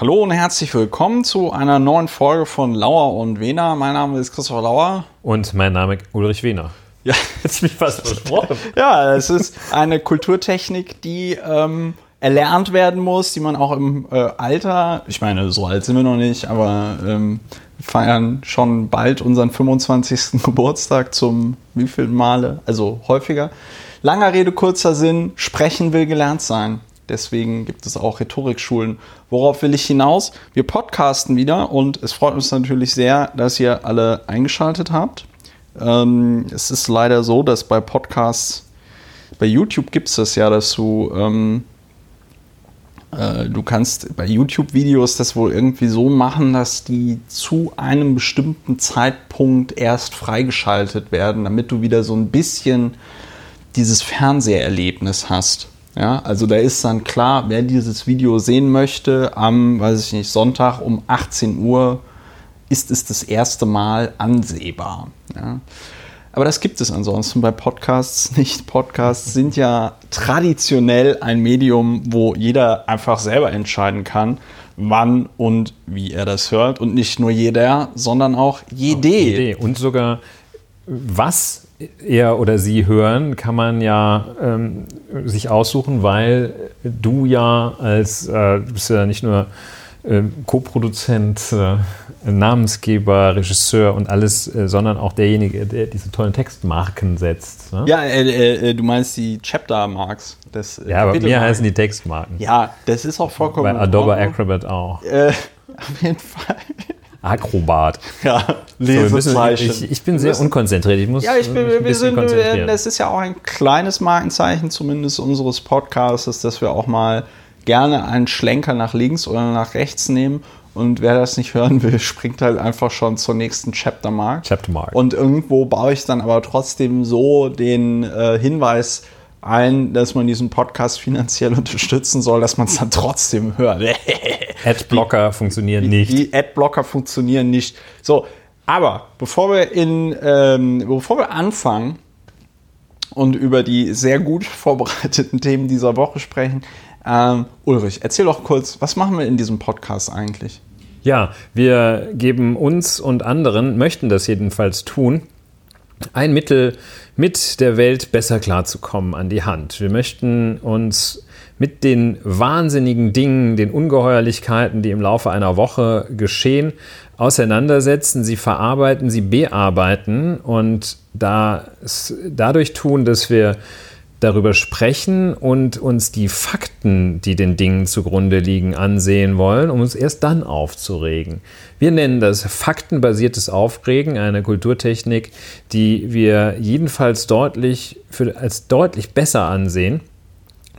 Hallo 0.00 0.22
und 0.22 0.30
herzlich 0.30 0.72
willkommen 0.74 1.24
zu 1.24 1.50
einer 1.50 1.80
neuen 1.80 2.06
Folge 2.06 2.46
von 2.46 2.72
Lauer 2.72 3.14
und 3.14 3.40
Wehner. 3.40 3.74
Mein 3.74 3.94
Name 3.94 4.20
ist 4.20 4.32
Christopher 4.32 4.62
Lauer. 4.62 5.04
Und 5.24 5.54
mein 5.54 5.72
Name 5.72 5.96
ist 5.96 6.04
Ulrich 6.12 6.44
Wehner. 6.44 6.70
Ja, 7.02 7.14
Hätte 7.42 7.64
mich 7.64 7.74
fast 7.74 8.06
versprochen. 8.06 8.56
ja, 8.76 9.16
es 9.16 9.28
ist 9.28 9.56
eine 9.72 9.98
Kulturtechnik, 9.98 11.02
die 11.02 11.32
ähm, 11.32 11.94
erlernt 12.20 12.72
werden 12.72 13.02
muss, 13.02 13.32
die 13.32 13.40
man 13.40 13.56
auch 13.56 13.72
im 13.72 14.06
äh, 14.12 14.30
Alter, 14.36 15.02
ich 15.08 15.20
meine, 15.20 15.50
so 15.50 15.66
alt 15.66 15.84
sind 15.84 15.96
wir 15.96 16.04
noch 16.04 16.14
nicht, 16.14 16.46
aber 16.46 16.96
ähm, 17.04 17.40
feiern 17.80 18.42
schon 18.44 18.90
bald 18.90 19.20
unseren 19.20 19.50
25. 19.50 20.42
Geburtstag 20.44 21.12
zum 21.12 21.56
wievielten 21.74 22.14
Male, 22.14 22.60
also 22.66 23.00
häufiger. 23.08 23.50
Langer 24.02 24.32
Rede, 24.32 24.52
kurzer 24.52 24.94
Sinn, 24.94 25.32
sprechen 25.34 25.92
will 25.92 26.06
gelernt 26.06 26.40
sein. 26.40 26.78
Deswegen 27.08 27.64
gibt 27.64 27.86
es 27.86 27.96
auch 27.96 28.20
Rhetorikschulen. 28.20 28.98
Worauf 29.30 29.62
will 29.62 29.74
ich 29.74 29.86
hinaus? 29.86 30.32
Wir 30.52 30.66
podcasten 30.66 31.36
wieder 31.36 31.72
und 31.72 32.02
es 32.02 32.12
freut 32.12 32.34
uns 32.34 32.50
natürlich 32.50 32.94
sehr, 32.94 33.32
dass 33.36 33.58
ihr 33.58 33.84
alle 33.84 34.28
eingeschaltet 34.28 34.90
habt. 34.90 35.26
Ähm, 35.80 36.46
es 36.50 36.70
ist 36.70 36.88
leider 36.88 37.22
so, 37.22 37.42
dass 37.42 37.64
bei 37.64 37.80
Podcasts, 37.80 38.66
bei 39.38 39.46
YouTube 39.46 39.90
gibt 39.90 40.08
es 40.08 40.16
das 40.16 40.34
ja, 40.34 40.50
dass 40.50 40.72
du, 40.74 41.12
ähm, 41.14 41.64
äh, 43.12 43.48
du 43.48 43.62
kannst 43.62 44.16
bei 44.16 44.26
YouTube-Videos 44.26 45.16
das 45.16 45.36
wohl 45.36 45.52
irgendwie 45.52 45.88
so 45.88 46.08
machen, 46.08 46.52
dass 46.52 46.84
die 46.84 47.20
zu 47.28 47.72
einem 47.76 48.14
bestimmten 48.14 48.78
Zeitpunkt 48.78 49.78
erst 49.78 50.14
freigeschaltet 50.14 51.12
werden, 51.12 51.44
damit 51.44 51.70
du 51.70 51.80
wieder 51.80 52.02
so 52.04 52.14
ein 52.14 52.28
bisschen 52.28 52.94
dieses 53.76 54.02
Fernseherlebnis 54.02 55.30
hast. 55.30 55.68
Ja, 55.98 56.20
also 56.20 56.46
da 56.46 56.54
ist 56.54 56.84
dann 56.84 57.02
klar, 57.02 57.46
wer 57.48 57.62
dieses 57.62 58.06
Video 58.06 58.38
sehen 58.38 58.70
möchte, 58.70 59.36
am, 59.36 59.80
weiß 59.80 60.06
ich 60.06 60.12
nicht, 60.12 60.30
Sonntag 60.30 60.80
um 60.80 61.02
18 61.08 61.58
Uhr 61.58 62.00
ist 62.68 62.92
es 62.92 63.04
das 63.04 63.24
erste 63.24 63.66
Mal 63.66 64.14
ansehbar. 64.16 65.08
Ja. 65.34 65.58
Aber 66.30 66.44
das 66.44 66.60
gibt 66.60 66.80
es 66.80 66.92
ansonsten 66.92 67.40
bei 67.40 67.50
Podcasts 67.50 68.36
nicht. 68.36 68.68
Podcasts 68.68 69.32
sind 69.32 69.56
ja 69.56 69.96
traditionell 70.10 71.18
ein 71.20 71.40
Medium, 71.40 72.02
wo 72.06 72.32
jeder 72.36 72.88
einfach 72.88 73.18
selber 73.18 73.50
entscheiden 73.50 74.04
kann, 74.04 74.38
wann 74.76 75.28
und 75.36 75.74
wie 75.86 76.12
er 76.12 76.26
das 76.26 76.52
hört. 76.52 76.80
Und 76.80 76.94
nicht 76.94 77.18
nur 77.18 77.30
jeder, 77.30 77.88
sondern 77.96 78.36
auch 78.36 78.60
jede. 78.72 79.56
Und 79.56 79.78
sogar 79.78 80.20
was 80.86 81.67
er 82.04 82.38
oder 82.38 82.58
sie 82.58 82.86
hören, 82.86 83.36
kann 83.36 83.54
man 83.54 83.80
ja 83.80 84.26
ähm, 84.42 84.84
sich 85.24 85.48
aussuchen, 85.48 86.02
weil 86.02 86.52
du 86.82 87.24
ja 87.24 87.74
als, 87.78 88.26
äh, 88.26 88.60
du 88.60 88.72
bist 88.72 88.90
ja 88.90 89.06
nicht 89.06 89.22
nur 89.22 89.46
äh, 90.02 90.22
Co-Produzent, 90.46 91.52
äh, 91.52 91.76
Namensgeber, 92.28 93.36
Regisseur 93.36 93.94
und 93.94 94.08
alles, 94.08 94.52
äh, 94.52 94.68
sondern 94.68 94.96
auch 94.96 95.12
derjenige, 95.12 95.66
der 95.66 95.86
diese 95.86 96.10
tollen 96.10 96.32
Textmarken 96.32 97.16
setzt. 97.16 97.72
Ne? 97.72 97.84
Ja, 97.86 98.02
äh, 98.02 98.70
äh, 98.70 98.74
du 98.74 98.82
meinst 98.82 99.16
die 99.16 99.38
Chapter-Marks. 99.38 100.36
ja, 100.86 101.02
aber 101.02 101.20
mir 101.20 101.40
heißen 101.40 101.62
die 101.62 101.74
Textmarken. 101.74 102.36
Ja, 102.38 102.74
das 102.86 103.04
ist 103.04 103.20
auch 103.20 103.30
vollkommen. 103.30 103.74
Bei 103.74 103.80
Adobe 103.80 104.16
Acrobat 104.16 104.64
auch. 104.64 105.00
auf 105.76 106.02
jeden 106.02 106.18
Fall. 106.18 106.56
Akrobat. 107.22 107.98
Ja, 108.22 108.44
Lesezeichen. 108.78 109.72
So, 109.72 109.84
ich, 109.84 109.90
ich, 109.90 110.02
bin 110.02 110.18
sehr 110.18 110.38
unkonzentriert. 110.38 111.00
Ich 111.00 111.08
muss 111.08 111.24
ja, 111.24 111.36
ich 111.36 111.52
bin, 111.52 111.66
wir 111.84 111.94
sind. 111.94 112.16
Das 112.66 112.86
ist 112.86 112.98
ja 112.98 113.08
auch 113.08 113.18
ein 113.18 113.42
kleines 113.42 114.00
Markenzeichen, 114.00 114.70
zumindest 114.70 115.18
unseres 115.18 115.60
Podcasts, 115.60 116.40
dass 116.40 116.60
wir 116.60 116.70
auch 116.70 116.86
mal 116.86 117.24
gerne 117.64 118.06
einen 118.06 118.26
Schlenker 118.28 118.72
nach 118.74 118.94
links 118.94 119.26
oder 119.26 119.52
nach 119.52 119.74
rechts 119.74 120.08
nehmen. 120.08 120.42
Und 120.74 121.00
wer 121.00 121.18
das 121.18 121.36
nicht 121.36 121.54
hören 121.54 121.82
will, 121.82 121.98
springt 121.98 122.40
halt 122.40 122.58
einfach 122.58 122.90
schon 122.90 123.16
zur 123.16 123.34
nächsten 123.34 123.72
Chapter 123.72 124.12
Mark. 124.12 124.44
Chapter 124.44 124.70
Mark. 124.70 124.94
Und 124.94 125.12
irgendwo 125.12 125.64
baue 125.64 125.92
ich 125.92 126.04
dann 126.04 126.20
aber 126.20 126.40
trotzdem 126.40 127.04
so 127.04 127.48
den 127.48 128.04
äh, 128.04 128.38
Hinweis 128.38 129.02
ein, 129.40 129.92
dass 129.92 130.14
man 130.14 130.26
diesen 130.26 130.50
Podcast 130.50 131.00
finanziell 131.00 131.52
unterstützen 131.56 132.22
soll, 132.22 132.40
dass 132.40 132.56
man 132.56 132.66
es 132.66 132.76
dann 132.76 132.90
trotzdem 132.90 133.56
hört. 133.58 133.82
Adblocker 134.64 135.32
funktionieren 135.32 135.84
die, 135.84 135.88
nicht. 135.88 136.12
Die 136.12 136.34
Adblocker 136.34 136.84
funktionieren 136.84 137.50
nicht. 137.50 137.76
So, 138.02 138.26
aber 138.66 139.06
bevor 139.18 139.50
wir 139.50 139.72
in, 139.72 140.14
ähm, 140.22 140.84
bevor 140.86 141.18
wir 141.18 141.30
anfangen 141.30 141.98
und 143.14 143.34
über 143.34 143.62
die 143.62 143.94
sehr 143.94 144.18
gut 144.18 144.44
vorbereiteten 144.44 145.40
Themen 145.40 145.68
dieser 145.68 145.96
Woche 145.96 146.18
sprechen, 146.18 146.62
ähm, 147.06 147.46
Ulrich, 147.64 148.00
erzähl 148.02 148.26
doch 148.26 148.44
kurz, 148.44 148.80
was 148.80 148.96
machen 148.96 149.18
wir 149.18 149.26
in 149.26 149.36
diesem 149.36 149.58
Podcast 149.58 150.12
eigentlich? 150.12 150.60
Ja, 151.02 151.32
wir 151.54 152.10
geben 152.12 152.56
uns 152.56 153.00
und 153.00 153.22
anderen, 153.22 153.78
möchten 153.78 154.08
das 154.08 154.26
jedenfalls 154.26 154.84
tun, 154.84 155.22
ein 156.12 156.32
Mittel, 156.32 156.76
mit 157.16 157.60
der 157.60 157.76
Welt 157.76 158.12
besser 158.12 158.38
klarzukommen, 158.38 159.14
an 159.14 159.28
die 159.28 159.42
Hand. 159.42 159.80
Wir 159.80 159.90
möchten 159.90 160.58
uns 160.58 161.24
mit 161.58 161.82
den 161.82 162.18
wahnsinnigen 162.22 163.12
Dingen, 163.12 163.56
den 163.56 163.70
Ungeheuerlichkeiten, 163.70 164.82
die 164.82 164.90
im 164.90 165.00
Laufe 165.00 165.30
einer 165.30 165.56
Woche 165.56 166.06
geschehen, 166.16 166.72
auseinandersetzen, 167.16 168.22
sie 168.22 168.36
verarbeiten, 168.36 169.10
sie 169.10 169.22
bearbeiten 169.22 170.36
und 170.36 170.96
das 171.14 172.14
dadurch 172.28 172.74
tun, 172.74 173.04
dass 173.04 173.28
wir 173.28 173.56
darüber 174.20 174.52
sprechen 174.54 175.34
und 175.34 175.78
uns 175.78 176.10
die 176.10 176.28
Fakten, 176.28 177.20
die 177.20 177.36
den 177.36 177.56
Dingen 177.56 177.86
zugrunde 177.86 178.40
liegen, 178.40 178.74
ansehen 178.74 179.38
wollen, 179.38 179.70
um 179.70 179.80
uns 179.80 179.94
erst 179.94 180.24
dann 180.24 180.42
aufzuregen. 180.42 181.40
Wir 181.78 181.90
nennen 181.90 182.20
das 182.20 182.42
faktenbasiertes 182.42 183.48
Aufregen, 183.48 184.18
eine 184.18 184.42
Kulturtechnik, 184.42 185.30
die 185.72 186.12
wir 186.12 186.56
jedenfalls 186.58 187.26
deutlich 187.26 188.00
für, 188.10 188.36
als 188.36 188.66
deutlich 188.66 189.10
besser 189.10 189.44
ansehen 189.44 190.00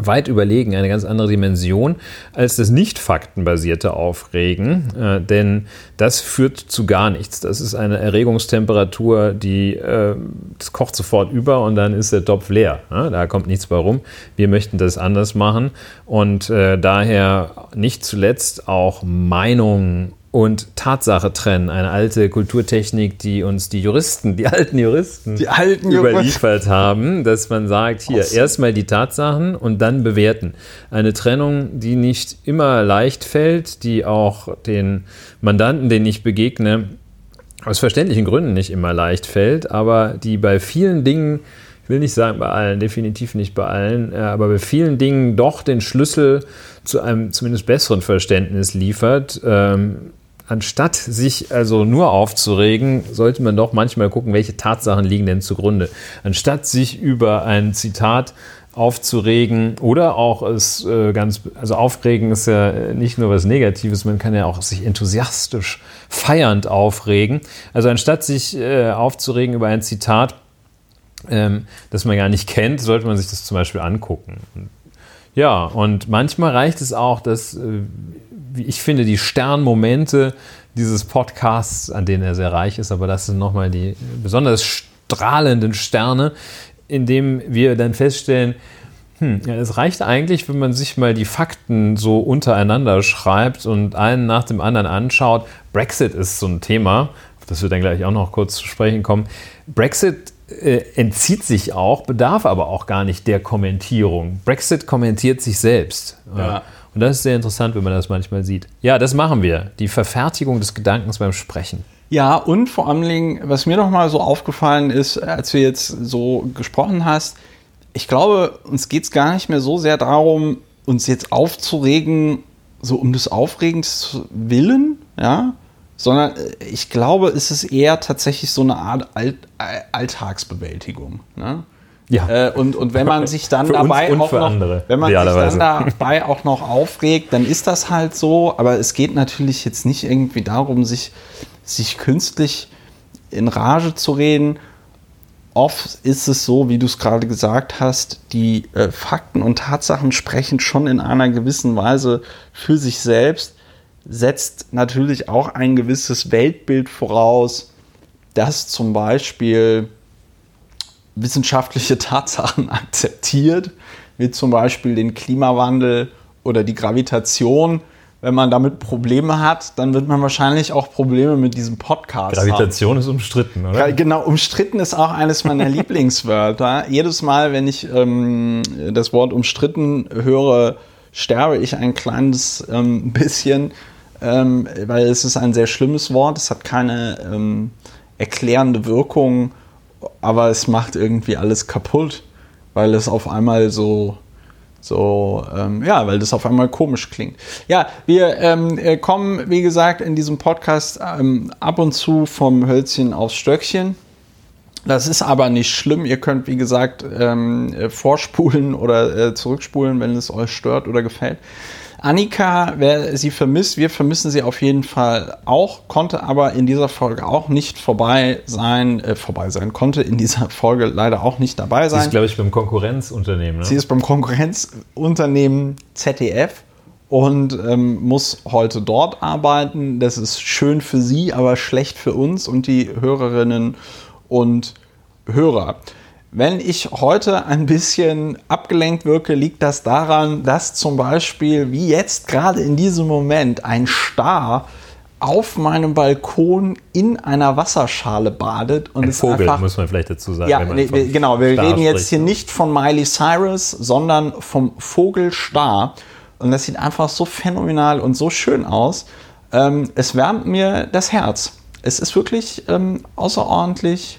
weit 0.06 0.28
überlegen, 0.28 0.76
eine 0.76 0.90
ganz 0.90 1.06
andere 1.06 1.28
Dimension 1.28 1.96
als 2.34 2.56
das 2.56 2.70
nicht 2.70 3.00
faktenbasierte 3.00 3.94
Aufregen, 3.94 4.88
äh, 5.00 5.22
denn 5.22 5.68
das 5.98 6.22
führt 6.22 6.58
zu 6.58 6.86
gar 6.86 7.10
nichts. 7.10 7.40
Das 7.40 7.62
ist 7.62 7.76
eine 7.76 7.98
Erregungstemperatur, 7.98 9.34
die 9.34 9.76
äh, 9.76 10.16
das 10.58 10.72
kocht 10.72 10.96
sofort 10.96 11.32
über 11.32 11.64
und 11.64 11.76
dann 11.76 11.94
ist 11.94 12.14
der 12.14 12.26
Topf 12.26 12.50
leer. 12.50 12.80
Ja, 12.90 13.10
da 13.10 13.28
kommt 13.28 13.48
nichts 13.48 13.68
bei 13.68 13.76
rum. 13.76 14.02
Wir 14.36 14.48
möchten 14.48 14.78
das 14.78 14.98
anders 14.98 15.36
machen 15.36 15.72
und 16.06 16.50
äh, 16.50 16.78
daher 16.78 17.68
nicht 17.76 18.06
zuletzt 18.06 18.68
auch 18.68 19.04
Meinungen 19.04 20.14
und 20.32 20.76
Tatsache 20.76 21.34
trennen. 21.34 21.70
Eine 21.70 21.90
alte 21.90 22.30
Kulturtechnik, 22.30 23.18
die 23.18 23.42
uns 23.44 23.70
die 23.70 23.82
Juristen, 23.82 24.36
die 24.36 24.48
alten 24.48 24.78
Juristen, 24.78 25.38
die 25.38 25.48
alten 25.48 25.92
überliefert 25.92 26.68
haben, 26.68 27.24
dass 27.24 27.50
man 27.50 27.68
sagt, 27.68 28.04
hier 28.04 28.20
awesome. 28.20 28.40
erstmal 28.40 28.74
die 28.74 28.86
Tatsachen 28.86 29.56
und 29.56 29.80
dann 29.80 30.04
bewerten. 30.04 30.54
Eine 30.92 31.14
Trennung, 31.14 31.80
die 31.80 31.96
nicht 31.96 32.38
immer 32.44 32.84
leicht 32.84 33.24
fällt, 33.24 33.84
die 33.84 34.06
auch 34.06 34.56
den 34.58 35.06
Mandanten, 35.42 35.90
denen 35.90 36.06
ich 36.06 36.22
begegne, 36.22 36.90
aus 37.66 37.80
verständlichen 37.80 38.26
Gründen 38.26 38.54
nicht 38.54 38.72
immer 38.72 38.94
leicht 38.94 39.26
fällt, 39.26 39.72
aber 39.72 40.16
die 40.22 40.38
bei 40.38 40.60
vielen 40.60 41.04
Dingen 41.04 41.40
ich 41.90 41.92
will 41.92 42.00
nicht 42.02 42.14
sagen 42.14 42.38
bei 42.38 42.50
allen, 42.50 42.80
definitiv 42.80 43.34
nicht 43.34 43.56
bei 43.56 43.66
allen, 43.66 44.14
äh, 44.14 44.18
aber 44.18 44.48
bei 44.48 44.60
vielen 44.60 45.00
Dingen 45.00 45.36
doch 45.36 45.64
den 45.64 45.82
Schlüssel 45.82 46.46
zu 46.84 47.02
einem 47.02 47.32
zumindest 47.32 47.66
besseren 47.66 48.04
Verständnis 48.04 48.76
liefert, 48.76 49.42
ähm, 49.44 50.12
anstatt 50.50 50.96
sich 50.96 51.54
also 51.54 51.86
nur 51.86 52.12
aufzuregen, 52.12 53.04
sollte 53.12 53.44
man 53.44 53.56
doch 53.56 53.72
manchmal 53.72 54.10
gucken, 54.10 54.34
welche 54.34 54.58
Tatsachen 54.58 55.06
liegen 55.06 55.26
denn 55.26 55.42
zugrunde. 55.42 55.90
Anstatt 56.24 56.66
sich 56.66 57.00
über 57.00 57.46
ein 57.46 57.74
Zitat 57.74 58.34
aufzuregen 58.74 59.78
oder 59.80 60.16
auch 60.16 60.42
es 60.42 60.86
äh, 60.86 61.12
ganz, 61.14 61.42
also 61.60 61.76
aufregen 61.76 62.32
ist 62.32 62.48
ja 62.48 62.94
nicht 62.94 63.18
nur 63.18 63.30
was 63.30 63.46
Negatives, 63.46 64.06
man 64.06 64.20
kann 64.20 64.34
ja 64.34 64.46
auch 64.46 64.62
sich 64.62 64.86
enthusiastisch 64.86 65.82
feiernd 66.08 66.68
aufregen. 66.68 67.42
Also 67.74 67.90
anstatt 67.90 68.24
sich 68.24 68.58
äh, 68.58 68.92
aufzuregen 68.92 69.56
über 69.56 69.68
ein 69.68 69.82
Zitat, 69.82 70.36
ähm, 71.30 71.68
das 71.90 72.06
man 72.06 72.18
gar 72.18 72.30
nicht 72.30 72.48
kennt, 72.48 72.82
sollte 72.82 73.06
man 73.06 73.18
sich 73.18 73.30
das 73.30 73.44
zum 73.44 73.56
Beispiel 73.56 73.82
angucken. 73.82 74.38
Ja, 75.36 75.66
und 75.66 76.10
manchmal 76.10 76.52
reicht 76.52 76.82
es 76.82 76.94
auch, 76.94 77.22
dass 77.22 77.56
äh, 77.56 77.82
ich 78.68 78.82
finde, 78.82 79.06
die 79.06 79.18
Sternmomente 79.18 80.34
dieses 80.76 81.04
Podcasts, 81.04 81.90
an 81.90 82.06
denen 82.06 82.24
er 82.24 82.36
sehr 82.36 82.52
reich 82.52 82.80
ist, 82.80 82.92
aber 82.92 83.08
das 83.08 83.26
sind 83.26 83.38
nochmal 83.38 83.70
die 83.70 83.96
besonders 84.24 84.64
strahlenden 84.64 85.74
Sterne, 85.74 86.34
in 86.88 87.06
dem 87.06 87.42
wir 87.48 87.76
dann 87.76 87.94
feststellen, 87.94 88.56
hm, 89.20 89.42
ja, 89.46 89.56
es 89.56 89.78
reicht 89.78 90.02
eigentlich, 90.02 90.48
wenn 90.48 90.60
man 90.60 90.74
sich 90.74 90.98
mal 90.98 91.14
die 91.14 91.26
Fakten 91.26 91.98
so 91.98 92.20
untereinander 92.20 93.04
schreibt 93.04 93.66
und 93.66 93.96
einen 93.96 94.26
nach 94.26 94.46
dem 94.46 94.62
anderen 94.62 94.88
anschaut. 94.88 95.46
Brexit 95.74 96.14
ist 96.14 96.40
so 96.40 96.48
ein 96.48 96.62
Thema, 96.62 97.10
auf 97.38 97.46
das 97.46 97.62
wir 97.62 97.70
dann 97.70 97.82
gleich 97.82 98.06
auch 98.06 98.12
noch 98.12 98.32
kurz 98.32 98.56
zu 98.56 98.66
sprechen 98.66 99.04
kommen. 99.04 99.28
Brexit 99.68 100.32
äh, 100.50 100.84
entzieht 100.96 101.44
sich 101.44 101.74
auch, 101.74 102.04
bedarf 102.04 102.46
aber 102.46 102.68
auch 102.68 102.86
gar 102.86 103.04
nicht 103.04 103.28
der 103.28 103.42
Kommentierung. 103.42 104.40
Brexit 104.46 104.88
kommentiert 104.88 105.42
sich 105.42 105.60
selbst. 105.60 106.18
Ja. 106.36 106.64
Und 106.94 107.02
das 107.02 107.18
ist 107.18 107.24
sehr 107.24 107.36
interessant, 107.36 107.76
wenn 107.76 107.84
man 107.84 107.94
das 107.94 108.10
manchmal 108.10 108.44
sieht. 108.44 108.68
Ja, 108.82 108.98
das 108.98 109.14
machen 109.14 109.42
wir. 109.42 109.72
Die 109.80 109.88
Verfertigung 109.88 110.60
des 110.60 110.74
Gedankens 110.74 111.20
beim 111.20 111.34
Sprechen. 111.34 111.84
Ja, 112.10 112.36
und 112.36 112.68
vor 112.68 112.88
Dingen, 113.08 113.42
was 113.44 113.68
mir 113.68 113.78
noch 113.78 113.92
mal 113.92 114.10
so 114.10 114.20
aufgefallen 114.20 114.90
ist, 114.90 115.18
als 115.20 115.52
du 115.52 115.60
jetzt 115.60 115.88
so 115.88 116.50
gesprochen 116.56 117.06
hast, 117.06 117.38
ich 117.94 118.08
glaube, 118.08 118.60
uns 118.64 118.90
geht 118.90 119.04
es 119.04 119.12
gar 119.12 119.34
nicht 119.34 119.50
mehr 119.50 119.62
so 119.62 119.78
sehr 119.78 119.98
darum, 119.98 120.58
uns 120.86 121.06
jetzt 121.06 121.32
aufzuregen, 121.32 122.44
so 122.82 122.96
um 122.96 123.14
des 123.14 123.28
Aufregens 123.28 124.22
willen, 124.32 124.98
ja, 125.20 125.54
sondern 125.98 126.36
äh, 126.36 126.66
ich 126.66 126.90
glaube, 126.90 127.30
es 127.30 127.52
ist 127.52 127.66
eher 127.66 128.00
tatsächlich 128.00 128.52
so 128.52 128.62
eine 128.62 128.78
Art 128.78 129.10
Alltagsbewältigung. 129.92 131.20
Ne? 131.36 131.64
Ja. 132.10 132.28
Äh, 132.28 132.52
und, 132.52 132.76
und 132.76 132.94
wenn 132.94 133.06
man 133.06 133.28
sich 133.28 133.50
dann 133.50 133.68
dabei 133.72 134.12
auch 134.12 134.32
noch, 134.32 134.34
andere, 134.34 134.84
wenn 134.88 135.00
man 135.00 135.10
sich 135.12 135.58
dann 135.60 135.60
dabei 135.60 136.26
auch 136.26 136.44
noch 136.44 136.68
aufregt, 136.68 137.32
dann 137.32 137.46
ist 137.46 137.68
das 137.68 137.90
halt 137.90 138.16
so. 138.16 138.58
Aber 138.58 138.80
es 138.80 138.94
geht 138.94 139.14
natürlich 139.14 139.64
jetzt 139.64 139.86
nicht 139.86 140.04
irgendwie 140.04 140.42
darum, 140.42 140.84
sich, 140.84 141.12
sich 141.64 141.98
künstlich 141.98 142.68
in 143.30 143.48
Rage 143.48 143.94
zu 143.94 144.12
reden. 144.14 144.58
Oft 145.54 146.00
ist 146.04 146.28
es 146.28 146.46
so, 146.46 146.70
wie 146.70 146.80
du 146.80 146.88
es 146.88 146.98
gerade 146.98 147.28
gesagt 147.28 147.80
hast, 147.80 148.22
die 148.34 148.66
äh, 148.74 148.92
Fakten 148.92 149.42
und 149.42 149.60
Tatsachen 149.60 150.12
sprechen 150.12 150.60
schon 150.60 150.88
in 150.88 151.00
einer 151.00 151.30
gewissen 151.30 151.76
Weise 151.76 152.22
für 152.54 152.78
sich 152.78 153.00
selbst, 153.00 153.56
setzt 154.08 154.74
natürlich 154.74 155.30
auch 155.30 155.50
ein 155.50 155.76
gewisses 155.76 156.32
Weltbild 156.32 156.90
voraus, 156.90 157.74
das 158.34 158.68
zum 158.68 158.94
Beispiel 158.94 159.90
wissenschaftliche 161.16 161.98
Tatsachen 162.00 162.70
akzeptiert, 162.70 163.72
wie 164.18 164.32
zum 164.32 164.52
Beispiel 164.52 164.96
den 164.96 165.14
Klimawandel 165.14 166.12
oder 166.44 166.64
die 166.64 166.76
Gravitation. 166.76 167.82
Wenn 168.22 168.34
man 168.34 168.52
damit 168.52 168.80
Probleme 168.80 169.40
hat, 169.40 169.80
dann 169.80 169.94
wird 169.94 170.10
man 170.10 170.22
wahrscheinlich 170.22 170.74
auch 170.74 170.92
Probleme 170.92 171.38
mit 171.38 171.56
diesem 171.56 171.78
Podcast 171.78 172.36
Gravitation 172.36 172.92
haben. 172.92 173.00
ist 173.00 173.08
umstritten, 173.08 173.66
oder? 173.66 173.94
Genau, 173.94 174.22
umstritten 174.22 174.82
ist 174.82 174.94
auch 174.94 175.12
eines 175.12 175.46
meiner 175.46 175.70
Lieblingswörter. 175.70 176.90
Jedes 176.90 177.22
Mal, 177.22 177.54
wenn 177.54 177.66
ich 177.66 177.88
ähm, 177.90 178.62
das 178.92 179.14
Wort 179.14 179.32
umstritten 179.32 180.10
höre, 180.12 180.76
sterbe 181.14 181.58
ich 181.58 181.78
ein 181.78 181.94
kleines 181.94 182.68
ähm, 182.70 183.14
bisschen, 183.14 183.72
ähm, 184.22 184.68
weil 184.86 185.06
es 185.08 185.24
ist 185.24 185.38
ein 185.38 185.54
sehr 185.54 185.68
schlimmes 185.68 186.14
Wort. 186.14 186.38
Es 186.38 186.52
hat 186.52 186.66
keine 186.66 187.20
ähm, 187.24 187.72
erklärende 188.18 188.86
Wirkung 188.86 189.52
aber 190.22 190.50
es 190.50 190.68
macht 190.68 190.96
irgendwie 190.96 191.38
alles 191.38 191.68
kaputt, 191.68 192.24
weil 192.74 192.94
es 192.94 193.08
auf 193.08 193.30
einmal 193.30 193.70
so 193.70 194.18
so, 194.82 195.46
ähm, 195.56 195.84
ja, 195.84 196.08
weil 196.08 196.20
das 196.20 196.34
auf 196.34 196.46
einmal 196.46 196.70
komisch 196.70 197.10
klingt. 197.10 197.36
Ja, 197.68 197.88
wir 198.06 198.38
ähm, 198.38 198.78
äh, 198.78 198.98
kommen, 198.98 199.50
wie 199.50 199.62
gesagt, 199.62 200.02
in 200.02 200.16
diesem 200.16 200.38
Podcast 200.38 201.00
ähm, 201.06 201.52
ab 201.60 201.80
und 201.80 201.92
zu 201.94 202.26
vom 202.26 202.66
Hölzchen 202.66 203.14
aufs 203.14 203.36
Stöckchen. 203.36 203.96
Das 204.86 205.08
ist 205.08 205.22
aber 205.22 205.50
nicht 205.50 205.70
schlimm. 205.70 206.06
Ihr 206.06 206.22
könnt, 206.22 206.48
wie 206.48 206.56
gesagt, 206.56 207.04
ähm, 207.04 207.74
äh, 207.74 207.90
vorspulen 207.90 208.74
oder 208.74 209.16
äh, 209.16 209.34
zurückspulen, 209.34 210.00
wenn 210.00 210.16
es 210.16 210.34
euch 210.34 210.52
stört 210.52 210.88
oder 210.88 211.04
gefällt. 211.04 211.40
Annika, 212.02 212.74
wer 212.78 213.18
sie 213.18 213.32
vermisst, 213.32 213.78
wir 213.78 213.90
vermissen 213.90 214.32
sie 214.32 214.42
auf 214.42 214.62
jeden 214.62 214.84
Fall 214.84 215.38
auch, 215.46 215.88
konnte 215.88 216.24
aber 216.24 216.54
in 216.54 216.66
dieser 216.66 216.88
Folge 216.88 217.26
auch 217.26 217.50
nicht 217.50 217.78
vorbei 217.78 218.42
sein, 218.46 219.00
äh, 219.02 219.16
vorbei 219.16 219.50
sein, 219.50 219.74
konnte 219.74 220.02
in 220.02 220.18
dieser 220.18 220.50
Folge 220.50 220.86
leider 220.86 221.24
auch 221.24 221.40
nicht 221.40 221.60
dabei 221.60 221.90
sein. 221.90 222.02
Sie 222.02 222.06
ist, 222.08 222.12
glaube 222.12 222.26
ich, 222.26 222.38
beim 222.38 222.52
Konkurrenzunternehmen. 222.52 223.60
Ne? 223.60 223.66
Sie 223.66 223.76
ist 223.76 223.88
beim 223.88 224.02
Konkurrenzunternehmen 224.02 225.76
ZDF 225.94 226.64
und 227.10 227.54
ähm, 227.54 228.02
muss 228.02 228.44
heute 228.46 228.82
dort 228.82 229.22
arbeiten. 229.22 230.00
Das 230.00 230.18
ist 230.18 230.42
schön 230.42 230.82
für 230.82 231.02
sie, 231.02 231.34
aber 231.34 231.56
schlecht 231.56 231.98
für 231.98 232.14
uns 232.14 232.48
und 232.48 232.68
die 232.68 232.90
Hörerinnen 233.00 233.76
und 234.30 234.76
Hörer. 235.26 235.78
Wenn 236.32 236.60
ich 236.60 236.92
heute 236.92 237.48
ein 237.48 237.66
bisschen 237.66 238.38
abgelenkt 238.48 239.04
wirke, 239.06 239.34
liegt 239.34 239.64
das 239.64 239.82
daran, 239.82 240.44
dass 240.44 240.76
zum 240.76 240.96
Beispiel, 240.96 241.72
wie 241.72 241.88
jetzt 241.88 242.28
gerade 242.28 242.62
in 242.62 242.76
diesem 242.76 243.08
Moment, 243.08 243.66
ein 243.66 243.88
Star 243.88 244.68
auf 245.20 245.58
meinem 245.58 245.96
Balkon 245.96 246.78
in 246.94 247.18
einer 247.18 247.58
Wasserschale 247.58 248.30
badet 248.30 248.94
und 248.96 249.04
ein 249.04 249.10
ist 249.10 249.20
Vogel, 249.20 249.42
einfach, 249.42 249.60
muss 249.60 249.76
man 249.76 249.88
vielleicht 249.88 250.12
dazu 250.12 250.34
sagen. 250.34 250.50
Ja, 250.50 250.64
nee, 250.64 250.86
genau. 250.86 251.40
Wir 251.40 251.54
Star 251.54 251.66
reden 251.66 251.82
jetzt 251.82 252.02
spricht. 252.02 252.10
hier 252.10 252.20
nicht 252.20 252.52
von 252.52 252.72
Miley 252.72 253.06
Cyrus, 253.06 253.72
sondern 253.72 254.34
vom 254.40 254.74
Vogel 254.78 255.32
Star. 255.32 255.96
Und 256.38 256.52
das 256.52 256.64
sieht 256.64 256.78
einfach 256.78 257.10
so 257.10 257.26
phänomenal 257.26 258.00
und 258.00 258.14
so 258.14 258.30
schön 258.30 258.66
aus. 258.66 259.08
Ähm, 259.52 259.90
es 259.96 260.16
wärmt 260.16 260.46
mir 260.46 260.88
das 260.92 261.12
Herz. 261.12 261.54
Es 261.82 262.00
ist 262.00 262.16
wirklich 262.16 262.64
ähm, 262.68 263.02
außerordentlich 263.16 264.19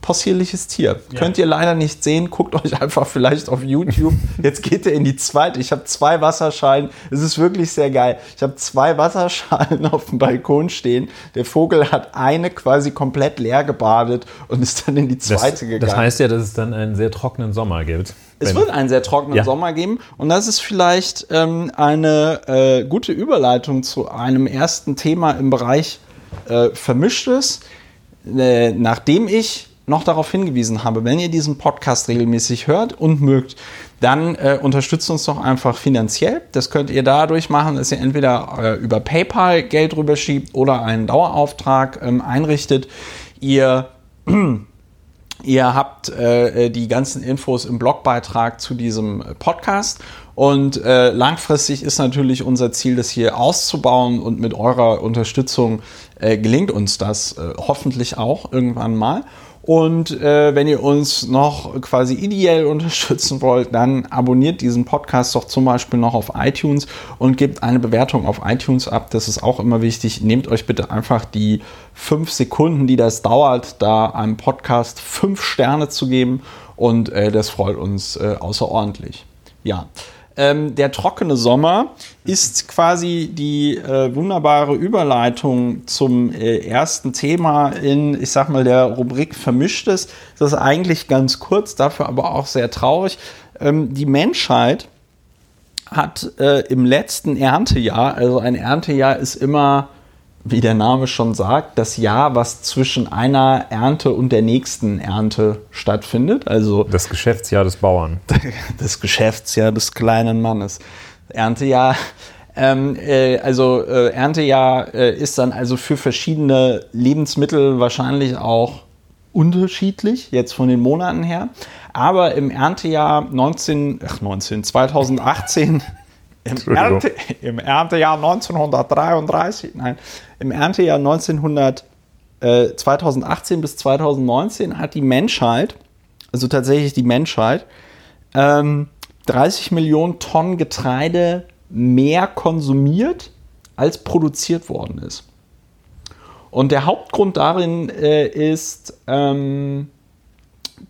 possierliches 0.00 0.66
Tier. 0.68 1.00
Ja. 1.12 1.18
Könnt 1.18 1.38
ihr 1.38 1.46
leider 1.46 1.74
nicht 1.74 2.02
sehen, 2.02 2.30
guckt 2.30 2.54
euch 2.54 2.80
einfach 2.80 3.06
vielleicht 3.06 3.48
auf 3.48 3.62
YouTube. 3.62 4.14
Jetzt 4.42 4.62
geht 4.62 4.86
er 4.86 4.92
in 4.92 5.04
die 5.04 5.16
zweite. 5.16 5.60
Ich 5.60 5.72
habe 5.72 5.84
zwei 5.84 6.20
Wasserschalen. 6.20 6.90
Es 7.10 7.20
ist 7.20 7.38
wirklich 7.38 7.72
sehr 7.72 7.90
geil. 7.90 8.18
Ich 8.36 8.42
habe 8.42 8.54
zwei 8.56 8.96
Wasserschalen 8.96 9.86
auf 9.92 10.06
dem 10.06 10.18
Balkon 10.18 10.68
stehen. 10.68 11.08
Der 11.34 11.44
Vogel 11.44 11.90
hat 11.90 12.14
eine 12.14 12.50
quasi 12.50 12.90
komplett 12.90 13.38
leer 13.38 13.64
gebadet 13.64 14.26
und 14.48 14.62
ist 14.62 14.86
dann 14.86 14.96
in 14.96 15.08
die 15.08 15.18
zweite 15.18 15.50
das, 15.50 15.60
gegangen. 15.60 15.80
Das 15.80 15.96
heißt 15.96 16.20
ja, 16.20 16.28
dass 16.28 16.42
es 16.42 16.52
dann 16.52 16.72
einen 16.74 16.96
sehr 16.96 17.10
trockenen 17.10 17.52
Sommer 17.52 17.84
gibt. 17.84 18.14
Es 18.40 18.54
wird 18.54 18.70
einen 18.70 18.88
sehr 18.88 19.02
trockenen 19.02 19.36
ja. 19.36 19.44
Sommer 19.44 19.72
geben 19.72 19.98
und 20.16 20.28
das 20.28 20.46
ist 20.46 20.60
vielleicht 20.60 21.26
ähm, 21.30 21.72
eine 21.74 22.40
äh, 22.46 22.84
gute 22.84 23.10
Überleitung 23.10 23.82
zu 23.82 24.08
einem 24.08 24.46
ersten 24.46 24.94
Thema 24.94 25.32
im 25.32 25.50
Bereich 25.50 25.98
äh, 26.48 26.68
Vermischtes. 26.72 27.60
Äh, 28.24 28.72
nachdem 28.72 29.26
ich 29.26 29.67
noch 29.88 30.04
darauf 30.04 30.30
hingewiesen 30.30 30.84
habe, 30.84 31.04
wenn 31.04 31.18
ihr 31.18 31.30
diesen 31.30 31.58
Podcast 31.58 32.08
regelmäßig 32.08 32.66
hört 32.66 32.92
und 32.92 33.20
mögt, 33.20 33.56
dann 34.00 34.34
äh, 34.36 34.58
unterstützt 34.60 35.10
uns 35.10 35.24
doch 35.24 35.40
einfach 35.40 35.76
finanziell. 35.76 36.42
Das 36.52 36.70
könnt 36.70 36.90
ihr 36.90 37.02
dadurch 37.02 37.50
machen, 37.50 37.76
dass 37.76 37.90
ihr 37.90 37.98
entweder 37.98 38.58
äh, 38.58 38.74
über 38.74 39.00
PayPal 39.00 39.62
Geld 39.62 39.96
rüberschiebt 39.96 40.54
oder 40.54 40.82
einen 40.82 41.06
Dauerauftrag 41.06 42.00
ähm, 42.02 42.20
einrichtet. 42.20 42.88
Ihr 43.40 43.88
Ihr 45.44 45.72
habt 45.72 46.08
äh, 46.08 46.68
die 46.68 46.88
ganzen 46.88 47.22
Infos 47.22 47.64
im 47.64 47.78
Blogbeitrag 47.78 48.60
zu 48.60 48.74
diesem 48.74 49.22
Podcast. 49.38 50.00
Und 50.34 50.84
äh, 50.84 51.10
langfristig 51.10 51.82
ist 51.82 51.98
natürlich 51.98 52.44
unser 52.44 52.72
Ziel, 52.72 52.96
das 52.96 53.08
hier 53.08 53.36
auszubauen. 53.36 54.20
Und 54.20 54.40
mit 54.40 54.52
eurer 54.54 55.00
Unterstützung 55.02 55.80
äh, 56.18 56.38
gelingt 56.38 56.70
uns 56.70 56.98
das 56.98 57.32
äh, 57.32 57.54
hoffentlich 57.56 58.18
auch 58.18 58.52
irgendwann 58.52 58.96
mal. 58.96 59.24
Und 59.68 60.18
äh, 60.22 60.54
wenn 60.54 60.66
ihr 60.66 60.82
uns 60.82 61.28
noch 61.28 61.78
quasi 61.82 62.14
ideell 62.14 62.64
unterstützen 62.64 63.42
wollt, 63.42 63.74
dann 63.74 64.06
abonniert 64.06 64.62
diesen 64.62 64.86
Podcast 64.86 65.34
doch 65.34 65.44
zum 65.44 65.66
Beispiel 65.66 66.00
noch 66.00 66.14
auf 66.14 66.32
iTunes 66.36 66.86
und 67.18 67.36
gebt 67.36 67.62
eine 67.62 67.78
Bewertung 67.78 68.26
auf 68.26 68.40
iTunes 68.46 68.88
ab. 68.88 69.10
Das 69.10 69.28
ist 69.28 69.42
auch 69.42 69.60
immer 69.60 69.82
wichtig. 69.82 70.22
Nehmt 70.22 70.48
euch 70.48 70.64
bitte 70.64 70.90
einfach 70.90 71.26
die 71.26 71.60
fünf 71.92 72.30
Sekunden, 72.30 72.86
die 72.86 72.96
das 72.96 73.20
dauert, 73.20 73.82
da 73.82 74.06
einem 74.06 74.38
Podcast 74.38 75.00
fünf 75.00 75.42
Sterne 75.42 75.90
zu 75.90 76.08
geben. 76.08 76.40
Und 76.74 77.10
äh, 77.10 77.30
das 77.30 77.50
freut 77.50 77.76
uns 77.76 78.16
äh, 78.16 78.36
außerordentlich. 78.40 79.26
Ja. 79.64 79.86
Ähm, 80.40 80.76
der 80.76 80.92
trockene 80.92 81.36
Sommer 81.36 81.96
ist 82.24 82.68
quasi 82.68 83.28
die 83.32 83.76
äh, 83.76 84.14
wunderbare 84.14 84.76
Überleitung 84.76 85.84
zum 85.88 86.32
äh, 86.32 86.58
ersten 86.58 87.12
Thema 87.12 87.70
in, 87.70 88.22
ich 88.22 88.30
sag 88.30 88.48
mal, 88.48 88.62
der 88.62 88.84
Rubrik 88.84 89.34
Vermischtes. 89.34 90.06
Das 90.38 90.52
ist 90.52 90.58
eigentlich 90.58 91.08
ganz 91.08 91.40
kurz, 91.40 91.74
dafür 91.74 92.08
aber 92.08 92.36
auch 92.36 92.46
sehr 92.46 92.70
traurig. 92.70 93.18
Ähm, 93.58 93.92
die 93.94 94.06
Menschheit 94.06 94.86
hat 95.90 96.30
äh, 96.38 96.60
im 96.68 96.84
letzten 96.84 97.36
Erntejahr, 97.36 98.14
also 98.14 98.38
ein 98.38 98.54
Erntejahr 98.54 99.16
ist 99.16 99.34
immer 99.34 99.88
wie 100.50 100.60
der 100.60 100.74
Name 100.74 101.06
schon 101.06 101.34
sagt, 101.34 101.78
das 101.78 101.96
Jahr, 101.96 102.34
was 102.34 102.62
zwischen 102.62 103.10
einer 103.10 103.66
Ernte 103.70 104.12
und 104.12 104.30
der 104.30 104.42
nächsten 104.42 105.00
Ernte 105.00 105.62
stattfindet. 105.70 106.48
Also 106.48 106.84
das 106.84 107.08
Geschäftsjahr 107.08 107.64
des 107.64 107.76
Bauern. 107.76 108.20
Das 108.78 109.00
Geschäftsjahr 109.00 109.72
des 109.72 109.92
kleinen 109.92 110.40
Mannes. 110.40 110.78
Erntejahr. 111.28 111.96
Ähm, 112.56 112.96
äh, 112.96 113.38
also 113.38 113.84
äh, 113.84 114.10
Erntejahr 114.10 114.94
äh, 114.94 115.14
ist 115.14 115.38
dann 115.38 115.52
also 115.52 115.76
für 115.76 115.96
verschiedene 115.96 116.86
Lebensmittel 116.92 117.78
wahrscheinlich 117.78 118.36
auch 118.36 118.82
unterschiedlich, 119.32 120.32
jetzt 120.32 120.52
von 120.52 120.68
den 120.68 120.80
Monaten 120.80 121.22
her. 121.22 121.48
Aber 121.92 122.34
im 122.34 122.50
Erntejahr 122.50 123.26
19, 123.30 124.00
ach 124.04 124.20
19, 124.20 124.64
2018 124.64 125.82
im, 126.44 126.76
Ernte, 126.76 127.12
Im, 127.42 127.58
Erntejahr 127.58 128.14
1933, 128.14 129.74
nein, 129.74 129.98
im 130.38 130.50
Erntejahr 130.50 130.98
1900, 130.98 131.84
äh, 132.40 132.74
2018 132.74 133.60
bis 133.60 133.76
2019 133.76 134.78
hat 134.78 134.94
die 134.94 135.02
Menschheit, 135.02 135.76
also 136.32 136.48
tatsächlich 136.48 136.92
die 136.92 137.02
Menschheit, 137.02 137.66
ähm, 138.34 138.88
30 139.26 139.72
Millionen 139.72 140.18
Tonnen 140.18 140.56
Getreide 140.56 141.44
mehr 141.68 142.26
konsumiert, 142.26 143.30
als 143.76 143.98
produziert 143.98 144.68
worden 144.68 144.98
ist. 144.98 145.24
Und 146.50 146.72
der 146.72 146.86
Hauptgrund 146.86 147.36
darin 147.36 147.90
äh, 147.90 148.26
ist 148.26 148.94
ähm, 149.06 149.90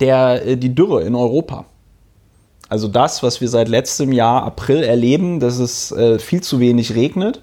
der, 0.01 0.47
äh, 0.47 0.57
die 0.57 0.75
Dürre 0.75 1.03
in 1.03 1.15
Europa. 1.15 1.65
Also 2.69 2.87
das, 2.87 3.23
was 3.23 3.41
wir 3.41 3.49
seit 3.49 3.69
letztem 3.69 4.13
Jahr 4.13 4.45
April 4.45 4.83
erleben, 4.83 5.41
dass 5.41 5.59
es 5.59 5.91
äh, 5.93 6.19
viel 6.19 6.43
zu 6.43 6.61
wenig 6.61 6.95
regnet. 6.95 7.43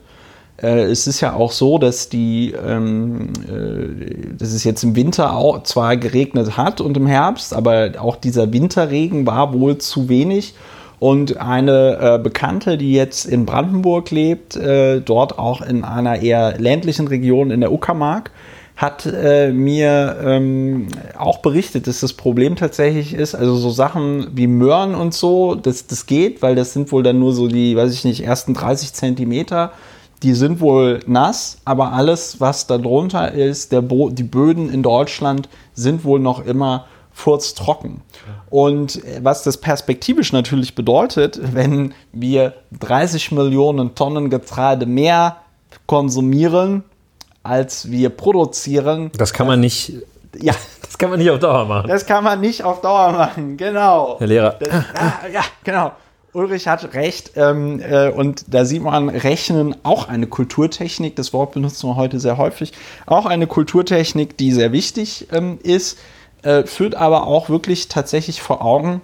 Äh, 0.61 0.83
es 0.83 1.07
ist 1.07 1.21
ja 1.21 1.33
auch 1.33 1.51
so, 1.51 1.77
dass, 1.77 2.09
die, 2.09 2.53
ähm, 2.53 3.33
äh, 3.47 4.35
dass 4.37 4.53
es 4.53 4.63
jetzt 4.63 4.83
im 4.83 4.95
Winter 4.95 5.35
auch 5.35 5.63
zwar 5.63 5.97
geregnet 5.97 6.57
hat 6.57 6.81
und 6.81 6.95
im 6.97 7.07
Herbst, 7.07 7.53
aber 7.53 7.93
auch 7.99 8.15
dieser 8.15 8.51
Winterregen 8.53 9.25
war 9.25 9.53
wohl 9.53 9.77
zu 9.77 10.09
wenig. 10.09 10.55
Und 10.97 11.37
eine 11.37 11.97
äh, 11.99 12.19
Bekannte, 12.23 12.77
die 12.77 12.93
jetzt 12.93 13.25
in 13.25 13.45
Brandenburg 13.45 14.11
lebt, 14.11 14.55
äh, 14.55 15.01
dort 15.01 15.37
auch 15.37 15.61
in 15.61 15.83
einer 15.83 16.21
eher 16.21 16.57
ländlichen 16.57 17.07
Region 17.07 17.51
in 17.51 17.59
der 17.59 17.73
Uckermark, 17.73 18.31
hat 18.77 19.05
äh, 19.05 19.51
mir 19.51 20.17
ähm, 20.23 20.87
auch 21.17 21.39
berichtet, 21.39 21.87
dass 21.87 22.01
das 22.01 22.13
Problem 22.13 22.55
tatsächlich 22.55 23.13
ist, 23.13 23.33
also 23.33 23.55
so 23.55 23.69
Sachen 23.69 24.27
wie 24.35 24.47
Möhren 24.47 24.95
und 24.95 25.13
so, 25.13 25.55
das, 25.55 25.87
das 25.87 26.07
geht, 26.07 26.41
weil 26.41 26.55
das 26.55 26.73
sind 26.73 26.91
wohl 26.91 27.03
dann 27.03 27.19
nur 27.19 27.33
so 27.33 27.47
die, 27.47 27.75
weiß 27.77 27.93
ich 27.93 28.03
nicht, 28.03 28.23
ersten 28.23 28.53
30 28.53 28.93
Zentimeter, 28.93 29.71
die 30.25 30.33
sind 30.33 30.59
wohl 30.59 31.01
nass, 31.05 31.59
aber 31.65 31.93
alles, 31.93 32.41
was 32.41 32.65
da 32.65 32.79
drunter 32.79 33.31
ist, 33.31 33.71
der 33.71 33.81
Bo 33.81 34.09
die 34.09 34.23
Böden 34.23 34.73
in 34.73 34.81
Deutschland 34.81 35.47
sind 35.75 36.03
wohl 36.03 36.19
noch 36.19 36.43
immer 36.43 36.87
furztrocken. 37.13 38.01
Und 38.49 39.03
was 39.21 39.43
das 39.43 39.57
perspektivisch 39.57 40.33
natürlich 40.33 40.73
bedeutet, 40.73 41.39
wenn 41.53 41.93
wir 42.11 42.53
30 42.79 43.33
Millionen 43.33 43.93
Tonnen 43.93 44.31
Getreide 44.31 44.87
mehr 44.87 45.37
konsumieren, 45.85 46.83
als 47.43 47.91
wir 47.91 48.09
produzieren. 48.09 49.11
Das 49.15 49.31
kann 49.31 49.45
man 49.45 49.59
nicht. 49.59 49.93
Ja, 50.41 50.53
das 50.81 50.97
kann 50.97 51.11
man 51.11 51.19
nicht 51.19 51.29
auf 51.29 51.37
Dauer 51.37 51.65
machen. 51.65 51.87
Das 51.87 52.07
kann 52.07 52.23
man 52.23 52.41
nicht 52.41 52.63
auf 52.63 52.81
Dauer 52.81 53.11
machen, 53.11 53.57
genau. 53.57 54.15
Herr 54.17 54.27
Lehrer. 54.27 54.55
Das, 54.59 54.69
ja, 54.69 55.19
ja, 55.31 55.41
genau. 55.63 55.91
Ulrich 56.35 56.67
hat 56.67 56.93
recht. 56.93 57.31
Ähm, 57.35 57.79
äh, 57.79 58.09
und 58.09 58.45
da 58.47 58.65
sieht 58.65 58.83
man, 58.83 59.09
Rechnen 59.09 59.75
auch 59.83 60.07
eine 60.07 60.27
Kulturtechnik. 60.27 61.15
Das 61.15 61.33
Wort 61.33 61.53
benutzen 61.53 61.89
wir 61.89 61.95
heute 61.95 62.19
sehr 62.19 62.37
häufig. 62.37 62.73
Auch 63.05 63.25
eine 63.25 63.47
Kulturtechnik, 63.47 64.37
die 64.37 64.51
sehr 64.51 64.71
wichtig 64.71 65.27
ähm, 65.31 65.59
ist, 65.63 65.97
äh, 66.43 66.63
führt 66.63 66.95
aber 66.95 67.25
auch 67.25 67.49
wirklich 67.49 67.87
tatsächlich 67.87 68.41
vor 68.41 68.63
Augen, 68.63 69.01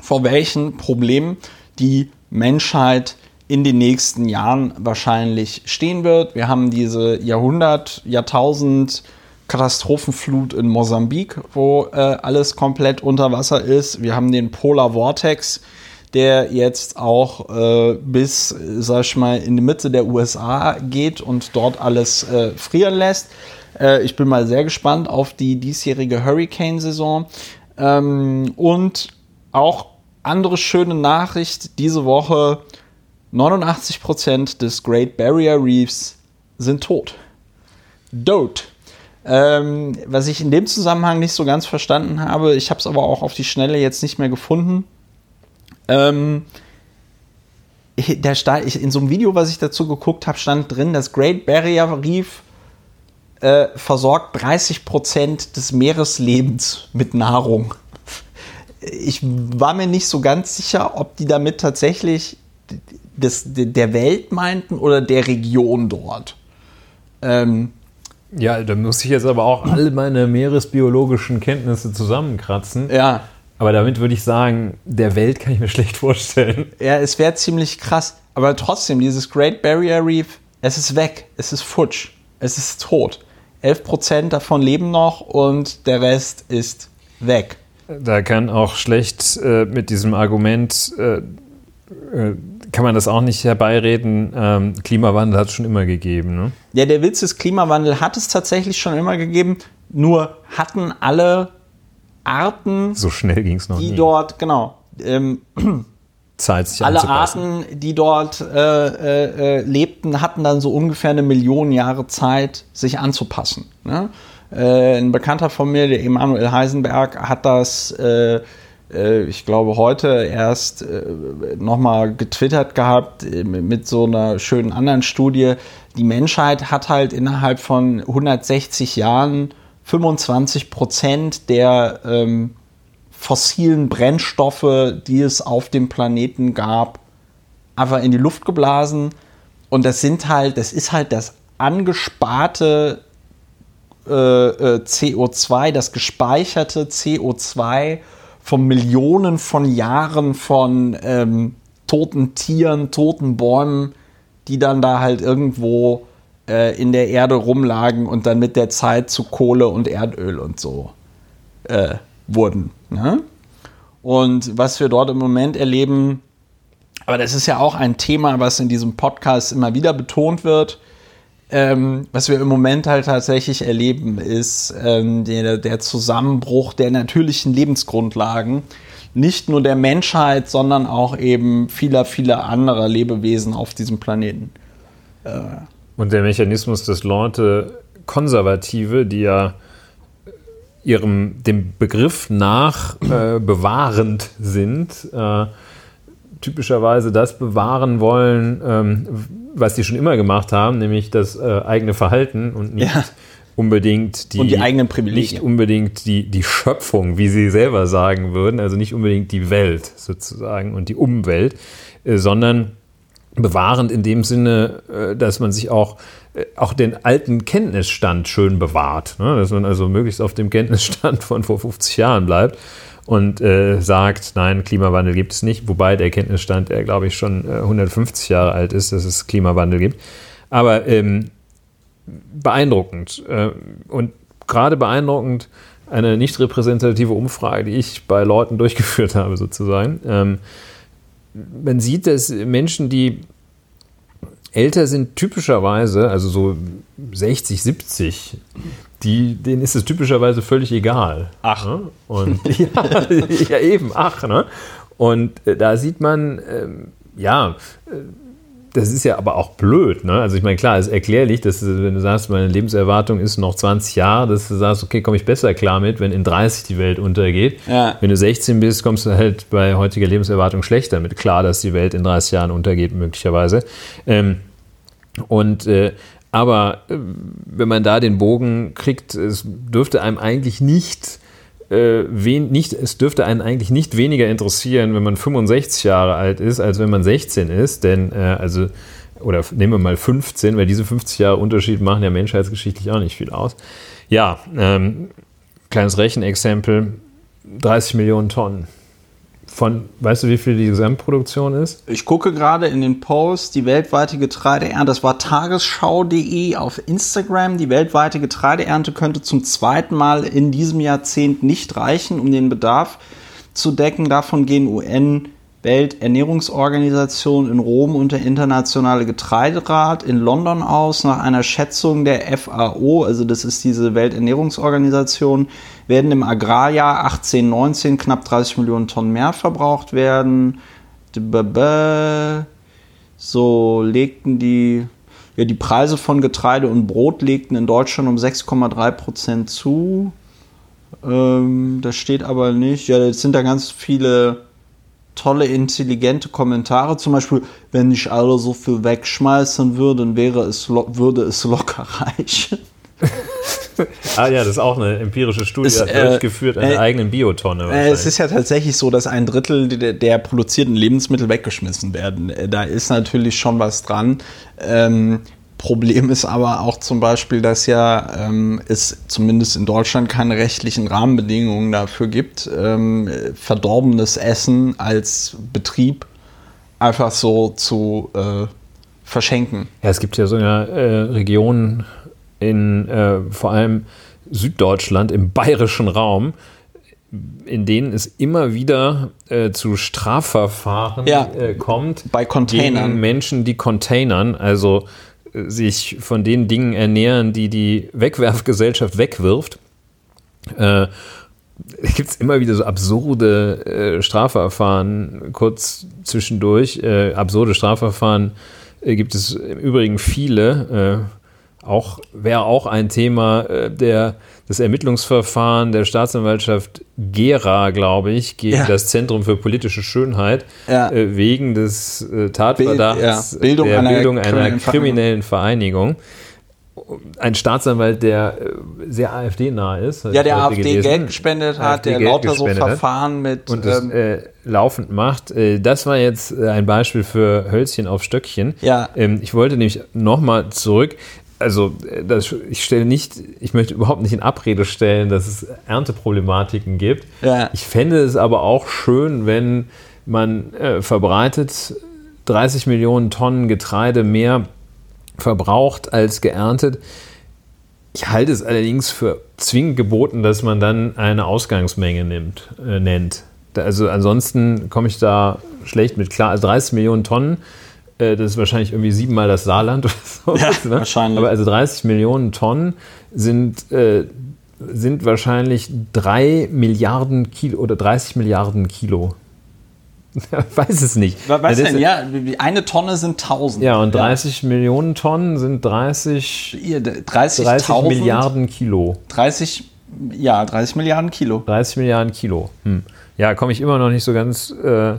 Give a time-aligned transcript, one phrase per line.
[0.00, 1.38] vor welchen Problemen
[1.78, 3.16] die Menschheit
[3.48, 6.34] in den nächsten Jahren wahrscheinlich stehen wird.
[6.34, 9.02] Wir haben diese Jahrhundert, Jahrtausend
[9.48, 14.02] Katastrophenflut in Mosambik, wo äh, alles komplett unter Wasser ist.
[14.02, 15.62] Wir haben den Polar Vortex,
[16.14, 21.50] der jetzt auch äh, bis, sag ich mal, in die Mitte der USA geht und
[21.54, 23.28] dort alles äh, frieren lässt.
[23.78, 27.26] Äh, ich bin mal sehr gespannt auf die diesjährige Hurricane-Saison.
[27.76, 29.08] Ähm, und
[29.52, 29.86] auch
[30.22, 32.60] andere schöne Nachricht diese Woche
[33.32, 36.18] 89% des Great Barrier Reefs
[36.58, 37.14] sind tot.
[38.12, 38.64] Dote.
[39.24, 43.02] Ähm, was ich in dem Zusammenhang nicht so ganz verstanden habe, ich habe es aber
[43.02, 44.84] auch auf die Schnelle jetzt nicht mehr gefunden.
[45.88, 46.44] Ähm,
[48.34, 51.46] stand, ich, in so einem Video, was ich dazu geguckt habe, stand drin, das Great
[51.46, 52.42] Barrier Reef
[53.40, 57.74] äh, versorgt 30% des Meereslebens mit Nahrung.
[58.80, 62.36] Ich war mir nicht so ganz sicher, ob die damit tatsächlich
[63.16, 66.36] des, der Welt meinten oder der Region dort.
[67.22, 67.72] Ähm,
[68.36, 72.90] ja, da muss ich jetzt aber auch alle meine meeresbiologischen Kenntnisse zusammenkratzen.
[72.90, 73.22] Ja.
[73.58, 76.72] Aber damit würde ich sagen, der Welt kann ich mir schlecht vorstellen.
[76.78, 78.16] Ja, es wäre ziemlich krass.
[78.34, 81.26] Aber trotzdem, dieses Great Barrier Reef, es ist weg.
[81.36, 82.10] Es ist futsch.
[82.40, 83.24] Es ist tot.
[83.62, 87.56] 11% davon leben noch und der Rest ist weg.
[87.88, 92.34] Da kann auch schlecht äh, mit diesem Argument äh, äh
[92.70, 94.32] kann man das auch nicht herbeireden.
[94.36, 96.36] Ähm, Klimawandel hat es schon immer gegeben.
[96.36, 96.52] Ne?
[96.74, 99.56] Ja, der Witz ist, Klimawandel hat es tatsächlich schon immer gegeben,
[99.88, 101.52] nur hatten alle
[102.28, 102.94] Arten.
[102.94, 103.96] So schnell ging es noch die nie.
[103.96, 104.76] dort, genau.
[105.02, 105.42] Ähm,
[106.36, 111.22] Zeit, sich alle Arten, die dort äh, äh, äh, lebten, hatten dann so ungefähr eine
[111.22, 113.66] Million Jahre Zeit, sich anzupassen.
[113.82, 114.10] Ne?
[114.52, 118.40] Äh, ein Bekannter von mir, der Emanuel Heisenberg, hat das äh,
[118.92, 121.04] äh, ich glaube, heute erst äh,
[121.58, 125.54] nochmal getwittert gehabt mit so einer schönen anderen Studie.
[125.96, 129.52] Die Menschheit hat halt innerhalb von 160 Jahren
[129.88, 132.54] 25 Prozent der ähm,
[133.10, 136.98] fossilen Brennstoffe, die es auf dem Planeten gab,
[137.74, 139.14] einfach in die Luft geblasen.
[139.70, 143.02] Und das sind halt, das ist halt das angesparte
[144.06, 148.00] äh, CO2, das gespeicherte CO2
[148.42, 151.54] von Millionen von Jahren von ähm,
[151.86, 153.94] toten Tieren, toten Bäumen,
[154.48, 156.07] die dann da halt irgendwo
[156.48, 160.58] äh, in der Erde rumlagen und dann mit der Zeit zu Kohle und Erdöl und
[160.58, 160.90] so
[161.64, 162.70] äh, wurden.
[162.90, 163.22] Ne?
[164.02, 166.22] Und was wir dort im Moment erleben,
[167.06, 170.78] aber das ist ja auch ein Thema, was in diesem Podcast immer wieder betont wird,
[171.50, 177.54] ähm, was wir im Moment halt tatsächlich erleben, ist ähm, der, der, Zusammenbruch der natürlichen
[177.54, 178.62] Lebensgrundlagen.
[179.14, 184.50] Nicht nur der Menschheit, sondern auch eben vieler, vieler anderer Lebewesen auf diesem Planeten.
[185.24, 185.30] Äh.
[185.98, 189.54] Und der Mechanismus, dass Leute Konservative, die ja
[190.84, 195.46] ihrem dem Begriff nach äh, bewahrend sind, äh,
[196.40, 199.08] typischerweise das bewahren wollen, ähm,
[199.56, 203.04] was sie schon immer gemacht haben, nämlich das äh, eigene Verhalten und nicht ja.
[203.56, 205.20] unbedingt die, und die eigenen Privilegien.
[205.20, 209.90] Nicht unbedingt die, die Schöpfung, wie sie selber sagen würden, also nicht unbedingt die Welt
[209.96, 211.56] sozusagen und die Umwelt,
[212.04, 212.77] äh, sondern
[213.42, 215.96] bewahrend in dem Sinne, äh, dass man sich auch,
[216.34, 219.16] äh, auch den alten Kenntnisstand schön bewahrt.
[219.18, 219.36] Ne?
[219.36, 222.58] Dass man also möglichst auf dem Kenntnisstand von vor 50 Jahren bleibt
[223.06, 227.48] und äh, sagt, nein, Klimawandel gibt es nicht, wobei der Kenntnisstand, der glaube ich schon
[227.48, 230.00] äh, 150 Jahre alt ist, dass es Klimawandel gibt.
[230.50, 231.30] Aber ähm,
[232.06, 233.50] beeindruckend äh,
[233.88, 234.12] und
[234.46, 235.48] gerade beeindruckend
[235.90, 240.00] eine nicht repräsentative Umfrage, die ich bei Leuten durchgeführt habe sozusagen.
[240.06, 240.38] Ähm,
[241.64, 243.20] man sieht, dass Menschen, die
[244.52, 246.56] älter sind, typischerweise, also so
[247.12, 248.38] 60, 70,
[249.02, 251.30] die, denen ist es typischerweise völlig egal.
[251.42, 251.64] Ach.
[251.64, 251.88] Ne?
[252.08, 253.06] Und, ja,
[253.48, 254.22] ja, eben, ach.
[254.26, 254.46] Ne?
[254.96, 257.94] Und äh, da sieht man, ähm, ja, äh,
[258.72, 260.04] das ist ja aber auch blöd.
[260.04, 260.12] Ne?
[260.12, 263.54] Also ich meine, klar, es ist erklärlich, dass wenn du sagst, meine Lebenserwartung ist noch
[263.54, 266.78] 20 Jahre, dass du sagst, okay, komme ich besser klar mit, wenn in 30 die
[266.78, 267.60] Welt untergeht.
[267.66, 267.96] Ja.
[268.00, 271.72] Wenn du 16 bist, kommst du halt bei heutiger Lebenserwartung schlechter mit klar, dass die
[271.72, 273.64] Welt in 30 Jahren untergeht, möglicherweise.
[274.06, 274.40] Ähm,
[275.28, 275.92] und äh,
[276.30, 276.96] aber äh,
[277.46, 281.20] wenn man da den Bogen kriegt, es dürfte einem eigentlich nicht
[281.70, 286.40] äh, wen, nicht, es dürfte einen eigentlich nicht weniger interessieren, wenn man 65 Jahre alt
[286.40, 287.84] ist, als wenn man 16 ist.
[287.84, 288.68] Denn, äh, also,
[289.20, 293.16] oder nehmen wir mal 15, weil diese 50 Jahre Unterschied machen ja menschheitsgeschichtlich auch nicht
[293.16, 293.56] viel aus.
[294.08, 295.10] Ja, ähm,
[295.70, 296.94] kleines Rechenexempel:
[297.58, 298.66] 30 Millionen Tonnen.
[299.58, 301.82] Von, weißt du, wie viel die Gesamtproduktion ist?
[301.88, 307.58] Ich gucke gerade in den Post, die weltweite Getreideernte, das war tagesschau.de auf Instagram.
[307.58, 313.00] Die weltweite Getreideernte könnte zum zweiten Mal in diesem Jahrzehnt nicht reichen, um den Bedarf
[313.52, 314.08] zu decken.
[314.08, 315.30] Davon gehen UN,
[315.62, 321.02] Welternährungsorganisation in Rom und der Internationale Getreiderat in London aus.
[321.02, 325.48] Nach einer Schätzung der FAO, also das ist diese Welternährungsorganisation,
[325.88, 330.60] werden im Agrarjahr 18, 19 knapp 30 Millionen Tonnen mehr verbraucht werden.
[333.16, 334.86] So legten die,
[335.36, 340.12] ja, die Preise von Getreide und Brot legten in Deutschland um 6,3 Prozent zu.
[341.02, 342.86] Ähm, das steht aber nicht.
[342.86, 344.47] Ja, jetzt sind da ganz viele
[345.18, 346.96] tolle, intelligente Kommentare.
[346.96, 351.82] Zum Beispiel, wenn ich alle so viel wegschmeißen würde, dann wäre es, würde es locker
[352.00, 352.58] reichen.
[354.16, 357.10] ah ja, das ist auch eine empirische Studie, Es, hat äh, durchgeführt, eine äh, eigenen
[357.10, 357.70] Biotonne.
[357.70, 362.30] Äh, es ist ja tatsächlich so, dass ein Drittel der, der produzierten Lebensmittel weggeschmissen werden.
[362.30, 364.18] Äh, Da ist natürlich schon was dran.
[364.60, 365.20] Ähm,
[365.58, 370.86] Problem ist aber auch zum Beispiel, dass ja ähm, es zumindest in Deutschland keine rechtlichen
[370.86, 376.06] Rahmenbedingungen dafür gibt, ähm, verdorbenes Essen als Betrieb
[376.78, 378.46] einfach so zu äh,
[379.04, 379.66] verschenken.
[379.82, 381.84] Ja, es gibt ja sogar äh, Regionen
[382.38, 383.86] in äh, vor allem
[384.30, 386.34] Süddeutschland, im bayerischen Raum,
[387.46, 391.26] in denen es immer wieder äh, zu Strafverfahren Ja.
[391.36, 392.04] äh, kommt.
[392.12, 392.88] Bei Containern.
[392.90, 394.86] Gegen Menschen, die Containern, also
[395.32, 399.58] sich von den Dingen ernähren, die die Wegwerfgesellschaft wegwirft.
[400.56, 400.86] Äh,
[401.96, 403.66] gibt es immer wieder so absurde
[403.98, 406.80] äh, Strafverfahren kurz zwischendurch.
[406.82, 408.32] Äh, absurde Strafverfahren
[408.80, 411.06] äh, gibt es im Übrigen viele.
[411.62, 414.16] Äh, auch wäre auch ein Thema äh, der
[414.48, 418.66] das Ermittlungsverfahren der Staatsanwaltschaft Gera, glaube ich, gegen Ja.
[418.66, 420.90] das Zentrum für politische Schönheit Ja.
[420.90, 425.96] äh, wegen des äh, Tatverdachts ja, Bildung der einer Bildung einer kriminellen kriminellen Vereinigung.
[427.18, 428.50] Ein Staatsanwalt, der äh,
[428.88, 430.04] sehr AfD-nah ist.
[430.06, 430.82] Ja, der AfD gelesen.
[430.82, 433.50] Geld gespendet hat, AfD der Geld lauter so Verfahren mit.
[433.50, 435.30] und das ähm, äh, laufend macht.
[435.32, 438.54] Äh, das war jetzt äh, ein Beispiel für Hölzchen auf Stöckchen.
[438.62, 438.88] Ja.
[438.96, 440.96] Ähm, ich wollte nämlich nochmal zurück.
[441.38, 445.46] Also, äh, das, ich stelle nicht, ich möchte überhaupt nicht in Abrede stellen, dass es
[445.66, 447.06] Ernteproblematiken gibt.
[447.22, 447.50] Ja.
[447.52, 449.68] Ich fände es aber auch schön, wenn
[450.06, 451.74] man äh, verbreitet
[452.24, 454.44] 30 Millionen Tonnen Getreide mehr
[455.18, 456.78] verbraucht als geerntet.
[457.94, 463.24] Ich halte es allerdings für zwingend geboten, dass man dann eine Ausgangsmenge nimmt, äh, nennt.
[463.56, 466.30] Also ansonsten komme ich da schlecht mit klar.
[466.30, 467.38] Also 30 Millionen Tonnen,
[467.98, 470.36] äh, das ist wahrscheinlich irgendwie siebenmal das Saarland oder so.
[470.36, 470.70] Ja, ne?
[470.70, 471.18] wahrscheinlich.
[471.18, 472.74] Aber also 30 Millionen Tonnen
[473.12, 474.04] sind, äh,
[474.58, 479.14] sind wahrscheinlich 3 Milliarden Kilo oder 30 Milliarden Kilo.
[480.54, 481.28] Weiß es nicht.
[481.28, 481.78] was das denn?
[481.78, 482.02] Ja,
[482.38, 483.62] eine Tonne sind 1000.
[483.62, 488.96] Ja, und 30 Millionen Tonnen sind 30, Ihr, 30, 30 Milliarden Kilo.
[489.08, 489.64] 30,
[490.12, 491.42] ja, 30 Milliarden Kilo.
[491.46, 492.50] 30 Milliarden Kilo.
[492.64, 492.82] Hm.
[493.16, 494.94] Ja, komme ich immer noch nicht so ganz äh,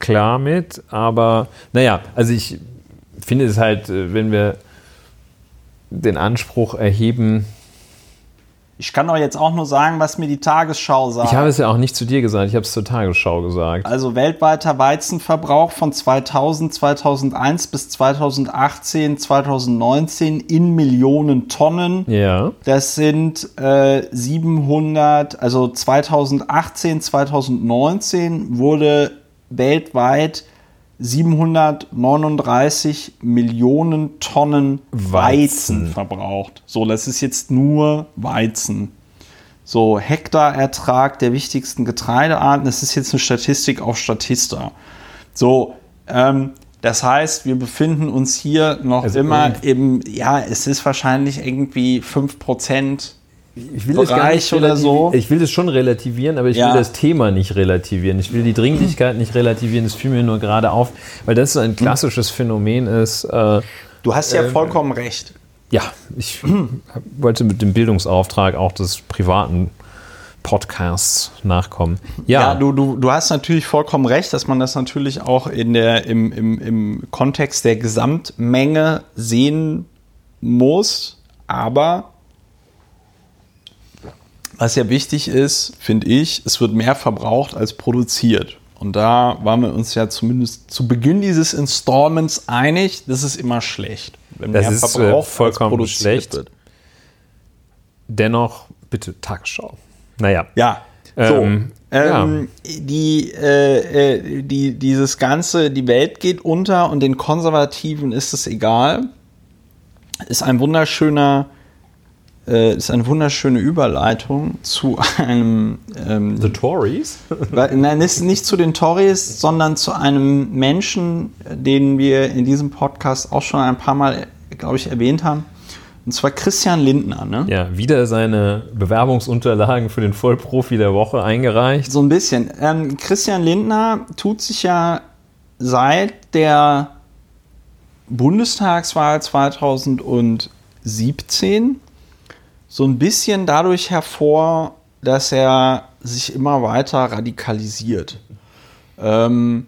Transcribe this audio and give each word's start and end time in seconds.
klar 0.00 0.38
mit, 0.40 0.82
aber 0.88 1.46
naja, 1.72 2.00
also 2.16 2.32
ich 2.32 2.58
finde 3.24 3.44
es 3.44 3.58
halt, 3.58 3.88
äh, 3.88 4.12
wenn 4.12 4.32
wir 4.32 4.56
den 5.90 6.16
Anspruch 6.16 6.74
erheben, 6.74 7.44
Ich 8.78 8.94
kann 8.94 9.08
doch 9.08 9.16
jetzt 9.18 9.36
auch 9.36 9.52
nur 9.52 9.66
sagen, 9.66 10.00
was 10.00 10.16
mir 10.16 10.26
die 10.26 10.40
Tagesschau 10.40 11.10
sagt. 11.10 11.30
Ich 11.30 11.36
habe 11.36 11.48
es 11.48 11.58
ja 11.58 11.68
auch 11.68 11.76
nicht 11.76 11.94
zu 11.94 12.06
dir 12.06 12.22
gesagt, 12.22 12.48
ich 12.48 12.54
habe 12.54 12.64
es 12.64 12.72
zur 12.72 12.82
Tagesschau 12.82 13.42
gesagt. 13.42 13.84
Also 13.84 14.14
weltweiter 14.14 14.78
Weizenverbrauch 14.78 15.70
von 15.70 15.92
2000, 15.92 16.72
2001 16.72 17.66
bis 17.66 17.90
2018, 17.90 19.18
2019 19.18 20.40
in 20.40 20.74
Millionen 20.74 21.48
Tonnen. 21.50 22.06
Ja. 22.10 22.52
Das 22.64 22.94
sind 22.94 23.50
äh, 23.60 24.04
700, 24.12 25.42
also 25.42 25.68
2018, 25.68 27.02
2019 27.02 28.56
wurde 28.56 29.10
weltweit 29.50 30.44
739 30.98 33.14
Millionen 33.22 34.18
Tonnen 34.20 34.80
Weizen, 34.92 35.82
Weizen. 35.82 35.86
verbraucht. 35.88 36.62
So, 36.66 36.84
das 36.84 37.08
ist 37.08 37.20
jetzt 37.20 37.50
nur 37.50 38.06
Weizen. 38.16 38.92
So, 39.64 39.98
Hektarertrag 39.98 41.18
der 41.18 41.32
wichtigsten 41.32 41.84
Getreidearten, 41.84 42.64
das 42.64 42.82
ist 42.82 42.94
jetzt 42.94 43.12
eine 43.12 43.20
Statistik 43.20 43.80
auf 43.80 43.98
Statista. 43.98 44.72
So, 45.32 45.74
ähm, 46.06 46.52
das 46.80 47.02
heißt, 47.02 47.46
wir 47.46 47.56
befinden 47.56 48.08
uns 48.08 48.36
hier 48.36 48.80
noch 48.82 49.04
Also 49.04 49.20
immer 49.20 49.52
im, 49.62 50.00
ja, 50.06 50.40
es 50.40 50.66
ist 50.66 50.84
wahrscheinlich 50.84 51.46
irgendwie 51.46 52.00
5%. 52.00 53.12
Ich 53.56 53.86
will 53.88 53.96
Bereich 53.96 54.52
oder 54.54 54.76
so. 54.76 55.10
Ich 55.12 55.28
will 55.28 55.38
das 55.40 55.50
schon 55.50 55.68
relativieren, 55.68 56.38
aber 56.38 56.48
ich 56.48 56.56
Ja. 56.56 56.68
will 56.68 56.78
das 56.78 56.92
Thema 56.92 57.30
nicht 57.30 57.56
relativieren. 57.56 58.18
Ich 58.20 58.32
will 58.32 58.42
die 58.44 58.52
Dringlichkeit 58.54 59.16
nicht 59.18 59.34
relativieren. 59.34 59.84
Das 59.84 59.94
fiel 59.94 60.10
mir 60.10 60.22
nur 60.22 60.38
gerade 60.38 60.70
auf, 60.70 60.90
weil 61.26 61.34
das 61.34 61.56
ein 61.56 61.74
klassisches 61.76 62.30
Phänomen 62.30 62.86
ist. 62.86 63.24
Äh, 63.24 63.60
Du 64.02 64.14
hast 64.14 64.32
ja 64.32 64.44
vollkommen 64.48 64.92
recht. 64.92 65.34
ja, 65.70 65.82
ich 66.16 66.40
wollte 67.18 67.44
mit 67.44 67.60
dem 67.60 67.72
Bildungsauftrag 67.74 68.54
auch 68.54 68.72
des 68.72 69.00
privaten 69.02 69.70
Podcasts 70.42 71.32
nachkommen. 71.42 71.98
Ja, 72.26 72.40
Ja, 72.40 72.54
du, 72.54 72.72
du, 72.72 72.96
du 72.96 73.10
hast 73.10 73.30
natürlich 73.30 73.66
vollkommen 73.66 74.06
recht, 74.06 74.32
dass 74.32 74.46
man 74.46 74.58
das 74.58 74.74
natürlich 74.74 75.20
auch 75.20 75.46
in 75.46 75.74
der, 75.74 76.06
im, 76.06 76.32
im, 76.32 76.58
im 76.58 77.02
Kontext 77.10 77.64
der 77.64 77.76
Gesamtmenge 77.76 79.02
sehen 79.16 79.84
muss. 80.40 81.18
Aber 81.46 82.09
was 84.60 84.74
ja 84.74 84.90
wichtig 84.90 85.26
ist, 85.26 85.72
finde 85.80 86.06
ich, 86.08 86.42
es 86.44 86.60
wird 86.60 86.74
mehr 86.74 86.94
verbraucht 86.94 87.54
als 87.56 87.72
produziert. 87.72 88.58
Und 88.78 88.94
da 88.94 89.38
waren 89.42 89.62
wir 89.62 89.72
uns 89.74 89.94
ja 89.94 90.10
zumindest 90.10 90.70
zu 90.70 90.86
Beginn 90.86 91.22
dieses 91.22 91.54
Installments 91.54 92.46
einig, 92.46 93.04
das 93.06 93.22
ist 93.22 93.36
immer 93.36 93.62
schlecht. 93.62 94.18
Wenn 94.32 94.52
Das 94.52 94.66
mehr 94.66 94.72
ist, 94.76 94.84
äh, 94.84 94.88
verbraucht 94.88 95.26
als 95.26 95.34
vollkommen 95.34 95.70
produziert 95.70 96.00
schlecht. 96.00 96.34
wird. 96.34 96.50
dennoch 98.08 98.66
bitte 98.90 99.18
Tagesschau. 99.20 99.78
Naja, 100.18 100.46
Ja. 100.54 100.82
So, 101.16 101.42
Ähm, 101.42 101.72
ähm, 101.90 102.48
die, 102.64 103.32
äh, 103.32 104.18
äh, 104.18 104.42
die, 104.42 104.78
dieses 104.78 105.16
Ganze, 105.16 105.70
die 105.70 105.86
Welt 105.86 106.20
geht 106.20 106.42
unter 106.42 106.90
und 106.90 107.00
den 107.00 107.16
Konservativen 107.16 108.12
ist 108.12 108.32
es 108.34 108.46
egal. 108.46 109.04
Ist 110.28 110.42
ein 110.42 110.60
wunderschöner, 110.60 111.46
äh, 112.50 112.74
ist 112.74 112.90
eine 112.90 113.06
wunderschöne 113.06 113.60
Überleitung 113.60 114.58
zu 114.62 114.98
einem, 115.18 115.78
ähm, 116.06 116.36
The 116.40 116.50
Tories? 116.50 117.18
weil- 117.50 117.76
nein, 117.76 117.98
nicht, 117.98 118.44
zu 118.44 118.56
den 118.56 118.74
Tories, 118.74 119.40
sondern 119.40 119.76
zu 119.76 119.92
einem 119.92 120.50
Menschen, 120.52 121.32
den 121.48 121.98
wir 121.98 122.30
in 122.30 122.44
diesem 122.44 122.70
Podcast 122.70 123.32
auch 123.32 123.42
schon 123.42 123.60
ein 123.60 123.78
paar 123.78 123.94
Mal, 123.94 124.26
glaube 124.58 124.76
ich, 124.76 124.90
erwähnt 124.90 125.22
haben. 125.22 125.44
Und 126.06 126.12
zwar 126.12 126.30
Christian 126.32 126.80
Lindner. 126.80 127.24
Ne? 127.24 127.46
Ja, 127.48 127.76
wieder 127.76 128.06
seine 128.06 128.64
Bewerbungsunterlagen 128.74 129.90
für 129.90 130.00
den 130.00 130.12
Vollprofi 130.12 130.76
der 130.76 130.92
Woche 130.92 131.22
eingereicht. 131.22 131.92
So 131.92 132.02
ein 132.02 132.08
bisschen. 132.08 132.50
Ähm, 132.60 132.96
Christian 132.96 133.44
Lindner 133.44 134.06
tut 134.16 134.40
sich 134.40 134.62
ja 134.62 135.02
seit 135.58 136.34
der 136.34 136.92
Bundestagswahl 138.08 139.22
2017 139.22 141.76
so 142.72 142.84
ein 142.84 142.98
bisschen 142.98 143.46
dadurch 143.46 143.90
hervor, 143.90 144.76
dass 145.02 145.32
er 145.32 145.88
sich 146.00 146.32
immer 146.32 146.62
weiter 146.62 146.98
radikalisiert. 146.98 148.18
Ähm, 148.96 149.66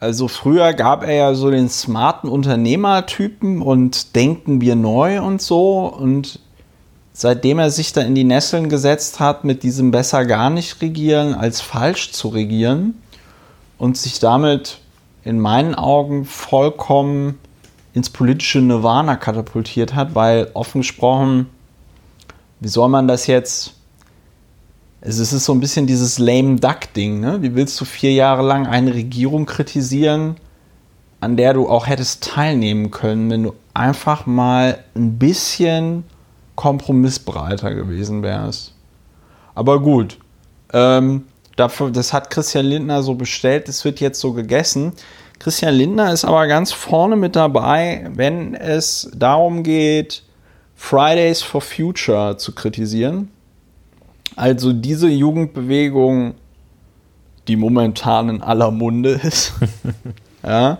also 0.00 0.28
früher 0.28 0.72
gab 0.72 1.04
er 1.04 1.12
ja 1.12 1.34
so 1.34 1.50
den 1.50 1.68
smarten 1.68 2.30
Unternehmertypen 2.30 3.60
und 3.60 4.16
denken 4.16 4.62
wir 4.62 4.76
neu 4.76 5.20
und 5.20 5.42
so. 5.42 5.86
Und 5.86 6.40
seitdem 7.12 7.58
er 7.58 7.70
sich 7.70 7.92
da 7.92 8.00
in 8.00 8.14
die 8.14 8.24
Nesseln 8.24 8.70
gesetzt 8.70 9.20
hat, 9.20 9.44
mit 9.44 9.62
diesem 9.62 9.90
besser 9.90 10.24
gar 10.24 10.48
nicht 10.48 10.80
regieren 10.80 11.34
als 11.34 11.60
falsch 11.60 12.12
zu 12.12 12.28
regieren 12.28 12.94
und 13.76 13.98
sich 13.98 14.20
damit 14.20 14.78
in 15.22 15.38
meinen 15.38 15.74
Augen 15.74 16.24
vollkommen 16.24 17.38
ins 17.92 18.08
politische 18.08 18.62
Nirvana 18.62 19.16
katapultiert 19.16 19.94
hat, 19.94 20.14
weil 20.14 20.50
offen 20.54 20.80
gesprochen, 20.80 21.46
wie 22.62 22.68
soll 22.68 22.88
man 22.88 23.08
das 23.08 23.26
jetzt? 23.26 23.74
Es 25.00 25.18
ist 25.18 25.32
so 25.44 25.52
ein 25.52 25.58
bisschen 25.58 25.88
dieses 25.88 26.20
lame 26.20 26.60
duck 26.60 26.92
Ding, 26.94 27.18
ne? 27.18 27.42
Wie 27.42 27.56
willst 27.56 27.80
du 27.80 27.84
vier 27.84 28.12
Jahre 28.12 28.42
lang 28.42 28.68
eine 28.68 28.94
Regierung 28.94 29.46
kritisieren, 29.46 30.36
an 31.20 31.36
der 31.36 31.54
du 31.54 31.68
auch 31.68 31.88
hättest 31.88 32.22
teilnehmen 32.22 32.92
können, 32.92 33.28
wenn 33.30 33.42
du 33.42 33.54
einfach 33.74 34.26
mal 34.26 34.78
ein 34.94 35.18
bisschen 35.18 36.04
kompromissbereiter 36.54 37.74
gewesen 37.74 38.22
wärst? 38.22 38.74
Aber 39.56 39.80
gut, 39.80 40.18
ähm, 40.72 41.24
dafür, 41.56 41.90
das 41.90 42.12
hat 42.12 42.30
Christian 42.30 42.66
Lindner 42.66 43.02
so 43.02 43.16
bestellt, 43.16 43.68
es 43.68 43.84
wird 43.84 43.98
jetzt 43.98 44.20
so 44.20 44.32
gegessen. 44.34 44.92
Christian 45.40 45.74
Lindner 45.74 46.12
ist 46.12 46.24
aber 46.24 46.46
ganz 46.46 46.70
vorne 46.70 47.16
mit 47.16 47.34
dabei, 47.34 48.08
wenn 48.14 48.54
es 48.54 49.10
darum 49.16 49.64
geht, 49.64 50.22
Fridays 50.82 51.42
for 51.42 51.60
Future 51.60 52.36
zu 52.38 52.52
kritisieren. 52.56 53.30
Also 54.34 54.72
diese 54.72 55.08
Jugendbewegung, 55.08 56.34
die 57.46 57.54
momentan 57.54 58.28
in 58.28 58.42
aller 58.42 58.72
Munde 58.72 59.10
ist, 59.22 59.52
ja, 60.42 60.78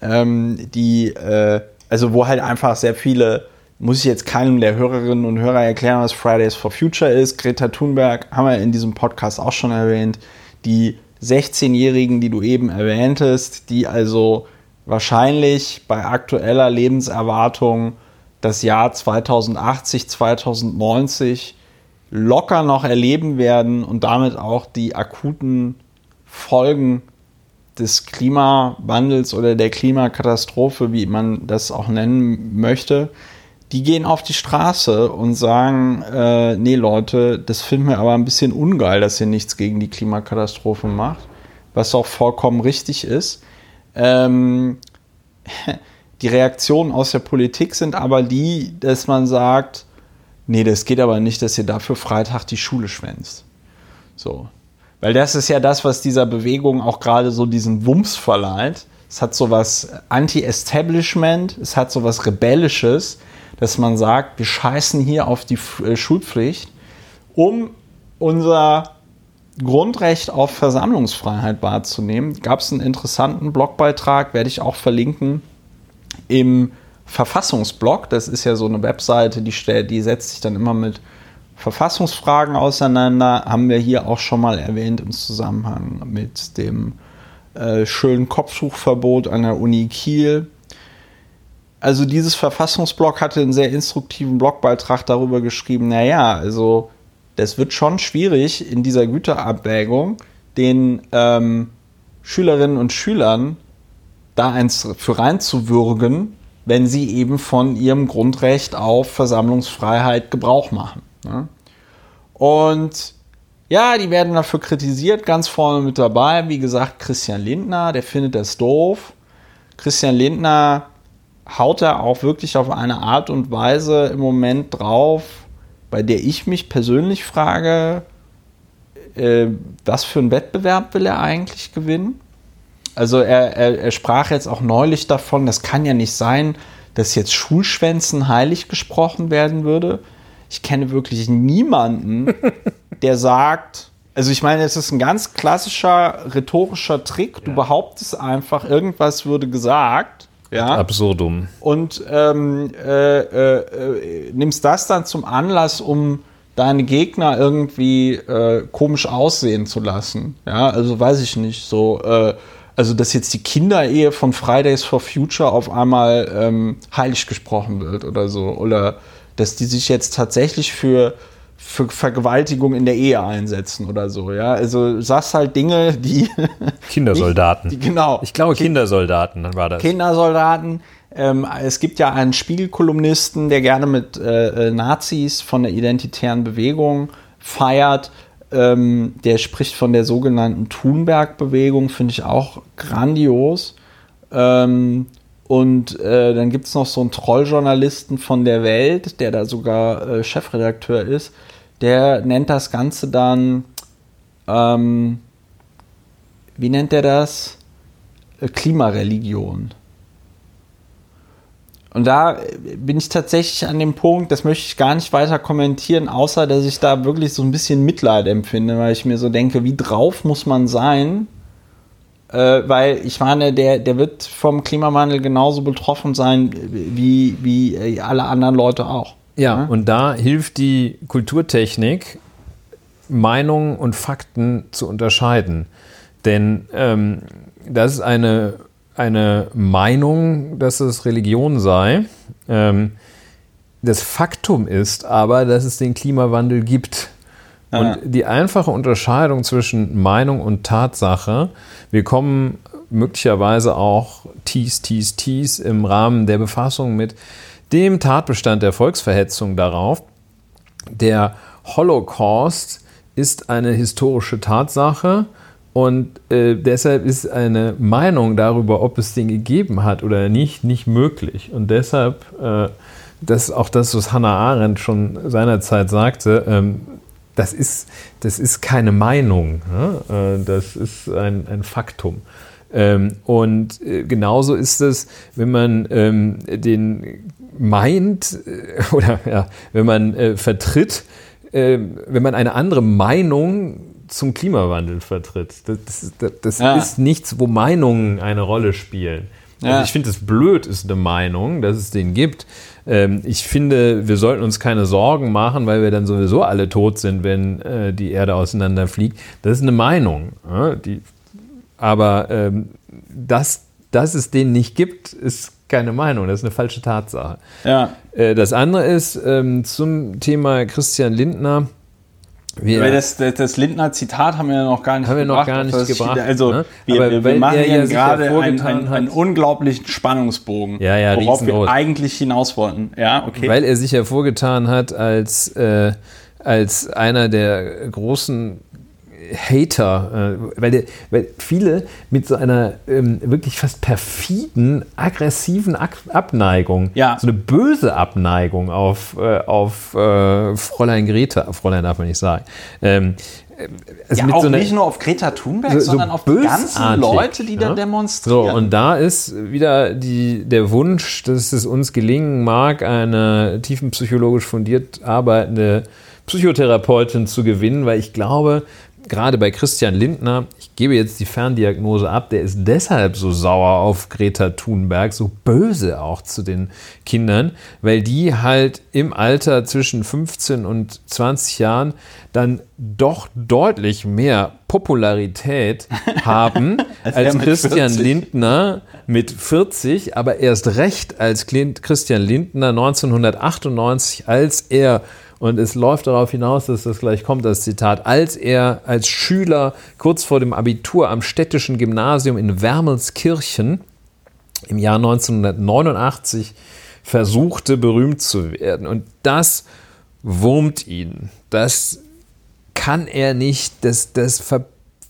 ähm, 0.00 0.70
die, 0.72 1.08
äh, 1.08 1.60
also 1.88 2.12
wo 2.12 2.28
halt 2.28 2.40
einfach 2.40 2.76
sehr 2.76 2.94
viele, 2.94 3.48
muss 3.80 3.98
ich 3.98 4.04
jetzt 4.04 4.24
keinem 4.24 4.60
der 4.60 4.76
Hörerinnen 4.76 5.24
und 5.24 5.40
Hörer 5.40 5.64
erklären, 5.64 6.00
was 6.00 6.12
Fridays 6.12 6.54
for 6.54 6.70
Future 6.70 7.10
ist. 7.10 7.36
Greta 7.36 7.68
Thunberg 7.68 8.28
haben 8.30 8.46
wir 8.46 8.56
in 8.58 8.70
diesem 8.70 8.94
Podcast 8.94 9.40
auch 9.40 9.52
schon 9.52 9.72
erwähnt. 9.72 10.20
Die 10.64 10.96
16-Jährigen, 11.22 12.20
die 12.20 12.30
du 12.30 12.40
eben 12.40 12.70
erwähntest, 12.70 13.68
die 13.68 13.88
also 13.88 14.46
wahrscheinlich 14.86 15.82
bei 15.88 16.04
aktueller 16.04 16.70
Lebenserwartung 16.70 17.96
das 18.40 18.62
Jahr 18.62 18.92
2080, 18.92 20.08
2090 20.08 21.56
locker 22.10 22.62
noch 22.62 22.84
erleben 22.84 23.38
werden 23.38 23.84
und 23.84 24.04
damit 24.04 24.36
auch 24.36 24.66
die 24.66 24.94
akuten 24.96 25.76
Folgen 26.24 27.02
des 27.78 28.06
Klimawandels 28.06 29.32
oder 29.34 29.54
der 29.54 29.70
Klimakatastrophe, 29.70 30.92
wie 30.92 31.06
man 31.06 31.46
das 31.46 31.70
auch 31.70 31.88
nennen 31.88 32.56
möchte, 32.56 33.10
die 33.72 33.82
gehen 33.82 34.04
auf 34.04 34.22
die 34.22 34.32
Straße 34.32 35.10
und 35.12 35.34
sagen, 35.34 36.02
äh, 36.02 36.56
nee 36.56 36.74
Leute, 36.74 37.38
das 37.38 37.62
finden 37.62 37.88
wir 37.88 37.98
aber 37.98 38.14
ein 38.14 38.24
bisschen 38.24 38.52
ungeil, 38.52 39.00
dass 39.00 39.20
ihr 39.20 39.28
nichts 39.28 39.56
gegen 39.56 39.78
die 39.78 39.88
Klimakatastrophe 39.88 40.88
macht, 40.88 41.20
was 41.74 41.94
auch 41.94 42.06
vollkommen 42.06 42.60
richtig 42.60 43.04
ist. 43.04 43.42
Ähm, 43.94 44.78
die 46.22 46.28
Reaktionen 46.28 46.92
aus 46.92 47.12
der 47.12 47.20
Politik 47.20 47.74
sind 47.74 47.94
aber 47.94 48.22
die, 48.22 48.74
dass 48.78 49.06
man 49.06 49.26
sagt, 49.26 49.86
nee, 50.46 50.64
das 50.64 50.84
geht 50.84 51.00
aber 51.00 51.20
nicht, 51.20 51.40
dass 51.42 51.56
ihr 51.56 51.64
dafür 51.64 51.96
Freitag 51.96 52.44
die 52.44 52.56
Schule 52.56 52.88
schwänzt. 52.88 53.44
So. 54.16 54.48
Weil 55.00 55.14
das 55.14 55.34
ist 55.34 55.48
ja 55.48 55.60
das, 55.60 55.84
was 55.84 56.02
dieser 56.02 56.26
Bewegung 56.26 56.82
auch 56.82 57.00
gerade 57.00 57.30
so 57.30 57.46
diesen 57.46 57.86
Wumms 57.86 58.16
verleiht. 58.16 58.86
Es 59.08 59.22
hat 59.22 59.34
so 59.34 59.50
was 59.50 59.88
Anti-Establishment, 60.10 61.56
es 61.58 61.76
hat 61.76 61.90
so 61.90 62.04
was 62.04 62.26
Rebellisches, 62.26 63.18
dass 63.58 63.78
man 63.78 63.96
sagt, 63.96 64.38
wir 64.38 64.46
scheißen 64.46 65.00
hier 65.00 65.26
auf 65.26 65.44
die 65.44 65.58
äh, 65.84 65.96
Schulpflicht, 65.96 66.70
um 67.34 67.70
unser 68.18 68.96
Grundrecht 69.62 70.30
auf 70.30 70.50
Versammlungsfreiheit 70.50 71.62
wahrzunehmen. 71.62 72.40
Gab 72.40 72.60
es 72.60 72.72
einen 72.72 72.80
interessanten 72.80 73.52
Blogbeitrag, 73.52 74.34
werde 74.34 74.48
ich 74.48 74.60
auch 74.60 74.74
verlinken, 74.74 75.42
im 76.28 76.72
Verfassungsblog. 77.06 78.08
Das 78.10 78.28
ist 78.28 78.44
ja 78.44 78.56
so 78.56 78.66
eine 78.66 78.82
Webseite, 78.82 79.42
die, 79.42 79.52
die 79.86 80.02
setzt 80.02 80.30
sich 80.30 80.40
dann 80.40 80.54
immer 80.54 80.74
mit 80.74 81.00
Verfassungsfragen 81.56 82.56
auseinander. 82.56 83.44
Haben 83.46 83.68
wir 83.68 83.78
hier 83.78 84.06
auch 84.06 84.18
schon 84.18 84.40
mal 84.40 84.58
erwähnt 84.58 85.00
im 85.00 85.10
Zusammenhang 85.10 86.02
mit 86.06 86.56
dem 86.56 86.94
äh, 87.54 87.84
schönen 87.84 88.28
Kopftuchverbot 88.28 89.28
an 89.28 89.42
der 89.42 89.56
Uni 89.56 89.88
Kiel. 89.88 90.46
Also 91.80 92.04
dieses 92.04 92.34
Verfassungsblog 92.34 93.20
hatte 93.20 93.40
einen 93.40 93.52
sehr 93.52 93.70
instruktiven 93.70 94.38
Blogbeitrag 94.38 95.04
darüber 95.06 95.40
geschrieben, 95.40 95.88
naja, 95.88 96.34
also 96.34 96.90
das 97.36 97.56
wird 97.56 97.72
schon 97.72 97.98
schwierig 97.98 98.70
in 98.70 98.82
dieser 98.82 99.06
Güterabwägung, 99.06 100.18
den 100.58 101.02
ähm, 101.10 101.70
Schülerinnen 102.22 102.76
und 102.76 102.92
Schülern 102.92 103.56
da 104.34 104.52
eins 104.52 104.88
für 104.96 105.18
reinzuwürgen, 105.18 106.36
wenn 106.64 106.86
sie 106.86 107.16
eben 107.16 107.38
von 107.38 107.76
ihrem 107.76 108.06
Grundrecht 108.06 108.74
auf 108.74 109.10
Versammlungsfreiheit 109.10 110.30
Gebrauch 110.30 110.70
machen. 110.70 111.02
Ne? 111.24 111.48
Und 112.34 113.14
ja, 113.68 113.96
die 113.98 114.10
werden 114.10 114.34
dafür 114.34 114.60
kritisiert, 114.60 115.24
ganz 115.24 115.46
vorne 115.46 115.84
mit 115.84 115.98
dabei. 115.98 116.48
Wie 116.48 116.58
gesagt, 116.58 116.98
Christian 116.98 117.42
Lindner, 117.42 117.92
der 117.92 118.02
findet 118.02 118.34
das 118.34 118.56
doof. 118.56 119.12
Christian 119.76 120.16
Lindner 120.16 120.86
haut 121.58 121.82
er 121.82 122.02
auch 122.02 122.22
wirklich 122.22 122.56
auf 122.56 122.70
eine 122.70 123.02
Art 123.02 123.30
und 123.30 123.50
Weise 123.50 124.06
im 124.06 124.18
Moment 124.18 124.78
drauf, 124.78 125.22
bei 125.90 126.02
der 126.02 126.20
ich 126.20 126.46
mich 126.46 126.68
persönlich 126.68 127.24
frage, 127.24 128.02
äh, 129.14 129.46
was 129.84 130.04
für 130.04 130.20
einen 130.20 130.30
Wettbewerb 130.30 130.94
will 130.94 131.06
er 131.06 131.20
eigentlich 131.20 131.72
gewinnen? 131.72 132.20
Also 132.94 133.18
er, 133.18 133.56
er, 133.56 133.78
er 133.78 133.90
sprach 133.90 134.30
jetzt 134.30 134.46
auch 134.46 134.60
neulich 134.60 135.06
davon, 135.06 135.46
das 135.46 135.62
kann 135.62 135.84
ja 135.84 135.94
nicht 135.94 136.12
sein, 136.12 136.56
dass 136.94 137.14
jetzt 137.14 137.32
Schulschwänzen 137.32 138.28
heilig 138.28 138.68
gesprochen 138.68 139.30
werden 139.30 139.64
würde. 139.64 140.00
Ich 140.48 140.62
kenne 140.62 140.90
wirklich 140.90 141.28
niemanden, 141.28 142.34
der 143.02 143.16
sagt, 143.16 143.90
also 144.14 144.32
ich 144.32 144.42
meine, 144.42 144.62
es 144.64 144.76
ist 144.76 144.90
ein 144.90 144.98
ganz 144.98 145.34
klassischer 145.34 146.34
rhetorischer 146.34 147.04
Trick. 147.04 147.44
Du 147.44 147.54
behauptest 147.54 148.18
einfach, 148.18 148.68
irgendwas 148.68 149.24
würde 149.24 149.48
gesagt. 149.48 150.28
Ja. 150.50 150.76
Absurdum. 150.76 151.46
Und 151.60 152.02
ähm, 152.10 152.72
äh, 152.74 153.20
äh, 153.20 153.58
äh, 153.58 154.32
nimmst 154.32 154.64
das 154.64 154.88
dann 154.88 155.06
zum 155.06 155.24
Anlass, 155.24 155.80
um 155.80 156.24
deine 156.56 156.82
Gegner 156.82 157.38
irgendwie 157.38 158.14
äh, 158.14 158.66
komisch 158.72 159.06
aussehen 159.06 159.66
zu 159.66 159.78
lassen. 159.78 160.36
Ja, 160.44 160.68
also 160.70 160.98
weiß 160.98 161.20
ich 161.22 161.36
nicht. 161.36 161.64
So, 161.64 162.02
äh, 162.02 162.34
also 162.80 162.94
dass 162.94 163.12
jetzt 163.12 163.34
die 163.34 163.42
Kinderehe 163.42 164.10
von 164.10 164.32
Fridays 164.32 164.82
for 164.82 165.00
Future 165.00 165.52
auf 165.52 165.70
einmal 165.70 166.32
ähm, 166.34 166.76
heilig 166.96 167.26
gesprochen 167.26 167.80
wird 167.80 168.06
oder 168.06 168.30
so. 168.30 168.48
Oder 168.48 168.96
dass 169.36 169.54
die 169.54 169.66
sich 169.66 169.90
jetzt 169.90 170.14
tatsächlich 170.14 170.72
für 170.72 171.12
für 171.58 171.90
Vergewaltigung 171.90 172.72
in 172.72 172.86
der 172.86 172.94
Ehe 172.94 173.22
einsetzen 173.22 173.86
oder 173.86 174.08
so, 174.08 174.32
ja. 174.32 174.54
Also 174.54 175.02
sagst 175.02 175.34
halt 175.34 175.54
Dinge, 175.54 175.92
die 175.92 176.26
Kindersoldaten. 176.88 177.68
Nicht, 177.68 177.82
die, 177.82 177.88
genau. 177.88 178.18
Ich 178.22 178.32
glaube 178.32 178.54
Kindersoldaten, 178.54 179.42
dann 179.42 179.54
war 179.54 179.68
das. 179.68 179.82
Kindersoldaten. 179.82 180.80
Ähm, 181.14 181.46
es 181.62 181.78
gibt 181.78 181.98
ja 181.98 182.14
einen 182.14 182.32
Spiegelkolumnisten, 182.32 183.50
der 183.50 183.60
gerne 183.60 183.84
mit 183.84 184.16
äh, 184.16 184.68
äh, 184.68 184.70
Nazis 184.70 185.42
von 185.42 185.64
der 185.64 185.72
identitären 185.72 186.44
Bewegung 186.44 187.10
feiert. 187.38 188.10
Ähm, 188.52 189.14
der 189.24 189.38
spricht 189.38 189.74
von 189.74 189.92
der 189.92 190.04
sogenannten 190.04 190.68
Thunberg-Bewegung, 190.68 191.88
finde 191.88 192.12
ich 192.12 192.24
auch 192.24 192.62
grandios. 192.76 193.76
Ähm, 194.32 195.06
und 195.50 195.98
äh, 195.98 196.32
dann 196.34 196.50
gibt 196.50 196.66
es 196.66 196.74
noch 196.74 196.86
so 196.86 197.00
einen 197.00 197.10
Trolljournalisten 197.10 198.18
von 198.18 198.44
der 198.44 198.62
Welt, 198.62 199.20
der 199.20 199.30
da 199.30 199.44
sogar 199.44 200.08
äh, 200.08 200.24
Chefredakteur 200.24 201.04
ist. 201.04 201.32
Der 201.80 202.24
nennt 202.24 202.50
das 202.50 202.70
Ganze 202.70 203.08
dann, 203.08 203.64
ähm, 204.46 205.20
wie 206.56 206.68
nennt 206.68 206.92
er 206.92 207.02
das? 207.02 207.58
Äh, 208.40 208.48
Klimareligion. 208.48 209.72
Und 211.92 212.06
da 212.06 212.36
bin 212.76 212.98
ich 212.98 213.08
tatsächlich 213.08 213.68
an 213.68 213.78
dem 213.78 213.94
Punkt, 213.94 214.30
das 214.30 214.44
möchte 214.44 214.64
ich 214.66 214.76
gar 214.76 214.94
nicht 214.94 215.12
weiter 215.12 215.40
kommentieren, 215.40 216.08
außer 216.08 216.46
dass 216.46 216.64
ich 216.64 216.78
da 216.78 217.04
wirklich 217.04 217.32
so 217.34 217.42
ein 217.42 217.50
bisschen 217.50 217.84
Mitleid 217.84 218.28
empfinde, 218.28 218.78
weil 218.78 218.92
ich 218.92 219.04
mir 219.04 219.18
so 219.18 219.28
denke, 219.28 219.64
wie 219.64 219.76
drauf 219.76 220.24
muss 220.24 220.46
man 220.46 220.68
sein, 220.68 221.26
äh, 222.28 222.62
weil 222.66 223.00
ich 223.04 223.18
meine, 223.18 223.52
der, 223.52 223.80
der 223.80 223.96
wird 223.96 224.22
vom 224.22 224.62
Klimawandel 224.62 225.20
genauso 225.20 225.62
betroffen 225.62 226.14
sein 226.14 226.50
wie, 226.70 227.36
wie 227.42 227.74
äh, 227.74 228.00
alle 228.00 228.24
anderen 228.24 228.54
Leute 228.54 228.86
auch. 228.86 229.16
Ja, 229.36 229.62
ja, 229.62 229.64
und 229.64 229.88
da 229.88 230.14
hilft 230.14 230.58
die 230.58 230.98
Kulturtechnik, 231.08 232.18
Meinungen 233.08 233.76
und 233.76 233.96
Fakten 233.96 234.66
zu 234.70 234.88
unterscheiden. 234.88 235.66
Denn 236.24 236.68
ähm, 236.72 237.22
das 237.68 237.94
ist 237.94 238.00
eine, 238.00 238.54
eine 239.00 239.46
Meinung, 239.54 240.58
dass 240.58 240.80
es 240.80 241.06
Religion 241.06 241.58
sei. 241.58 242.04
Ähm, 242.50 242.92
das 243.80 244.02
Faktum 244.02 244.68
ist 244.68 245.06
aber, 245.06 245.46
dass 245.46 245.64
es 245.64 245.78
den 245.78 245.94
Klimawandel 245.94 246.62
gibt. 246.62 247.08
Und 247.70 247.98
die 248.04 248.26
einfache 248.26 248.70
Unterscheidung 248.70 249.42
zwischen 249.42 250.02
Meinung 250.02 250.40
und 250.42 250.64
Tatsache, 250.64 251.50
wir 251.90 252.04
kommen 252.04 252.58
möglicherweise 252.90 253.76
auch 253.76 254.26
tease, 254.44 254.82
tease, 254.82 255.16
tease 255.16 255.62
im 255.62 255.84
Rahmen 255.84 256.26
der 256.26 256.38
Befassung 256.38 256.96
mit 256.96 257.14
dem 257.72 258.00
Tatbestand 258.00 258.62
der 258.62 258.72
Volksverhetzung 258.72 259.56
darauf. 259.56 260.02
Der 260.90 261.36
Holocaust 261.64 262.84
ist 263.14 263.48
eine 263.48 263.70
historische 263.70 264.40
Tatsache 264.40 265.26
und 265.72 266.20
äh, 266.30 266.56
deshalb 266.56 267.06
ist 267.06 267.28
eine 267.28 267.74
Meinung 267.78 268.36
darüber, 268.36 268.82
ob 268.82 268.98
es 268.98 269.14
den 269.14 269.28
gegeben 269.28 269.84
hat 269.84 270.02
oder 270.02 270.28
nicht, 270.28 270.64
nicht 270.64 270.86
möglich. 270.86 271.50
Und 271.52 271.70
deshalb, 271.70 272.24
äh, 272.40 272.68
das 273.20 273.50
auch 273.50 273.68
das, 273.68 273.94
was 273.94 274.12
Hannah 274.12 274.36
Arendt 274.36 274.80
schon 274.80 275.18
seinerzeit 275.30 275.88
sagte, 275.90 276.44
ähm, 276.48 276.80
das 277.36 277.52
ist, 277.52 277.88
das 278.20 278.38
ist 278.38 278.60
keine 278.60 278.90
Meinung, 278.90 279.62
ne? 279.72 280.38
Äh, 280.40 280.44
das 280.44 280.74
ist 280.74 281.08
ein, 281.08 281.46
ein 281.48 281.62
Faktum. 281.62 282.22
Ähm, 282.72 283.16
und 283.24 283.80
äh, 283.82 284.02
genauso 284.04 284.54
ist 284.54 284.80
es, 284.80 285.06
wenn 285.36 285.50
man 285.50 285.86
ähm, 285.90 286.38
den 286.46 287.32
meint 287.58 288.38
äh, 288.46 288.82
oder 288.92 289.20
ja, 289.24 289.48
wenn 289.72 289.86
man 289.86 290.14
äh, 290.14 290.36
vertritt, 290.36 291.04
äh, 291.52 291.78
wenn 292.06 292.22
man 292.22 292.34
eine 292.34 292.54
andere 292.54 292.82
Meinung 292.82 293.80
zum 294.10 294.34
Klimawandel 294.34 295.00
vertritt. 295.00 295.54
Das, 295.66 296.12
das, 296.18 296.40
das 296.42 296.58
ja. 296.58 296.76
ist 296.76 296.98
nichts, 296.98 297.38
wo 297.38 297.46
Meinungen 297.46 298.20
eine 298.20 298.42
Rolle 298.42 298.72
spielen. 298.72 299.28
Also 299.62 299.76
ja. 299.76 299.82
ich 299.82 299.92
finde 299.92 300.08
es 300.08 300.24
blöd, 300.24 300.66
ist 300.66 300.84
eine 300.86 300.96
Meinung, 300.96 301.60
dass 301.60 301.76
es 301.76 301.90
den 301.90 302.14
gibt. 302.14 302.46
Ähm, 302.86 303.20
ich 303.24 303.46
finde, 303.46 304.08
wir 304.08 304.16
sollten 304.16 304.42
uns 304.42 304.58
keine 304.58 304.86
Sorgen 304.86 305.32
machen, 305.32 305.66
weil 305.66 305.82
wir 305.82 305.90
dann 305.90 306.06
sowieso 306.06 306.42
alle 306.42 306.68
tot 306.68 306.98
sind, 306.98 307.24
wenn 307.24 307.60
äh, 307.60 307.92
die 307.92 308.10
Erde 308.10 308.34
auseinanderfliegt. 308.34 309.18
Das 309.42 309.58
ist 309.58 309.62
eine 309.62 309.72
Meinung. 309.72 310.32
Ja, 310.48 310.74
die, 310.76 311.02
aber 311.76 312.28
ähm, 312.30 312.70
dass, 313.14 313.66
dass 313.90 314.14
es 314.14 314.30
den 314.30 314.52
nicht 314.52 314.76
gibt, 314.76 315.12
ist 315.12 315.52
keine 315.68 315.92
Meinung, 315.92 316.26
das 316.26 316.40
ist 316.40 316.44
eine 316.44 316.50
falsche 316.50 316.82
Tatsache. 316.82 317.38
Ja. 317.64 317.94
Äh, 318.12 318.34
das 318.34 318.52
andere 318.52 318.86
ist 318.86 319.20
ähm, 319.24 319.64
zum 319.64 320.20
Thema 320.20 320.64
Christian 320.66 321.12
Lindner. 321.12 321.68
Wir, 322.60 322.90
das, 322.90 323.16
das, 323.16 323.34
das 323.34 323.56
Lindner 323.56 323.92
Zitat 323.92 324.36
haben 324.36 324.48
wir 324.48 324.56
ja 324.56 324.64
noch 324.64 324.82
gar 324.82 324.98
nicht 324.98 325.08
haben 325.08 325.16
wir 325.16 325.24
noch 325.24 325.46
gar 325.46 325.64
nicht 325.64 325.86
gebracht. 325.86 326.18
also 326.18 326.52
ne? 326.52 326.64
wir, 326.84 327.10
wir, 327.10 327.24
wir 327.24 327.34
machen 327.36 327.58
hier 327.60 327.86
gerade 327.86 328.28
einen, 328.30 328.60
einen, 328.60 328.88
einen, 328.88 329.08
unglaublichen 329.08 329.86
Spannungsbogen, 329.86 330.80
ja, 330.80 330.96
ja, 330.98 331.16
worauf 331.16 331.46
wir 331.46 331.68
eigentlich 331.68 332.18
hinaus 332.18 332.56
wollten. 332.56 332.90
Ja, 332.96 333.26
okay. 333.26 333.48
Weil 333.48 333.64
er 333.64 333.76
sich 333.76 333.92
hervorgetan 333.92 334.68
hat 334.68 334.92
als, 334.92 335.48
äh, 335.56 335.92
als 336.40 336.88
einer 336.88 337.28
der 337.28 337.88
großen 337.88 338.60
Hater, 339.34 340.38
äh, 340.56 340.60
weil, 340.60 340.70
der, 340.70 340.82
weil 341.10 341.28
viele 341.38 341.86
mit 342.10 342.26
so 342.26 342.36
einer 342.36 342.74
ähm, 342.86 343.20
wirklich 343.22 343.58
fast 343.58 343.80
perfiden, 343.80 344.84
aggressiven 344.96 345.76
Abneigung, 345.76 346.90
ja. 346.94 347.16
so 347.20 347.26
eine 347.26 347.34
böse 347.34 347.94
Abneigung 347.94 348.70
auf, 348.70 349.16
äh, 349.18 349.38
auf 349.38 349.94
äh, 349.94 350.56
Fräulein 350.56 351.06
Greta, 351.06 351.52
Fräulein 351.52 351.84
darf 351.84 351.98
man 351.98 352.08
nicht 352.08 352.18
sagen, 352.18 352.44
ähm, 352.82 353.14
also 354.08 354.22
ja, 354.22 354.34
auch 354.34 354.40
so 354.40 354.46
einer, 354.46 354.58
nicht 354.58 354.72
nur 354.72 354.84
auf 354.84 354.98
Greta 354.98 355.32
Thunberg, 355.32 355.72
so, 355.74 355.80
sondern 355.80 356.10
auf 356.10 356.24
die 356.24 356.36
ganzen 356.36 357.00
Leute, 357.00 357.44
die 357.44 357.54
ja? 357.54 357.60
da 357.60 357.74
demonstrieren. 357.74 358.46
So, 358.46 358.56
und 358.56 358.70
da 358.70 358.96
ist 358.96 359.34
wieder 359.50 359.92
die, 359.92 360.44
der 360.44 360.70
Wunsch, 360.70 361.22
dass 361.24 361.52
es 361.52 361.66
uns 361.66 361.92
gelingen 361.92 362.42
mag, 362.42 362.82
eine 362.82 363.60
tiefenpsychologisch 363.62 364.44
fundiert 364.44 365.02
arbeitende 365.02 365.84
Psychotherapeutin 366.26 367.26
zu 367.26 367.42
gewinnen, 367.42 367.86
weil 367.86 367.98
ich 367.98 368.12
glaube, 368.12 368.62
gerade 369.08 369.38
bei 369.38 369.50
Christian 369.50 369.94
Lindner, 369.94 370.46
ich 370.58 370.74
gebe 370.76 370.94
jetzt 370.94 371.20
die 371.20 371.24
Ferndiagnose 371.24 372.08
ab, 372.08 372.30
der 372.30 372.42
ist 372.42 372.58
deshalb 372.60 373.16
so 373.16 373.32
sauer 373.32 373.78
auf 373.78 374.08
Greta 374.08 374.50
Thunberg, 374.50 375.12
so 375.12 375.30
böse 375.44 376.00
auch 376.00 376.22
zu 376.22 376.42
den 376.42 376.70
Kindern, 377.04 377.52
weil 377.82 378.02
die 378.02 378.34
halt 378.34 378.82
im 378.92 379.12
Alter 379.12 379.64
zwischen 379.64 380.04
15 380.04 380.64
und 380.66 381.00
20 381.10 381.58
Jahren 381.58 381.94
dann 382.32 382.60
doch 382.78 383.28
deutlich 383.34 384.04
mehr 384.04 384.52
Popularität 384.68 385.88
haben 386.24 386.78
als, 387.02 387.16
als 387.16 387.38
Christian 387.38 387.90
40. 387.90 387.98
Lindner 388.00 388.82
mit 389.06 389.30
40, 389.30 390.16
aber 390.16 390.38
erst 390.38 390.76
recht 390.76 391.20
als 391.20 391.46
Christian 391.46 392.22
Lindner 392.22 392.68
1998, 392.68 394.28
als 394.28 394.60
er 394.62 395.02
Und 395.40 395.58
es 395.58 395.74
läuft 395.74 396.06
darauf 396.06 396.30
hinaus, 396.30 396.66
dass 396.66 396.82
das 396.82 396.98
gleich 396.98 397.24
kommt, 397.24 397.46
das 397.46 397.62
Zitat, 397.62 398.04
als 398.04 398.36
er 398.36 398.82
als 398.84 399.08
Schüler 399.08 399.74
kurz 399.96 400.22
vor 400.22 400.38
dem 400.38 400.52
Abitur 400.52 401.08
am 401.08 401.22
städtischen 401.22 401.78
Gymnasium 401.78 402.36
in 402.36 402.60
Wermelskirchen 402.60 403.80
im 404.68 404.78
Jahr 404.78 404.96
1989 404.96 406.54
versuchte, 407.02 407.78
berühmt 407.78 408.20
zu 408.20 408.52
werden. 408.52 408.86
Und 408.86 409.04
das 409.22 409.64
wurmt 410.22 410.86
ihn. 410.86 411.30
Das 411.48 412.00
kann 412.74 413.06
er 413.06 413.32
nicht, 413.32 413.72
das, 413.80 414.12
das 414.12 414.40
ver 414.40 414.66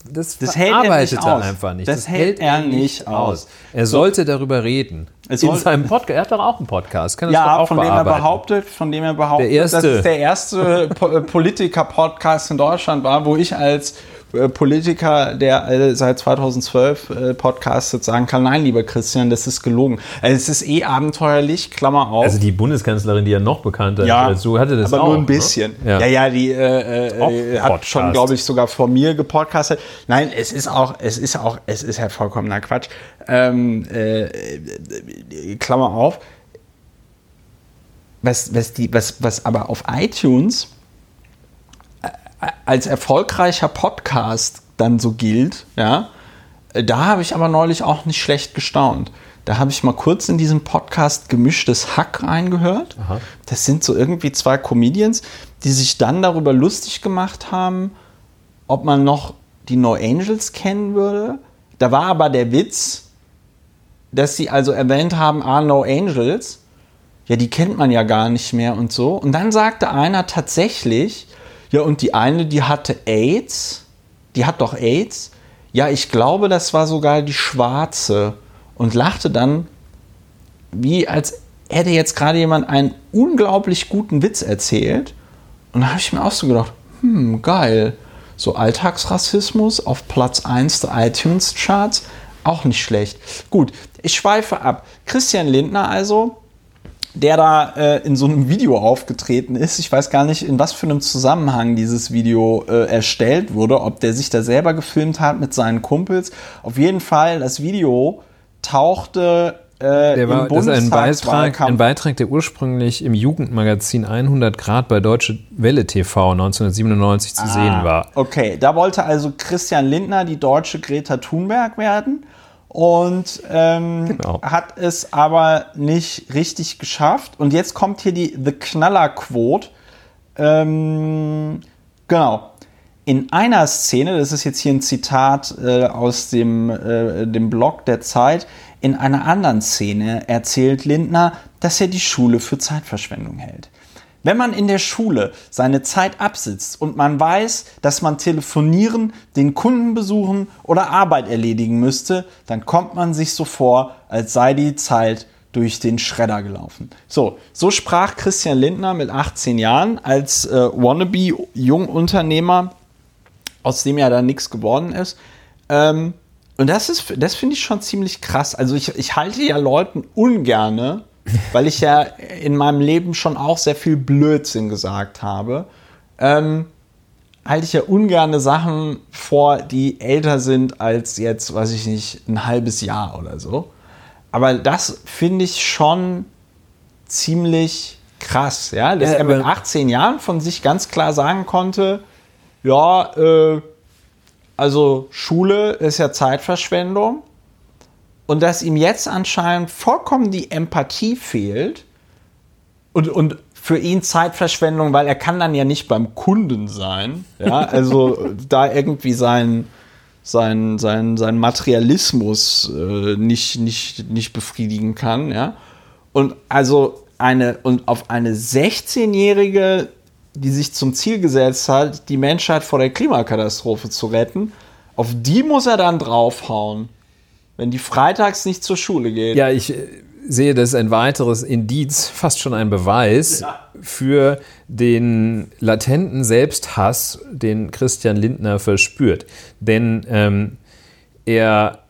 das, 0.08 0.38
das 0.38 0.54
verarbeitet 0.54 1.18
er, 1.22 1.28
er 1.28 1.42
einfach 1.42 1.74
nicht. 1.74 1.86
Das, 1.86 1.96
das 1.96 2.08
hält, 2.08 2.40
hält, 2.40 2.40
er 2.40 2.60
nicht 2.62 3.06
aus. 3.06 3.48
Er 3.72 3.86
so. 3.86 3.98
sollte 3.98 4.24
darüber 4.24 4.64
reden. 4.64 5.08
Es 5.28 5.42
in 5.42 5.54
seinem 5.56 5.86
Podcast. 5.86 6.10
Er 6.10 6.20
hat 6.22 6.32
doch 6.32 6.40
auch 6.40 6.58
einen 6.58 6.66
Podcast. 6.66 7.18
Kann 7.18 7.30
ja, 7.30 7.58
auch 7.58 7.68
von 7.68 7.76
dem 7.76 7.86
er 7.86 8.04
behauptet, 8.04 8.64
von 8.64 8.90
dem 8.90 9.04
er 9.04 9.14
behauptet, 9.14 9.56
dass 9.56 9.72
es 9.74 10.02
der 10.02 10.18
erste 10.18 10.88
Politiker-Podcast 10.88 12.50
in 12.50 12.58
Deutschland 12.58 13.04
war, 13.04 13.24
wo 13.24 13.36
ich 13.36 13.54
als 13.54 13.92
äh, 13.92 13.94
Politiker, 14.32 15.34
der 15.34 15.68
äh, 15.68 15.94
seit 15.96 16.18
2012 16.20 17.10
äh, 17.10 17.34
podcastet, 17.34 18.04
sagen 18.04 18.26
kann, 18.26 18.44
nein, 18.44 18.62
lieber 18.62 18.84
Christian, 18.84 19.28
das 19.28 19.46
ist 19.46 19.62
gelogen. 19.62 19.98
Also 20.22 20.36
es 20.36 20.48
ist 20.48 20.68
eh 20.68 20.84
abenteuerlich, 20.84 21.70
Klammer 21.70 22.10
auf. 22.10 22.24
Also 22.24 22.38
die 22.38 22.52
Bundeskanzlerin, 22.52 23.24
die 23.24 23.32
ja 23.32 23.40
noch 23.40 23.60
bekannter 23.60 24.06
ja, 24.06 24.30
ist, 24.30 24.44
du 24.44 24.58
hatte 24.58 24.76
das 24.76 24.92
aber 24.92 25.02
auch, 25.02 25.06
nur 25.08 25.16
ein 25.16 25.20
ne? 25.22 25.26
bisschen. 25.26 25.74
Ne? 25.82 25.90
Ja. 25.90 26.00
ja, 26.00 26.06
ja, 26.06 26.30
die 26.30 26.52
äh, 26.52 27.08
äh, 27.08 27.60
hat 27.60 27.84
schon, 27.84 28.12
glaube 28.12 28.34
ich, 28.34 28.44
sogar 28.44 28.68
vor 28.68 28.86
mir 28.86 29.14
gepodcastet. 29.14 29.80
Nein, 30.06 30.30
es 30.36 30.52
ist 30.52 30.68
auch, 30.68 30.94
es 31.00 31.18
ist 31.18 31.36
auch, 31.36 31.58
es 31.66 31.82
ist 31.82 31.98
ja 31.98 32.08
vollkommener 32.08 32.60
Quatsch. 32.60 32.88
Ähm, 33.26 33.84
äh, 33.90 35.56
Klammer 35.56 35.90
auf. 35.90 36.20
Was, 38.22 38.54
was, 38.54 38.74
die, 38.74 38.92
was, 38.92 39.22
was 39.22 39.44
aber 39.44 39.70
auf 39.70 39.84
iTunes 39.88 40.68
als 42.64 42.86
erfolgreicher 42.86 43.68
Podcast 43.68 44.62
dann 44.76 44.98
so 44.98 45.12
gilt, 45.12 45.66
ja, 45.76 46.08
da 46.72 47.04
habe 47.04 47.22
ich 47.22 47.34
aber 47.34 47.48
neulich 47.48 47.82
auch 47.82 48.06
nicht 48.06 48.22
schlecht 48.22 48.54
gestaunt. 48.54 49.10
Da 49.44 49.58
habe 49.58 49.70
ich 49.70 49.82
mal 49.82 49.94
kurz 49.94 50.28
in 50.28 50.38
diesem 50.38 50.62
Podcast 50.62 51.28
gemischtes 51.28 51.96
Hack 51.96 52.22
reingehört. 52.22 52.96
Aha. 53.00 53.20
Das 53.46 53.64
sind 53.64 53.82
so 53.82 53.96
irgendwie 53.96 54.32
zwei 54.32 54.58
Comedians, 54.58 55.22
die 55.64 55.72
sich 55.72 55.98
dann 55.98 56.22
darüber 56.22 56.52
lustig 56.52 57.02
gemacht 57.02 57.50
haben, 57.50 57.92
ob 58.68 58.84
man 58.84 59.02
noch 59.02 59.34
die 59.68 59.76
No 59.76 59.94
Angels 59.94 60.52
kennen 60.52 60.94
würde. 60.94 61.38
Da 61.78 61.90
war 61.90 62.04
aber 62.04 62.28
der 62.28 62.52
Witz, 62.52 63.08
dass 64.12 64.36
sie 64.36 64.50
also 64.50 64.72
erwähnt 64.72 65.16
haben, 65.16 65.42
ah, 65.42 65.60
No 65.60 65.82
Angels. 65.82 66.60
Ja, 67.26 67.36
die 67.36 67.50
kennt 67.50 67.78
man 67.78 67.90
ja 67.90 68.02
gar 68.02 68.28
nicht 68.28 68.52
mehr 68.52 68.76
und 68.76 68.92
so. 68.92 69.14
Und 69.14 69.32
dann 69.32 69.52
sagte 69.52 69.90
einer 69.90 70.26
tatsächlich, 70.26 71.26
ja, 71.70 71.82
und 71.82 72.02
die 72.02 72.14
eine, 72.14 72.46
die 72.46 72.62
hatte 72.62 72.98
AIDS. 73.06 73.84
Die 74.36 74.44
hat 74.44 74.60
doch 74.60 74.74
AIDS. 74.74 75.30
Ja, 75.72 75.88
ich 75.88 76.10
glaube, 76.10 76.48
das 76.48 76.74
war 76.74 76.86
sogar 76.86 77.22
die 77.22 77.32
Schwarze. 77.32 78.34
Und 78.74 78.94
lachte 78.94 79.30
dann, 79.30 79.66
wie 80.72 81.06
als 81.06 81.40
hätte 81.68 81.90
jetzt 81.90 82.16
gerade 82.16 82.38
jemand 82.38 82.68
einen 82.68 82.94
unglaublich 83.12 83.88
guten 83.88 84.22
Witz 84.22 84.42
erzählt. 84.42 85.14
Und 85.72 85.82
da 85.82 85.88
habe 85.88 86.00
ich 86.00 86.12
mir 86.12 86.24
auch 86.24 86.32
so 86.32 86.48
gedacht, 86.48 86.72
hm, 87.00 87.42
geil. 87.42 87.96
So 88.36 88.56
Alltagsrassismus 88.56 89.86
auf 89.86 90.08
Platz 90.08 90.44
1 90.44 90.80
der 90.80 91.06
iTunes-Charts, 91.06 92.04
auch 92.42 92.64
nicht 92.64 92.82
schlecht. 92.82 93.18
Gut, 93.50 93.72
ich 94.02 94.14
schweife 94.14 94.62
ab. 94.62 94.86
Christian 95.04 95.46
Lindner 95.46 95.88
also, 95.88 96.38
der 97.14 97.36
da 97.36 97.72
äh, 97.76 98.06
in 98.06 98.16
so 98.16 98.26
einem 98.26 98.48
Video 98.48 98.78
aufgetreten 98.78 99.56
ist. 99.56 99.78
Ich 99.78 99.90
weiß 99.90 100.10
gar 100.10 100.24
nicht, 100.24 100.46
in 100.46 100.58
was 100.58 100.72
für 100.72 100.86
einem 100.86 101.00
Zusammenhang 101.00 101.76
dieses 101.76 102.12
Video 102.12 102.64
äh, 102.68 102.86
erstellt 102.86 103.54
wurde, 103.54 103.80
ob 103.80 104.00
der 104.00 104.12
sich 104.12 104.30
da 104.30 104.42
selber 104.42 104.74
gefilmt 104.74 105.20
hat 105.20 105.40
mit 105.40 105.52
seinen 105.52 105.82
Kumpels. 105.82 106.30
Auf 106.62 106.78
jeden 106.78 107.00
Fall, 107.00 107.40
das 107.40 107.60
Video 107.62 108.22
tauchte 108.62 109.60
äh, 109.80 110.14
der 110.14 110.28
war, 110.28 110.46
das 110.46 110.66
ist 110.66 110.68
ein 110.68 110.90
Beitrag, 110.90 111.60
ein 111.62 111.78
Beitrag, 111.78 112.14
der 112.18 112.28
ursprünglich 112.28 113.02
im 113.02 113.14
Jugendmagazin 113.14 114.04
100 114.04 114.58
Grad 114.58 114.88
bei 114.88 115.00
Deutsche 115.00 115.38
Welle 115.50 115.86
TV 115.86 116.32
1997 116.32 117.34
zu 117.34 117.42
ah, 117.44 117.46
sehen 117.46 117.84
war. 117.84 118.08
Okay, 118.14 118.58
da 118.60 118.74
wollte 118.74 119.04
also 119.04 119.32
Christian 119.36 119.86
Lindner 119.86 120.26
die 120.26 120.38
deutsche 120.38 120.80
Greta 120.80 121.16
Thunberg 121.16 121.78
werden 121.78 122.26
und 122.70 123.42
ähm, 123.50 124.06
genau. 124.06 124.40
hat 124.42 124.78
es 124.78 125.12
aber 125.12 125.66
nicht 125.74 126.32
richtig 126.32 126.78
geschafft. 126.78 127.32
Und 127.38 127.52
jetzt 127.52 127.74
kommt 127.74 128.00
hier 128.00 128.12
die 128.12 128.38
The 128.42 128.52
Knaller-Quote. 128.52 129.68
Ähm, 130.36 131.62
genau. 132.06 132.52
In 133.06 133.32
einer 133.32 133.66
Szene, 133.66 134.16
das 134.16 134.30
ist 134.30 134.44
jetzt 134.44 134.60
hier 134.60 134.72
ein 134.72 134.82
Zitat 134.82 135.52
äh, 135.60 135.86
aus 135.86 136.30
dem, 136.30 136.70
äh, 136.70 137.26
dem 137.26 137.50
Blog 137.50 137.84
der 137.86 138.00
Zeit, 138.02 138.46
in 138.80 138.94
einer 138.94 139.26
anderen 139.26 139.62
Szene 139.62 140.28
erzählt 140.28 140.84
Lindner, 140.84 141.32
dass 141.58 141.80
er 141.80 141.88
die 141.88 141.98
Schule 141.98 142.38
für 142.38 142.56
Zeitverschwendung 142.56 143.38
hält. 143.38 143.68
Wenn 144.22 144.36
man 144.36 144.52
in 144.52 144.68
der 144.68 144.78
Schule 144.78 145.32
seine 145.50 145.82
Zeit 145.82 146.20
absitzt 146.20 146.80
und 146.80 146.96
man 146.96 147.18
weiß, 147.18 147.64
dass 147.80 148.02
man 148.02 148.18
telefonieren, 148.18 149.12
den 149.36 149.54
Kunden 149.54 149.94
besuchen 149.94 150.48
oder 150.62 150.90
Arbeit 150.90 151.28
erledigen 151.28 151.80
müsste, 151.80 152.26
dann 152.46 152.66
kommt 152.66 152.94
man 152.94 153.14
sich 153.14 153.32
so 153.32 153.44
vor, 153.44 153.96
als 154.08 154.32
sei 154.32 154.54
die 154.54 154.76
Zeit 154.76 155.26
durch 155.52 155.80
den 155.80 155.98
Schredder 155.98 156.42
gelaufen. 156.42 156.90
So, 157.08 157.38
so 157.52 157.70
sprach 157.70 158.16
Christian 158.16 158.58
Lindner 158.58 158.94
mit 158.94 159.10
18 159.10 159.58
Jahren 159.58 159.98
als 159.98 160.44
äh, 160.44 160.68
Wannabe-Jungunternehmer, 160.72 162.74
aus 163.62 163.82
dem 163.82 163.98
ja 163.98 164.08
dann 164.10 164.26
nichts 164.26 164.50
geworden 164.50 164.92
ist. 164.92 165.18
Ähm, 165.68 166.14
und 166.56 166.68
das 166.68 167.04
das 167.16 167.34
finde 167.34 167.54
ich 167.54 167.62
schon 167.62 167.80
ziemlich 167.80 168.20
krass. 168.20 168.54
Also 168.54 168.74
ich, 168.74 168.96
ich 168.96 169.16
halte 169.16 169.42
ja 169.42 169.56
Leuten 169.56 170.04
ungerne 170.14 171.04
weil 171.52 171.66
ich 171.66 171.80
ja 171.80 172.02
in 172.02 172.56
meinem 172.56 172.80
Leben 172.80 173.14
schon 173.14 173.36
auch 173.36 173.58
sehr 173.58 173.74
viel 173.74 173.96
Blödsinn 173.96 174.68
gesagt 174.68 175.22
habe, 175.22 175.66
ähm, 176.18 176.66
halte 177.44 177.64
ich 177.64 177.72
ja 177.72 177.82
ungerne 177.82 178.40
Sachen 178.40 178.98
vor, 179.10 179.58
die 179.58 180.00
älter 180.00 180.38
sind 180.38 180.80
als 180.80 181.16
jetzt, 181.16 181.52
weiß 181.54 181.72
ich 181.72 181.86
nicht, 181.86 182.28
ein 182.28 182.46
halbes 182.46 182.80
Jahr 182.80 183.18
oder 183.18 183.40
so. 183.40 183.70
Aber 184.32 184.54
das 184.54 185.00
finde 185.04 185.44
ich 185.44 185.66
schon 185.66 186.26
ziemlich 187.06 187.98
krass, 188.20 188.70
ja, 188.70 188.94
dass 188.94 189.10
ja, 189.10 189.16
er 189.16 189.24
mit 189.24 189.44
18 189.44 189.88
Jahren 189.88 190.20
von 190.20 190.40
sich 190.40 190.62
ganz 190.62 190.88
klar 190.88 191.12
sagen 191.12 191.46
konnte, 191.46 192.00
ja, 192.62 193.10
äh, 193.16 193.62
also 194.56 195.08
Schule 195.10 195.72
ist 195.72 195.98
ja 195.98 196.12
Zeitverschwendung 196.12 197.22
und 198.30 198.44
dass 198.44 198.62
ihm 198.62 198.76
jetzt 198.76 199.08
anscheinend 199.08 199.72
vollkommen 199.72 200.30
die 200.30 200.52
Empathie 200.52 201.16
fehlt 201.16 201.84
und, 202.92 203.08
und 203.08 203.38
für 203.52 203.76
ihn 203.76 204.02
Zeitverschwendung, 204.02 204.92
weil 204.92 205.08
er 205.08 205.16
kann 205.16 205.40
dann 205.40 205.52
ja 205.52 205.64
nicht 205.64 205.88
beim 205.88 206.14
Kunden 206.14 206.68
sein. 206.68 207.24
Ja, 207.40 207.58
also 207.58 208.28
da 208.48 208.72
irgendwie 208.72 209.14
sein, 209.14 209.66
sein, 210.22 210.78
sein, 210.78 211.16
sein 211.16 211.40
Materialismus 211.40 212.70
äh, 212.72 213.16
nicht, 213.16 213.58
nicht, 213.58 214.08
nicht 214.08 214.32
befriedigen 214.32 214.94
kann. 214.94 215.32
Ja. 215.32 215.56
Und 216.12 216.36
also 216.48 217.02
eine, 217.18 217.58
und 217.64 217.88
auf 217.88 218.10
eine 218.10 218.34
16-Jährige, 218.34 219.88
die 220.34 220.50
sich 220.50 220.72
zum 220.72 220.94
Ziel 220.94 221.18
gesetzt 221.18 221.68
hat, 221.68 222.08
die 222.08 222.16
Menschheit 222.16 222.62
vor 222.62 222.78
der 222.78 222.90
Klimakatastrophe 222.90 223.90
zu 223.90 224.06
retten, 224.06 224.52
auf 224.94 225.08
die 225.12 225.42
muss 225.42 225.66
er 225.66 225.76
dann 225.76 225.98
draufhauen 225.98 226.90
wenn 227.60 227.70
die 227.70 227.78
freitags 227.78 228.46
nicht 228.46 228.64
zur 228.64 228.78
Schule 228.78 229.12
geht. 229.12 229.36
Ja, 229.36 229.50
ich 229.50 229.70
äh, 229.70 229.86
sehe 230.26 230.54
das 230.54 230.74
ein 230.74 230.90
weiteres 230.90 231.42
Indiz, 231.42 232.08
fast 232.14 232.40
schon 232.40 232.54
ein 232.54 232.70
Beweis 232.70 233.40
ja. 233.40 233.68
für 233.80 234.40
den 234.66 235.48
latenten 235.60 236.24
Selbsthass, 236.24 237.20
den 237.30 237.70
Christian 237.70 238.16
Lindner 238.16 238.58
verspürt. 238.58 239.26
Denn 239.60 240.06
ähm, 240.08 240.56
er 241.26 241.80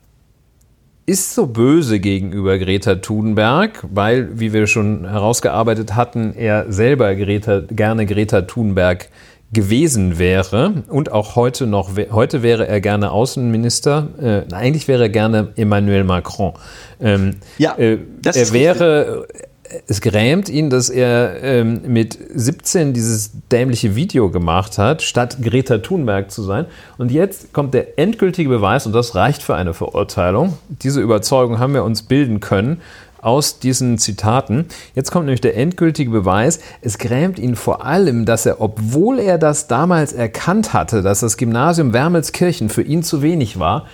ist 1.06 1.34
so 1.34 1.46
böse 1.46 2.00
gegenüber 2.00 2.58
Greta 2.58 2.96
Thunberg, 2.96 3.84
weil, 3.92 4.40
wie 4.40 4.52
wir 4.52 4.66
schon 4.66 5.08
herausgearbeitet 5.08 5.94
hatten, 5.94 6.34
er 6.34 6.72
selber 6.72 7.14
Greta, 7.14 7.62
gerne 7.68 8.06
Greta 8.06 8.42
Thunberg 8.42 9.08
gewesen 9.52 10.18
wäre 10.18 10.84
und 10.88 11.10
auch 11.10 11.34
heute 11.34 11.66
noch, 11.66 11.90
heute 12.12 12.42
wäre 12.42 12.68
er 12.68 12.80
gerne 12.80 13.10
Außenminister, 13.10 14.46
äh, 14.50 14.54
eigentlich 14.54 14.86
wäre 14.86 15.04
er 15.04 15.08
gerne 15.08 15.48
Emmanuel 15.56 16.04
Macron. 16.04 16.52
Ähm, 17.00 17.36
ja, 17.58 17.74
äh, 17.76 17.98
er 18.24 18.52
wäre, 18.52 19.26
richtig. 19.28 19.82
es 19.88 20.00
grämt 20.00 20.48
ihn, 20.48 20.70
dass 20.70 20.88
er 20.88 21.42
ähm, 21.42 21.80
mit 21.84 22.16
17 22.32 22.92
dieses 22.92 23.32
dämliche 23.50 23.96
Video 23.96 24.30
gemacht 24.30 24.78
hat, 24.78 25.02
statt 25.02 25.38
Greta 25.42 25.78
Thunberg 25.78 26.30
zu 26.30 26.42
sein. 26.42 26.66
Und 26.96 27.10
jetzt 27.10 27.52
kommt 27.52 27.74
der 27.74 27.98
endgültige 27.98 28.48
Beweis, 28.48 28.86
und 28.86 28.92
das 28.92 29.16
reicht 29.16 29.42
für 29.42 29.56
eine 29.56 29.74
Verurteilung. 29.74 30.58
Diese 30.68 31.00
Überzeugung 31.00 31.58
haben 31.58 31.74
wir 31.74 31.82
uns 31.82 32.02
bilden 32.02 32.38
können 32.38 32.80
aus 33.22 33.58
diesen 33.58 33.98
Zitaten. 33.98 34.66
Jetzt 34.94 35.10
kommt 35.10 35.26
nämlich 35.26 35.40
der 35.40 35.56
endgültige 35.56 36.10
Beweis. 36.10 36.60
Es 36.80 36.98
grämt 36.98 37.38
ihn 37.38 37.56
vor 37.56 37.84
allem, 37.84 38.24
dass 38.24 38.46
er, 38.46 38.60
obwohl 38.60 39.18
er 39.18 39.38
das 39.38 39.66
damals 39.66 40.12
erkannt 40.12 40.72
hatte, 40.72 41.02
dass 41.02 41.20
das 41.20 41.36
Gymnasium 41.36 41.92
Wermelskirchen 41.92 42.68
für 42.68 42.82
ihn 42.82 43.02
zu 43.02 43.22
wenig 43.22 43.58
war, 43.58 43.86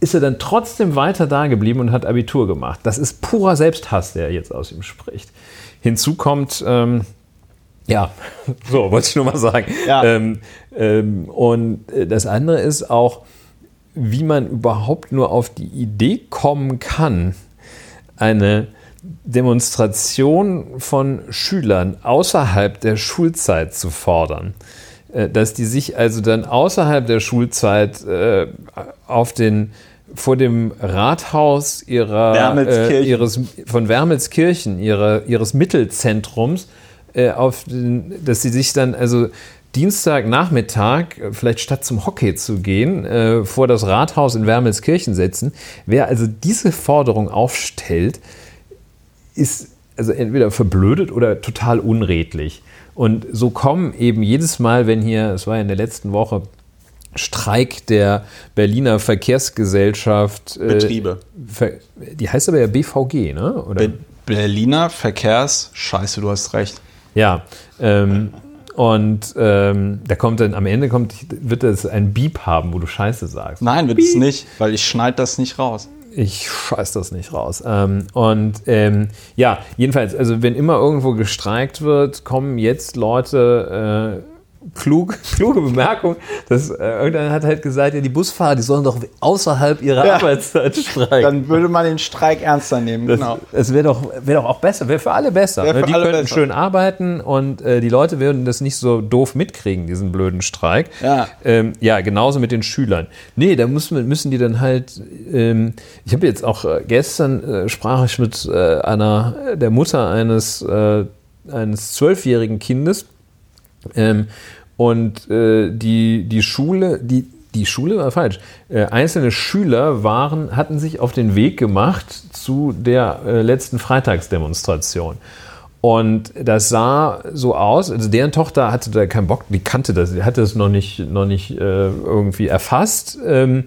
ist 0.00 0.14
er 0.14 0.20
dann 0.20 0.38
trotzdem 0.38 0.96
weiter 0.96 1.26
da 1.26 1.46
geblieben 1.46 1.80
und 1.80 1.92
hat 1.92 2.06
Abitur 2.06 2.46
gemacht. 2.46 2.80
Das 2.82 2.98
ist 2.98 3.20
purer 3.20 3.56
Selbsthass, 3.56 4.14
der 4.14 4.32
jetzt 4.32 4.54
aus 4.54 4.72
ihm 4.72 4.82
spricht. 4.82 5.30
Hinzu 5.82 6.14
kommt, 6.14 6.64
ähm, 6.66 7.02
ja, 7.86 8.10
so 8.70 8.90
wollte 8.90 9.08
ich 9.08 9.16
nur 9.16 9.26
mal 9.26 9.36
sagen. 9.36 9.66
Ja. 9.86 10.04
Ähm, 10.04 10.40
ähm, 10.76 11.24
und 11.26 11.84
das 12.06 12.26
andere 12.26 12.60
ist 12.60 12.90
auch, 12.90 13.22
wie 13.94 14.22
man 14.22 14.48
überhaupt 14.48 15.12
nur 15.12 15.30
auf 15.30 15.50
die 15.50 15.66
Idee 15.66 16.20
kommen 16.30 16.78
kann, 16.78 17.34
eine 18.20 18.68
Demonstration 19.02 20.78
von 20.78 21.22
Schülern 21.30 21.96
außerhalb 22.02 22.80
der 22.80 22.96
Schulzeit 22.96 23.74
zu 23.74 23.90
fordern. 23.90 24.54
Äh, 25.12 25.28
dass 25.28 25.54
die 25.54 25.64
sich 25.64 25.96
also 25.96 26.20
dann 26.20 26.44
außerhalb 26.44 27.06
der 27.06 27.20
Schulzeit 27.20 28.04
äh, 28.04 28.46
auf 29.06 29.32
den 29.32 29.72
vor 30.14 30.36
dem 30.36 30.72
Rathaus 30.80 31.84
ihrer, 31.86 32.56
äh, 32.58 33.02
ihres, 33.02 33.40
von 33.66 33.88
Wermelskirchen, 33.88 34.80
ihrer, 34.80 35.24
ihres 35.26 35.54
Mittelzentrums, 35.54 36.66
äh, 37.12 37.30
auf 37.30 37.64
den, 37.64 38.24
dass 38.24 38.42
sie 38.42 38.48
sich 38.50 38.72
dann 38.72 38.94
also 38.94 39.28
Dienstagnachmittag, 39.74 41.06
vielleicht 41.32 41.60
statt 41.60 41.84
zum 41.84 42.04
Hockey 42.04 42.34
zu 42.34 42.58
gehen, 42.58 43.04
äh, 43.04 43.44
vor 43.44 43.68
das 43.68 43.86
Rathaus 43.86 44.34
in 44.34 44.46
Wermelskirchen 44.46 45.14
setzen. 45.14 45.52
Wer 45.86 46.06
also 46.06 46.26
diese 46.26 46.72
Forderung 46.72 47.28
aufstellt, 47.28 48.20
ist 49.34 49.68
also 49.96 50.12
entweder 50.12 50.50
verblödet 50.50 51.12
oder 51.12 51.40
total 51.40 51.78
unredlich. 51.78 52.62
Und 52.94 53.26
so 53.30 53.50
kommen 53.50 53.94
eben 53.94 54.22
jedes 54.22 54.58
Mal, 54.58 54.86
wenn 54.86 55.02
hier, 55.02 55.30
es 55.30 55.46
war 55.46 55.56
ja 55.56 55.62
in 55.62 55.68
der 55.68 55.76
letzten 55.76 56.12
Woche, 56.12 56.42
Streik 57.14 57.86
der 57.86 58.24
Berliner 58.54 58.98
Verkehrsgesellschaft. 58.98 60.56
Äh, 60.56 60.66
Betriebe. 60.66 61.20
Die 61.98 62.28
heißt 62.28 62.48
aber 62.48 62.60
ja 62.60 62.66
BVG, 62.66 63.34
ne? 63.34 63.62
Oder? 63.64 63.88
Be 63.88 63.92
Berliner 64.26 64.90
Verkehrs. 64.90 65.70
Scheiße, 65.72 66.20
du 66.20 66.30
hast 66.30 66.54
recht. 66.54 66.80
Ja. 67.16 67.42
Ähm, 67.80 68.32
und 68.80 69.34
ähm, 69.36 70.00
da 70.08 70.14
kommt 70.14 70.40
dann 70.40 70.54
am 70.54 70.64
Ende 70.64 70.88
kommt, 70.88 71.12
wird 71.28 71.64
es 71.64 71.84
ein 71.84 72.14
Beep 72.14 72.38
haben, 72.46 72.72
wo 72.72 72.78
du 72.78 72.86
Scheiße 72.86 73.26
sagst. 73.26 73.60
Nein, 73.60 73.88
wird 73.88 73.98
Beep. 73.98 74.06
es 74.06 74.14
nicht, 74.14 74.46
weil 74.56 74.72
ich 74.72 74.82
schneide 74.86 75.18
das 75.18 75.36
nicht 75.36 75.58
raus. 75.58 75.90
Ich 76.12 76.48
scheiß 76.50 76.92
das 76.92 77.12
nicht 77.12 77.34
raus. 77.34 77.62
Ähm, 77.66 78.06
und 78.14 78.62
ähm, 78.64 79.08
ja, 79.36 79.58
jedenfalls, 79.76 80.14
also 80.14 80.40
wenn 80.42 80.54
immer 80.54 80.76
irgendwo 80.76 81.12
gestreikt 81.12 81.82
wird, 81.82 82.24
kommen 82.24 82.56
jetzt 82.56 82.96
Leute 82.96 84.22
äh, 84.24 84.29
klug, 84.74 85.18
kluge 85.34 85.60
Bemerkung. 85.60 86.16
Dass, 86.48 86.70
äh, 86.70 86.74
irgendeiner 86.76 87.30
hat 87.30 87.44
halt 87.44 87.62
gesagt, 87.62 87.94
ja, 87.94 88.00
die 88.00 88.08
Busfahrer, 88.08 88.56
die 88.56 88.62
sollen 88.62 88.84
doch 88.84 88.98
außerhalb 89.20 89.82
ihrer 89.82 90.06
ja, 90.06 90.14
Arbeitszeit 90.14 90.76
streiken. 90.76 91.22
Dann 91.22 91.48
würde 91.48 91.68
man 91.68 91.84
den 91.84 91.98
Streik 91.98 92.42
ernster 92.42 92.80
nehmen, 92.80 93.06
das, 93.06 93.18
genau. 93.18 93.38
Es 93.52 93.72
wäre 93.72 93.84
doch, 93.84 94.02
wär 94.22 94.36
doch 94.36 94.44
auch 94.44 94.60
besser, 94.60 94.88
wäre 94.88 94.98
für 94.98 95.12
alle 95.12 95.32
besser. 95.32 95.64
Für 95.64 95.82
die 95.82 95.94
alle 95.94 96.04
könnten 96.04 96.22
besser. 96.22 96.34
schön 96.34 96.50
arbeiten 96.50 97.20
und 97.20 97.62
äh, 97.62 97.80
die 97.80 97.88
Leute 97.88 98.20
würden 98.20 98.44
das 98.44 98.60
nicht 98.60 98.76
so 98.76 99.00
doof 99.00 99.34
mitkriegen, 99.34 99.86
diesen 99.86 100.12
blöden 100.12 100.42
Streik. 100.42 100.90
Ja, 101.02 101.28
ähm, 101.44 101.72
ja 101.80 102.00
genauso 102.00 102.40
mit 102.40 102.52
den 102.52 102.62
Schülern. 102.62 103.06
Nee, 103.36 103.56
da 103.56 103.66
müssen, 103.66 104.06
müssen 104.08 104.30
die 104.30 104.38
dann 104.38 104.60
halt, 104.60 105.00
ähm, 105.32 105.74
ich 106.04 106.12
habe 106.12 106.26
jetzt 106.26 106.44
auch 106.44 106.64
äh, 106.64 106.82
gestern 106.86 107.42
äh, 107.44 107.68
sprach 107.68 108.04
ich 108.04 108.18
mit 108.18 108.48
äh, 108.52 108.80
einer, 108.80 109.56
der 109.56 109.70
Mutter 109.70 110.10
eines, 110.10 110.62
äh, 110.62 111.04
eines 111.50 111.92
zwölfjährigen 111.92 112.58
Kindes, 112.58 113.06
ähm, 113.94 114.28
und 114.76 115.30
äh, 115.30 115.70
die, 115.70 116.24
die 116.24 116.42
Schule, 116.42 116.98
die, 117.02 117.26
die 117.54 117.66
Schule 117.66 117.98
war 117.98 118.10
falsch. 118.10 118.40
Äh, 118.68 118.86
einzelne 118.86 119.30
Schüler 119.30 120.02
waren, 120.02 120.56
hatten 120.56 120.78
sich 120.78 121.00
auf 121.00 121.12
den 121.12 121.34
Weg 121.34 121.58
gemacht 121.58 122.06
zu 122.32 122.74
der 122.76 123.20
äh, 123.26 123.42
letzten 123.42 123.78
Freitagsdemonstration. 123.78 125.18
Und 125.82 126.32
das 126.34 126.68
sah 126.68 127.22
so 127.32 127.54
aus, 127.54 127.90
also 127.90 128.08
deren 128.08 128.32
Tochter 128.32 128.70
hatte 128.70 128.90
da 128.90 129.06
keinen 129.06 129.26
Bock, 129.26 129.44
die 129.48 129.60
kannte 129.60 129.94
das, 129.94 130.12
die 130.12 130.22
hatte 130.22 130.42
es 130.42 130.54
noch 130.54 130.68
nicht, 130.68 130.98
noch 130.98 131.24
nicht 131.24 131.52
äh, 131.52 131.54
irgendwie 131.58 132.48
erfasst. 132.48 133.18
Ähm, 133.24 133.64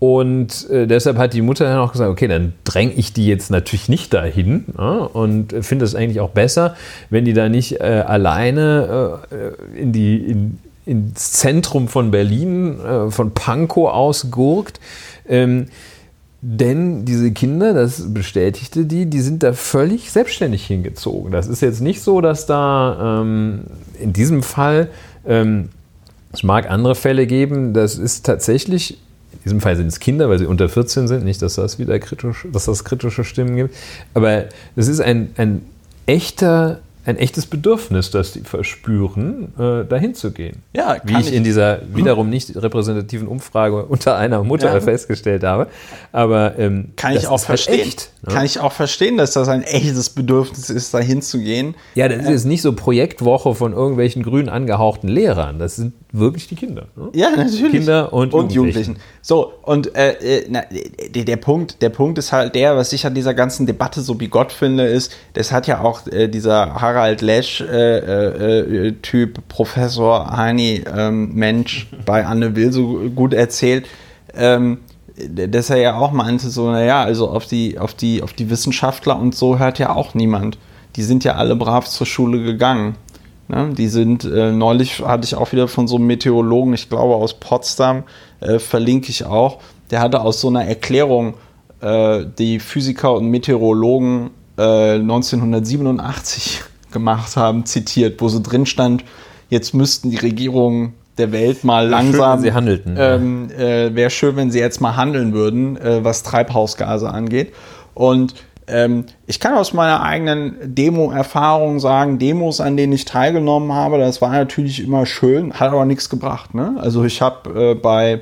und 0.00 0.70
äh, 0.70 0.86
deshalb 0.86 1.18
hat 1.18 1.32
die 1.32 1.42
Mutter 1.42 1.64
dann 1.64 1.78
auch 1.78 1.90
gesagt, 1.90 2.10
okay, 2.10 2.28
dann 2.28 2.52
dränge 2.64 2.92
ich 2.92 3.12
die 3.12 3.26
jetzt 3.26 3.50
natürlich 3.50 3.88
nicht 3.88 4.14
dahin 4.14 4.66
ja, 4.76 4.90
und 4.90 5.52
finde 5.62 5.84
es 5.84 5.94
eigentlich 5.96 6.20
auch 6.20 6.30
besser, 6.30 6.76
wenn 7.10 7.24
die 7.24 7.32
da 7.32 7.48
nicht 7.48 7.80
äh, 7.80 8.04
alleine 8.06 9.20
äh, 9.30 9.80
in 9.80 9.92
die, 9.92 10.18
in, 10.18 10.58
ins 10.86 11.32
Zentrum 11.32 11.88
von 11.88 12.12
Berlin, 12.12 12.78
äh, 12.80 13.10
von 13.10 13.32
Pankow 13.32 13.90
aus 13.90 14.30
gurkt. 14.30 14.78
Ähm, 15.28 15.66
denn 16.40 17.04
diese 17.04 17.32
Kinder, 17.32 17.74
das 17.74 18.14
bestätigte 18.14 18.84
die, 18.84 19.06
die 19.06 19.20
sind 19.20 19.42
da 19.42 19.52
völlig 19.52 20.12
selbstständig 20.12 20.64
hingezogen. 20.64 21.32
Das 21.32 21.48
ist 21.48 21.60
jetzt 21.60 21.80
nicht 21.80 22.00
so, 22.00 22.20
dass 22.20 22.46
da 22.46 23.22
ähm, 23.22 23.64
in 23.98 24.12
diesem 24.12 24.44
Fall, 24.44 24.90
ähm, 25.26 25.70
es 26.32 26.44
mag 26.44 26.70
andere 26.70 26.94
Fälle 26.94 27.26
geben, 27.26 27.74
das 27.74 27.98
ist 27.98 28.24
tatsächlich 28.24 28.98
in 29.32 29.38
diesem 29.44 29.60
Fall 29.60 29.76
sind 29.76 29.88
es 29.88 30.00
Kinder, 30.00 30.28
weil 30.28 30.38
sie 30.38 30.46
unter 30.46 30.68
14 30.68 31.08
sind, 31.08 31.24
nicht, 31.24 31.42
dass 31.42 31.54
das 31.54 31.78
wieder 31.78 31.98
kritisch, 31.98 32.46
dass 32.52 32.64
das 32.64 32.84
kritische 32.84 33.24
Stimmen 33.24 33.56
gibt. 33.56 33.74
Aber 34.14 34.46
es 34.76 34.88
ist 34.88 35.00
ein, 35.00 35.30
ein 35.36 35.62
echter 36.06 36.80
ein 37.08 37.16
echtes 37.16 37.46
Bedürfnis, 37.46 38.10
das 38.10 38.32
die 38.32 38.40
verspüren, 38.40 39.54
äh, 39.58 39.86
dahin 39.86 40.14
zu 40.14 40.30
gehen. 40.30 40.62
Ja, 40.74 40.98
Wie 41.04 41.14
ich, 41.14 41.28
ich, 41.28 41.32
in 41.32 41.42
dieser 41.42 41.80
wiederum 41.94 42.28
nicht 42.28 42.54
repräsentativen 42.54 43.26
Umfrage 43.26 43.86
unter 43.86 44.16
einer 44.16 44.44
Mutter 44.44 44.74
ja. 44.74 44.80
festgestellt 44.80 45.42
habe. 45.42 45.68
Aber 46.12 46.58
ähm, 46.58 46.90
kann 46.96 47.16
ich 47.16 47.26
auch 47.26 47.38
halt 47.38 47.40
verstehen. 47.40 47.80
Echt, 47.80 48.10
ne? 48.26 48.34
Kann 48.34 48.44
ich 48.44 48.60
auch 48.60 48.72
verstehen, 48.72 49.16
dass 49.16 49.32
das 49.32 49.48
ein 49.48 49.62
echtes 49.62 50.10
Bedürfnis 50.10 50.68
ist, 50.68 50.92
dahin 50.92 51.22
zu 51.22 51.38
gehen. 51.38 51.74
Ja, 51.94 52.08
das 52.08 52.24
ist 52.24 52.28
jetzt 52.28 52.44
nicht 52.44 52.60
so 52.60 52.74
Projektwoche 52.74 53.54
von 53.54 53.72
irgendwelchen 53.72 54.22
grün 54.22 54.50
angehauchten 54.50 55.08
Lehrern. 55.08 55.58
Das 55.58 55.76
sind 55.76 55.94
wirklich 56.18 56.48
die 56.48 56.54
Kinder. 56.54 56.86
Ne? 56.96 57.10
Ja, 57.14 57.30
natürlich. 57.30 57.72
Kinder 57.72 58.12
und, 58.12 58.34
und 58.34 58.52
Jugendlichen. 58.52 58.94
Jugendlichen. 58.94 58.96
So, 59.22 59.52
und 59.62 59.94
äh, 59.96 60.12
äh 60.12 60.46
na, 60.48 60.62
der, 61.14 61.24
der, 61.24 61.36
Punkt, 61.36 61.82
der 61.82 61.90
Punkt 61.90 62.18
ist 62.18 62.32
halt 62.32 62.54
der, 62.54 62.76
was 62.76 62.92
ich 62.92 63.06
an 63.06 63.14
dieser 63.14 63.34
ganzen 63.34 63.66
Debatte 63.66 64.00
so 64.00 64.14
bigott 64.14 64.52
finde, 64.52 64.84
ist, 64.84 65.12
das 65.34 65.52
hat 65.52 65.66
ja 65.66 65.80
auch 65.80 66.06
äh, 66.06 66.28
dieser 66.28 66.74
Harald 66.80 67.22
Lesch-Typ, 67.22 67.68
äh, 67.70 69.40
äh, 69.40 69.42
Professor 69.48 70.36
Heini 70.36 70.84
ähm, 70.94 71.34
Mensch 71.34 71.88
bei 72.06 72.24
Anne 72.24 72.56
Will 72.56 72.72
so 72.72 73.10
gut 73.14 73.34
erzählt. 73.34 73.86
Ähm, 74.34 74.78
dass 75.28 75.70
er 75.70 75.78
ja 75.78 75.96
auch 75.96 76.12
meinte, 76.12 76.48
so, 76.48 76.70
naja, 76.70 77.02
also 77.02 77.28
auf 77.28 77.46
die, 77.46 77.78
auf, 77.78 77.94
die, 77.94 78.22
auf 78.22 78.32
die 78.32 78.50
Wissenschaftler 78.50 79.18
und 79.18 79.34
so 79.34 79.58
hört 79.58 79.78
ja 79.78 79.94
auch 79.94 80.14
niemand. 80.14 80.58
Die 80.96 81.02
sind 81.02 81.24
ja 81.24 81.34
alle 81.34 81.56
brav 81.56 81.88
zur 81.88 82.06
Schule 82.06 82.42
gegangen. 82.42 82.96
Ne? 83.48 83.70
Die 83.76 83.88
sind, 83.88 84.24
äh, 84.24 84.52
neulich 84.52 85.00
hatte 85.00 85.24
ich 85.24 85.34
auch 85.34 85.52
wieder 85.52 85.68
von 85.68 85.88
so 85.88 85.96
einem 85.96 86.06
Meteorologen, 86.06 86.74
ich 86.74 86.88
glaube 86.88 87.14
aus 87.14 87.34
Potsdam, 87.34 88.04
äh, 88.40 88.58
verlinke 88.58 89.10
ich 89.10 89.24
auch, 89.24 89.58
der 89.90 90.00
hatte 90.00 90.20
aus 90.20 90.40
so 90.40 90.48
einer 90.48 90.64
Erklärung 90.64 91.34
äh, 91.80 92.24
die 92.38 92.60
Physiker 92.60 93.14
und 93.14 93.28
Meteorologen 93.28 94.30
1987 94.56 96.60
äh, 96.60 96.64
gemacht 96.92 97.36
haben, 97.36 97.64
zitiert, 97.64 98.20
wo 98.20 98.28
so 98.28 98.40
drin 98.40 98.66
stand, 98.66 99.04
jetzt 99.50 99.72
müssten 99.72 100.10
die 100.10 100.16
Regierungen 100.16 100.94
der 101.16 101.32
Welt 101.32 101.64
mal 101.64 101.88
langsam. 101.88 102.12
Schön, 102.12 102.32
wenn 102.32 102.42
sie 102.42 102.52
handelten. 102.52 102.96
Ähm, 102.98 103.50
äh, 103.50 103.94
Wäre 103.94 104.10
schön, 104.10 104.36
wenn 104.36 104.50
sie 104.50 104.60
jetzt 104.60 104.80
mal 104.80 104.96
handeln 104.96 105.32
würden, 105.32 105.76
äh, 105.76 106.04
was 106.04 106.22
Treibhausgase 106.22 107.10
angeht. 107.10 107.52
Und 107.94 108.34
ähm, 108.68 109.06
ich 109.26 109.40
kann 109.40 109.54
aus 109.54 109.72
meiner 109.72 110.02
eigenen 110.02 110.56
Demo-Erfahrung 110.74 111.80
sagen, 111.80 112.18
Demos, 112.18 112.60
an 112.60 112.76
denen 112.76 112.92
ich 112.92 113.04
teilgenommen 113.04 113.72
habe, 113.72 113.98
das 113.98 114.20
war 114.20 114.30
natürlich 114.30 114.82
immer 114.82 115.06
schön, 115.06 115.54
hat 115.54 115.72
aber 115.72 115.84
nichts 115.84 116.08
gebracht. 116.08 116.54
Ne? 116.54 116.76
Also 116.78 117.04
ich 117.04 117.20
habe 117.22 117.70
äh, 117.70 117.74
bei, 117.74 118.20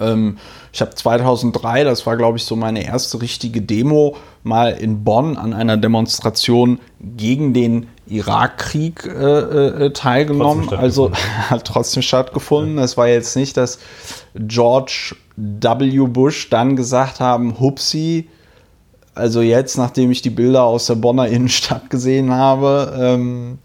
ähm, 0.00 0.38
ich 0.72 0.80
habe 0.80 0.94
2003, 0.94 1.84
das 1.84 2.06
war 2.06 2.16
glaube 2.16 2.38
ich 2.38 2.44
so 2.44 2.56
meine 2.56 2.84
erste 2.84 3.20
richtige 3.20 3.62
Demo, 3.62 4.16
mal 4.42 4.70
in 4.70 5.02
Bonn 5.04 5.36
an 5.36 5.52
einer 5.52 5.76
Demonstration 5.76 6.78
gegen 7.00 7.52
den 7.52 7.88
Irakkrieg 8.06 9.04
äh, 9.04 9.10
äh, 9.10 9.92
teilgenommen. 9.92 10.72
Also 10.72 11.10
hat 11.50 11.64
trotzdem 11.64 12.02
stattgefunden. 12.02 12.78
Es 12.78 12.96
war 12.96 13.08
jetzt 13.08 13.36
nicht, 13.36 13.56
dass 13.56 13.80
George 14.34 15.16
W. 15.36 16.06
Bush 16.06 16.48
dann 16.50 16.76
gesagt 16.76 17.20
haben, 17.20 17.58
Hupsi, 17.58 18.28
also 19.16 19.42
jetzt, 19.42 19.76
nachdem 19.78 20.10
ich 20.10 20.22
die 20.22 20.30
Bilder 20.30 20.64
aus 20.64 20.86
der 20.86 20.94
Bonner 20.94 21.28
Innenstadt 21.28 21.90
gesehen 21.90 22.32
habe, 22.32 22.96
ähm, 22.98 23.58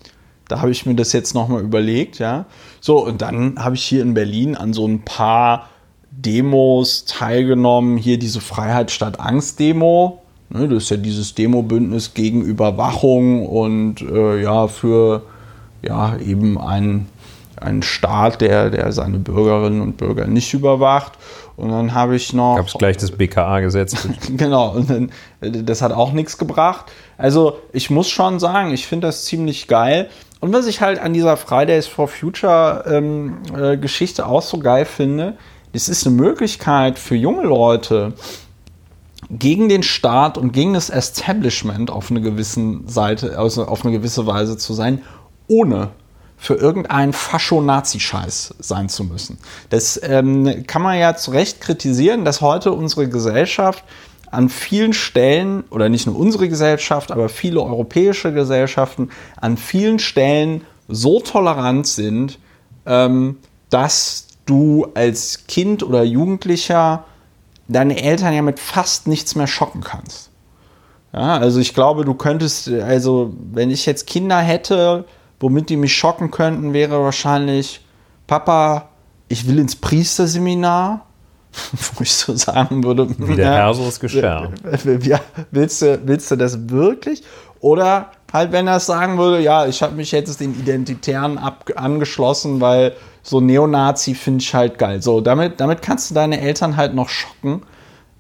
da 0.48 0.62
habe 0.62 0.72
ich 0.72 0.86
mir 0.86 0.96
das 0.96 1.14
jetzt 1.14 1.34
nochmal 1.34 1.62
überlegt, 1.62 2.20
ja. 2.20 2.46
So, 2.82 3.06
und 3.06 3.22
dann 3.22 3.58
habe 3.58 3.76
ich 3.76 3.84
hier 3.84 4.02
in 4.02 4.14
Berlin 4.14 4.56
an 4.56 4.74
so 4.74 4.88
ein 4.88 5.04
paar 5.06 5.70
Demos 6.12 7.06
teilgenommen. 7.06 7.98
Hier 7.98 8.20
diese 8.20 8.42
Freiheit 8.42 8.92
statt 8.92 9.20
Angst 9.20 9.60
Demo, 9.60 10.22
Ne, 10.54 10.68
das 10.68 10.84
ist 10.84 10.90
ja 10.90 10.98
dieses 10.98 11.34
Demo-Bündnis 11.34 12.14
gegen 12.14 12.42
Überwachung 12.42 13.48
und 13.48 14.02
äh, 14.02 14.42
ja, 14.42 14.68
für 14.68 15.24
ja, 15.82 16.18
eben 16.18 16.58
einen, 16.58 17.08
einen 17.56 17.84
Staat, 17.84 18.42
der, 18.42 18.70
der 18.70 18.92
seine 18.92 19.20
Bürgerinnen 19.20 19.80
und 19.80 19.96
Bürger 19.96 20.28
nicht 20.28 20.54
überwacht. 20.54 21.14
Und 21.58 21.70
dann 21.70 21.94
habe 21.94 22.16
ich 22.16 22.34
noch. 22.34 22.56
Gab 22.56 22.68
es 22.68 22.74
gleich 22.74 22.98
das 22.98 23.12
BKA-Gesetz. 23.12 24.08
genau, 24.38 24.72
und 24.72 24.90
dann, 24.90 25.12
das 25.42 25.82
hat 25.82 25.92
auch 25.92 26.12
nichts 26.12 26.38
gebracht. 26.38 26.86
Also 27.18 27.60
ich 27.72 27.90
muss 27.90 28.10
schon 28.10 28.40
sagen, 28.40 28.74
ich 28.74 28.88
finde 28.88 29.08
das 29.08 29.26
ziemlich 29.26 29.68
geil. 29.68 30.10
Und 30.40 30.54
was 30.54 30.66
ich 30.66 30.82
halt 30.82 31.00
an 31.00 31.14
dieser 31.14 31.38
Fridays 31.38 31.88
for 31.88 32.08
Future 32.08 32.84
ähm, 32.88 33.38
äh, 33.56 33.78
Geschichte 33.78 34.26
auch 34.26 34.42
so 34.42 34.58
geil 34.58 34.86
finde, 34.86 35.38
es 35.72 35.88
ist 35.88 36.06
eine 36.06 36.16
Möglichkeit 36.16 36.98
für 36.98 37.16
junge 37.16 37.44
Leute, 37.44 38.14
gegen 39.30 39.70
den 39.70 39.84
Staat 39.84 40.38
und 40.38 40.52
gegen 40.52 40.74
das 40.74 40.90
Establishment 40.90 41.90
auf 41.90 42.12
eine 42.12 42.22
gewissen 42.22 42.88
Seite, 42.88 43.38
also 43.38 43.66
auf 43.66 43.86
eine 43.86 43.98
gewisse 43.98 44.28
Weise 44.28 44.58
zu 44.58 44.74
sein, 44.74 45.02
ohne 45.48 45.90
für 46.42 46.56
irgendeinen 46.56 47.14
Fascho-Nazi-Scheiß 47.14 48.56
sein 48.58 48.90
zu 48.90 49.04
müssen. 49.04 49.38
Das 49.70 50.02
ähm, 50.02 50.64
kann 50.66 50.82
man 50.82 50.98
ja 50.98 51.16
zu 51.16 51.30
Recht 51.30 51.62
kritisieren, 51.62 52.26
dass 52.26 52.42
heute 52.42 52.72
unsere 52.72 53.08
Gesellschaft 53.08 53.84
an 54.32 54.50
vielen 54.50 54.94
Stellen, 54.94 55.64
oder 55.70 55.88
nicht 55.88 56.08
nur 56.08 56.18
unsere 56.18 56.50
Gesellschaft, 56.50 57.12
aber 57.12 57.30
viele 57.30 57.62
europäische 57.62 58.34
Gesellschaften 58.34 59.10
an 59.40 59.56
vielen 59.56 60.00
Stellen 60.00 60.66
so 60.88 61.20
tolerant 61.20 61.86
sind, 61.86 62.40
ähm, 62.88 63.38
dass 63.70 64.26
du 64.48 64.88
als 64.96 65.46
Kind 65.48 65.84
oder 65.84 66.02
Jugendlicher 66.02 67.04
deine 67.68 68.02
Eltern 68.02 68.34
ja 68.34 68.42
mit 68.42 68.60
fast 68.60 69.06
nichts 69.06 69.36
mehr 69.36 69.46
schocken 69.46 69.82
kannst. 69.82 70.32
Ja, 71.14 71.38
also 71.38 71.60
ich 71.60 71.76
glaube, 71.76 72.04
du 72.04 72.16
könntest, 72.16 72.68
also 72.68 73.32
wenn 73.54 73.70
ich 73.70 73.86
jetzt 73.86 74.08
Kinder 74.08 74.40
hätte, 74.40 75.06
womit 75.42 75.70
die 75.70 75.78
mich 75.78 75.94
schocken 75.94 76.32
könnten, 76.32 76.72
wäre 76.72 77.04
wahrscheinlich, 77.04 77.82
Papa, 78.28 78.90
ich 79.28 79.48
will 79.48 79.60
ins 79.60 79.76
Priesterseminar, 79.76 81.06
wo 81.96 82.04
ich 82.04 82.14
so 82.14 82.36
sagen 82.36 82.84
würde, 82.84 83.10
wie 83.20 83.36
der 83.36 83.54
Herr 83.54 83.74
so 83.74 83.88
ist 83.88 84.00
geschah. 84.00 84.50
Willst 85.52 85.82
du, 85.82 86.00
willst 86.06 86.32
du 86.32 86.36
das 86.38 86.70
wirklich? 86.70 87.24
Oder 87.60 88.12
halt, 88.32 88.52
wenn 88.52 88.68
er 88.68 88.78
es 88.78 88.86
sagen 88.86 89.18
würde, 89.18 89.42
ja, 89.42 89.68
ich 89.68 89.84
habe 89.84 89.96
mich 89.96 90.12
jetzt 90.12 90.40
den 90.40 90.58
Identitären 90.58 91.38
ab 91.38 91.70
angeschlossen, 91.76 92.62
weil 92.62 92.94
so 93.22 93.40
Neonazi 93.40 94.16
finde 94.16 94.42
ich 94.42 94.54
halt 94.54 94.78
geil. 94.80 95.02
So, 95.02 95.22
damit, 95.22 95.60
damit 95.60 95.82
kannst 95.82 96.10
du 96.10 96.16
deine 96.16 96.40
Eltern 96.40 96.78
halt 96.78 96.96
noch 96.96 97.10
schocken. 97.10 97.62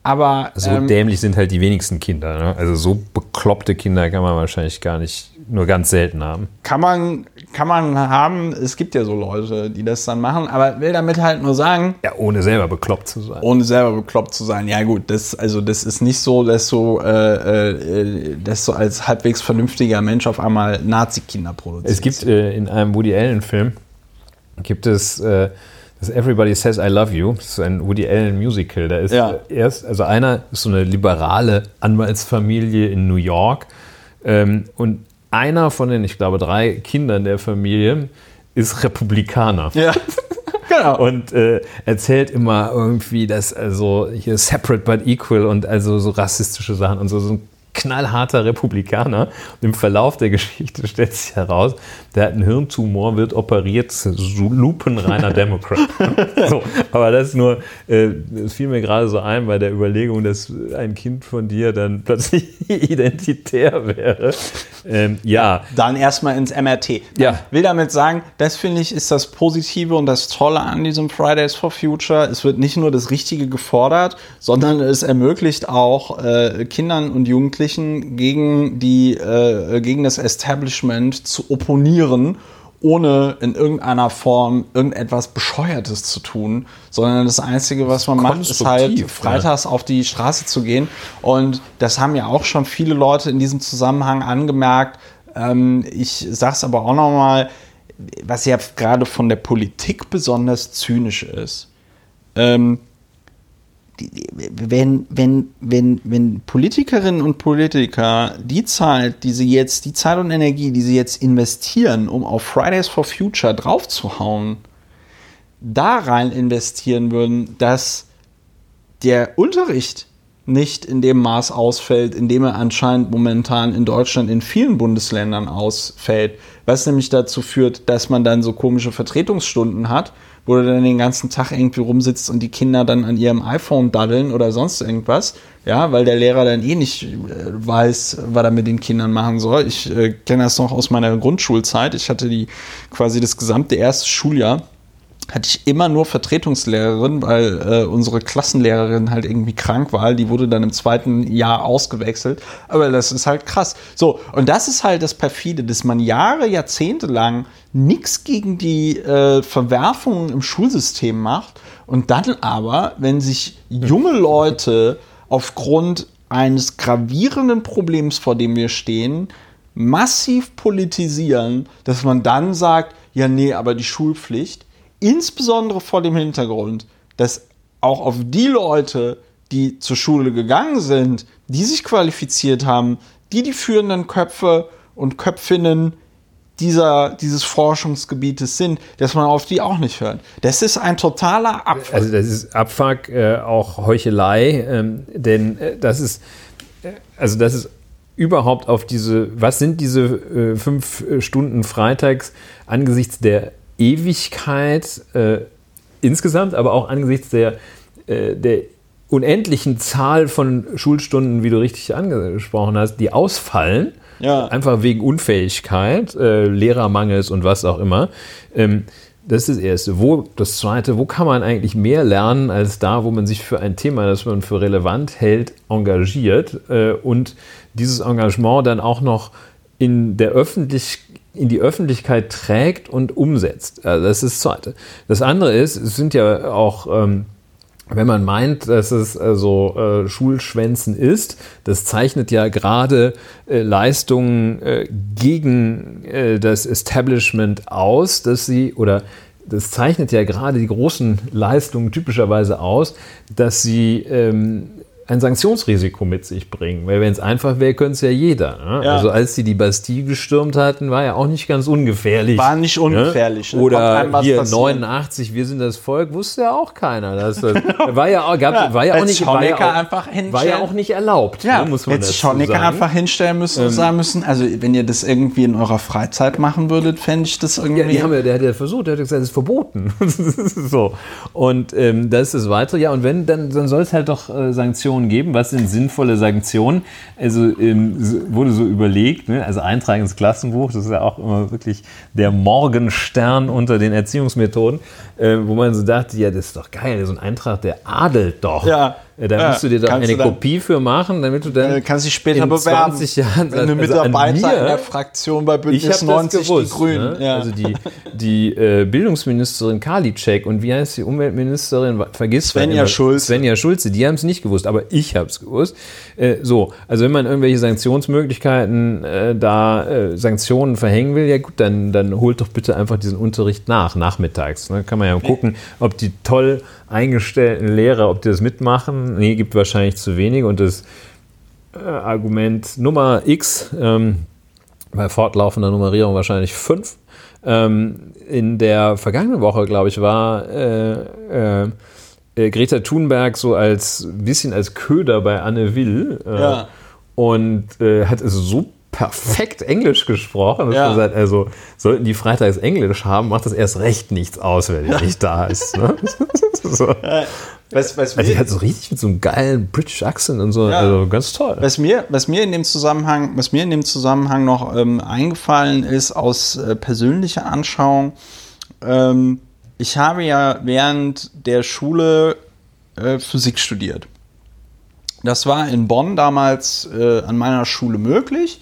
Aber 0.04 0.52
so 0.56 0.72
ähm, 0.72 0.88
dämlich 0.88 1.20
sind 1.20 1.38
halt 1.38 1.52
die 1.52 1.62
wenigsten 1.62 2.00
Kinder. 2.00 2.38
Ne? 2.38 2.56
Also 2.58 2.76
so 2.76 3.00
bekloppte 3.14 3.76
Kinder 3.76 4.10
kann 4.10 4.24
man 4.24 4.36
wahrscheinlich 4.36 4.82
gar 4.82 4.98
nicht, 4.98 5.32
nur 5.48 5.68
ganz 5.68 5.92
selten 5.92 6.24
haben. 6.24 6.48
Kann 6.64 6.82
man, 6.82 7.26
kann 7.54 7.68
man 7.68 7.98
haben. 7.98 8.52
Es 8.52 8.78
gibt 8.78 8.96
ja 8.96 9.04
so 9.04 9.14
Leute, 9.14 9.70
die 9.70 9.84
das 9.84 10.06
dann 10.06 10.20
machen. 10.20 10.48
Aber 10.48 10.80
will 10.80 10.92
damit 10.92 11.18
halt 11.18 11.44
nur 11.44 11.54
sagen. 11.54 11.96
Ja, 12.04 12.14
ohne 12.18 12.42
selber 12.42 12.68
bekloppt 12.68 13.08
zu 13.08 13.22
sein. 13.22 13.42
Ohne 13.42 13.64
selber 13.64 13.92
bekloppt 13.92 14.34
zu 14.34 14.44
sein. 14.44 14.68
Ja 14.68 14.82
gut, 14.84 15.04
das, 15.08 15.36
also 15.36 15.62
das 15.62 15.84
ist 15.84 16.02
nicht 16.02 16.20
so, 16.20 16.44
dass 16.44 16.68
du, 16.70 17.00
äh, 17.00 17.70
äh, 17.70 18.38
dass 18.44 18.66
du 18.66 18.72
als 18.72 19.08
halbwegs 19.08 19.42
vernünftiger 19.42 20.02
Mensch 20.02 20.26
auf 20.26 20.40
einmal 20.40 20.80
Nazi-Kinder 20.82 21.54
produzierst. 21.54 21.94
Es 21.94 22.02
gibt 22.02 22.24
äh, 22.24 22.56
in 22.56 22.70
einem 22.70 22.96
Woody 22.96 23.14
Allen-Film 23.14 23.74
gibt 24.64 24.86
es 24.86 25.20
äh, 25.20 25.50
das 26.02 26.10
Everybody 26.10 26.54
Says 26.56 26.78
I 26.78 26.88
Love 26.88 27.14
You. 27.14 27.34
Das 27.34 27.46
ist 27.46 27.60
ein 27.60 27.88
Woody 27.88 28.08
Allen 28.08 28.38
Musical. 28.38 28.88
Da 28.88 28.98
ist 28.98 29.14
ja. 29.14 29.40
erst, 29.48 29.86
also 29.86 30.04
einer 30.04 30.44
ist 30.52 30.64
so 30.64 30.70
eine 30.70 30.84
liberale 30.84 31.64
Anwaltsfamilie 31.80 32.90
in 32.90 33.08
New 33.08 33.16
York 33.16 33.68
ähm, 34.26 34.66
und 34.76 35.06
einer 35.30 35.72
von 35.72 35.90
den, 35.90 36.04
ich 36.04 36.18
glaube, 36.18 36.40
drei 36.40 36.74
Kindern 36.74 37.24
der 37.24 37.38
Familie 37.38 38.10
ist 38.56 38.84
Republikaner. 38.84 39.72
Ja. 39.74 39.94
Genau. 40.78 40.98
Und 41.00 41.34
äh, 41.34 41.60
erzählt 41.86 42.30
immer 42.30 42.72
irgendwie, 42.74 43.28
dass 43.28 43.52
also 43.52 44.08
hier 44.10 44.38
separate 44.38 44.84
but 44.84 45.06
equal 45.06 45.46
und 45.46 45.66
also 45.66 46.00
so 46.00 46.12
rassistische 46.12 46.76
Sachen 46.76 46.98
und 46.98 47.10
so, 47.10 47.20
so 47.20 47.34
ein 47.34 47.48
knallharter 47.74 48.46
Republikaner. 48.46 49.28
Und 49.28 49.64
im 49.70 49.74
Verlauf 49.74 50.18
der 50.18 50.30
Geschichte 50.30 50.88
stellt 50.88 51.14
sich 51.14 51.36
heraus, 51.36 51.76
der 52.16 52.26
hat 52.26 52.34
einen 52.34 52.44
Hirntumor, 52.44 53.16
wird 53.16 53.34
operiert, 53.34 53.94
lupenreiner 54.38 55.32
Demokrat. 55.34 55.80
so, 56.50 56.62
aber 56.92 57.12
das 57.12 57.34
nur, 57.34 57.60
äh, 57.88 58.10
das 58.30 58.54
fiel 58.54 58.68
mir 58.68 58.82
gerade 58.82 59.08
so 59.08 59.20
ein 59.20 59.48
bei 59.48 59.58
der 59.58 59.72
Überlegung, 59.72 60.24
dass 60.24 60.52
ein 60.76 60.94
Kind 60.96 61.24
von 61.24 61.48
dir 61.48 61.72
dann 61.72 62.04
plötzlich 62.04 62.50
identitär 62.70 63.88
wäre. 63.88 64.34
Ähm, 64.86 65.20
ja. 65.24 65.64
Dann 65.76 65.96
erstmal 65.96 66.38
ins 66.38 66.54
MRT. 66.56 67.02
Ja. 67.18 67.32
Ich 67.32 67.52
will 67.52 67.64
damit 67.64 67.92
sagen, 67.92 68.24
das 68.38 68.58
finde 68.58 68.82
ich 68.82 68.94
ist 68.94 69.12
das 69.12 69.28
Positive 69.28 69.96
und 69.96 70.06
das 70.06 70.28
Tolle 70.28 70.60
an 70.60 70.84
diesem 70.84 71.10
Fridays 71.10 71.56
for 71.56 71.72
Future. 71.72 72.28
Es 72.30 72.44
wird 72.44 72.58
nicht 72.58 72.78
nur 72.78 72.92
das 72.92 73.12
Richtige 73.12 73.48
gefordert, 73.48 74.18
sondern 74.40 74.82
es 74.82 75.04
ermöglicht 75.04 75.70
auch 75.70 76.24
äh, 76.24 76.66
Kindern 76.66 77.12
und 77.12 77.28
Jugendlichen, 77.28 77.61
Jugendlichen 77.62 78.16
gegen, 78.16 78.80
die, 78.80 79.14
äh, 79.14 79.82
gegen 79.82 80.04
das 80.04 80.18
Establishment 80.18 81.28
zu 81.28 81.46
opponieren, 81.50 82.38
ohne 82.82 83.38
in 83.42 83.54
irgendeiner 83.54 84.10
Form 84.10 84.66
irgendetwas 84.74 85.28
Bescheuertes 85.28 86.04
zu 86.04 86.20
tun, 86.20 86.66
sondern 86.90 87.28
das 87.28 87.40
Einzige, 87.40 87.88
was 87.88 88.08
man 88.08 88.18
macht, 88.18 88.42
ist 88.42 88.66
halt 88.66 89.00
freitags 89.12 89.68
auf 89.68 89.84
die 89.84 90.04
Straße 90.04 90.46
zu 90.46 90.64
gehen. 90.64 90.88
Und 91.22 91.62
das 91.78 92.00
haben 92.00 92.16
ja 92.16 92.26
auch 92.26 92.44
schon 92.44 92.66
viele 92.66 92.96
Leute 92.96 93.30
in 93.30 93.38
diesem 93.38 93.60
Zusammenhang 93.60 94.24
angemerkt. 94.24 95.00
Ähm, 95.36 95.86
ich 95.92 96.28
sage 96.32 96.54
es 96.54 96.64
aber 96.64 96.82
auch 96.82 96.96
nochmal, 96.96 97.52
was 98.24 98.46
ja 98.46 98.58
gerade 98.76 99.06
von 99.06 99.30
der 99.30 99.36
Politik 99.36 100.10
besonders 100.10 100.72
zynisch 100.72 101.22
ist. 101.22 101.68
Ähm, 102.36 102.80
wenn, 104.34 105.06
wenn, 105.10 105.50
wenn, 105.60 106.02
wenn 106.04 106.42
Politikerinnen 106.42 107.22
und 107.22 107.38
Politiker 107.38 108.36
die 108.44 108.64
Zeit, 108.64 109.24
die 109.24 109.34
sie 109.34 109.50
jetzt, 109.50 109.86
die 109.86 109.94
Zeit 109.94 110.18
und 110.18 110.32
Energie, 110.32 110.72
die 110.72 110.82
sie 110.82 110.96
jetzt 110.96 111.22
investieren, 111.22 112.08
um 112.08 112.24
auf 112.24 112.44
Fridays 112.44 112.88
for 112.88 113.04
Future 113.04 113.54
draufzuhauen, 113.54 114.58
da 115.60 116.00
rein 116.00 116.32
investieren 116.32 117.12
würden, 117.12 117.56
dass 117.58 118.08
der 119.04 119.38
Unterricht 119.38 120.08
nicht 120.46 120.86
in 120.86 121.02
dem 121.02 121.20
Maß 121.20 121.52
ausfällt, 121.52 122.16
in 122.16 122.28
dem 122.28 122.44
er 122.44 122.56
anscheinend 122.56 123.12
momentan 123.12 123.76
in 123.76 123.86
Deutschland 123.86 124.30
in 124.30 124.42
vielen 124.42 124.78
Bundesländern 124.78 125.48
ausfällt, 125.48 126.40
was 126.66 126.86
nämlich 126.86 127.10
dazu 127.10 127.42
führt, 127.42 127.88
dass 127.90 128.10
man 128.10 128.24
dann 128.24 128.42
so 128.42 128.54
komische 128.54 128.92
Vertretungsstunden 128.92 129.90
hat, 129.90 130.14
wo 130.46 130.56
du 130.56 130.66
dann 130.66 130.84
den 130.84 130.98
ganzen 130.98 131.30
Tag 131.30 131.52
irgendwie 131.52 131.82
rumsitzt 131.82 132.30
und 132.30 132.40
die 132.40 132.50
Kinder 132.50 132.84
dann 132.84 133.06
an 133.06 133.18
ihrem 133.18 133.42
iPhone 133.42 133.92
daddeln 133.92 134.32
oder 134.32 134.52
sonst 134.52 134.82
irgendwas, 134.82 135.36
ja, 135.66 135.92
weil 135.92 136.06
der 136.06 136.16
Lehrer 136.16 136.46
dann 136.46 136.64
eh 136.64 136.76
nicht 136.76 137.04
äh, 137.04 137.18
weiß, 137.54 138.18
was 138.28 138.44
er 138.44 138.52
mit 138.52 138.68
den 138.68 138.80
Kindern 138.80 139.12
machen 139.12 139.40
soll. 139.40 139.68
Ich 139.68 139.96
äh, 139.96 140.14
kenne 140.26 140.44
das 140.44 140.58
noch 140.58 140.72
aus 140.72 140.90
meiner 140.90 141.16
Grundschulzeit. 141.18 141.94
Ich 141.94 142.10
hatte 142.10 142.30
die 142.30 142.48
quasi 142.90 143.20
das 143.20 143.38
gesamte 143.38 143.76
erste 143.76 144.08
Schuljahr 144.08 144.64
hatte 145.32 145.48
ich 145.48 145.66
immer 145.66 145.88
nur 145.90 146.06
Vertretungslehrerin, 146.06 147.22
weil 147.22 147.62
äh, 147.66 147.86
unsere 147.86 148.20
Klassenlehrerin 148.20 149.12
halt 149.12 149.26
irgendwie 149.26 149.54
krank 149.54 149.94
war. 149.94 150.14
Die 150.14 150.30
wurde 150.30 150.48
dann 150.48 150.64
im 150.64 150.74
zweiten 150.74 151.24
Jahr 151.32 151.64
ausgewechselt. 151.64 152.42
Aber 152.68 152.90
das 152.92 153.12
ist 153.12 153.26
halt 153.28 153.46
krass. 153.46 153.76
So, 153.96 154.20
und 154.34 154.50
das 154.50 154.68
ist 154.68 154.84
halt 154.84 155.02
das 155.02 155.14
Perfide, 155.14 155.64
dass 155.64 155.84
man 155.84 156.00
Jahre, 156.00 156.48
Jahrzehnte 156.48 157.08
lang 157.08 157.46
nichts 157.72 158.26
gegen 158.26 158.58
die 158.58 159.00
äh, 159.00 159.42
Verwerfungen 159.42 160.30
im 160.30 160.42
Schulsystem 160.42 161.20
macht 161.20 161.62
und 161.88 162.12
dann 162.12 162.36
aber, 162.42 162.94
wenn 162.98 163.22
sich 163.22 163.58
junge 163.70 164.12
Leute 164.12 165.00
aufgrund 165.30 166.08
eines 166.28 166.78
gravierenden 166.78 167.64
Problems, 167.64 168.18
vor 168.18 168.36
dem 168.36 168.56
wir 168.56 168.70
stehen, 168.70 169.30
massiv 169.74 170.56
politisieren, 170.56 171.68
dass 171.86 172.04
man 172.04 172.24
dann 172.24 172.54
sagt, 172.54 172.96
ja 173.14 173.28
nee, 173.28 173.54
aber 173.54 173.76
die 173.76 173.84
Schulpflicht, 173.84 174.66
insbesondere 175.02 175.82
vor 175.82 176.02
dem 176.02 176.16
Hintergrund, 176.16 176.88
dass 177.18 177.48
auch 177.82 178.00
auf 178.00 178.16
die 178.24 178.48
Leute, 178.48 179.18
die 179.52 179.80
zur 179.80 179.98
Schule 179.98 180.32
gegangen 180.32 180.80
sind, 180.80 181.26
die 181.48 181.66
sich 181.66 181.84
qualifiziert 181.84 182.66
haben, 182.66 182.98
die 183.34 183.44
die 183.44 183.52
führenden 183.52 184.08
Köpfe 184.08 184.70
und 184.96 185.18
Köpfinnen 185.18 185.94
dieser, 186.60 187.18
dieses 187.20 187.44
Forschungsgebietes 187.44 188.58
sind, 188.58 188.80
dass 188.98 189.16
man 189.16 189.26
auf 189.26 189.46
die 189.46 189.62
auch 189.62 189.80
nicht 189.80 190.00
hört. 190.00 190.20
Das 190.42 190.62
ist 190.62 190.78
ein 190.78 190.96
totaler 190.96 191.68
Abfuck. 191.68 191.96
Also 191.96 192.12
das 192.12 192.28
ist 192.28 192.56
Abfuck, 192.56 193.10
äh, 193.10 193.38
auch 193.38 193.78
Heuchelei, 193.78 194.66
ähm, 194.70 195.06
denn 195.14 195.58
äh, 195.58 195.78
das 195.78 196.00
ist, 196.00 196.22
äh, 196.84 196.92
also 197.18 197.40
das 197.40 197.56
ist 197.56 197.70
überhaupt 198.16 198.70
auf 198.70 198.86
diese, 198.86 199.30
was 199.42 199.58
sind 199.58 199.82
diese 199.82 200.02
äh, 200.02 200.56
fünf 200.56 201.04
Stunden 201.20 201.64
freitags 201.64 202.34
angesichts 202.68 203.18
der 203.18 203.54
Ewigkeit 203.82 205.02
äh, 205.14 205.40
insgesamt, 206.02 206.54
aber 206.56 206.74
auch 206.74 206.90
angesichts 206.90 207.30
der, 207.30 207.56
äh, 208.08 208.36
der 208.36 208.60
unendlichen 209.10 209.78
Zahl 209.80 210.28
von 210.28 210.66
Schulstunden, 210.76 211.44
wie 211.44 211.50
du 211.50 211.60
richtig 211.60 211.94
angesprochen 211.96 212.78
hast, 212.78 212.98
die 212.98 213.12
ausfallen, 213.12 213.92
Ja. 214.20 214.46
einfach 214.48 214.84
wegen 214.84 215.02
Unfähigkeit, 215.02 216.16
äh, 216.16 216.46
Lehrermangels 216.46 217.30
und 217.32 217.44
was 217.44 217.66
auch 217.66 217.80
immer. 217.80 218.10
Ähm, 218.56 218.84
das 219.28 219.50
ist 219.50 219.58
das 219.58 219.64
Erste. 219.64 220.00
Wo, 220.00 220.28
das 220.36 220.58
Zweite, 220.58 220.98
wo 220.98 221.06
kann 221.06 221.28
man 221.28 221.44
eigentlich 221.44 221.76
mehr 221.76 222.04
lernen 222.04 222.50
als 222.50 222.80
da, 222.80 223.04
wo 223.04 223.12
man 223.12 223.28
sich 223.28 223.44
für 223.44 223.60
ein 223.60 223.76
Thema, 223.76 224.06
das 224.08 224.26
man 224.26 224.42
für 224.42 224.62
relevant 224.62 225.20
hält, 225.22 225.54
engagiert 225.70 226.60
äh, 226.70 226.92
und 226.94 227.36
dieses 227.74 228.00
Engagement 228.00 228.66
dann 228.66 228.80
auch 228.80 229.02
noch 229.02 229.32
in 229.78 230.18
der 230.18 230.32
Öffentlich 230.32 231.00
in 231.34 231.50
die 231.50 231.60
Öffentlichkeit 231.60 232.32
trägt 232.32 232.90
und 232.90 233.16
umsetzt. 233.16 233.86
Also 233.86 234.06
das 234.06 234.24
ist 234.24 234.36
das 234.36 234.40
Zweite. 234.42 234.74
Das 235.08 235.22
andere 235.22 235.54
ist, 235.54 235.78
es 235.78 235.96
sind 235.96 236.14
ja 236.14 236.52
auch 236.52 236.88
ähm, 237.04 237.26
wenn 237.94 238.08
man 238.08 238.24
meint, 238.24 238.70
dass 238.70 238.92
es 238.92 239.18
also 239.18 240.06
Schulschwänzen 240.08 240.98
ist, 240.98 241.38
das 241.66 241.84
zeichnet 241.84 242.32
ja 242.32 242.48
gerade 242.48 243.12
äh, 243.50 243.64
Leistungen 243.64 244.62
gegen 245.14 246.06
das 246.40 246.66
Establishment 246.66 247.70
aus, 247.70 248.22
dass 248.22 248.46
sie 248.46 248.74
oder 248.76 249.04
das 249.46 249.72
zeichnet 249.72 250.12
ja 250.12 250.24
gerade 250.24 250.60
die 250.60 250.68
großen 250.68 251.20
Leistungen 251.32 251.92
typischerweise 251.92 252.60
aus, 252.60 252.96
dass 253.36 253.62
sie 253.62 254.06
ähm, 254.10 254.70
ein 255.12 255.20
Sanktionsrisiko 255.20 256.06
mit 256.06 256.26
sich 256.26 256.50
bringen. 256.50 256.88
Weil 256.88 257.02
wenn 257.02 257.12
es 257.12 257.20
einfach 257.20 257.60
wäre, 257.60 257.74
könnte 257.74 257.94
es 257.94 258.02
ja 258.02 258.10
jeder. 258.10 258.58
Ne? 258.58 258.86
Ja. 258.86 258.96
Also 258.96 259.10
als 259.10 259.36
sie 259.36 259.44
die 259.44 259.54
Bastille 259.54 260.04
gestürmt 260.04 260.56
hatten, 260.56 260.90
war 260.90 261.04
ja 261.04 261.16
auch 261.16 261.28
nicht 261.28 261.48
ganz 261.48 261.68
ungefährlich. 261.68 262.38
War 262.38 262.56
nicht 262.56 262.78
ungefährlich, 262.80 263.54
Ne? 263.54 263.60
ne? 263.60 263.64
Konnte 263.70 263.76
Oder 263.76 264.22
hier 264.22 264.38
passieren. 264.38 264.80
89, 264.80 265.34
wir 265.34 265.46
sind 265.46 265.60
das 265.60 265.76
Volk, 265.76 266.14
wusste 266.14 266.44
ja 266.44 266.52
auch 266.56 266.74
keiner. 266.74 267.18
Das, 267.18 267.42
das 267.42 267.56
war 267.92 268.10
ja 268.10 268.24
auch, 268.24 268.40
gab, 268.40 268.74
war 268.74 268.86
ja 268.86 268.96
auch 268.96 269.06
nicht, 269.06 269.26
war 269.26 269.44
ja 269.44 269.56
auch, 269.56 269.76
einfach 269.76 270.08
war 270.32 270.46
ja 270.46 270.60
auch 270.60 270.72
nicht 270.72 270.92
erlaubt, 270.92 271.44
Ja, 271.44 271.64
ne, 271.64 271.70
muss 271.70 271.88
man 271.88 272.02
sagen. 272.02 272.40
Ähm. 272.42 272.52
einfach 272.52 272.92
hinstellen 272.92 273.38
müssen 273.38 273.66
und 273.66 273.72
sagen 273.72 273.98
müssen, 273.98 274.24
also 274.24 274.46
wenn 274.60 274.74
ihr 274.74 274.86
das 274.86 275.04
irgendwie 275.04 275.44
in 275.44 275.56
eurer 275.56 275.80
Freizeit 275.80 276.40
machen 276.40 276.70
würdet, 276.70 277.00
fände 277.00 277.28
ich 277.28 277.38
das 277.38 277.58
irgendwie... 277.58 277.82
Ja, 277.82 277.88
die 277.88 278.02
haben 278.04 278.14
ja, 278.14 278.22
der 278.22 278.36
hat 278.36 278.42
ja 278.42 278.54
versucht, 278.54 278.88
der 278.88 278.94
hat 278.94 279.00
gesagt, 279.00 279.22
es 279.22 279.28
ist 279.28 279.34
verboten. 279.34 279.92
so. 280.70 280.94
Und 281.34 281.74
ähm, 281.74 282.10
das 282.10 282.34
ist 282.34 282.46
das 282.46 282.50
Weitere. 282.50 282.80
Ja, 282.80 282.92
und 282.92 283.04
wenn, 283.04 283.26
dann, 283.26 283.50
dann 283.50 283.68
soll 283.68 283.82
es 283.82 283.92
halt 283.92 284.08
doch 284.08 284.30
äh, 284.34 284.54
Sanktionen 284.54 285.01
geben. 285.10 285.34
Was 285.34 285.52
sind 285.52 285.68
sinnvolle 285.68 286.18
Sanktionen? 286.18 286.84
Also 287.18 287.58
ähm, 287.60 287.96
wurde 288.34 288.52
so 288.52 288.66
überlegt, 288.66 289.30
ne? 289.30 289.46
also 289.46 289.62
Eintragen 289.62 290.02
ins 290.02 290.16
Klassenbuch, 290.16 290.72
das 290.72 290.86
ist 290.86 290.92
ja 290.92 291.02
auch 291.02 291.18
immer 291.18 291.52
wirklich 291.52 291.84
der 292.14 292.32
Morgenstern 292.32 293.50
unter 293.50 293.80
den 293.80 293.94
Erziehungsmethoden, 293.94 294.80
äh, 295.18 295.38
wo 295.44 295.56
man 295.56 295.74
so 295.74 295.84
dachte, 295.84 296.18
ja, 296.18 296.32
das 296.32 296.48
ist 296.48 296.56
doch 296.56 296.72
geil, 296.72 297.06
so 297.06 297.14
ein 297.14 297.20
Eintrag, 297.20 297.62
der 297.62 297.80
adelt 297.84 298.44
doch. 298.44 298.66
Ja. 298.66 298.98
Äh, 299.22 299.28
Da 299.28 299.38
Ja. 299.40 299.50
musst 299.50 299.64
du 299.64 299.70
dir 299.70 299.80
doch 299.80 299.90
eine 299.90 300.08
dann- 300.08 300.18
Kopie 300.28 300.60
für 300.60 300.80
machen, 300.80 301.22
damit 301.22 301.46
du 301.46 301.52
dann 301.52 301.76
Äh, 301.76 301.82
kannst 301.82 302.06
dich 302.06 302.14
später 302.14 302.44
in 302.44 302.50
bewerben. 302.50 302.92
20 302.94 303.16
Jahren 303.18 303.52
wenn 303.52 303.68
du 303.68 303.74
also 303.74 303.76
Mitarbeiter 303.76 304.48
mir- 304.48 304.58
in 304.60 304.66
der 304.66 304.78
Fraktion 304.80 305.46
bei 305.46 305.58
Bündnis 305.58 306.02
habe 306.02 306.06
90 306.12 306.40
das 306.40 306.48
gewusst. 306.50 306.72
die 306.74 306.78
Grünen. 306.78 307.14
Ne? 307.20 307.26
Ja. 307.26 307.36
Also 307.38 307.52
die, 307.52 307.74
die 308.14 308.56
äh, 308.56 308.86
Bildungsministerin 308.86 309.80
Karliczek 309.80 310.46
und 310.46 310.62
wie 310.64 310.74
heißt 310.74 310.98
die 310.98 311.04
Umweltministerin? 311.04 312.04
Vergiss 312.14 312.50
Svenja 312.50 312.80
immer. 312.80 312.88
Schulze. 312.88 313.28
Svenja 313.28 313.56
Schulze, 313.56 313.92
die 313.92 314.06
haben 314.08 314.16
es 314.16 314.24
nicht 314.24 314.42
gewusst, 314.42 314.66
aber 314.68 314.84
ich 314.90 315.16
habe 315.16 315.28
es 315.28 315.40
gewusst. 315.40 315.76
Äh, 316.18 316.38
so, 316.42 316.74
also 316.88 317.04
wenn 317.04 317.12
man 317.12 317.26
irgendwelche 317.28 317.60
Sanktionsmöglichkeiten 317.60 319.04
äh, 319.04 319.36
da 319.36 319.88
äh, 319.88 320.18
Sanktionen 320.18 320.76
verhängen 320.76 321.16
will, 321.16 321.26
ja 321.26 321.38
gut, 321.38 321.54
dann, 321.58 321.92
dann 321.92 322.20
holt 322.20 322.42
doch 322.42 322.48
bitte 322.48 322.76
einfach 322.76 322.98
diesen 322.98 323.18
Unterricht 323.18 323.68
nach, 323.68 323.96
nachmittags. 323.96 324.70
Ne? 324.70 324.84
Kann 324.84 325.00
man 325.00 325.08
ja 325.08 325.20
gucken, 325.20 325.56
ob 325.80 325.98
die 325.98 326.12
toll 326.24 326.62
eingestellten 326.92 327.68
Lehrer, 327.70 328.10
ob 328.10 328.22
die 328.22 328.30
das 328.30 328.42
mitmachen. 328.42 329.18
Nee, 329.18 329.36
gibt 329.36 329.56
wahrscheinlich 329.56 329.98
zu 329.98 330.18
wenig 330.18 330.44
und 330.44 330.60
das 330.60 330.84
äh, 331.74 331.80
Argument 331.88 332.78
Nummer 332.78 333.22
X, 333.26 333.72
ähm, 333.80 334.18
bei 334.94 335.08
fortlaufender 335.10 335.72
Nummerierung 335.72 336.14
wahrscheinlich 336.16 336.54
5. 336.54 336.98
Ähm, 337.44 337.96
in 338.30 338.58
der 338.58 338.98
vergangenen 338.98 339.42
Woche, 339.42 339.66
glaube 339.66 339.90
ich, 339.90 340.00
war 340.00 340.48
äh, 340.50 340.92
äh, 341.64 341.70
äh, 342.36 342.50
Greta 342.52 342.80
Thunberg 342.80 343.36
so 343.38 343.56
als 343.56 344.02
ein 344.04 344.24
bisschen 344.26 344.54
als 344.54 344.74
Köder 344.74 345.22
bei 345.22 345.42
Anne 345.42 345.74
Will 345.76 346.20
äh, 346.26 346.40
Ja. 346.40 346.68
und 347.16 347.66
äh, 347.80 348.06
hat 348.06 348.22
es 348.22 348.34
so 348.34 348.66
perfekt 348.92 349.62
Englisch 349.62 350.06
gesprochen. 350.06 350.72
Ja. 350.72 350.88
man 350.88 350.96
sagt, 350.98 351.16
also 351.16 351.48
sollten 351.78 352.04
die 352.04 352.14
freitags 352.14 352.58
Englisch 352.58 353.06
haben, 353.06 353.30
macht 353.30 353.46
das 353.46 353.54
erst 353.54 353.80
recht 353.80 354.12
nichts 354.12 354.38
aus, 354.38 354.70
wenn 354.70 354.86
die 354.86 355.06
nicht 355.06 355.24
da 355.24 355.46
ist. 355.46 355.78
Ne? 355.78 355.96
so. 356.64 356.88
was, 357.72 357.98
was, 357.98 358.18
Also 358.18 358.38
hat 358.38 358.50
so 358.50 358.58
richtig 358.58 358.92
mit 358.92 359.00
so 359.00 359.08
einem 359.08 359.22
geilen 359.22 359.70
British 359.72 360.04
Accent 360.04 360.42
und 360.42 360.52
so, 360.52 360.70
Ja. 360.70 360.80
also 360.80 361.08
ganz 361.08 361.32
toll. 361.34 361.58
was, 361.60 361.78
mir, 361.78 362.06
was, 362.10 362.28
mir 362.28 362.44
in 362.44 362.52
dem 362.52 362.64
Zusammenhang, 362.64 363.32
was 363.38 363.52
mir 363.52 363.64
in 363.64 363.70
dem 363.72 363.86
Zusammenhang 363.86 364.46
noch 364.46 364.76
ähm, 364.76 365.00
eingefallen 365.00 365.84
ist 365.84 366.12
aus 366.12 366.58
äh, 366.58 366.76
persönlicher 366.76 367.46
Anschauung, 367.46 368.14
ähm, 368.84 369.40
ich 369.78 369.98
habe 369.98 370.24
ja 370.24 370.60
während 370.64 371.32
der 371.48 371.64
Schule 371.64 372.36
äh, 372.98 373.20
Physik 373.20 373.58
studiert. 373.58 374.08
Das 375.24 375.46
war 375.46 375.68
in 375.70 375.88
Bonn 375.88 376.16
damals 376.16 376.90
äh, 376.96 377.22
an 377.22 377.38
meiner 377.38 377.66
Schule 377.66 377.98
möglich. 377.98 378.60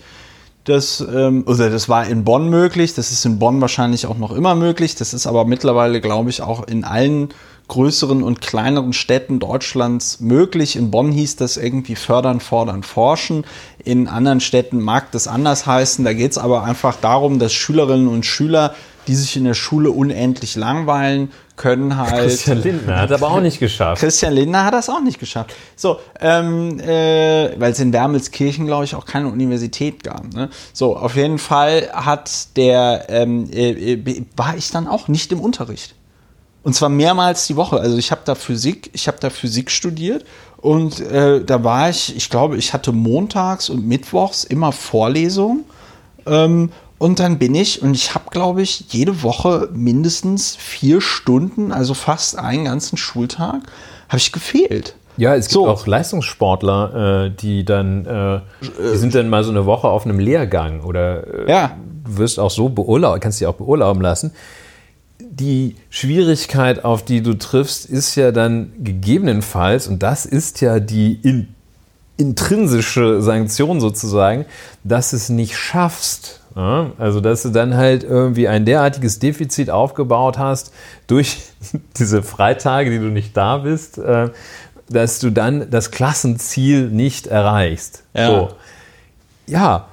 Das, 0.69 1.01
ähm, 1.01 1.45
oder 1.47 1.71
das 1.71 1.89
war 1.89 2.05
in 2.05 2.23
Bonn 2.23 2.47
möglich, 2.49 2.93
das 2.93 3.11
ist 3.11 3.25
in 3.25 3.39
Bonn 3.39 3.59
wahrscheinlich 3.59 4.05
auch 4.05 4.19
noch 4.19 4.31
immer 4.31 4.53
möglich. 4.53 4.93
Das 4.93 5.15
ist 5.15 5.25
aber 5.25 5.43
mittlerweile, 5.43 5.99
glaube 5.99 6.29
ich, 6.29 6.43
auch 6.43 6.67
in 6.67 6.83
allen 6.83 7.29
größeren 7.69 8.21
und 8.21 8.39
kleineren 8.39 8.93
Städten 8.93 9.39
Deutschlands 9.39 10.19
möglich. 10.19 10.75
In 10.75 10.91
Bonn 10.91 11.11
hieß 11.11 11.37
das 11.37 11.57
irgendwie 11.57 11.95
fördern, 11.95 12.39
fordern, 12.39 12.83
forschen. 12.83 13.45
In 13.83 14.07
anderen 14.07 14.41
Städten 14.41 14.79
mag 14.79 15.11
das 15.11 15.27
anders 15.27 15.65
heißen. 15.65 16.05
Da 16.05 16.13
geht 16.13 16.31
es 16.31 16.37
aber 16.37 16.63
einfach 16.63 16.97
darum, 16.97 17.39
dass 17.39 17.51
Schülerinnen 17.51 18.07
und 18.07 18.27
Schüler, 18.27 18.75
die 19.07 19.15
sich 19.15 19.37
in 19.37 19.45
der 19.45 19.55
Schule 19.55 19.89
unendlich 19.89 20.55
langweilen, 20.55 21.31
können 21.59 21.97
halt. 21.97 22.21
Christian 22.21 22.63
Lindner 22.63 23.01
hat 23.01 23.11
aber 23.11 23.29
auch 23.29 23.41
nicht 23.41 23.59
geschafft. 23.59 24.01
Christian 24.01 24.33
Lindner 24.33 24.63
hat 24.63 24.73
das 24.73 24.89
auch 24.89 25.01
nicht 25.01 25.19
geschafft. 25.19 25.53
So, 25.75 25.99
ähm, 26.21 26.79
äh, 26.79 27.59
weil 27.59 27.73
es 27.73 27.79
in 27.79 27.91
Wermelskirchen, 27.91 28.65
glaube 28.65 28.85
ich, 28.85 28.95
auch 28.95 29.05
keine 29.05 29.27
Universität 29.27 30.03
gab. 30.03 30.33
Ne? 30.33 30.49
So, 30.73 30.95
auf 30.95 31.15
jeden 31.17 31.37
Fall 31.37 31.89
hat 31.91 32.55
der, 32.55 33.07
ähm, 33.09 33.49
äh, 33.51 33.93
äh, 33.93 34.25
war 34.37 34.55
ich 34.55 34.71
dann 34.71 34.87
auch 34.87 35.09
nicht 35.09 35.31
im 35.33 35.41
Unterricht. 35.41 35.95
Und 36.63 36.73
zwar 36.73 36.89
mehrmals 36.89 37.45
die 37.45 37.57
Woche. 37.57 37.79
Also 37.79 37.97
ich 37.97 38.11
habe 38.11 38.21
da 38.23 38.35
Physik, 38.35 38.89
ich 38.93 39.07
habe 39.07 39.17
da 39.19 39.29
Physik 39.29 39.69
studiert 39.69 40.25
und 40.57 41.01
äh, 41.01 41.43
da 41.43 41.63
war 41.63 41.89
ich, 41.89 42.15
ich 42.15 42.29
glaube, 42.29 42.57
ich 42.57 42.73
hatte 42.73 42.93
montags 42.93 43.69
und 43.69 43.85
mittwochs 43.85 44.45
immer 44.45 44.71
Vorlesungen. 44.71 45.65
Ähm, 46.25 46.71
und 46.99 47.19
dann 47.19 47.39
bin 47.39 47.55
ich, 47.55 47.81
und 47.81 47.93
ich 47.95 48.13
habe, 48.13 48.25
glaube 48.29 48.61
ich, 48.61 48.85
jede 48.89 49.23
Woche 49.23 49.69
mindestens 49.73 50.55
vier 50.55 51.01
Stunden, 51.01 51.71
also 51.71 51.93
fast 51.95 52.37
einen 52.37 52.65
ganzen 52.65 52.97
Schultag, 52.97 53.61
habe 54.09 54.17
ich 54.17 54.31
gefehlt. 54.31 54.95
Ja, 55.17 55.35
es 55.35 55.45
gibt 55.47 55.53
So. 55.55 55.67
auch 55.67 55.85
Leistungssportler, 55.87 57.25
äh, 57.25 57.31
die 57.31 57.65
dann, 57.65 58.05
äh, 58.05 58.39
die 58.61 58.97
sind 58.97 59.15
dann 59.15 59.29
mal 59.29 59.43
so 59.43 59.49
eine 59.49 59.65
Woche 59.65 59.87
auf 59.87 60.05
einem 60.05 60.19
Lehrgang 60.19 60.81
oder 60.81 61.47
äh, 61.47 61.51
Ja. 61.51 61.71
du 62.05 62.17
wirst 62.17 62.39
auch 62.39 62.51
so 62.51 62.69
beurlauben, 62.69 63.19
kannst 63.19 63.39
dich 63.41 63.47
auch 63.47 63.55
beurlauben 63.55 64.01
lassen. 64.01 64.31
Die 65.19 65.75
Schwierigkeit, 65.89 66.85
auf 66.85 67.03
die 67.03 67.21
du 67.21 67.33
triffst, 67.33 67.85
ist 67.85 68.15
ja 68.15 68.31
dann 68.31 68.71
gegebenenfalls, 68.79 69.87
und 69.87 70.03
das 70.03 70.25
ist 70.25 70.61
ja 70.61 70.79
die 70.79 71.19
in, 71.21 71.49
intrinsische 72.17 73.21
Sanktion 73.21 73.79
sozusagen, 73.79 74.45
dass 74.83 75.13
es 75.13 75.29
nicht 75.29 75.57
schaffst. 75.57 76.41
Ja? 76.59 76.91
Also, 76.97 77.21
dass 77.21 77.43
du 77.43 77.49
dann 77.49 77.77
halt 77.77 78.03
irgendwie 78.03 78.49
ein 78.49 78.65
derartiges 78.65 79.19
Defizit 79.19 79.69
aufgebaut 79.69 80.37
hast 80.37 80.73
durch 81.07 81.37
diese 81.97 82.21
Freitage, 82.21 82.89
die 82.89 82.99
du 82.99 83.05
nicht 83.05 83.35
da 83.37 83.59
bist, 83.59 83.97
äh, 83.97 84.29
dass 84.89 85.19
du 85.19 85.29
dann 85.29 85.69
das 85.69 85.91
Klassenziel 85.91 86.89
nicht 86.89 87.27
erreichst. 87.27 88.03
Ja. 88.13 88.27
So. 88.27 88.49
ja, 89.47 89.87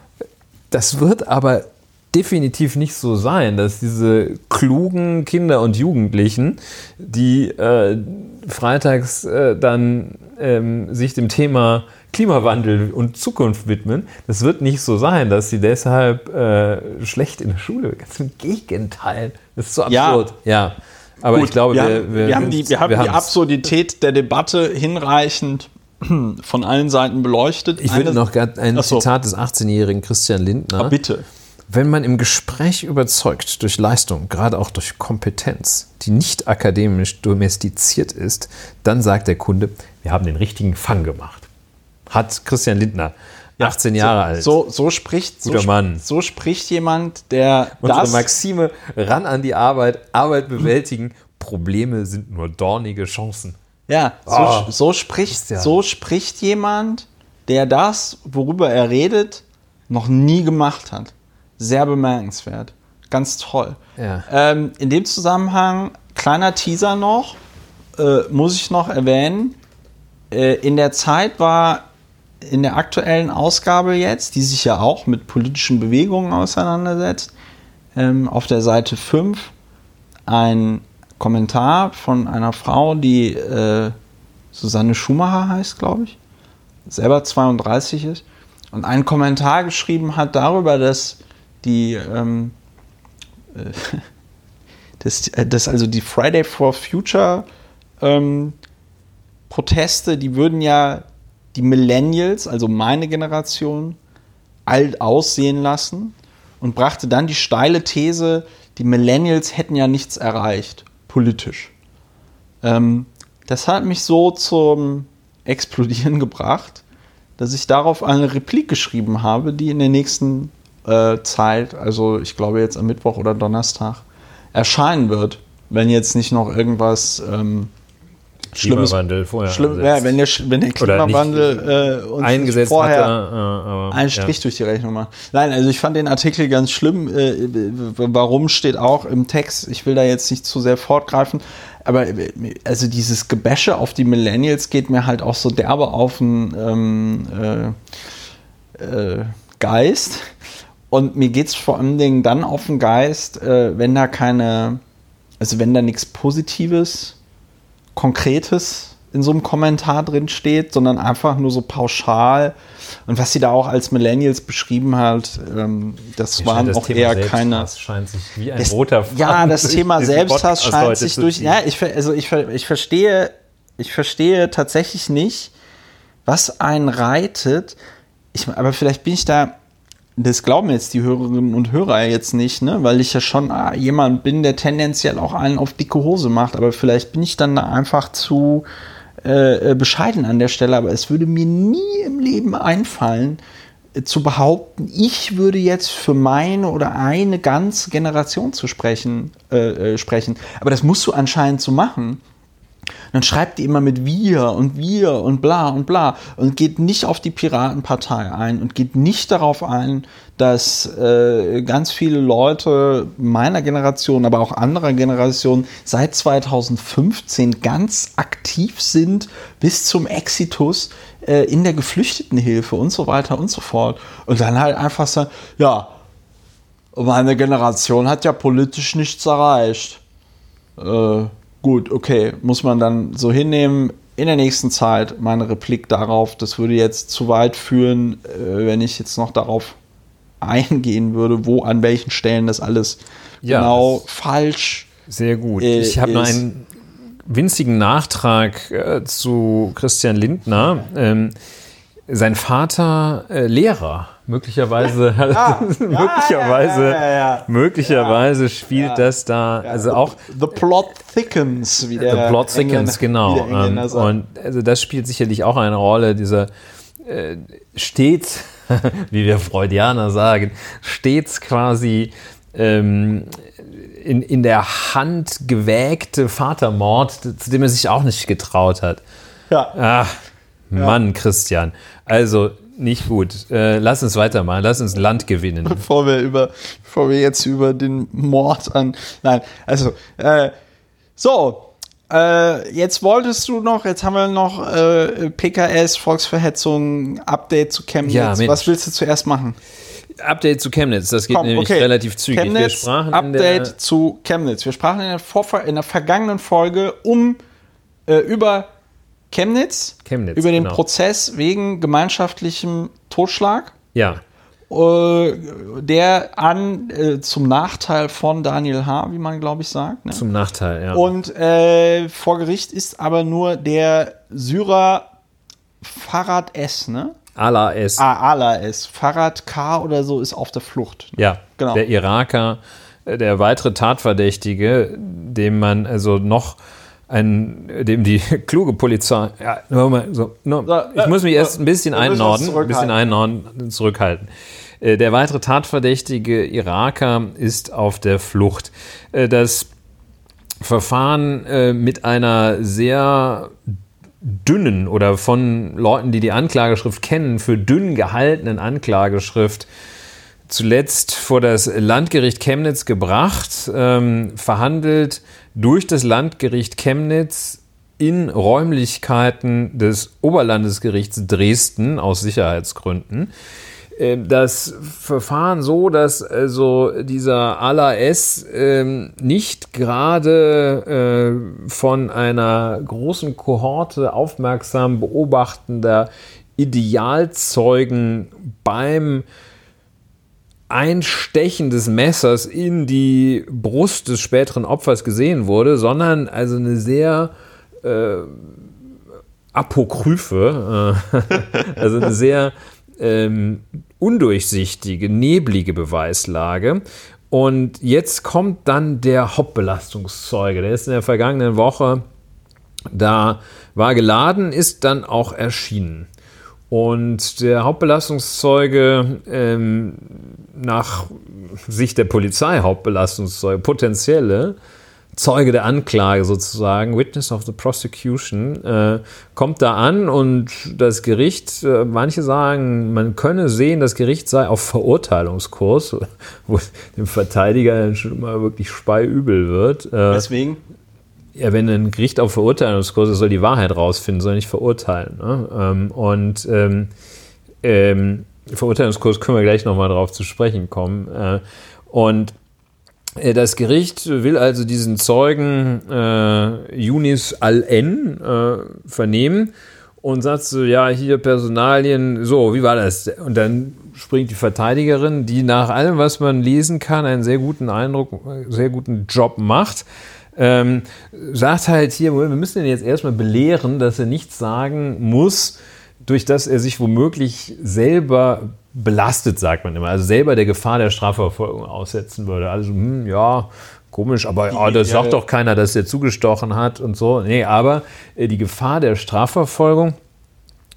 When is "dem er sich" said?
277.51-277.89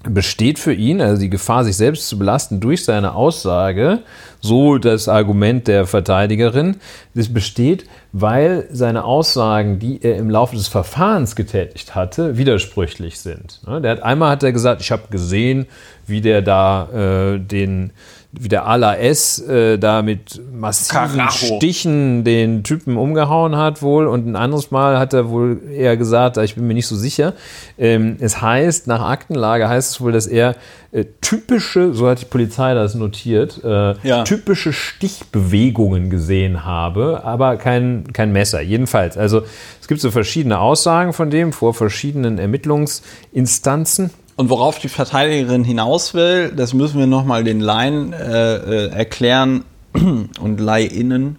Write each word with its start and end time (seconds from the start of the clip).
besteht 0.02 0.58
für 0.58 0.72
ihn, 0.72 1.00
also 1.00 1.20
die 1.20 1.28
Gefahr, 1.28 1.64
sich 1.64 1.76
selbst 1.76 2.08
zu 2.08 2.18
belasten 2.18 2.60
durch 2.60 2.84
seine 2.84 3.14
Aussage, 3.14 4.00
so 4.40 4.78
das 4.78 5.08
Argument 5.08 5.68
der 5.68 5.86
Verteidigerin, 5.86 6.76
das 7.14 7.32
besteht, 7.32 7.84
weil 8.12 8.66
seine 8.72 9.04
Aussagen, 9.04 9.78
die 9.78 10.02
er 10.02 10.16
im 10.16 10.30
Laufe 10.30 10.56
des 10.56 10.68
Verfahrens 10.68 11.36
getätigt 11.36 11.94
hatte, 11.94 12.38
widersprüchlich 12.38 13.20
sind. 13.20 13.60
Ne, 13.66 13.82
der 13.82 13.92
hat, 13.92 14.02
einmal 14.02 14.30
hat 14.30 14.42
er 14.42 14.52
gesagt, 14.52 14.80
ich 14.80 14.90
habe 14.90 15.02
gesehen, 15.10 15.66
wie 16.06 16.22
der 16.22 16.40
da 16.40 17.34
äh, 17.34 17.38
den 17.38 17.92
wie 18.32 18.48
der 18.48 18.66
Ala 18.66 18.96
S 18.96 19.40
äh, 19.40 19.76
da 19.78 20.02
mit 20.02 20.40
massiven 20.52 21.18
Karacho. 21.18 21.56
Stichen 21.56 22.22
den 22.22 22.62
Typen 22.62 22.96
umgehauen 22.96 23.56
hat 23.56 23.82
wohl 23.82 24.06
und 24.06 24.26
ein 24.26 24.36
anderes 24.36 24.70
Mal 24.70 24.98
hat 24.98 25.12
er 25.12 25.30
wohl 25.30 25.60
eher 25.68 25.96
gesagt, 25.96 26.36
ich 26.36 26.54
bin 26.54 26.66
mir 26.66 26.74
nicht 26.74 26.86
so 26.86 26.94
sicher. 26.94 27.32
Ähm, 27.76 28.16
es 28.20 28.40
heißt, 28.40 28.86
nach 28.86 29.02
Aktenlage 29.02 29.68
heißt 29.68 29.90
es 29.90 30.00
wohl, 30.00 30.12
dass 30.12 30.28
er 30.28 30.54
äh, 30.92 31.04
typische, 31.20 31.92
so 31.92 32.08
hat 32.08 32.20
die 32.20 32.24
Polizei 32.26 32.72
das 32.74 32.94
notiert, 32.94 33.62
äh, 33.64 33.94
ja. 34.06 34.22
typische 34.22 34.72
Stichbewegungen 34.72 36.08
gesehen 36.08 36.64
habe, 36.64 37.22
aber 37.24 37.56
kein, 37.56 38.12
kein 38.12 38.30
Messer. 38.30 38.60
Jedenfalls, 38.60 39.18
also 39.18 39.42
es 39.80 39.88
gibt 39.88 40.00
so 40.00 40.12
verschiedene 40.12 40.60
Aussagen 40.60 41.12
von 41.12 41.30
dem 41.30 41.52
vor 41.52 41.74
verschiedenen 41.74 42.38
Ermittlungsinstanzen. 42.38 44.10
Und 44.40 44.48
worauf 44.48 44.78
die 44.78 44.88
Verteidigerin 44.88 45.64
hinaus 45.64 46.14
will, 46.14 46.50
das 46.50 46.72
müssen 46.72 46.98
wir 46.98 47.06
nochmal 47.06 47.44
den 47.44 47.60
Laien 47.60 48.14
äh, 48.14 48.54
äh, 48.54 48.88
erklären 48.88 49.64
und 49.92 50.60
Leihinnen, 50.60 51.36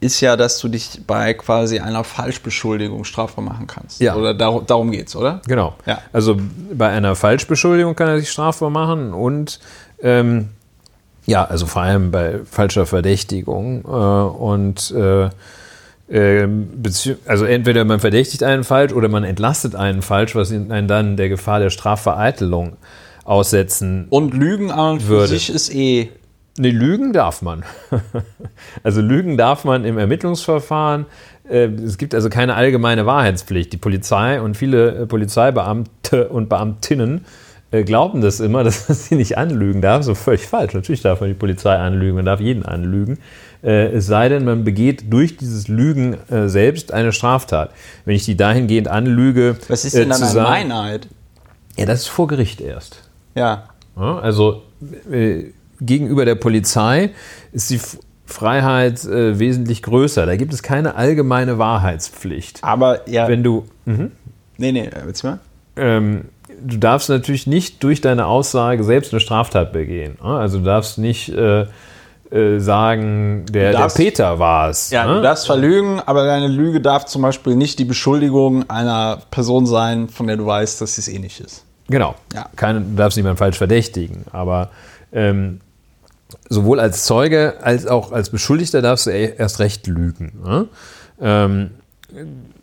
ist 0.00 0.20
ja, 0.20 0.36
dass 0.36 0.58
du 0.58 0.68
dich 0.68 1.00
bei 1.06 1.32
quasi 1.32 1.78
einer 1.78 2.04
Falschbeschuldigung 2.04 3.04
strafbar 3.04 3.42
machen 3.42 3.66
kannst. 3.66 4.02
Ja. 4.02 4.16
Oder 4.16 4.34
dar 4.34 4.60
darum 4.66 4.90
geht's, 4.90 5.16
oder? 5.16 5.40
Genau. 5.48 5.76
Ja. 5.86 6.00
Also 6.12 6.36
bei 6.74 6.90
einer 6.90 7.16
Falschbeschuldigung 7.16 7.96
kann 7.96 8.08
er 8.08 8.18
sich 8.18 8.30
strafbar 8.30 8.68
machen 8.68 9.14
und 9.14 9.58
ähm, 10.02 10.50
ja, 11.24 11.42
also 11.42 11.64
vor 11.64 11.80
allem 11.80 12.10
bei 12.10 12.40
falscher 12.44 12.84
Verdächtigung 12.84 13.82
äh, 13.86 13.88
und 13.88 14.90
äh, 14.90 15.30
also 16.08 17.44
entweder 17.46 17.84
man 17.84 17.98
verdächtigt 17.98 18.42
einen 18.42 18.64
falsch 18.64 18.92
oder 18.92 19.08
man 19.08 19.24
entlastet 19.24 19.74
einen 19.74 20.02
falsch, 20.02 20.34
was 20.34 20.52
einen 20.52 20.86
dann 20.86 21.16
der 21.16 21.28
Gefahr 21.28 21.60
der 21.60 21.70
Strafvereitelung 21.70 22.76
aussetzen 23.24 24.06
Und 24.10 24.34
Lügen 24.34 24.70
an 24.70 25.00
für 25.00 25.08
würde. 25.08 25.28
sich 25.28 25.50
ist 25.50 25.74
eh. 25.74 26.10
Ne, 26.56 26.70
Lügen 26.70 27.12
darf 27.12 27.42
man. 27.42 27.64
also 28.84 29.00
Lügen 29.00 29.36
darf 29.36 29.64
man 29.64 29.84
im 29.84 29.98
Ermittlungsverfahren. 29.98 31.06
Äh, 31.48 31.66
es 31.66 31.98
gibt 31.98 32.14
also 32.14 32.28
keine 32.28 32.54
allgemeine 32.54 33.06
Wahrheitspflicht. 33.06 33.72
Die 33.72 33.76
Polizei 33.76 34.40
und 34.40 34.56
viele 34.56 34.94
äh, 34.94 35.06
Polizeibeamte 35.06 36.28
und 36.28 36.48
Beamtinnen 36.48 37.24
äh, 37.72 37.82
glauben 37.82 38.20
das 38.20 38.38
immer, 38.38 38.62
dass 38.64 38.88
man 38.88 38.96
sie 38.96 39.16
nicht 39.16 39.36
anlügen 39.36 39.80
darf. 39.80 40.04
So 40.04 40.14
völlig 40.14 40.46
falsch. 40.46 40.74
Natürlich 40.74 41.02
darf 41.02 41.20
man 41.20 41.30
die 41.30 41.34
Polizei 41.34 41.74
anlügen, 41.74 42.14
man 42.14 42.26
darf 42.26 42.40
jeden 42.40 42.64
anlügen. 42.64 43.18
Äh, 43.64 43.92
es 43.92 44.06
sei 44.06 44.28
denn, 44.28 44.44
man 44.44 44.64
begeht 44.64 45.12
durch 45.12 45.36
dieses 45.36 45.68
Lügen 45.68 46.16
äh, 46.30 46.48
selbst 46.48 46.92
eine 46.92 47.12
Straftat. 47.12 47.70
Wenn 48.04 48.14
ich 48.14 48.24
die 48.24 48.36
dahingehend 48.36 48.88
anlüge. 48.88 49.56
Was 49.68 49.84
ist 49.84 49.96
denn 49.96 50.10
dann 50.10 50.22
eine 50.22 50.42
Meinheit? 50.42 51.08
Ja, 51.76 51.86
das 51.86 52.02
ist 52.02 52.08
vor 52.08 52.26
Gericht 52.28 52.60
erst. 52.60 53.08
Ja. 53.34 53.64
ja 53.96 54.18
also 54.18 54.62
gegenüber 55.80 56.24
der 56.24 56.34
Polizei 56.34 57.10
ist 57.52 57.70
die 57.70 57.80
Freiheit 58.26 59.04
äh, 59.04 59.38
wesentlich 59.38 59.82
größer. 59.82 60.26
Da 60.26 60.36
gibt 60.36 60.52
es 60.52 60.62
keine 60.62 60.94
allgemeine 60.94 61.58
Wahrheitspflicht. 61.58 62.62
Aber 62.62 63.08
ja. 63.08 63.28
Wenn 63.28 63.42
du. 63.42 63.66
Mhm. 63.84 64.12
Nee, 64.56 64.72
nee, 64.72 64.88
willst 65.04 65.22
du 65.22 65.28
mal? 65.28 65.38
Ähm, 65.76 66.26
du 66.64 66.78
darfst 66.78 67.08
natürlich 67.08 67.46
nicht 67.46 67.82
durch 67.82 68.00
deine 68.00 68.26
Aussage 68.26 68.84
selbst 68.84 69.12
eine 69.12 69.20
Straftat 69.20 69.72
begehen. 69.72 70.20
Also 70.20 70.58
du 70.58 70.64
darfst 70.64 70.98
nicht 70.98 71.28
äh, 71.30 71.66
äh, 72.34 72.58
sagen, 72.58 73.46
der, 73.48 73.72
darfst, 73.72 73.96
der 73.96 74.04
Peter 74.04 74.38
war 74.40 74.68
es. 74.68 74.90
Ja, 74.90 75.06
ne? 75.06 75.14
du 75.14 75.22
darfst 75.22 75.46
verlügen, 75.46 76.00
aber 76.04 76.24
deine 76.26 76.48
Lüge 76.48 76.80
darf 76.80 77.04
zum 77.04 77.22
Beispiel 77.22 77.54
nicht 77.54 77.78
die 77.78 77.84
Beschuldigung 77.84 78.68
einer 78.68 79.20
Person 79.30 79.66
sein, 79.66 80.08
von 80.08 80.26
der 80.26 80.36
du 80.36 80.44
weißt, 80.44 80.80
dass 80.80 80.96
sie 80.96 81.02
es 81.02 81.08
eh 81.08 81.20
nicht 81.20 81.38
ist. 81.38 81.64
Genau. 81.88 82.16
Ja. 82.34 82.46
Keine, 82.56 82.80
du 82.80 82.96
darfst 82.96 83.16
niemanden 83.16 83.38
falsch 83.38 83.56
verdächtigen. 83.56 84.24
Aber 84.32 84.70
ähm, 85.12 85.60
sowohl 86.48 86.80
als 86.80 87.04
Zeuge 87.04 87.54
als 87.62 87.86
auch 87.86 88.10
als 88.10 88.30
Beschuldigter 88.30 88.82
darfst 88.82 89.06
du 89.06 89.10
e- 89.10 89.34
erst 89.36 89.60
recht 89.60 89.86
lügen. 89.86 90.40
Ne? 90.44 90.66
Ähm, 91.20 91.70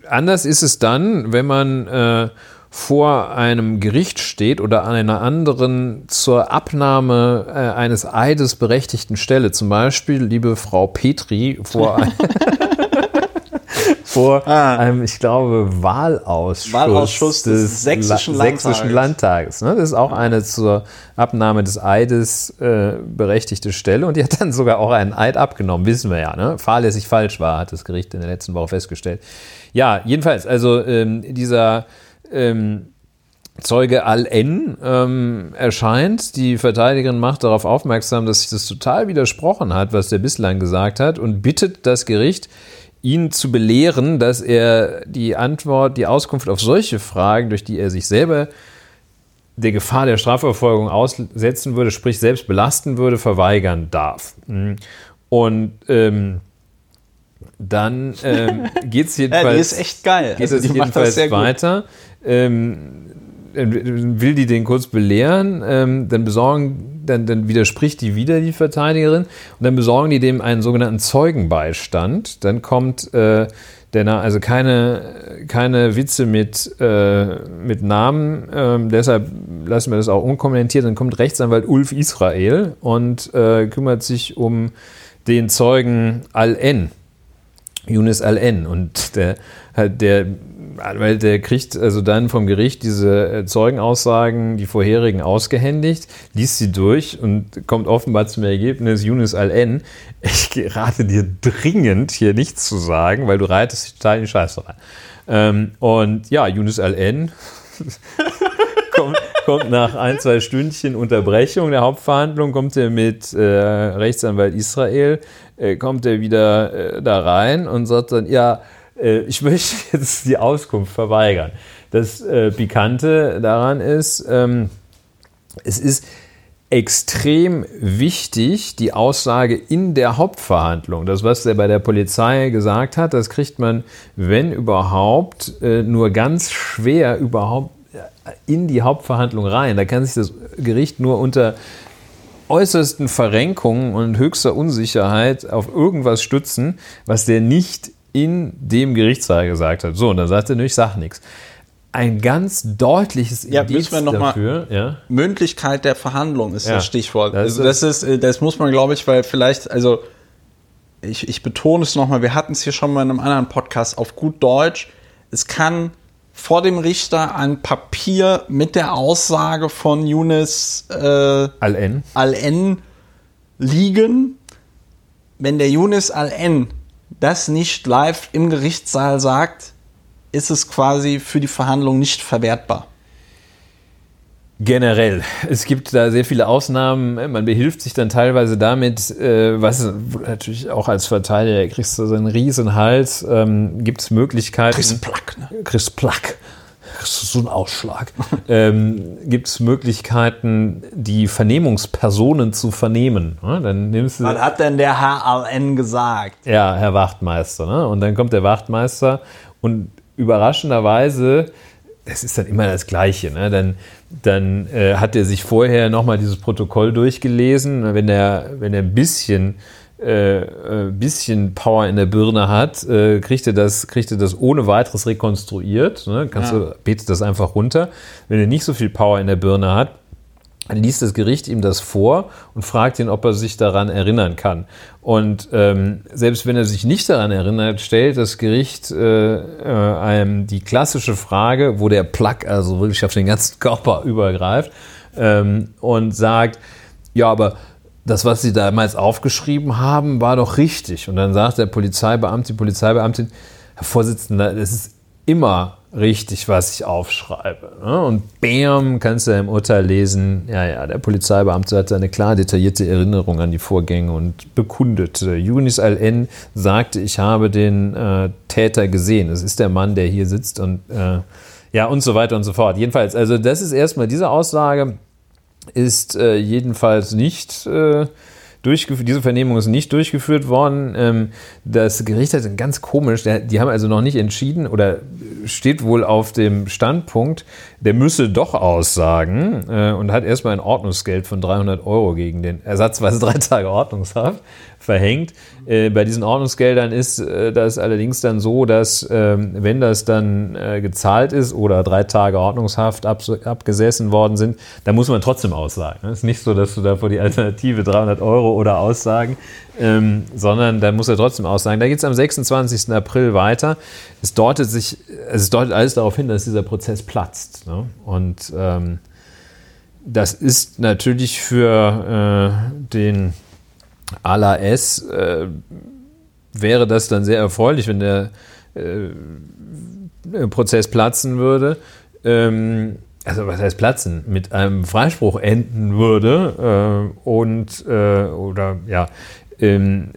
anders 0.09 0.45
ist 0.45 0.63
es 0.63 0.79
dann, 0.79 1.31
wenn 1.31 1.45
man 1.45 1.87
äh, 1.87 2.29
vor 2.73 3.31
einem 3.35 3.81
Gericht 3.81 4.19
steht 4.19 4.61
oder 4.61 4.85
an 4.85 4.95
einer 4.95 5.19
anderen 5.19 6.05
zur 6.07 6.53
Abnahme 6.53 7.45
äh, 7.49 7.51
eines 7.77 8.05
Eides 8.05 8.55
berechtigten 8.55 9.17
Stelle. 9.17 9.51
Zum 9.51 9.67
Beispiel, 9.67 10.23
liebe 10.23 10.55
Frau 10.55 10.87
Petri, 10.87 11.59
vor, 11.63 11.97
ein, 12.01 12.13
vor 14.05 14.47
Ah. 14.47 14.77
einem, 14.77 15.03
ich 15.03 15.19
glaube, 15.19 15.67
Wahlausschuss, 15.83 16.71
Wahlausschuss 16.71 17.43
des 17.43 17.83
Sächsischen 17.83 18.35
La- 18.35 18.45
Sächsischen 18.45 18.89
Landtages. 18.89 19.59
Landtages. 19.59 19.61
Ne? 19.61 19.75
Das 19.75 19.89
ist 19.89 19.93
auch 19.93 20.13
eine 20.13 20.41
zur 20.43 20.83
Abnahme 21.17 21.63
des 21.65 21.77
Eides 21.81 22.51
äh, 22.61 22.93
berechtigte 23.05 23.73
Stelle 23.73 24.07
und 24.07 24.15
die 24.15 24.23
hat 24.23 24.39
dann 24.39 24.53
sogar 24.53 24.79
auch 24.79 24.91
einen 24.91 25.11
Eid 25.13 25.35
abgenommen, 25.35 25.85
wissen 25.85 26.09
wir 26.09 26.19
ja. 26.19 26.35
Ne? 26.37 26.57
Fahrlässig 26.57 27.07
falsch 27.07 27.39
war, 27.41 27.59
hat 27.59 27.73
das 27.73 27.83
Gericht 27.83 28.13
in 28.13 28.21
der 28.21 28.29
letzten 28.29 28.53
Woche 28.53 28.69
festgestellt. 28.69 29.21
Ja, 29.73 30.01
jedenfalls, 30.05 30.47
also 30.47 30.85
ähm, 30.85 31.21
dieser 31.33 31.85
ähm, 32.31 32.87
Zeuge 33.59 34.05
Al-N 34.05 34.77
ähm, 34.81 35.53
erscheint. 35.55 36.35
Die 36.35 36.57
Verteidigerin 36.57 37.19
macht 37.19 37.43
darauf 37.43 37.65
aufmerksam, 37.65 38.25
dass 38.25 38.41
sich 38.41 38.49
das 38.49 38.67
total 38.67 39.07
widersprochen 39.07 39.73
hat, 39.73 39.93
was 39.93 40.09
der 40.09 40.19
bislang 40.19 40.59
gesagt 40.59 40.99
hat 40.99 41.19
und 41.19 41.41
bittet 41.41 41.85
das 41.85 42.05
Gericht, 42.05 42.49
ihn 43.01 43.31
zu 43.31 43.51
belehren, 43.51 44.19
dass 44.19 44.41
er 44.41 45.05
die 45.05 45.35
Antwort, 45.35 45.97
die 45.97 46.07
Auskunft 46.07 46.47
auf 46.49 46.61
solche 46.61 46.99
Fragen, 46.99 47.49
durch 47.49 47.63
die 47.63 47.79
er 47.79 47.89
sich 47.89 48.07
selber 48.07 48.47
der 49.57 49.71
Gefahr 49.71 50.05
der 50.05 50.17
Strafverfolgung 50.17 50.89
aussetzen 50.89 51.75
würde, 51.75 51.91
sprich 51.91 52.19
selbst 52.19 52.47
belasten 52.47 52.97
würde, 52.97 53.17
verweigern 53.17 53.89
darf. 53.91 54.33
Mhm. 54.47 54.77
Und 55.29 55.73
ähm, 55.87 56.41
dann 57.59 58.15
ähm, 58.23 58.69
geht 58.85 59.07
es 59.07 59.17
Ja, 59.17 59.25
jedenfalls 59.25 59.55
die 59.55 59.59
ist 59.59 59.79
echt 59.79 60.03
geil. 60.03 60.35
geht 60.37 60.41
Also, 60.41 60.57
es 60.57 60.63
jedenfalls 60.63 61.09
das 61.09 61.15
sehr 61.15 61.29
gut. 61.29 61.83
Ähm, 62.25 62.77
dann 63.53 64.21
will 64.21 64.35
die 64.35 64.45
den 64.45 64.63
kurz 64.63 64.87
belehren, 64.87 65.63
ähm, 65.65 66.07
dann 66.07 66.23
besorgen, 66.23 67.01
dann, 67.05 67.25
dann 67.25 67.47
widerspricht 67.47 68.01
die 68.01 68.15
wieder 68.15 68.39
die 68.39 68.53
Verteidigerin 68.53 69.23
und 69.23 69.63
dann 69.65 69.75
besorgen 69.75 70.09
die 70.09 70.19
dem 70.19 70.41
einen 70.41 70.61
sogenannten 70.61 70.99
Zeugenbeistand. 70.99 72.43
Dann 72.43 72.61
kommt 72.61 73.13
äh, 73.13 73.47
der, 73.93 74.07
also 74.07 74.39
keine, 74.39 75.01
keine 75.47 75.95
Witze 75.95 76.25
mit, 76.25 76.75
äh, 76.79 77.25
mit 77.65 77.83
Namen, 77.83 78.47
ähm, 78.53 78.89
deshalb 78.89 79.27
lassen 79.65 79.91
wir 79.91 79.97
das 79.97 80.07
auch 80.07 80.23
unkommentiert. 80.23 80.85
Dann 80.85 80.95
kommt 80.95 81.19
Rechtsanwalt 81.19 81.67
Ulf 81.67 81.91
Israel 81.91 82.73
und 82.79 83.33
äh, 83.33 83.67
kümmert 83.67 84.03
sich 84.03 84.37
um 84.37 84.71
den 85.27 85.49
Zeugen 85.49 86.21
Al-N. 86.33 86.91
Yunus 87.87 88.21
Al-N. 88.21 88.65
Und 88.65 89.15
der, 89.15 89.35
der 89.75 90.25
Anwalt, 90.85 91.23
der 91.23 91.39
kriegt 91.39 91.77
also 91.77 92.01
dann 92.01 92.29
vom 92.29 92.47
Gericht 92.47 92.83
diese 92.83 93.31
äh, 93.31 93.45
Zeugenaussagen, 93.45 94.57
die 94.57 94.65
vorherigen, 94.65 95.21
ausgehändigt, 95.21 96.07
liest 96.33 96.57
sie 96.57 96.71
durch 96.71 97.19
und 97.21 97.67
kommt 97.67 97.87
offenbar 97.87 98.27
zum 98.27 98.43
Ergebnis, 98.43 99.03
Yunus 99.03 99.35
Al-N, 99.35 99.83
ich 100.21 100.75
rate 100.75 101.05
dir 101.05 101.25
dringend, 101.41 102.11
hier 102.11 102.33
nichts 102.33 102.67
zu 102.67 102.77
sagen, 102.77 103.27
weil 103.27 103.37
du 103.37 103.45
reitest 103.45 103.97
total 103.97 104.17
in 104.17 104.23
die 104.23 104.29
Scheiße 104.29 104.67
rein. 104.67 104.75
Ähm, 105.27 105.71
und 105.79 106.29
ja, 106.29 106.47
Yunus 106.47 106.79
Al-N 106.79 107.31
kommt, 108.91 109.17
kommt 109.45 109.69
nach 109.69 109.95
ein, 109.95 110.19
zwei 110.19 110.39
Stündchen 110.39 110.95
Unterbrechung 110.95 111.71
der 111.71 111.81
Hauptverhandlung, 111.81 112.51
kommt 112.51 112.75
er 112.77 112.89
mit 112.89 113.33
äh, 113.33 113.41
Rechtsanwalt 113.41 114.53
Israel, 114.53 115.19
äh, 115.57 115.75
kommt 115.75 116.05
er 116.05 116.19
wieder 116.21 116.73
äh, 116.97 117.01
da 117.01 117.21
rein 117.21 117.67
und 117.67 117.85
sagt 117.85 118.11
dann, 118.11 118.25
ja, 118.25 118.61
ich 119.01 119.41
möchte 119.41 119.75
jetzt 119.97 120.25
die 120.25 120.37
Auskunft 120.37 120.93
verweigern. 120.93 121.51
Das 121.91 122.21
äh, 122.21 122.51
Pikante 122.51 123.41
daran 123.41 123.81
ist, 123.81 124.25
ähm, 124.29 124.69
es 125.63 125.79
ist 125.79 126.05
extrem 126.69 127.65
wichtig, 127.79 128.77
die 128.77 128.93
Aussage 128.93 129.55
in 129.55 129.93
der 129.93 130.17
Hauptverhandlung. 130.17 131.05
Das, 131.05 131.21
was 131.21 131.45
er 131.45 131.55
bei 131.55 131.67
der 131.67 131.79
Polizei 131.79 132.49
gesagt 132.49 132.95
hat, 132.95 133.13
das 133.13 133.29
kriegt 133.29 133.59
man, 133.59 133.83
wenn 134.15 134.53
überhaupt, 134.53 135.61
äh, 135.61 135.83
nur 135.83 136.11
ganz 136.11 136.49
schwer 136.49 137.17
überhaupt 137.17 137.71
äh, 137.93 138.31
in 138.51 138.69
die 138.69 138.81
Hauptverhandlung 138.81 139.45
rein. 139.45 139.75
Da 139.75 139.83
kann 139.83 140.05
sich 140.05 140.13
das 140.13 140.33
Gericht 140.57 141.01
nur 141.01 141.19
unter 141.19 141.55
äußersten 142.47 143.09
Verrenkungen 143.09 143.93
und 143.93 144.17
höchster 144.17 144.55
Unsicherheit 144.55 145.49
auf 145.49 145.67
irgendwas 145.73 146.21
stützen, 146.23 146.79
was 147.05 147.25
der 147.25 147.41
nicht 147.41 147.91
in 148.13 148.53
dem 148.59 148.93
Gerichtssaal 148.93 149.47
gesagt 149.47 149.83
hat. 149.83 149.95
So, 149.95 150.09
und 150.09 150.17
dann 150.17 150.27
sagt 150.27 150.49
er, 150.49 150.59
ich 150.59 150.73
sag 150.75 150.95
nichts. 150.97 151.21
Ein 151.93 152.21
ganz 152.21 152.63
deutliches 152.77 153.43
Ja, 153.49 153.63
müssen 153.63 153.91
wir 153.91 154.01
noch 154.01 154.13
mal- 154.13 154.19
dafür, 154.27 154.67
ja. 154.69 154.97
Mündlichkeit 155.09 155.83
der 155.83 155.95
Verhandlung 155.95 156.53
ist 156.55 156.67
Ja. 156.67 156.75
das 156.75 156.85
Stichwort. 156.85 157.33
Das 157.33 157.43
also 157.59 157.63
das 157.63 157.83
ist, 157.83 158.03
äh, 158.03 158.17
das 158.17 158.39
muss 158.39 158.59
man, 158.59 158.71
glaube 158.71 158.93
ich, 158.93 159.05
weil 159.07 159.23
vielleicht, 159.23 159.69
also 159.69 159.99
ich, 161.01 161.27
ich 161.27 161.43
betone 161.43 161.83
es 161.83 161.95
nochmal, 161.95 162.21
wir 162.21 162.33
hatten 162.33 162.53
es 162.53 162.61
hier 162.61 162.71
schon 162.73 162.93
mal 162.93 163.01
in 163.01 163.09
einem 163.09 163.19
anderen 163.19 163.49
Podcast 163.49 163.97
auf 163.97 164.15
gut 164.15 164.41
Deutsch. 164.41 164.89
Es 165.31 165.47
kann 165.47 165.91
vor 166.33 166.61
dem 166.61 166.77
Richter 166.77 167.35
ein 167.35 167.61
Papier 167.61 168.43
mit 168.47 168.75
der 168.75 168.93
Aussage 168.93 169.67
von 169.67 170.07
Yunus 170.07 170.85
äh, 170.89 170.95
Al-N. 171.59 172.03
Al-N 172.13 172.77
liegen. 173.57 174.37
Wenn 175.39 175.57
der 175.57 175.69
Yunus 175.69 176.09
Al-N 176.11 176.67
das 177.21 177.47
nicht 177.47 177.87
live 177.87 178.29
im 178.33 178.49
Gerichtssaal 178.49 179.21
sagt, 179.21 179.73
ist 180.33 180.49
es 180.49 180.67
quasi 180.67 181.19
für 181.19 181.39
die 181.39 181.47
Verhandlung 181.47 181.99
nicht 181.99 182.21
verwertbar. 182.21 182.87
Generell. 184.59 185.23
Es 185.49 185.65
gibt 185.65 185.91
da 185.93 186.11
sehr 186.11 186.23
viele 186.23 186.47
Ausnahmen. 186.47 187.15
Man 187.31 187.45
behilft 187.45 187.81
sich 187.81 187.93
dann 187.93 188.09
teilweise 188.09 188.57
damit, 188.57 189.09
äh, 189.09 189.59
was 189.59 189.91
natürlich 190.27 190.69
auch 190.69 190.87
als 190.87 191.07
Verteidiger 191.07 191.67
kriegst 191.73 191.97
du 191.97 192.05
so 192.05 192.13
einen 192.13 192.27
riesen 192.27 192.75
Hals. 192.75 193.25
Ähm, 193.27 193.83
gibt 193.83 194.01
es 194.01 194.11
Möglichkeiten. 194.11 194.79
Einen 194.79 194.99
Plack, 194.99 195.37
ne? 195.39 195.63
Kriegst 195.63 195.95
Plack. 195.95 196.37
So 197.05 197.39
einen 197.39 197.47
Ausschlag. 197.47 198.13
ähm, 198.47 199.17
gibt 199.25 199.47
es 199.47 199.59
Möglichkeiten, 199.59 200.83
die 200.93 201.27
Vernehmungspersonen 201.27 202.53
zu 202.53 202.71
vernehmen. 202.71 203.37
Ne? 203.41 203.61
Dann 203.61 203.89
nimmst 203.89 204.19
du. 204.19 204.23
Was 204.23 204.39
hat 204.39 204.59
denn 204.59 204.77
der 204.77 204.97
Al-N 204.97 205.75
gesagt? 205.75 206.45
Ja, 206.45 206.75
Herr 206.75 206.93
Wachtmeister. 206.93 207.65
Ne? 207.65 207.87
Und 207.87 208.01
dann 208.01 208.15
kommt 208.15 208.33
der 208.33 208.43
Wachtmeister 208.43 209.21
und 209.61 209.91
überraschenderweise, 210.17 211.51
das 212.05 212.23
ist 212.23 212.37
dann 212.37 212.47
immer 212.47 212.67
das 212.67 212.87
Gleiche, 212.87 213.31
ne? 213.31 213.49
dann, 213.49 213.75
dann 214.23 214.67
äh, 214.73 214.95
hat 214.95 215.15
er 215.15 215.25
sich 215.25 215.43
vorher 215.43 215.89
nochmal 215.89 216.17
dieses 216.17 216.37
Protokoll 216.37 216.93
durchgelesen. 216.93 217.93
Wenn 217.93 218.09
er, 218.09 218.51
wenn 218.59 218.73
er 218.73 218.81
ein 218.81 218.93
bisschen, 218.93 219.55
äh, 220.01 220.41
äh, 220.41 220.91
bisschen 220.91 221.53
Power 221.53 221.85
in 221.87 221.95
der 221.95 222.07
Birne 222.07 222.47
hat, 222.47 222.83
äh, 222.83 223.19
kriegt, 223.19 223.45
er 223.45 223.53
das, 223.53 223.87
kriegt 223.87 224.11
er 224.11 224.17
das 224.17 224.39
ohne 224.39 224.65
weiteres 224.67 225.05
rekonstruiert. 225.05 226.07
Ne? 226.07 226.27
Kannst 226.29 226.51
Ja. 226.51 226.59
du, 226.59 226.75
betet 226.83 227.09
das 227.09 227.21
einfach 227.21 227.53
runter. 227.55 227.89
Wenn 228.27 228.39
er 228.39 228.47
nicht 228.47 228.63
so 228.63 228.73
viel 228.73 228.89
Power 228.89 229.19
in 229.19 229.27
der 229.27 229.35
Birne 229.35 229.73
hat, 229.73 229.91
dann 230.67 230.81
liest 230.83 231.01
das 231.01 231.13
Gericht 231.13 231.47
ihm 231.47 231.61
das 231.61 231.81
vor 231.81 232.29
und 232.53 232.63
fragt 232.63 232.97
ihn, 232.99 233.09
ob 233.09 233.25
er 233.25 233.33
sich 233.33 233.57
daran 233.57 233.89
erinnern 233.89 234.35
kann. 234.37 234.65
Und 235.01 235.49
ähm, 235.51 236.01
selbst 236.13 236.45
wenn 236.45 236.55
er 236.55 236.65
sich 236.65 236.85
nicht 236.85 237.09
daran 237.09 237.31
erinnert, 237.31 237.81
stellt 237.81 238.15
das 238.15 238.37
Gericht 238.37 238.89
äh, 238.89 239.35
äh, 239.35 239.95
einem 239.99 240.47
die 240.47 240.61
klassische 240.61 241.15
Frage, 241.15 241.79
wo 241.79 241.89
der 241.89 242.03
Plack 242.03 242.47
also 242.47 242.79
wirklich 242.79 243.03
auf 243.03 243.13
den 243.13 243.25
ganzen 243.25 243.59
Körper 243.59 244.01
übergreift 244.05 244.71
ähm, 245.17 245.73
und 245.81 246.15
sagt, 246.15 246.57
ja, 247.13 247.29
aber 247.29 247.57
das, 248.05 248.25
was 248.25 248.41
Sie 248.41 248.53
damals 248.53 248.95
aufgeschrieben 248.95 249.77
haben, 249.77 250.21
war 250.21 250.35
doch 250.35 250.57
richtig. 250.57 251.07
Und 251.07 251.15
dann 251.15 251.33
sagt 251.33 251.57
der 251.57 251.67
Polizeibeamte, 251.67 252.53
die 252.53 252.57
Polizeibeamtin, 252.57 253.31
Herr 253.75 253.83
Vorsitzender, 253.83 254.53
das 254.53 254.71
ist 254.71 254.95
immer 255.25 255.77
richtig, 255.95 256.47
was 256.47 256.73
ich 256.73 256.85
aufschreibe. 256.85 257.73
ne? 257.83 258.01
Und 258.01 258.23
bam, 258.39 258.99
kannst 258.99 259.27
du 259.27 259.37
im 259.37 259.49
Urteil 259.49 259.85
lesen, 259.85 260.43
ja, 260.47 260.65
ja, 260.65 260.87
der 260.87 260.97
Polizeibeamte 260.97 261.77
hatte 261.77 261.95
eine 261.95 262.09
klar 262.09 262.35
detaillierte 262.35 262.87
Erinnerung 262.87 263.41
an 263.41 263.51
die 263.51 263.59
Vorgänge 263.59 264.11
und 264.11 264.55
bekundete. 264.55 265.35
Yunis 265.35 265.79
Al-N 265.79 266.29
sagte, 266.55 267.01
ich 267.01 267.19
habe 267.19 267.49
den 267.49 267.93
äh, 267.95 268.29
Täter 268.47 268.87
gesehen. 268.87 269.29
Es 269.29 269.43
ist 269.43 269.59
der 269.59 269.69
Mann, 269.69 269.95
der 269.95 270.07
hier 270.07 270.25
sitzt 270.25 270.59
und 270.59 270.79
äh, 270.89 271.19
ja, 271.73 271.85
und 271.85 272.01
so 272.01 272.15
weiter 272.15 272.35
und 272.35 272.43
so 272.43 272.53
fort. 272.53 272.77
Jedenfalls, 272.77 273.15
also 273.15 273.37
das 273.37 273.61
ist 273.61 273.71
erstmal 273.71 274.07
diese 274.07 274.29
Aussage 274.29 274.97
ist 275.73 276.15
äh, 276.15 276.35
jedenfalls 276.35 277.13
nicht 277.13 277.65
äh, 277.65 278.05
durchgeführt, 278.61 279.07
diese 279.07 279.21
Vernehmung 279.21 279.57
ist 279.57 279.67
nicht 279.67 279.91
durchgeführt 279.91 280.47
worden. 280.47 280.93
Ähm, 280.95 281.29
das 281.65 282.05
Gericht 282.05 282.33
hat 282.33 282.57
ganz 282.57 282.81
komisch, 282.81 283.23
die 283.23 283.59
haben 283.59 283.69
also 283.69 283.87
noch 283.87 284.01
nicht 284.01 284.15
entschieden 284.15 284.67
oder 284.67 284.99
steht 285.45 285.83
wohl 285.83 286.03
auf 286.03 286.31
dem 286.31 286.67
Standpunkt, 286.67 287.45
der 287.79 287.93
müsse 287.93 288.29
doch 288.29 288.53
aussagen 288.53 289.65
äh, 289.69 289.91
und 289.91 290.11
hat 290.11 290.23
erstmal 290.23 290.53
ein 290.53 290.59
Ordnungsgeld 290.59 291.25
von 291.25 291.41
300 291.41 291.85
Euro 291.85 292.13
gegen 292.13 292.43
den 292.43 292.63
ersatzweise 292.63 293.19
drei 293.19 293.33
Tage 293.33 293.69
Ordnungshaft 293.69 294.43
verhängt. 294.81 295.33
Äh, 295.65 295.89
bei 295.89 296.03
diesen 296.03 296.23
Ordnungsgeldern 296.23 296.91
ist 296.91 297.19
äh, 297.19 297.53
das 297.53 297.77
allerdings 297.77 298.21
dann 298.21 298.39
so, 298.39 298.65
dass 298.65 299.07
ähm, 299.09 299.51
wenn 299.53 299.79
das 299.79 300.05
dann 300.05 300.55
äh, 300.55 300.81
gezahlt 300.81 301.33
ist 301.33 301.53
oder 301.53 301.83
drei 301.83 302.03
Tage 302.03 302.39
Ordnungshaft 302.39 303.05
ab, 303.05 303.21
abgesessen 303.45 304.11
worden 304.11 304.37
sind, 304.37 304.57
dann 304.83 304.95
muss 304.95 305.07
man 305.07 305.21
trotzdem 305.21 305.53
aussagen. 305.53 305.99
Es 306.03 306.19
ist 306.19 306.23
nicht 306.23 306.41
so, 306.41 306.53
dass 306.53 306.75
du 306.75 306.81
da 306.81 306.95
vor 306.95 307.09
die 307.09 307.19
Alternative 307.19 307.83
300 307.83 308.21
Euro 308.21 308.53
oder 308.53 308.79
Aussagen, 308.79 309.37
ähm, 309.79 310.23
sondern 310.35 310.81
da 310.81 310.91
muss 310.91 311.07
er 311.07 311.17
trotzdem 311.17 311.45
aussagen. 311.45 311.79
Da 311.79 311.87
geht 311.87 311.99
es 311.99 312.03
am 312.03 312.13
26. 312.13 312.91
April 312.91 313.33
weiter. 313.33 313.77
Es 314.21 314.33
deutet 314.33 314.69
sich, 314.69 314.97
es 315.29 315.49
deutet 315.49 315.73
alles 315.73 315.93
darauf 315.93 316.15
hin, 316.15 316.27
dass 316.27 316.45
dieser 316.45 316.63
Prozess 316.63 317.03
platzt. 317.03 317.67
Ne? 317.67 317.85
Und 318.05 318.51
ähm, 318.55 318.99
das 320.03 320.33
ist 320.33 320.79
natürlich 320.79 321.41
für 321.41 322.63
äh, 322.71 322.89
den 322.93 323.33
Ala 324.23 324.57
S 324.57 325.01
äh, 325.03 325.47
wäre 326.53 326.87
das 326.87 327.07
dann 327.07 327.23
sehr 327.25 327.37
erfreulich, 327.37 327.87
wenn 327.87 327.99
der 327.99 328.29
äh, 328.73 329.09
Prozess 330.49 330.87
platzen 330.87 331.37
würde. 331.37 331.77
Ähm, 332.23 332.97
also 333.25 333.47
was 333.47 333.59
heißt 333.59 333.77
platzen? 333.77 334.23
Mit 334.27 334.51
einem 334.51 334.83
Freispruch 334.83 335.39
enden 335.39 335.97
würde 335.97 337.11
äh, 337.23 337.29
und 337.29 337.85
äh, 337.87 338.23
oder 338.25 338.77
ja, 338.87 339.07
ähm, 339.59 340.09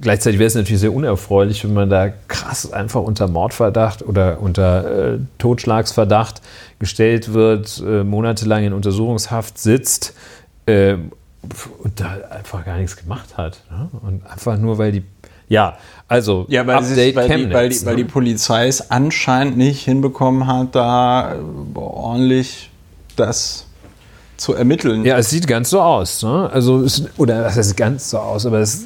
gleichzeitig 0.00 0.38
wäre 0.38 0.46
es 0.46 0.54
natürlich 0.54 0.80
sehr 0.80 0.94
unerfreulich, 0.94 1.64
wenn 1.64 1.74
man 1.74 1.90
da 1.90 2.10
krass 2.28 2.72
einfach 2.72 3.02
unter 3.02 3.28
Mordverdacht 3.28 4.02
oder 4.02 4.40
unter 4.40 5.14
äh, 5.14 5.18
Totschlagsverdacht 5.38 6.40
gestellt 6.78 7.32
wird, 7.32 7.82
äh, 7.84 8.04
monatelang 8.04 8.64
in 8.64 8.72
Untersuchungshaft 8.72 9.58
sitzt 9.58 10.14
äh, 10.66 10.96
und 11.82 12.00
da 12.00 12.16
einfach 12.30 12.64
gar 12.64 12.78
nichts 12.78 12.96
gemacht 12.96 13.36
hat. 13.36 13.62
Ne? 13.70 13.88
Und 14.02 14.26
einfach 14.26 14.56
nur, 14.58 14.78
weil 14.78 14.92
die, 14.92 15.02
ja, 15.48 15.76
also 16.08 16.46
ja, 16.48 16.66
weil, 16.66 16.76
Update 16.76 16.94
sich, 16.94 17.16
weil, 17.16 17.28
Chemnitz, 17.28 17.48
die, 17.48 17.54
weil, 17.54 17.68
die, 17.68 17.78
ne? 17.78 17.86
weil 17.86 17.96
die 17.96 18.04
Polizei 18.04 18.68
es 18.68 18.90
anscheinend 18.90 19.56
nicht 19.56 19.84
hinbekommen 19.84 20.46
hat, 20.46 20.74
da 20.74 21.34
äh, 21.34 21.38
ordentlich 21.74 22.70
das 23.16 23.66
zu 24.36 24.54
ermitteln. 24.54 25.04
Ja, 25.04 25.16
es 25.18 25.30
sieht 25.30 25.46
ganz 25.46 25.70
so 25.70 25.80
aus. 25.80 26.22
Ne? 26.22 26.50
Also, 26.52 26.82
es, 26.82 27.04
oder 27.16 27.44
was 27.44 27.56
heißt 27.56 27.76
ganz 27.76 28.10
so 28.10 28.18
aus, 28.18 28.44
aber 28.44 28.58
es 28.58 28.84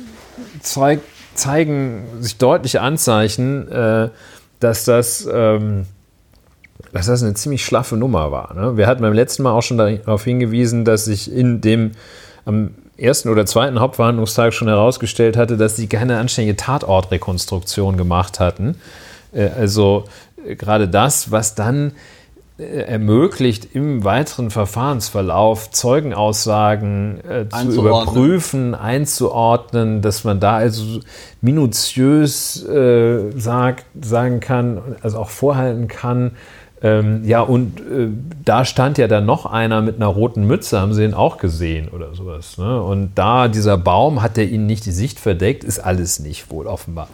zeigt, 0.60 1.02
zeigen 1.34 2.04
sich 2.20 2.36
deutliche 2.36 2.80
Anzeichen, 2.80 3.70
äh, 3.70 4.10
dass 4.60 4.84
das. 4.84 5.28
Ähm, 5.32 5.86
dass 6.92 7.06
das 7.06 7.22
eine 7.22 7.34
ziemlich 7.34 7.64
schlaffe 7.64 7.96
Nummer 7.96 8.32
war. 8.32 8.54
Ne? 8.54 8.76
Wir 8.76 8.86
hatten 8.86 9.02
beim 9.02 9.12
letzten 9.12 9.42
Mal 9.42 9.52
auch 9.52 9.62
schon 9.62 9.78
darauf 9.78 10.24
hingewiesen, 10.24 10.84
dass 10.84 11.04
sich 11.04 11.30
in 11.30 11.60
dem 11.60 11.92
am 12.50 12.74
ersten 12.96 13.28
oder 13.30 13.46
zweiten 13.46 13.80
Hauptverhandlungstag 13.80 14.52
schon 14.52 14.68
herausgestellt 14.68 15.36
hatte, 15.36 15.56
dass 15.56 15.76
sie 15.76 15.86
keine 15.86 16.18
anständige 16.18 16.56
Tatortrekonstruktion 16.56 17.96
gemacht 17.96 18.40
hatten. 18.40 18.76
Äh, 19.32 19.48
also 19.48 20.04
äh, 20.46 20.54
gerade 20.56 20.88
das, 20.88 21.30
was 21.30 21.54
dann 21.54 21.92
äh, 22.58 22.82
ermöglicht, 22.82 23.74
im 23.74 24.04
weiteren 24.04 24.50
Verfahrensverlauf 24.50 25.70
Zeugenaussagen 25.70 27.20
äh, 27.24 27.48
zu 27.48 27.80
überprüfen, 27.80 28.74
einzuordnen, 28.74 30.02
dass 30.02 30.24
man 30.24 30.40
da 30.40 30.56
also 30.56 31.00
minutiös 31.40 32.62
äh, 32.66 33.30
sagt, 33.34 33.86
sagen 34.00 34.40
kann, 34.40 34.96
also 35.00 35.18
auch 35.18 35.30
vorhalten 35.30 35.88
kann, 35.88 36.32
ähm, 36.82 37.24
ja, 37.24 37.42
und 37.42 37.80
äh, 37.80 38.08
da 38.44 38.64
stand 38.64 38.96
ja 38.96 39.06
dann 39.06 39.26
noch 39.26 39.44
einer 39.44 39.82
mit 39.82 39.96
einer 39.96 40.06
roten 40.06 40.46
Mütze, 40.46 40.80
haben 40.80 40.94
sie 40.94 41.04
ihn 41.04 41.12
auch 41.12 41.36
gesehen 41.36 41.88
oder 41.88 42.14
sowas. 42.14 42.56
Ne? 42.56 42.82
Und 42.82 43.12
da 43.16 43.48
dieser 43.48 43.76
Baum, 43.76 44.22
hat 44.22 44.38
der 44.38 44.48
ihnen 44.48 44.66
nicht 44.66 44.86
die 44.86 44.92
Sicht 44.92 45.20
verdeckt, 45.20 45.62
ist 45.62 45.78
alles 45.78 46.20
nicht 46.20 46.50
wohl 46.50 46.66
offenbar. 46.66 47.08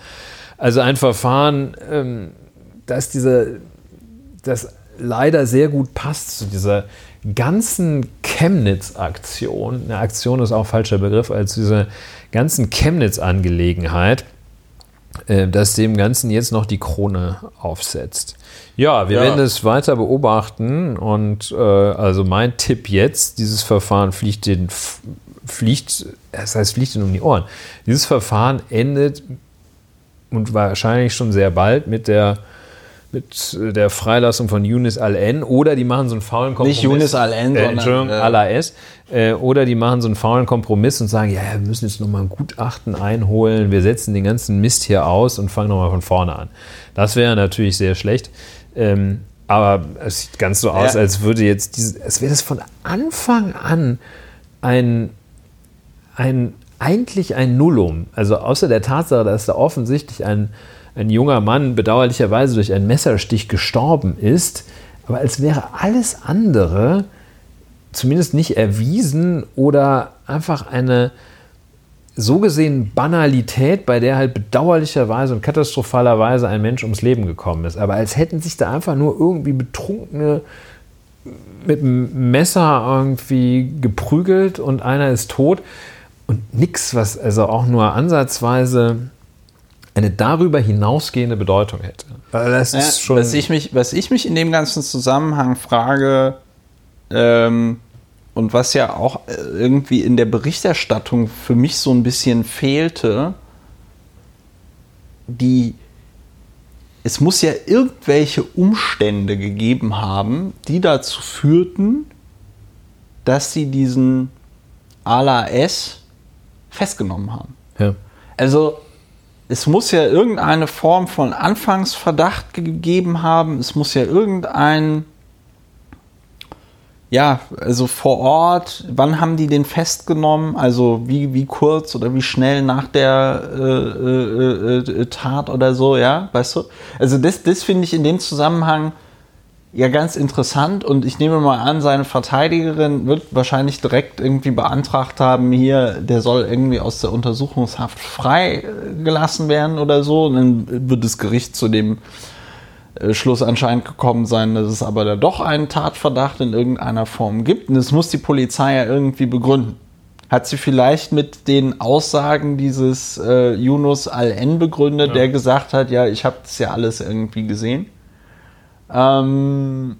Also 0.56 0.80
ein 0.80 0.96
Verfahren, 0.96 1.76
ähm, 1.90 2.30
dass 2.86 3.10
diese, 3.10 3.60
das 4.44 4.74
leider 4.98 5.46
sehr 5.46 5.68
gut 5.68 5.94
passt 5.94 6.38
zu 6.38 6.44
dieser 6.46 6.84
ganzen 7.34 8.08
Chemnitz-Aktion. 8.22 9.82
Eine 9.86 9.98
Aktion 9.98 10.40
ist 10.40 10.52
auch 10.52 10.66
falscher 10.66 10.98
Begriff, 10.98 11.32
als 11.32 11.54
diese 11.54 11.88
ganzen 12.30 12.70
Chemnitz-Angelegenheit, 12.70 14.24
äh, 15.26 15.48
dass 15.48 15.74
dem 15.74 15.96
Ganzen 15.96 16.30
jetzt 16.30 16.52
noch 16.52 16.66
die 16.66 16.78
Krone 16.78 17.38
aufsetzt. 17.60 18.36
Ja, 18.76 19.08
wir 19.08 19.16
ja. 19.16 19.22
werden 19.22 19.40
es 19.40 19.64
weiter 19.64 19.96
beobachten 19.96 20.96
und 20.96 21.50
äh, 21.50 21.56
also 21.56 22.24
mein 22.24 22.56
Tipp 22.56 22.88
jetzt, 22.88 23.38
dieses 23.38 23.62
Verfahren 23.62 24.12
fliegt 24.12 24.46
den 24.46 24.68
fliegt, 25.46 26.06
das 26.32 26.54
heißt 26.54 26.74
fliegt 26.74 26.94
den 26.94 27.02
um 27.02 27.12
die 27.12 27.20
Ohren. 27.20 27.44
Dieses 27.86 28.04
Verfahren 28.04 28.62
endet 28.68 29.22
und 30.30 30.52
wahrscheinlich 30.52 31.14
schon 31.14 31.32
sehr 31.32 31.50
bald 31.50 31.86
mit 31.86 32.08
der 32.08 32.38
mit 33.16 33.56
der 33.74 33.88
Freilassung 33.88 34.48
von 34.48 34.64
Yunis 34.64 34.98
Al-N 34.98 35.42
oder 35.42 35.74
die 35.74 35.84
machen 35.84 36.08
so 36.10 36.14
einen 36.14 36.20
faulen 36.20 36.54
Kompromiss. 36.54 36.76
Nicht 36.76 36.84
Yunis 36.84 37.14
Al-N, 37.14 37.56
äh, 37.56 37.74
sondern 37.76 38.10
äh, 38.10 38.12
Al-AS. 38.12 38.74
Äh, 39.10 39.32
oder 39.32 39.64
die 39.64 39.74
machen 39.74 40.02
so 40.02 40.08
einen 40.08 40.16
faulen 40.16 40.44
Kompromiss 40.44 41.00
und 41.00 41.08
sagen, 41.08 41.32
ja, 41.32 41.40
wir 41.52 41.66
müssen 41.66 41.86
jetzt 41.86 42.00
nochmal 42.00 42.22
ein 42.22 42.28
Gutachten 42.28 42.94
einholen, 42.94 43.70
wir 43.70 43.80
setzen 43.80 44.12
den 44.12 44.24
ganzen 44.24 44.60
Mist 44.60 44.82
hier 44.82 45.06
aus 45.06 45.38
und 45.38 45.50
fangen 45.50 45.70
nochmal 45.70 45.90
von 45.90 46.02
vorne 46.02 46.36
an. 46.36 46.48
Das 46.94 47.16
wäre 47.16 47.34
natürlich 47.36 47.78
sehr 47.78 47.94
schlecht. 47.94 48.30
Ähm, 48.74 49.20
aber 49.48 49.84
es 50.04 50.22
sieht 50.22 50.38
ganz 50.38 50.60
so 50.60 50.70
aus, 50.70 50.94
ja. 50.94 51.00
als 51.00 51.20
würde 51.22 51.42
jetzt 51.44 51.78
diese, 51.78 52.02
als 52.02 52.20
wäre 52.20 52.30
das 52.30 52.42
von 52.42 52.60
Anfang 52.82 53.54
an 53.54 53.98
ein, 54.60 55.10
ein 56.16 56.52
eigentlich 56.78 57.34
ein 57.34 57.56
Nullum. 57.56 58.08
Also 58.14 58.36
außer 58.36 58.68
der 58.68 58.82
Tatsache, 58.82 59.24
dass 59.24 59.46
da 59.46 59.54
offensichtlich 59.54 60.26
ein, 60.26 60.50
ein 60.96 61.10
junger 61.10 61.40
Mann 61.40 61.76
bedauerlicherweise 61.76 62.54
durch 62.54 62.72
einen 62.72 62.86
Messerstich 62.86 63.48
gestorben 63.48 64.16
ist, 64.18 64.64
aber 65.06 65.18
als 65.18 65.40
wäre 65.40 65.74
alles 65.78 66.22
andere 66.24 67.04
zumindest 67.92 68.34
nicht 68.34 68.56
erwiesen 68.56 69.44
oder 69.54 70.12
einfach 70.26 70.66
eine, 70.66 71.12
so 72.16 72.38
gesehen 72.38 72.92
Banalität, 72.94 73.84
bei 73.84 74.00
der 74.00 74.16
halt 74.16 74.34
bedauerlicherweise 74.34 75.34
und 75.34 75.42
katastrophalerweise 75.42 76.48
ein 76.48 76.62
Mensch 76.62 76.82
ums 76.82 77.02
Leben 77.02 77.26
gekommen 77.26 77.64
ist. 77.66 77.76
Aber 77.76 77.94
als 77.94 78.16
hätten 78.16 78.40
sich 78.40 78.56
da 78.56 78.72
einfach 78.72 78.96
nur 78.96 79.18
irgendwie 79.18 79.52
Betrunkene 79.52 80.40
mit 81.66 81.80
einem 81.80 82.30
Messer 82.30 82.84
irgendwie 82.88 83.70
geprügelt 83.80 84.58
und 84.58 84.80
einer 84.82 85.10
ist 85.10 85.30
tot 85.30 85.60
und 86.26 86.54
nichts, 86.54 86.94
was 86.94 87.18
also 87.18 87.46
auch 87.46 87.66
nur 87.66 87.92
ansatzweise 87.92 88.96
eine 89.96 90.10
darüber 90.10 90.60
hinausgehende 90.60 91.36
Bedeutung 91.36 91.80
hätte. 91.80 92.06
Das 92.30 92.72
ja, 92.72 92.78
ist 92.80 93.00
schon 93.00 93.16
was, 93.16 93.32
ich 93.32 93.48
mich, 93.48 93.74
was 93.74 93.92
ich 93.92 94.10
mich 94.10 94.26
in 94.26 94.34
dem 94.34 94.52
ganzen 94.52 94.82
Zusammenhang 94.82 95.56
frage, 95.56 96.36
ähm, 97.10 97.80
und 98.34 98.52
was 98.52 98.74
ja 98.74 98.94
auch 98.94 99.26
äh, 99.28 99.32
irgendwie 99.32 100.02
in 100.02 100.18
der 100.18 100.26
Berichterstattung 100.26 101.28
für 101.28 101.54
mich 101.54 101.78
so 101.78 101.92
ein 101.92 102.02
bisschen 102.02 102.44
fehlte, 102.44 103.32
die 105.26 105.74
es 107.02 107.20
muss 107.20 107.40
ja 107.40 107.52
irgendwelche 107.66 108.42
Umstände 108.42 109.38
gegeben 109.38 109.96
haben, 109.96 110.52
die 110.66 110.80
dazu 110.80 111.22
führten, 111.22 112.04
dass 113.24 113.52
sie 113.52 113.66
diesen 113.66 114.30
Ala 115.04 115.48
S 115.48 116.00
festgenommen 116.68 117.32
haben. 117.32 117.54
Ja. 117.78 117.94
Also 118.36 118.80
es 119.48 119.66
muss 119.66 119.90
ja 119.90 120.04
irgendeine 120.04 120.66
Form 120.66 121.06
von 121.06 121.32
Anfangsverdacht 121.32 122.54
gegeben 122.54 123.22
haben, 123.22 123.58
es 123.58 123.74
muss 123.74 123.94
ja 123.94 124.02
irgendein 124.02 125.04
ja, 127.08 127.38
also 127.60 127.86
vor 127.86 128.18
Ort, 128.18 128.84
wann 128.88 129.20
haben 129.20 129.36
die 129.36 129.46
den 129.46 129.64
festgenommen? 129.64 130.56
Also 130.56 131.02
wie, 131.06 131.32
wie 131.32 131.46
kurz 131.46 131.94
oder 131.94 132.12
wie 132.14 132.22
schnell 132.22 132.62
nach 132.62 132.88
der 132.88 133.42
äh, 133.54 133.62
äh, 133.62 134.78
äh, 134.78 135.06
Tat 135.06 135.48
oder 135.48 135.74
so, 135.74 135.96
ja, 135.96 136.28
weißt 136.32 136.56
du? 136.56 136.64
Also 136.98 137.18
das, 137.18 137.44
das 137.44 137.62
finde 137.62 137.84
ich 137.84 137.94
in 137.94 138.02
dem 138.02 138.18
Zusammenhang 138.18 138.90
ja 139.76 139.88
ganz 139.88 140.16
interessant 140.16 140.84
und 140.84 141.04
ich 141.04 141.18
nehme 141.18 141.38
mal 141.38 141.58
an, 141.58 141.82
seine 141.82 142.04
Verteidigerin 142.04 143.06
wird 143.06 143.24
wahrscheinlich 143.32 143.82
direkt 143.82 144.20
irgendwie 144.20 144.50
beantragt 144.50 145.20
haben, 145.20 145.52
hier, 145.52 146.00
der 146.00 146.22
soll 146.22 146.46
irgendwie 146.48 146.80
aus 146.80 147.02
der 147.02 147.12
Untersuchungshaft 147.12 147.98
freigelassen 147.98 149.48
werden 149.50 149.78
oder 149.78 150.02
so. 150.02 150.24
Und 150.24 150.34
dann 150.34 150.88
wird 150.88 151.04
das 151.04 151.18
Gericht 151.18 151.54
zu 151.54 151.68
dem 151.68 151.98
äh, 152.94 153.12
Schluss 153.12 153.42
anscheinend 153.42 153.84
gekommen 153.84 154.24
sein, 154.24 154.54
dass 154.54 154.66
es 154.66 154.82
aber 154.82 155.04
da 155.04 155.14
doch 155.14 155.40
einen 155.40 155.68
Tatverdacht 155.68 156.40
in 156.40 156.54
irgendeiner 156.54 157.04
Form 157.04 157.44
gibt. 157.44 157.68
Und 157.68 157.74
das 157.74 157.92
muss 157.92 158.08
die 158.08 158.18
Polizei 158.18 158.76
ja 158.76 158.86
irgendwie 158.86 159.26
begründen. 159.26 159.76
hat 160.30 160.46
sie 160.46 160.56
vielleicht 160.56 161.12
mit 161.12 161.48
den 161.48 161.82
Aussagen 161.82 162.56
dieses 162.56 163.18
äh, 163.18 163.52
Yunus 163.52 164.08
Al-N 164.08 164.58
begründet, 164.58 165.08
ja. 165.08 165.14
der 165.14 165.28
gesagt 165.28 165.74
hat, 165.74 165.90
ja, 165.90 166.06
ich 166.06 166.24
habe 166.24 166.36
das 166.42 166.58
ja 166.58 166.70
alles 166.70 167.02
irgendwie 167.02 167.46
gesehen. 167.46 167.90
Ähm, 168.92 169.96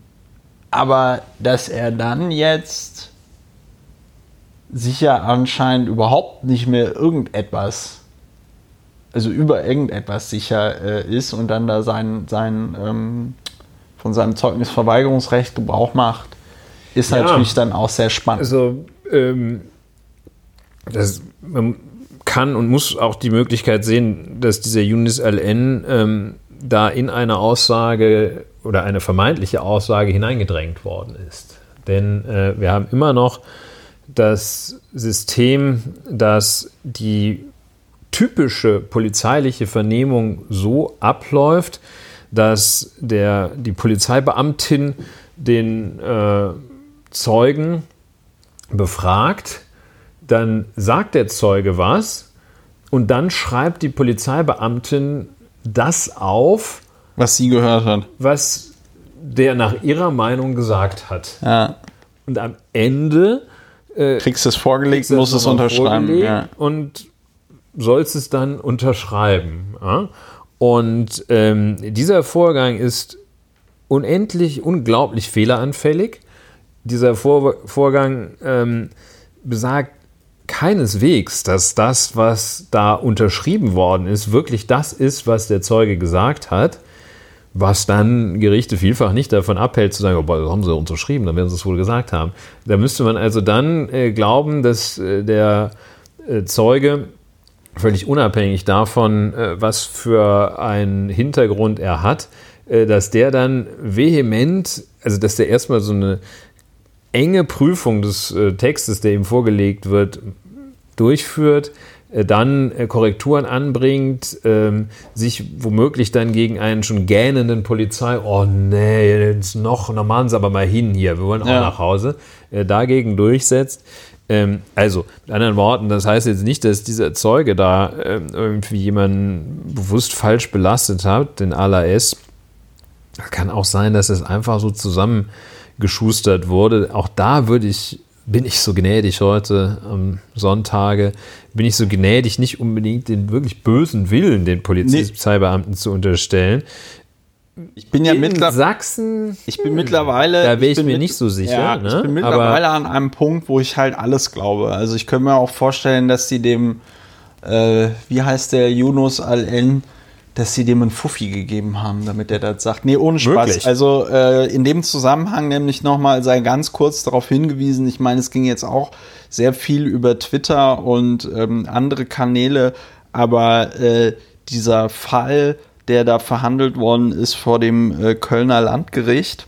aber 0.71 1.23
dass 1.39 1.69
er 1.69 1.91
dann 1.91 2.31
jetzt 2.31 3.11
sicher 4.73 5.25
anscheinend 5.25 5.89
überhaupt 5.89 6.45
nicht 6.45 6.67
mehr 6.67 6.95
irgendetwas, 6.95 8.01
also 9.13 9.31
über 9.31 9.65
irgendetwas 9.65 10.31
sicher 10.31 10.81
äh, 10.83 11.15
ist 11.15 11.33
und 11.33 11.49
dann 11.49 11.67
da 11.67 11.83
sein, 11.83 12.27
sein 12.29 12.77
ähm, 12.79 13.35
von 13.97 14.13
seinem 14.13 14.37
Zeugnisverweigerungsrecht 14.37 15.55
Gebrauch 15.55 15.95
macht, 15.95 16.29
ist 16.95 17.11
ja. 17.11 17.23
natürlich 17.23 17.55
dann 17.55 17.73
auch 17.73 17.89
sehr 17.89 18.11
spannend. 18.11 18.41
Also 18.41 18.85
ähm, 19.11 19.63
das, 20.85 21.23
man 21.41 21.77
kann 22.25 22.57
und 22.57 22.69
muss 22.69 22.97
auch 22.97 23.15
die 23.15 23.31
Möglichkeit 23.31 23.85
sehen, 23.85 24.41
dass 24.41 24.61
dieser 24.61 24.83
Yunis 24.83 25.19
LN 25.19 25.85
ähm, 25.89 26.35
da 26.61 26.89
in 26.89 27.09
eine 27.09 27.39
Aussage 27.39 28.45
oder 28.67 28.85
eine 28.85 29.01
vermeintliche 29.01 29.63
Aussage 29.63 30.13
hineingedrängt 30.13 30.85
worden 30.85 31.17
ist. 31.29 31.57
Denn 31.87 32.25
äh, 32.27 32.61
wir 32.61 32.73
haben 32.73 32.89
immer 32.93 33.13
noch 33.13 33.41
das 34.09 34.81
System, 34.93 35.83
dass 36.11 36.71
die 36.85 37.45
typische 38.11 38.81
polizeiliche 38.81 39.67
Vernehmung 39.67 40.45
so 40.49 40.97
abläuft, 41.01 41.81
dass 42.31 42.95
der, 42.99 43.51
die 43.57 43.73
Polizeibeamtin 43.73 44.95
den 45.37 46.01
äh, 46.01 46.49
Zeugen 47.11 47.83
befragt, 48.71 49.61
dann 50.27 50.67
sagt 50.77 51.15
der 51.15 51.29
Zeuge 51.29 51.79
was 51.79 52.33
und 52.91 53.09
dann 53.09 53.31
schreibt 53.31 53.83
die 53.83 53.89
Polizeibeamtin 53.89 55.29
das 55.65 56.17
auf, 56.17 56.83
was 57.17 57.37
sie 57.37 57.49
gehört 57.49 57.85
hat. 57.85 58.07
Was 58.19 58.73
der 59.21 59.55
nach 59.55 59.83
ihrer 59.83 60.11
Meinung 60.11 60.55
gesagt 60.55 61.11
hat. 61.11 61.39
Ja. 61.43 61.77
Und 62.27 62.39
am 62.39 62.57
Ende 62.73 63.47
äh, 63.95 64.19
kriegst 64.19 64.45
du 64.45 64.51
es 64.51 64.57
vorgelegt, 64.57 65.11
musst 65.11 65.35
es 65.35 65.47
unterschreiben. 65.47 66.19
Ja. 66.19 66.49
Und 66.57 67.07
sollst 67.77 68.17
es 68.17 68.31
dann 68.31 68.61
unterschreiben. 68.61 69.77
Ja? 69.81 70.09
Und 70.59 71.25
ähm, 71.29 71.77
dieser 71.81 72.23
Vorgang 72.23 72.79
ist 72.79 73.19
unendlich, 73.89 74.63
unglaublich 74.63 75.31
fehleranfällig. 75.31 76.21
Dieser 76.85 77.15
Vor 77.15 77.57
Vorgang 77.67 78.35
ähm, 78.43 78.91
besagt 79.45 79.93
keineswegs, 80.47 81.43
dass 81.43 81.75
das, 81.75 82.17
was 82.17 82.69
da 82.71 82.95
unterschrieben 82.95 83.75
worden 83.75 84.07
ist, 84.07 84.31
wirklich 84.31 84.67
das 84.69 84.93
ist, 84.93 85.27
was 85.27 85.49
der 85.49 85.61
Zeuge 85.61 85.99
gesagt 85.99 86.51
hat 86.51 86.79
was 87.59 87.87
dann 87.87 88.39
Gerichte 88.39 88.77
vielfach 88.77 89.13
nicht 89.13 89.33
davon 89.33 89.57
abhält, 89.57 89.95
zu 89.95 90.03
sagen, 90.03 90.17
oh, 90.17 90.51
haben 90.51 90.63
sie 90.63 90.75
unterschrieben, 90.75 91.27
dann 91.27 91.37
werden 91.37 91.49
sie 91.49 91.55
es 91.55 91.65
wohl 91.65 91.77
gesagt 91.77 92.13
haben. 92.13 92.33
Da 92.67 92.77
müsste 92.77 93.03
man 93.05 93.17
also 93.17 93.41
dann 93.41 93.89
äh, 93.89 94.13
glauben, 94.13 94.63
dass 94.63 94.99
äh, 94.99 95.23
der 95.23 95.71
äh, 96.29 96.45
Zeuge 96.45 97.09
völlig 97.77 98.07
unabhängig 98.07 98.65
davon, 98.65 99.33
äh, 99.35 99.61
was 99.61 99.85
für 99.85 100.59
einen 100.59 101.09
Hintergrund 101.09 101.79
er 101.79 102.03
hat, 102.03 102.29
äh, 102.69 102.85
dass 102.85 103.11
der 103.11 103.31
dann 103.31 103.67
vehement, 103.81 104.85
also 105.03 105.19
dass 105.19 105.37
der 105.37 105.49
erstmal 105.49 105.81
so 105.81 105.93
eine 105.93 106.21
enge 107.13 107.45
Prüfung 107.45 108.03
des 108.03 108.33
äh, 108.33 108.53
Textes, 108.53 109.01
der 109.01 109.13
ihm 109.13 109.25
vorgelegt 109.25 109.89
wird, 109.89 110.21
durchführt, 110.97 111.73
dann 112.25 112.73
äh, 112.73 112.87
Korrekturen 112.87 113.45
anbringt, 113.45 114.39
ähm, 114.45 114.89
sich 115.15 115.45
womöglich 115.59 116.13
dann 116.13 116.33
gegen 116.33 116.59
einen 116.59 116.83
schon 116.83 117.07
gähnenden 117.07 117.63
Polizei, 117.63 118.19
oh 118.19 118.45
nee, 118.45 119.15
jetzt 119.15 119.55
noch, 119.55 119.93
na 119.93 120.03
machen 120.03 120.29
Sie 120.29 120.37
aber 120.37 120.51
mal 120.51 120.67
hin 120.67 120.95
hier, 120.95 121.19
wir 121.19 121.25
wollen 121.25 121.43
auch 121.43 121.47
ja. 121.47 121.61
nach 121.61 121.79
Hause, 121.79 122.17
äh, 122.51 122.65
dagegen 122.65 123.17
durchsetzt. 123.17 123.83
Ähm, 124.29 124.63
also, 124.75 125.05
mit 125.27 125.35
anderen 125.35 125.57
Worten, 125.57 125.89
das 125.89 126.07
heißt 126.07 126.27
jetzt 126.27 126.43
nicht, 126.43 126.65
dass 126.65 126.83
dieser 126.83 127.15
Zeuge 127.15 127.55
da 127.55 127.93
ähm, 128.03 128.29
irgendwie 128.33 128.79
jemanden 128.79 129.63
bewusst 129.75 130.15
falsch 130.15 130.51
belastet 130.51 131.05
hat, 131.05 131.41
den 131.41 131.53
ALAS. 131.53 132.17
Kann 133.31 133.51
auch 133.51 133.65
sein, 133.65 133.93
dass 133.93 134.09
es 134.09 134.23
einfach 134.23 134.61
so 134.61 134.71
zusammengeschustert 134.71 136.49
wurde. 136.49 136.91
Auch 136.93 137.09
da 137.09 137.49
würde 137.49 137.67
ich 137.67 138.01
bin 138.27 138.45
ich 138.45 138.59
so 138.59 138.75
gnädig 138.75 139.21
heute 139.21 139.79
am 139.89 140.19
Sonntage, 140.35 141.13
bin 141.55 141.65
ich 141.65 141.77
so 141.77 141.87
gnädig, 141.87 142.39
nicht 142.39 142.61
unbedingt 142.61 143.09
den 143.09 143.31
wirklich 143.31 143.63
bösen 143.63 144.11
Willen 144.11 144.45
den 144.45 144.63
Polizeibeamten 144.63 145.73
nee. 145.73 145.77
zu 145.77 145.93
unterstellen. 145.93 146.65
Ich 147.75 147.91
bin 147.91 148.05
ja 148.05 148.13
mittlerweile. 148.13 148.53
Sachsen. 148.53 149.37
Ich 149.47 149.63
bin 149.63 149.75
mittlerweile. 149.75 150.43
Da 150.43 150.61
wäre 150.61 150.73
ich, 150.73 150.79
ich 150.79 150.85
mir 150.85 150.99
nicht 150.99 151.15
so 151.15 151.31
sicher. 151.31 151.53
Ja, 151.53 151.77
ne? 151.77 151.89
Ich 151.89 152.03
bin 152.03 152.13
mittlerweile 152.13 152.69
Aber 152.69 152.77
an 152.77 152.87
einem 152.87 153.11
Punkt, 153.11 153.49
wo 153.49 153.61
ich 153.61 153.79
halt 153.79 153.97
alles 153.97 154.33
glaube. 154.33 154.73
Also 154.73 154.95
ich 154.95 155.07
könnte 155.07 155.25
mir 155.25 155.37
auch 155.37 155.49
vorstellen, 155.49 156.07
dass 156.07 156.29
sie 156.29 156.41
dem, 156.41 156.81
äh, 157.43 157.89
wie 158.09 158.21
heißt 158.21 158.53
der, 158.53 158.71
Yunus 158.71 159.21
Al-En, 159.21 159.85
dass 160.37 160.55
sie 160.55 160.67
dem 160.67 160.83
einen 160.83 160.91
Fuffi 160.91 161.31
gegeben 161.31 161.83
haben, 161.83 162.05
damit 162.05 162.31
er 162.31 162.39
das 162.39 162.63
sagt. 162.63 162.85
Nee, 162.85 162.99
ohne 162.99 163.19
Spaß. 163.19 163.49
Wirklich? 163.49 163.67
Also 163.67 164.07
äh, 164.07 164.47
in 164.55 164.65
dem 164.65 164.83
Zusammenhang 164.83 165.49
nämlich 165.49 165.83
nochmal 165.83 166.23
sei 166.23 166.41
ganz 166.41 166.73
kurz 166.73 167.03
darauf 167.03 167.29
hingewiesen, 167.29 167.89
ich 167.89 168.01
meine, 168.01 168.21
es 168.21 168.31
ging 168.31 168.45
jetzt 168.45 168.63
auch 168.63 168.91
sehr 169.31 169.55
viel 169.55 169.87
über 169.87 170.19
Twitter 170.19 170.85
und 170.85 171.27
ähm, 171.35 171.67
andere 171.67 172.05
Kanäle, 172.05 172.75
aber 173.13 173.81
äh, 173.81 174.13
dieser 174.51 174.91
Fall, 174.91 175.59
der 175.89 176.05
da 176.05 176.19
verhandelt 176.19 176.77
worden 176.77 177.13
ist 177.13 177.33
vor 177.33 177.59
dem 177.59 178.05
äh, 178.05 178.15
Kölner 178.15 178.61
Landgericht 178.61 179.47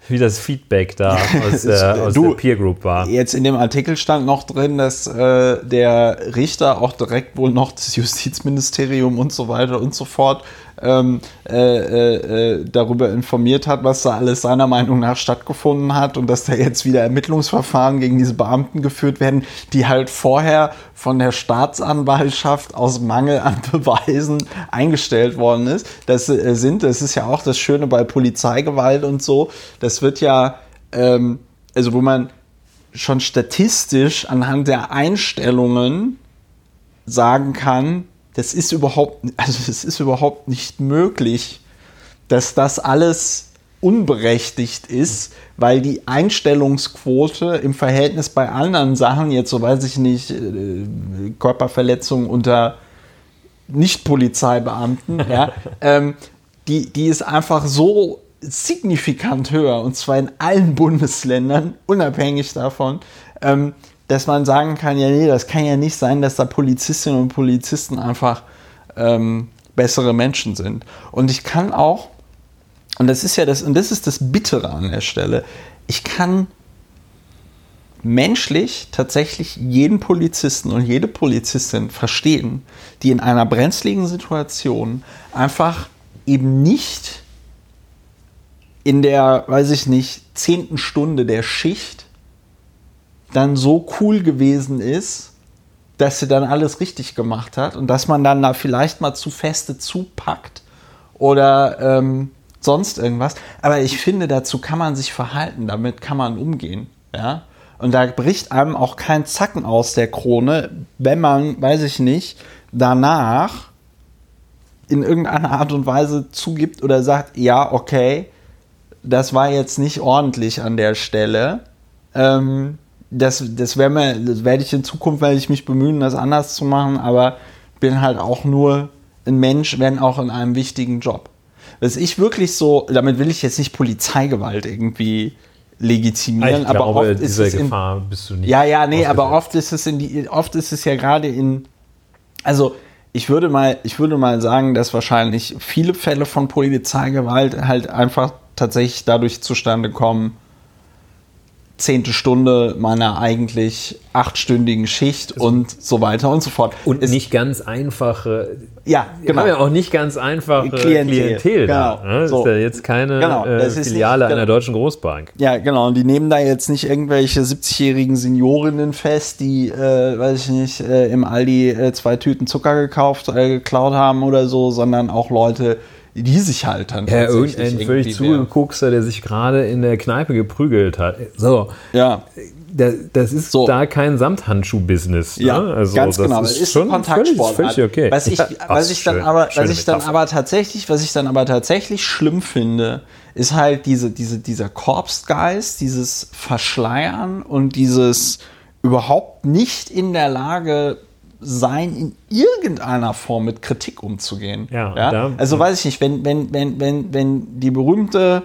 wie 0.08 0.18
das 0.18 0.38
Feedback 0.38 0.96
da 0.96 1.18
aus, 1.52 1.62
der, 1.62 2.02
aus 2.02 2.14
du, 2.14 2.28
der 2.28 2.34
Peer 2.36 2.56
Group 2.56 2.84
war. 2.84 3.08
Jetzt 3.08 3.34
in 3.34 3.42
dem 3.42 3.56
Artikel 3.56 3.96
stand 3.96 4.24
noch 4.24 4.44
drin, 4.44 4.78
dass 4.78 5.08
äh, 5.08 5.64
der 5.64 6.36
Richter 6.36 6.80
auch 6.80 6.92
direkt 6.92 7.36
wohl 7.36 7.50
noch 7.50 7.72
das 7.72 7.96
Justizministerium 7.96 9.18
und 9.18 9.32
so 9.32 9.48
weiter 9.48 9.80
und 9.80 9.94
so 9.94 10.04
fort 10.04 10.44
ähm, 10.82 11.20
äh, 11.48 11.56
äh, 11.56 12.14
äh, 12.14 12.64
darüber 12.64 13.10
informiert 13.10 13.66
hat, 13.66 13.84
was 13.84 14.02
da 14.02 14.10
alles 14.10 14.42
seiner 14.42 14.66
Meinung 14.66 14.98
nach 14.98 15.16
stattgefunden 15.16 15.94
hat 15.94 16.16
und 16.16 16.26
dass 16.26 16.44
da 16.44 16.54
jetzt 16.54 16.84
wieder 16.84 17.00
Ermittlungsverfahren 17.00 18.00
gegen 18.00 18.18
diese 18.18 18.34
Beamten 18.34 18.82
geführt 18.82 19.20
werden, 19.20 19.44
die 19.72 19.86
halt 19.86 20.10
vorher 20.10 20.72
von 20.94 21.18
der 21.18 21.32
Staatsanwaltschaft 21.32 22.74
aus 22.74 23.00
Mangel 23.00 23.40
an 23.40 23.56
Beweisen 23.72 24.38
eingestellt 24.70 25.38
worden 25.38 25.66
ist. 25.66 25.86
Das 26.06 26.28
äh, 26.28 26.54
sind, 26.54 26.82
das 26.82 27.02
ist 27.02 27.14
ja 27.14 27.26
auch 27.26 27.42
das 27.42 27.58
Schöne 27.58 27.86
bei 27.86 28.04
Polizeigewalt 28.04 29.04
und 29.04 29.22
so. 29.22 29.50
Das 29.80 30.02
wird 30.02 30.20
ja, 30.20 30.56
ähm, 30.92 31.38
also 31.74 31.92
wo 31.92 32.02
man 32.02 32.30
schon 32.92 33.20
statistisch 33.20 34.26
anhand 34.26 34.68
der 34.68 34.90
Einstellungen 34.90 36.18
sagen 37.04 37.52
kann, 37.52 38.04
das 38.36 38.52
ist 38.52 38.72
überhaupt, 38.72 39.24
also 39.38 39.58
es 39.70 39.82
ist 39.82 39.98
überhaupt 39.98 40.46
nicht 40.46 40.78
möglich, 40.78 41.60
dass 42.28 42.52
das 42.52 42.78
alles 42.78 43.48
unberechtigt 43.80 44.86
ist, 44.88 45.32
weil 45.56 45.80
die 45.80 46.06
Einstellungsquote 46.06 47.56
im 47.56 47.72
Verhältnis 47.72 48.28
bei 48.28 48.50
anderen 48.50 48.94
Sachen, 48.94 49.30
jetzt 49.30 49.48
so 49.48 49.62
weiß 49.62 49.84
ich 49.84 49.96
nicht, 49.96 50.30
äh, 50.30 50.86
Körperverletzungen 51.38 52.28
unter 52.28 52.76
Nicht-Polizeibeamten, 53.68 55.20
ja, 55.30 55.52
ähm, 55.80 56.14
die, 56.68 56.92
die 56.92 57.06
ist 57.06 57.22
einfach 57.22 57.66
so 57.66 58.20
signifikant 58.40 59.50
höher 59.50 59.80
und 59.80 59.96
zwar 59.96 60.18
in 60.18 60.30
allen 60.38 60.74
Bundesländern, 60.74 61.74
unabhängig 61.86 62.52
davon, 62.52 63.00
ähm, 63.40 63.72
dass 64.08 64.26
man 64.26 64.44
sagen 64.44 64.76
kann, 64.76 64.98
ja, 64.98 65.08
nee, 65.08 65.26
das 65.26 65.46
kann 65.46 65.64
ja 65.64 65.76
nicht 65.76 65.96
sein, 65.96 66.22
dass 66.22 66.36
da 66.36 66.44
Polizistinnen 66.44 67.22
und 67.22 67.28
Polizisten 67.28 67.98
einfach 67.98 68.42
ähm, 68.96 69.48
bessere 69.74 70.12
Menschen 70.12 70.54
sind. 70.56 70.84
Und 71.12 71.30
ich 71.30 71.44
kann 71.44 71.72
auch, 71.72 72.08
und 72.98 73.08
das 73.08 73.24
ist 73.24 73.36
ja 73.36 73.44
das, 73.44 73.62
und 73.62 73.74
das 73.74 73.90
ist 73.90 74.06
das 74.06 74.18
Bittere 74.20 74.70
an 74.70 74.90
der 74.90 75.00
Stelle, 75.00 75.44
ich 75.86 76.04
kann 76.04 76.46
menschlich 78.02 78.88
tatsächlich 78.92 79.56
jeden 79.56 80.00
Polizisten 80.00 80.70
und 80.70 80.82
jede 80.82 81.08
Polizistin 81.08 81.90
verstehen, 81.90 82.62
die 83.02 83.10
in 83.10 83.20
einer 83.20 83.44
brenzligen 83.44 84.06
Situation 84.06 85.02
einfach 85.32 85.88
eben 86.26 86.62
nicht 86.62 87.22
in 88.84 89.02
der, 89.02 89.44
weiß 89.48 89.70
ich 89.70 89.86
nicht, 89.86 90.22
zehnten 90.34 90.78
Stunde 90.78 91.26
der 91.26 91.42
Schicht 91.42 92.05
dann 93.32 93.56
so 93.56 93.86
cool 94.00 94.22
gewesen 94.22 94.80
ist, 94.80 95.32
dass 95.98 96.20
sie 96.20 96.28
dann 96.28 96.44
alles 96.44 96.80
richtig 96.80 97.14
gemacht 97.14 97.56
hat 97.56 97.76
und 97.76 97.86
dass 97.86 98.08
man 98.08 98.22
dann 98.22 98.42
da 98.42 98.52
vielleicht 98.52 99.00
mal 99.00 99.14
zu 99.14 99.30
feste 99.30 99.78
zupackt 99.78 100.62
oder 101.14 101.78
ähm, 101.80 102.30
sonst 102.60 102.98
irgendwas. 102.98 103.34
Aber 103.62 103.80
ich 103.80 103.98
finde, 103.98 104.28
dazu 104.28 104.58
kann 104.58 104.78
man 104.78 104.96
sich 104.96 105.12
verhalten, 105.12 105.66
damit 105.66 106.00
kann 106.00 106.16
man 106.16 106.38
umgehen. 106.38 106.88
Ja? 107.14 107.42
Und 107.78 107.92
da 107.92 108.06
bricht 108.06 108.52
einem 108.52 108.76
auch 108.76 108.96
kein 108.96 109.26
Zacken 109.26 109.64
aus 109.64 109.94
der 109.94 110.10
Krone, 110.10 110.70
wenn 110.98 111.20
man, 111.20 111.60
weiß 111.60 111.82
ich 111.82 111.98
nicht, 111.98 112.38
danach 112.72 113.68
in 114.88 115.02
irgendeiner 115.02 115.50
Art 115.50 115.72
und 115.72 115.86
Weise 115.86 116.30
zugibt 116.30 116.82
oder 116.82 117.02
sagt, 117.02 117.36
ja, 117.36 117.72
okay, 117.72 118.28
das 119.02 119.34
war 119.34 119.50
jetzt 119.50 119.78
nicht 119.78 120.00
ordentlich 120.00 120.62
an 120.62 120.76
der 120.76 120.94
Stelle. 120.94 121.60
Ähm, 122.14 122.78
das, 123.10 123.44
das, 123.54 123.76
mir, 123.76 124.18
das 124.18 124.44
werde 124.44 124.62
ich 124.62 124.72
in 124.72 124.84
Zukunft, 124.84 125.20
werde 125.22 125.36
ich 125.36 125.48
mich 125.48 125.64
bemühen, 125.64 126.00
das 126.00 126.14
anders 126.14 126.54
zu 126.54 126.64
machen, 126.64 126.98
aber 126.98 127.36
bin 127.80 128.00
halt 128.00 128.18
auch 128.18 128.44
nur 128.44 128.90
ein 129.26 129.36
Mensch, 129.36 129.78
wenn 129.78 129.98
auch 129.98 130.18
in 130.18 130.30
einem 130.30 130.54
wichtigen 130.54 131.00
Job. 131.00 131.30
Was 131.80 131.96
ich 131.96 132.18
wirklich 132.18 132.54
so, 132.54 132.86
damit 132.90 133.18
will 133.18 133.28
ich 133.28 133.42
jetzt 133.42 133.58
nicht 133.58 133.72
Polizeigewalt 133.72 134.66
irgendwie 134.66 135.34
legitimieren, 135.78 136.62
ich 136.62 136.68
aber 136.68 136.78
glaube, 136.78 137.10
oft 137.10 137.20
ist 137.20 137.38
es 137.38 137.54
in, 137.54 137.64
Gefahr 137.64 138.00
bist 138.00 138.30
du 138.30 138.36
nicht. 138.36 138.48
Ja, 138.48 138.64
ja, 138.64 138.86
nee, 138.86 139.04
aber 139.04 139.30
oft 139.30 139.54
ist 139.54 139.72
es 139.72 139.86
in 139.86 139.98
die, 139.98 140.28
oft 140.28 140.54
ist 140.54 140.72
es 140.72 140.84
ja 140.84 140.96
gerade 140.96 141.28
in, 141.28 141.68
also 142.42 142.76
ich 143.12 143.28
würde 143.28 143.48
mal, 143.48 143.78
ich 143.82 143.98
würde 143.98 144.16
mal 144.16 144.40
sagen, 144.40 144.74
dass 144.74 144.94
wahrscheinlich 144.94 145.56
viele 145.58 145.94
Fälle 145.94 146.24
von 146.24 146.48
Polizeigewalt 146.48 147.66
halt 147.66 147.90
einfach 147.90 148.32
tatsächlich 148.56 149.04
dadurch 149.04 149.42
zustande 149.42 149.90
kommen, 149.90 150.36
zehnte 151.76 152.12
Stunde 152.12 152.74
meiner 152.78 153.18
eigentlich 153.18 153.98
achtstündigen 154.14 154.86
Schicht 154.86 155.34
also 155.34 155.46
und 155.46 155.70
so 155.70 156.00
weiter 156.00 156.30
und 156.30 156.42
so 156.42 156.48
fort. 156.48 156.74
Und 156.86 157.02
es 157.02 157.10
nicht 157.10 157.30
ganz 157.30 157.60
einfache. 157.60 158.56
Ja, 158.86 159.08
genau. 159.22 159.42
Haben 159.42 159.48
ja 159.48 159.58
auch 159.58 159.68
nicht 159.68 159.90
ganz 159.90 160.16
einfache 160.16 160.70
Klientel. 160.70 161.36
Klientel 161.36 161.66
genau. 161.66 162.02
Ne? 162.02 162.28
so. 162.28 162.40
Ist 162.40 162.46
ja 162.46 162.56
jetzt 162.56 162.82
keine 162.82 163.20
genau. 163.20 163.44
äh, 163.44 163.68
Filiale 163.68 164.24
nicht, 164.24 164.32
einer 164.32 164.46
genau. 164.46 164.54
deutschen 164.54 164.72
Großbank. 164.72 165.32
Ja, 165.36 165.58
genau. 165.58 165.88
Und 165.88 165.96
die 165.96 166.04
nehmen 166.04 166.30
da 166.30 166.38
jetzt 166.38 166.70
nicht 166.70 166.88
irgendwelche 166.88 167.42
70-jährigen 167.42 168.16
Seniorinnen 168.16 168.94
fest, 168.94 169.40
die, 169.40 169.68
äh, 169.68 170.18
weiß 170.18 170.46
ich 170.46 170.50
nicht, 170.50 170.80
äh, 170.80 171.08
im 171.08 171.24
Aldi 171.24 171.70
äh, 171.70 171.92
zwei 171.92 172.16
Tüten 172.16 172.46
Zucker 172.46 172.74
gekauft, 172.80 173.28
äh, 173.28 173.48
geklaut 173.48 173.92
haben 173.92 174.22
oder 174.22 174.46
so, 174.46 174.70
sondern 174.70 175.10
auch 175.10 175.28
Leute, 175.28 175.76
die 176.22 176.40
sich 176.40 176.64
halt 176.64 176.92
dann. 176.92 177.06
Ja, 177.06 177.24
irgendein 177.24 177.78
völlig 177.80 178.14
zugeguckster, 178.14 178.90
der 178.90 179.02
sich 179.02 179.22
gerade 179.22 179.66
in 179.66 179.82
der 179.82 179.96
Kneipe 179.96 180.34
geprügelt 180.34 180.98
hat. 180.98 181.16
So. 181.36 181.68
Ja. 181.92 182.22
Das, 182.72 182.94
das 183.12 183.32
ist 183.32 183.52
so. 183.52 183.66
da 183.66 183.86
kein 183.86 184.18
Samthandschuh-Business. 184.18 185.36
Ja, 185.36 185.60
ne? 185.60 185.74
also, 185.74 185.94
ganz 185.94 186.18
genau. 186.18 186.42
Das 186.42 186.58
ist 186.58 186.72
schon 186.72 186.88
Kontaktsport. 186.88 187.54
Völlig, 187.54 187.72
völlig 187.72 187.90
okay. 187.90 188.10
Was 188.10 188.26
ich, 188.26 188.38
was 188.38 188.90
ich 188.90 189.02
dann 189.02 189.20
aber, 189.22 189.48
was 189.54 189.70
ich 189.70 189.84
dann 189.84 190.02
aber 190.02 190.26
tatsächlich, 190.26 190.88
was 190.90 191.02
ich 191.02 191.12
dann 191.12 191.26
aber 191.26 191.46
tatsächlich 191.46 192.04
schlimm 192.04 192.42
finde, 192.42 193.02
ist 193.34 193.54
halt 193.54 193.86
diese, 193.86 194.10
diese, 194.10 194.38
dieser 194.38 194.68
Korpsgeist, 194.68 195.80
dieses 195.80 196.28
Verschleiern 196.32 197.42
und 197.42 197.76
dieses 197.76 198.40
überhaupt 198.82 199.46
nicht 199.46 199.90
in 199.90 200.12
der 200.12 200.28
Lage 200.28 200.98
sein, 201.40 201.94
in 201.96 202.16
irgendeiner 202.28 203.12
Form 203.14 203.44
mit 203.44 203.62
Kritik 203.62 204.02
umzugehen. 204.02 204.68
Ja, 204.70 204.94
ja? 204.96 205.10
da- 205.10 205.32
Also 205.36 205.58
weiß 205.58 205.78
ich 205.80 205.84
nicht, 205.86 206.00
wenn, 206.00 206.24
wenn, 206.24 206.52
wenn, 206.52 206.80
wenn, 206.80 207.12
wenn 207.14 207.60
die 207.60 207.70
berühmte 207.70 208.44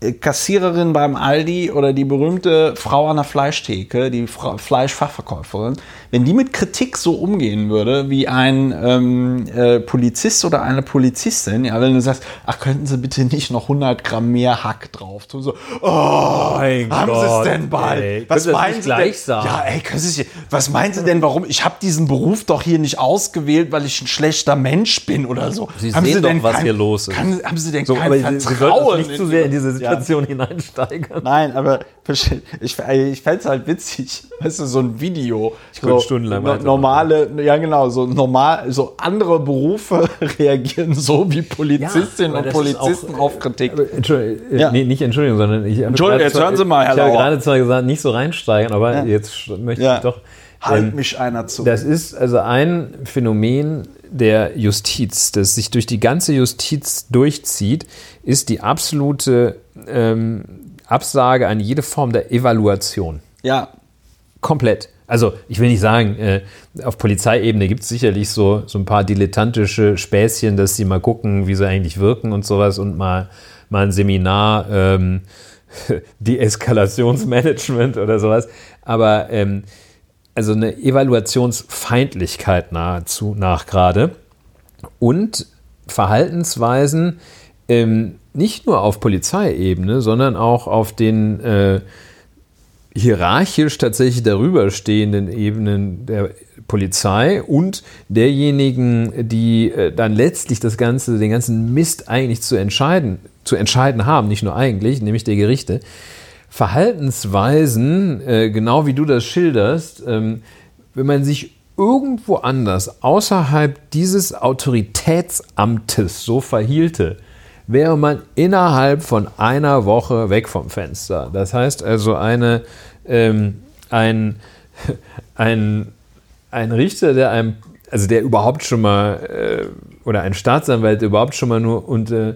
äh, 0.00 0.12
Kassiererin 0.12 0.92
beim 0.92 1.16
Aldi 1.16 1.70
oder 1.70 1.92
die 1.92 2.04
berühmte 2.04 2.74
Frau 2.76 3.08
an 3.08 3.16
der 3.16 3.24
Fleischtheke, 3.24 4.10
die 4.10 4.26
Fra 4.26 4.56
Fleischfachverkäuferin, 4.58 5.76
wenn 6.10 6.24
die 6.24 6.32
mit 6.32 6.52
Kritik 6.52 6.96
so 6.96 7.14
umgehen 7.14 7.70
würde 7.70 8.10
wie 8.10 8.26
ein 8.28 8.74
ähm, 8.84 9.46
äh, 9.54 9.80
Polizist 9.80 10.44
oder 10.44 10.62
eine 10.62 10.82
Polizistin, 10.82 11.64
ja, 11.64 11.80
wenn 11.80 11.94
du 11.94 12.00
sagst, 12.00 12.22
ach, 12.46 12.58
könnten 12.58 12.86
Sie 12.86 12.96
bitte 12.96 13.24
nicht 13.24 13.50
noch 13.50 13.62
100 13.62 14.02
Gramm 14.02 14.32
mehr 14.32 14.64
Hack 14.64 14.90
drauf 14.92 15.26
tun, 15.26 15.42
so, 15.42 15.54
oh, 15.82 16.54
Mein 16.58 16.90
haben 16.90 17.14
Sie 17.14 17.20
es 17.20 17.26
Gott, 17.28 17.46
denn 17.46 17.68
bald? 17.70 18.02
ey. 18.02 18.24
Was 18.28 18.44
Sie 18.44 18.52
meinen 18.52 18.74
Sie 18.74 18.80
gleich 18.82 19.12
denn? 19.12 19.24
sagen? 19.24 19.46
Ja, 19.46 19.62
ey, 19.66 19.80
können 19.80 20.00
Sie 20.00 20.08
sich, 20.08 20.26
was 20.50 20.70
meinen 20.70 20.92
Sie 20.94 21.04
denn, 21.04 21.22
warum? 21.22 21.44
Ich 21.46 21.64
habe 21.64 21.76
diesen 21.80 22.08
Beruf 22.08 22.44
doch 22.44 22.62
hier 22.62 22.78
nicht 22.78 22.98
ausgewählt, 22.98 23.70
weil 23.72 23.84
ich 23.86 24.00
ein 24.02 24.06
schlechter 24.06 24.56
Mensch 24.56 25.06
bin 25.06 25.26
oder 25.26 25.52
so. 25.52 25.68
Sie 25.78 25.92
haben 25.94 26.04
sehen 26.04 26.22
doch, 26.22 26.28
denn 26.28 26.42
was 26.42 26.54
kein, 26.56 26.64
hier 26.64 26.72
los 26.72 27.08
ist. 27.08 27.14
Kann, 27.14 27.40
haben 27.44 27.56
Sie 27.58 27.70
denn 27.72 27.86
So, 27.86 27.94
kein 27.94 28.06
aber 28.06 28.16
Sie, 28.16 28.40
Sie 28.40 28.54
Vertrauen 28.54 28.98
uns 28.98 29.06
nicht 29.08 29.16
zu 29.16 29.22
in- 29.24 29.30
sehr 29.30 29.44
in 29.44 29.50
diese 29.50 29.68
Ja. 29.68 29.74
Situation 29.74 30.24
hineinsteigern. 30.26 31.22
Nein, 31.22 31.52
aber 31.52 31.80
ich, 32.10 32.30
ich 32.60 32.74
fände 33.22 33.38
es 33.40 33.46
halt 33.46 33.66
witzig, 33.66 34.24
weißt 34.40 34.60
du, 34.60 34.66
so 34.66 34.80
ein 34.80 35.00
Video. 35.00 35.54
Ich 35.72 35.80
könnte 35.80 36.00
stundenlang 36.00 36.42
no. 36.42 36.56
Normale, 36.56 37.30
ja 37.42 37.56
genau, 37.56 37.88
so 37.90 38.06
normal, 38.06 38.70
so 38.72 38.94
andere 38.98 39.40
Berufe 39.40 40.08
reagieren 40.38 40.94
so 40.94 41.30
wie 41.30 41.42
Polizistinnen 41.42 42.36
aber 42.36 42.46
und 42.46 42.52
Polizisten 42.52 43.14
auch, 43.14 43.20
auf 43.20 43.38
Kritik. 43.38 43.72
Aber, 43.72 43.92
Entschuldigung, 43.92 44.52
äh, 44.52 44.60
Ja. 44.60 44.70
nee, 44.72 44.84
nicht 44.84 45.02
Entschuldigung, 45.02 45.38
sondern 45.38 45.64
ich 45.66 45.78
habe 45.78 45.86
Entschuldigung, 45.88 46.10
gerade 46.18 46.24
jetzt 46.24 46.32
zwar- 46.34 46.44
hören 46.44 46.56
Sie 46.56 46.64
mal, 46.64 46.86
Herr 46.86 46.94
Ich 46.94 47.00
habe 47.00 47.12
gerade 47.12 47.38
zwar 47.40 47.58
gesagt, 47.58 47.86
nicht 47.86 48.00
so 48.00 48.10
reinsteigern, 48.10 48.72
aber 48.72 48.92
Ja. 48.92 49.04
jetzt 49.04 49.48
möchte 49.48 49.82
Ja. 49.84 49.96
ich 49.96 50.02
doch. 50.02 50.18
halt 50.60 50.84
ähm, 50.90 50.94
mich 50.94 51.18
einer 51.18 51.46
zu. 51.46 51.64
Das 51.64 51.82
ist 51.82 52.14
also 52.14 52.38
ein 52.38 52.94
Phänomen 53.04 53.88
der 54.10 54.58
Justiz, 54.58 55.32
das 55.32 55.54
sich 55.54 55.70
durch 55.70 55.86
die 55.86 56.00
ganze 56.00 56.32
Justiz 56.34 57.06
durchzieht, 57.10 57.86
ist 58.24 58.48
die 58.48 58.60
absolute 58.60 59.56
ähm, 59.88 60.44
Absage 60.90 61.48
an 61.48 61.60
jede 61.60 61.82
Form 61.82 62.12
der 62.12 62.32
Evaluation. 62.32 63.20
ja, 63.42 63.68
Komplett. 64.40 64.88
Also 65.06 65.34
ich 65.48 65.58
will 65.58 65.68
nicht 65.68 65.80
sagen, 65.80 66.16
äh, 66.16 66.42
auf 66.84 66.96
Polizeiebene 66.96 67.68
gibt 67.68 67.82
es 67.82 67.88
sicherlich 67.88 68.30
so, 68.30 68.62
so 68.66 68.78
ein 68.78 68.84
paar 68.84 69.04
dilettantische 69.04 69.98
Späßchen, 69.98 70.56
dass 70.56 70.76
sie 70.76 70.84
mal 70.84 71.00
gucken, 71.00 71.46
wie 71.46 71.54
sie 71.54 71.66
eigentlich 71.66 71.98
wirken 71.98 72.32
und 72.32 72.46
sowas 72.46 72.78
und 72.78 72.96
mal, 72.96 73.28
mal 73.68 73.86
ein 73.86 73.92
Seminar 73.92 74.70
ähm, 74.70 75.22
Deeskalationsmanagement 76.20 77.96
oder 77.96 78.18
sowas. 78.18 78.48
Aber 78.82 79.30
ähm, 79.30 79.64
also 80.34 80.52
eine 80.52 80.76
Evaluationsfeindlichkeit 80.76 82.72
nahezu 82.72 83.34
nach 83.36 83.66
gerade 83.66 84.12
und 85.00 85.46
Verhaltensweisen 85.88 87.18
ähm, 87.68 88.19
nicht 88.32 88.66
nur 88.66 88.80
auf 88.80 89.00
Polizeiebene, 89.00 90.00
sondern 90.00 90.36
auch 90.36 90.66
auf 90.66 90.92
den 90.92 91.40
äh, 91.40 91.80
hierarchisch 92.94 93.78
tatsächlich 93.78 94.22
darüber 94.22 94.70
stehenden 94.70 95.30
Ebenen 95.30 96.06
der 96.06 96.30
Polizei 96.66 97.42
und 97.42 97.82
derjenigen, 98.08 99.28
die 99.28 99.70
äh, 99.70 99.92
dann 99.92 100.12
letztlich 100.12 100.60
das 100.60 100.76
Ganze, 100.76 101.18
den 101.18 101.30
ganzen 101.30 101.72
Mist 101.72 102.08
eigentlich 102.08 102.42
zu 102.42 102.56
entscheiden, 102.56 103.18
zu 103.44 103.56
entscheiden 103.56 104.06
haben, 104.06 104.28
nicht 104.28 104.42
nur 104.42 104.56
eigentlich, 104.56 105.02
nämlich 105.02 105.24
der 105.24 105.36
Gerichte. 105.36 105.80
Verhaltensweisen, 106.48 108.20
äh, 108.26 108.50
genau 108.50 108.86
wie 108.86 108.94
du 108.94 109.04
das 109.04 109.24
schilderst, 109.24 110.02
ähm, 110.06 110.42
wenn 110.94 111.06
man 111.06 111.24
sich 111.24 111.54
irgendwo 111.76 112.36
anders 112.36 113.02
außerhalb 113.02 113.90
dieses 113.92 114.34
Autoritätsamtes 114.34 116.24
so 116.24 116.40
verhielte, 116.40 117.16
wäre 117.66 117.96
man 117.96 118.22
innerhalb 118.34 119.02
von 119.02 119.28
einer 119.36 119.84
Woche 119.84 120.30
weg 120.30 120.48
vom 120.48 120.70
Fenster. 120.70 121.30
Das 121.32 121.54
heißt 121.54 121.82
also 121.82 122.14
eine, 122.14 122.62
ähm, 123.06 123.62
ein, 123.90 124.36
ein, 125.34 125.92
ein 126.50 126.72
Richter, 126.72 127.14
der 127.14 127.30
einem, 127.30 127.56
also 127.90 128.06
der 128.06 128.22
überhaupt 128.22 128.64
schon 128.64 128.80
mal, 128.80 129.16
äh, 129.24 130.08
oder 130.08 130.22
ein 130.22 130.34
Staatsanwalt, 130.34 131.00
der 131.00 131.06
überhaupt 131.08 131.34
schon 131.34 131.48
mal 131.48 131.60
nur 131.60 131.88
unter 131.88 132.34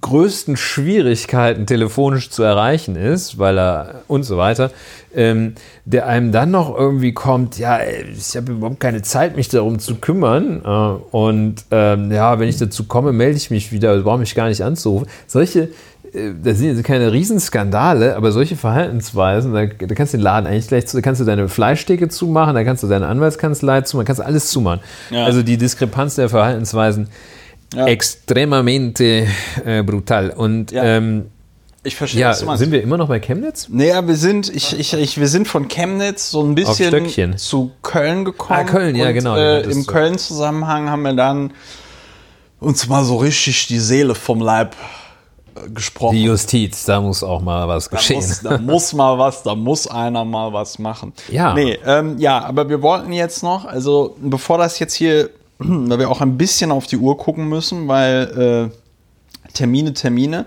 größten 0.00 0.56
Schwierigkeiten 0.56 1.66
telefonisch 1.66 2.30
zu 2.30 2.42
erreichen 2.42 2.96
ist, 2.96 3.38
weil 3.38 3.58
er 3.58 4.02
und 4.08 4.22
so 4.24 4.36
weiter, 4.36 4.70
ähm, 5.14 5.54
der 5.84 6.06
einem 6.06 6.32
dann 6.32 6.50
noch 6.50 6.76
irgendwie 6.76 7.12
kommt, 7.12 7.58
ja, 7.58 7.80
ich 7.82 8.36
habe 8.36 8.52
überhaupt 8.52 8.80
keine 8.80 9.02
Zeit, 9.02 9.36
mich 9.36 9.48
darum 9.48 9.78
zu 9.78 9.96
kümmern 9.96 10.62
äh, 10.64 11.16
und 11.16 11.56
ähm, 11.70 12.10
ja, 12.10 12.38
wenn 12.38 12.48
ich 12.48 12.58
dazu 12.58 12.84
komme, 12.84 13.12
melde 13.12 13.36
ich 13.36 13.50
mich 13.50 13.72
wieder, 13.72 13.90
also 13.90 14.04
brauche 14.04 14.18
mich 14.18 14.34
gar 14.34 14.48
nicht 14.48 14.62
anzurufen. 14.62 15.08
Solche, 15.26 15.68
äh, 16.12 16.32
das 16.42 16.58
sind 16.58 16.76
jetzt 16.76 16.84
keine 16.84 17.12
Riesenskandale, 17.12 18.16
aber 18.16 18.32
solche 18.32 18.56
Verhaltensweisen, 18.56 19.52
da, 19.52 19.66
da 19.66 19.94
kannst 19.94 20.12
du 20.12 20.18
den 20.18 20.24
Laden 20.24 20.46
eigentlich 20.46 20.68
gleich 20.68 20.86
zu, 20.86 20.96
da 20.96 21.02
kannst 21.02 21.20
du 21.20 21.24
deine 21.24 21.48
Fleischtheke 21.48 22.08
zumachen, 22.08 22.54
da 22.54 22.64
kannst 22.64 22.82
du 22.82 22.88
deine 22.88 23.06
Anwaltskanzlei 23.06 23.82
zumachen, 23.82 24.06
kannst 24.06 24.20
du 24.20 24.26
alles 24.26 24.48
zumachen. 24.48 24.80
Ja. 25.10 25.24
Also 25.24 25.42
die 25.42 25.56
Diskrepanz 25.56 26.14
der 26.16 26.28
Verhaltensweisen 26.28 27.08
Ja. 27.74 27.86
extremamente 27.86 29.26
äh, 29.64 29.82
brutal. 29.82 30.30
Und 30.30 30.72
Ja. 30.72 30.84
ähm, 30.84 31.26
ich 31.84 31.96
verstehe, 31.96 32.20
ja, 32.20 32.32
sind 32.34 32.70
wir 32.70 32.80
immer 32.82 32.96
noch 32.96 33.08
bei 33.08 33.18
Chemnitz? 33.18 33.66
Naja, 33.68 34.06
wir 34.06 34.14
sind, 34.14 34.54
ich, 34.54 34.78
ich, 34.78 34.92
ich, 34.94 35.18
wir 35.18 35.26
sind 35.26 35.48
von 35.48 35.66
Chemnitz 35.66 36.30
so 36.30 36.42
ein 36.44 36.54
bisschen 36.54 37.36
zu 37.38 37.72
Köln 37.82 38.24
gekommen. 38.24 38.60
Ah, 38.60 38.64
Köln, 38.64 38.94
ja, 38.94 39.08
und, 39.08 39.14
genau, 39.14 39.36
Äh, 39.36 39.62
Im 39.62 39.82
so. 39.82 39.90
Köln-Zusammenhang 39.90 40.88
haben 40.90 41.02
wir 41.02 41.14
dann 41.14 41.52
uns 42.60 42.86
mal 42.88 43.02
so 43.04 43.16
richtig 43.16 43.66
die 43.66 43.80
Seele 43.80 44.14
vom 44.14 44.40
Leib 44.40 44.76
äh, 45.56 45.68
gesprochen. 45.70 46.14
Die 46.14 46.22
Justiz, 46.22 46.84
da 46.84 47.00
muss 47.00 47.24
auch 47.24 47.42
mal 47.42 47.66
was 47.66 47.88
da, 47.88 47.96
geschehen. 47.96 48.16
muss, 48.16 48.40
da 48.42 48.58
muss 48.58 48.92
mal 48.94 49.18
was, 49.18 49.42
da 49.42 49.56
muss 49.56 49.88
einer 49.88 50.24
mal 50.24 50.52
was 50.52 50.78
machen. 50.78 51.12
Ja. 51.32 51.52
Nee, 51.54 51.78
ähm, 51.84 52.16
ja, 52.18 52.44
aber 52.44 52.68
wir 52.68 52.80
wollten 52.82 53.12
jetzt 53.12 53.42
noch, 53.42 53.64
also 53.64 54.14
bevor 54.20 54.58
das 54.58 54.78
jetzt 54.78 54.94
hier, 54.94 55.30
weil 55.88 55.98
wir 55.98 56.10
auch 56.10 56.20
ein 56.20 56.36
bisschen 56.36 56.70
auf 56.70 56.86
die 56.86 56.96
Uhr 56.96 57.16
gucken 57.16 57.48
müssen, 57.48 57.88
weil 57.88 58.70
äh, 59.46 59.52
Termine, 59.54 59.92
Termine. 59.94 60.46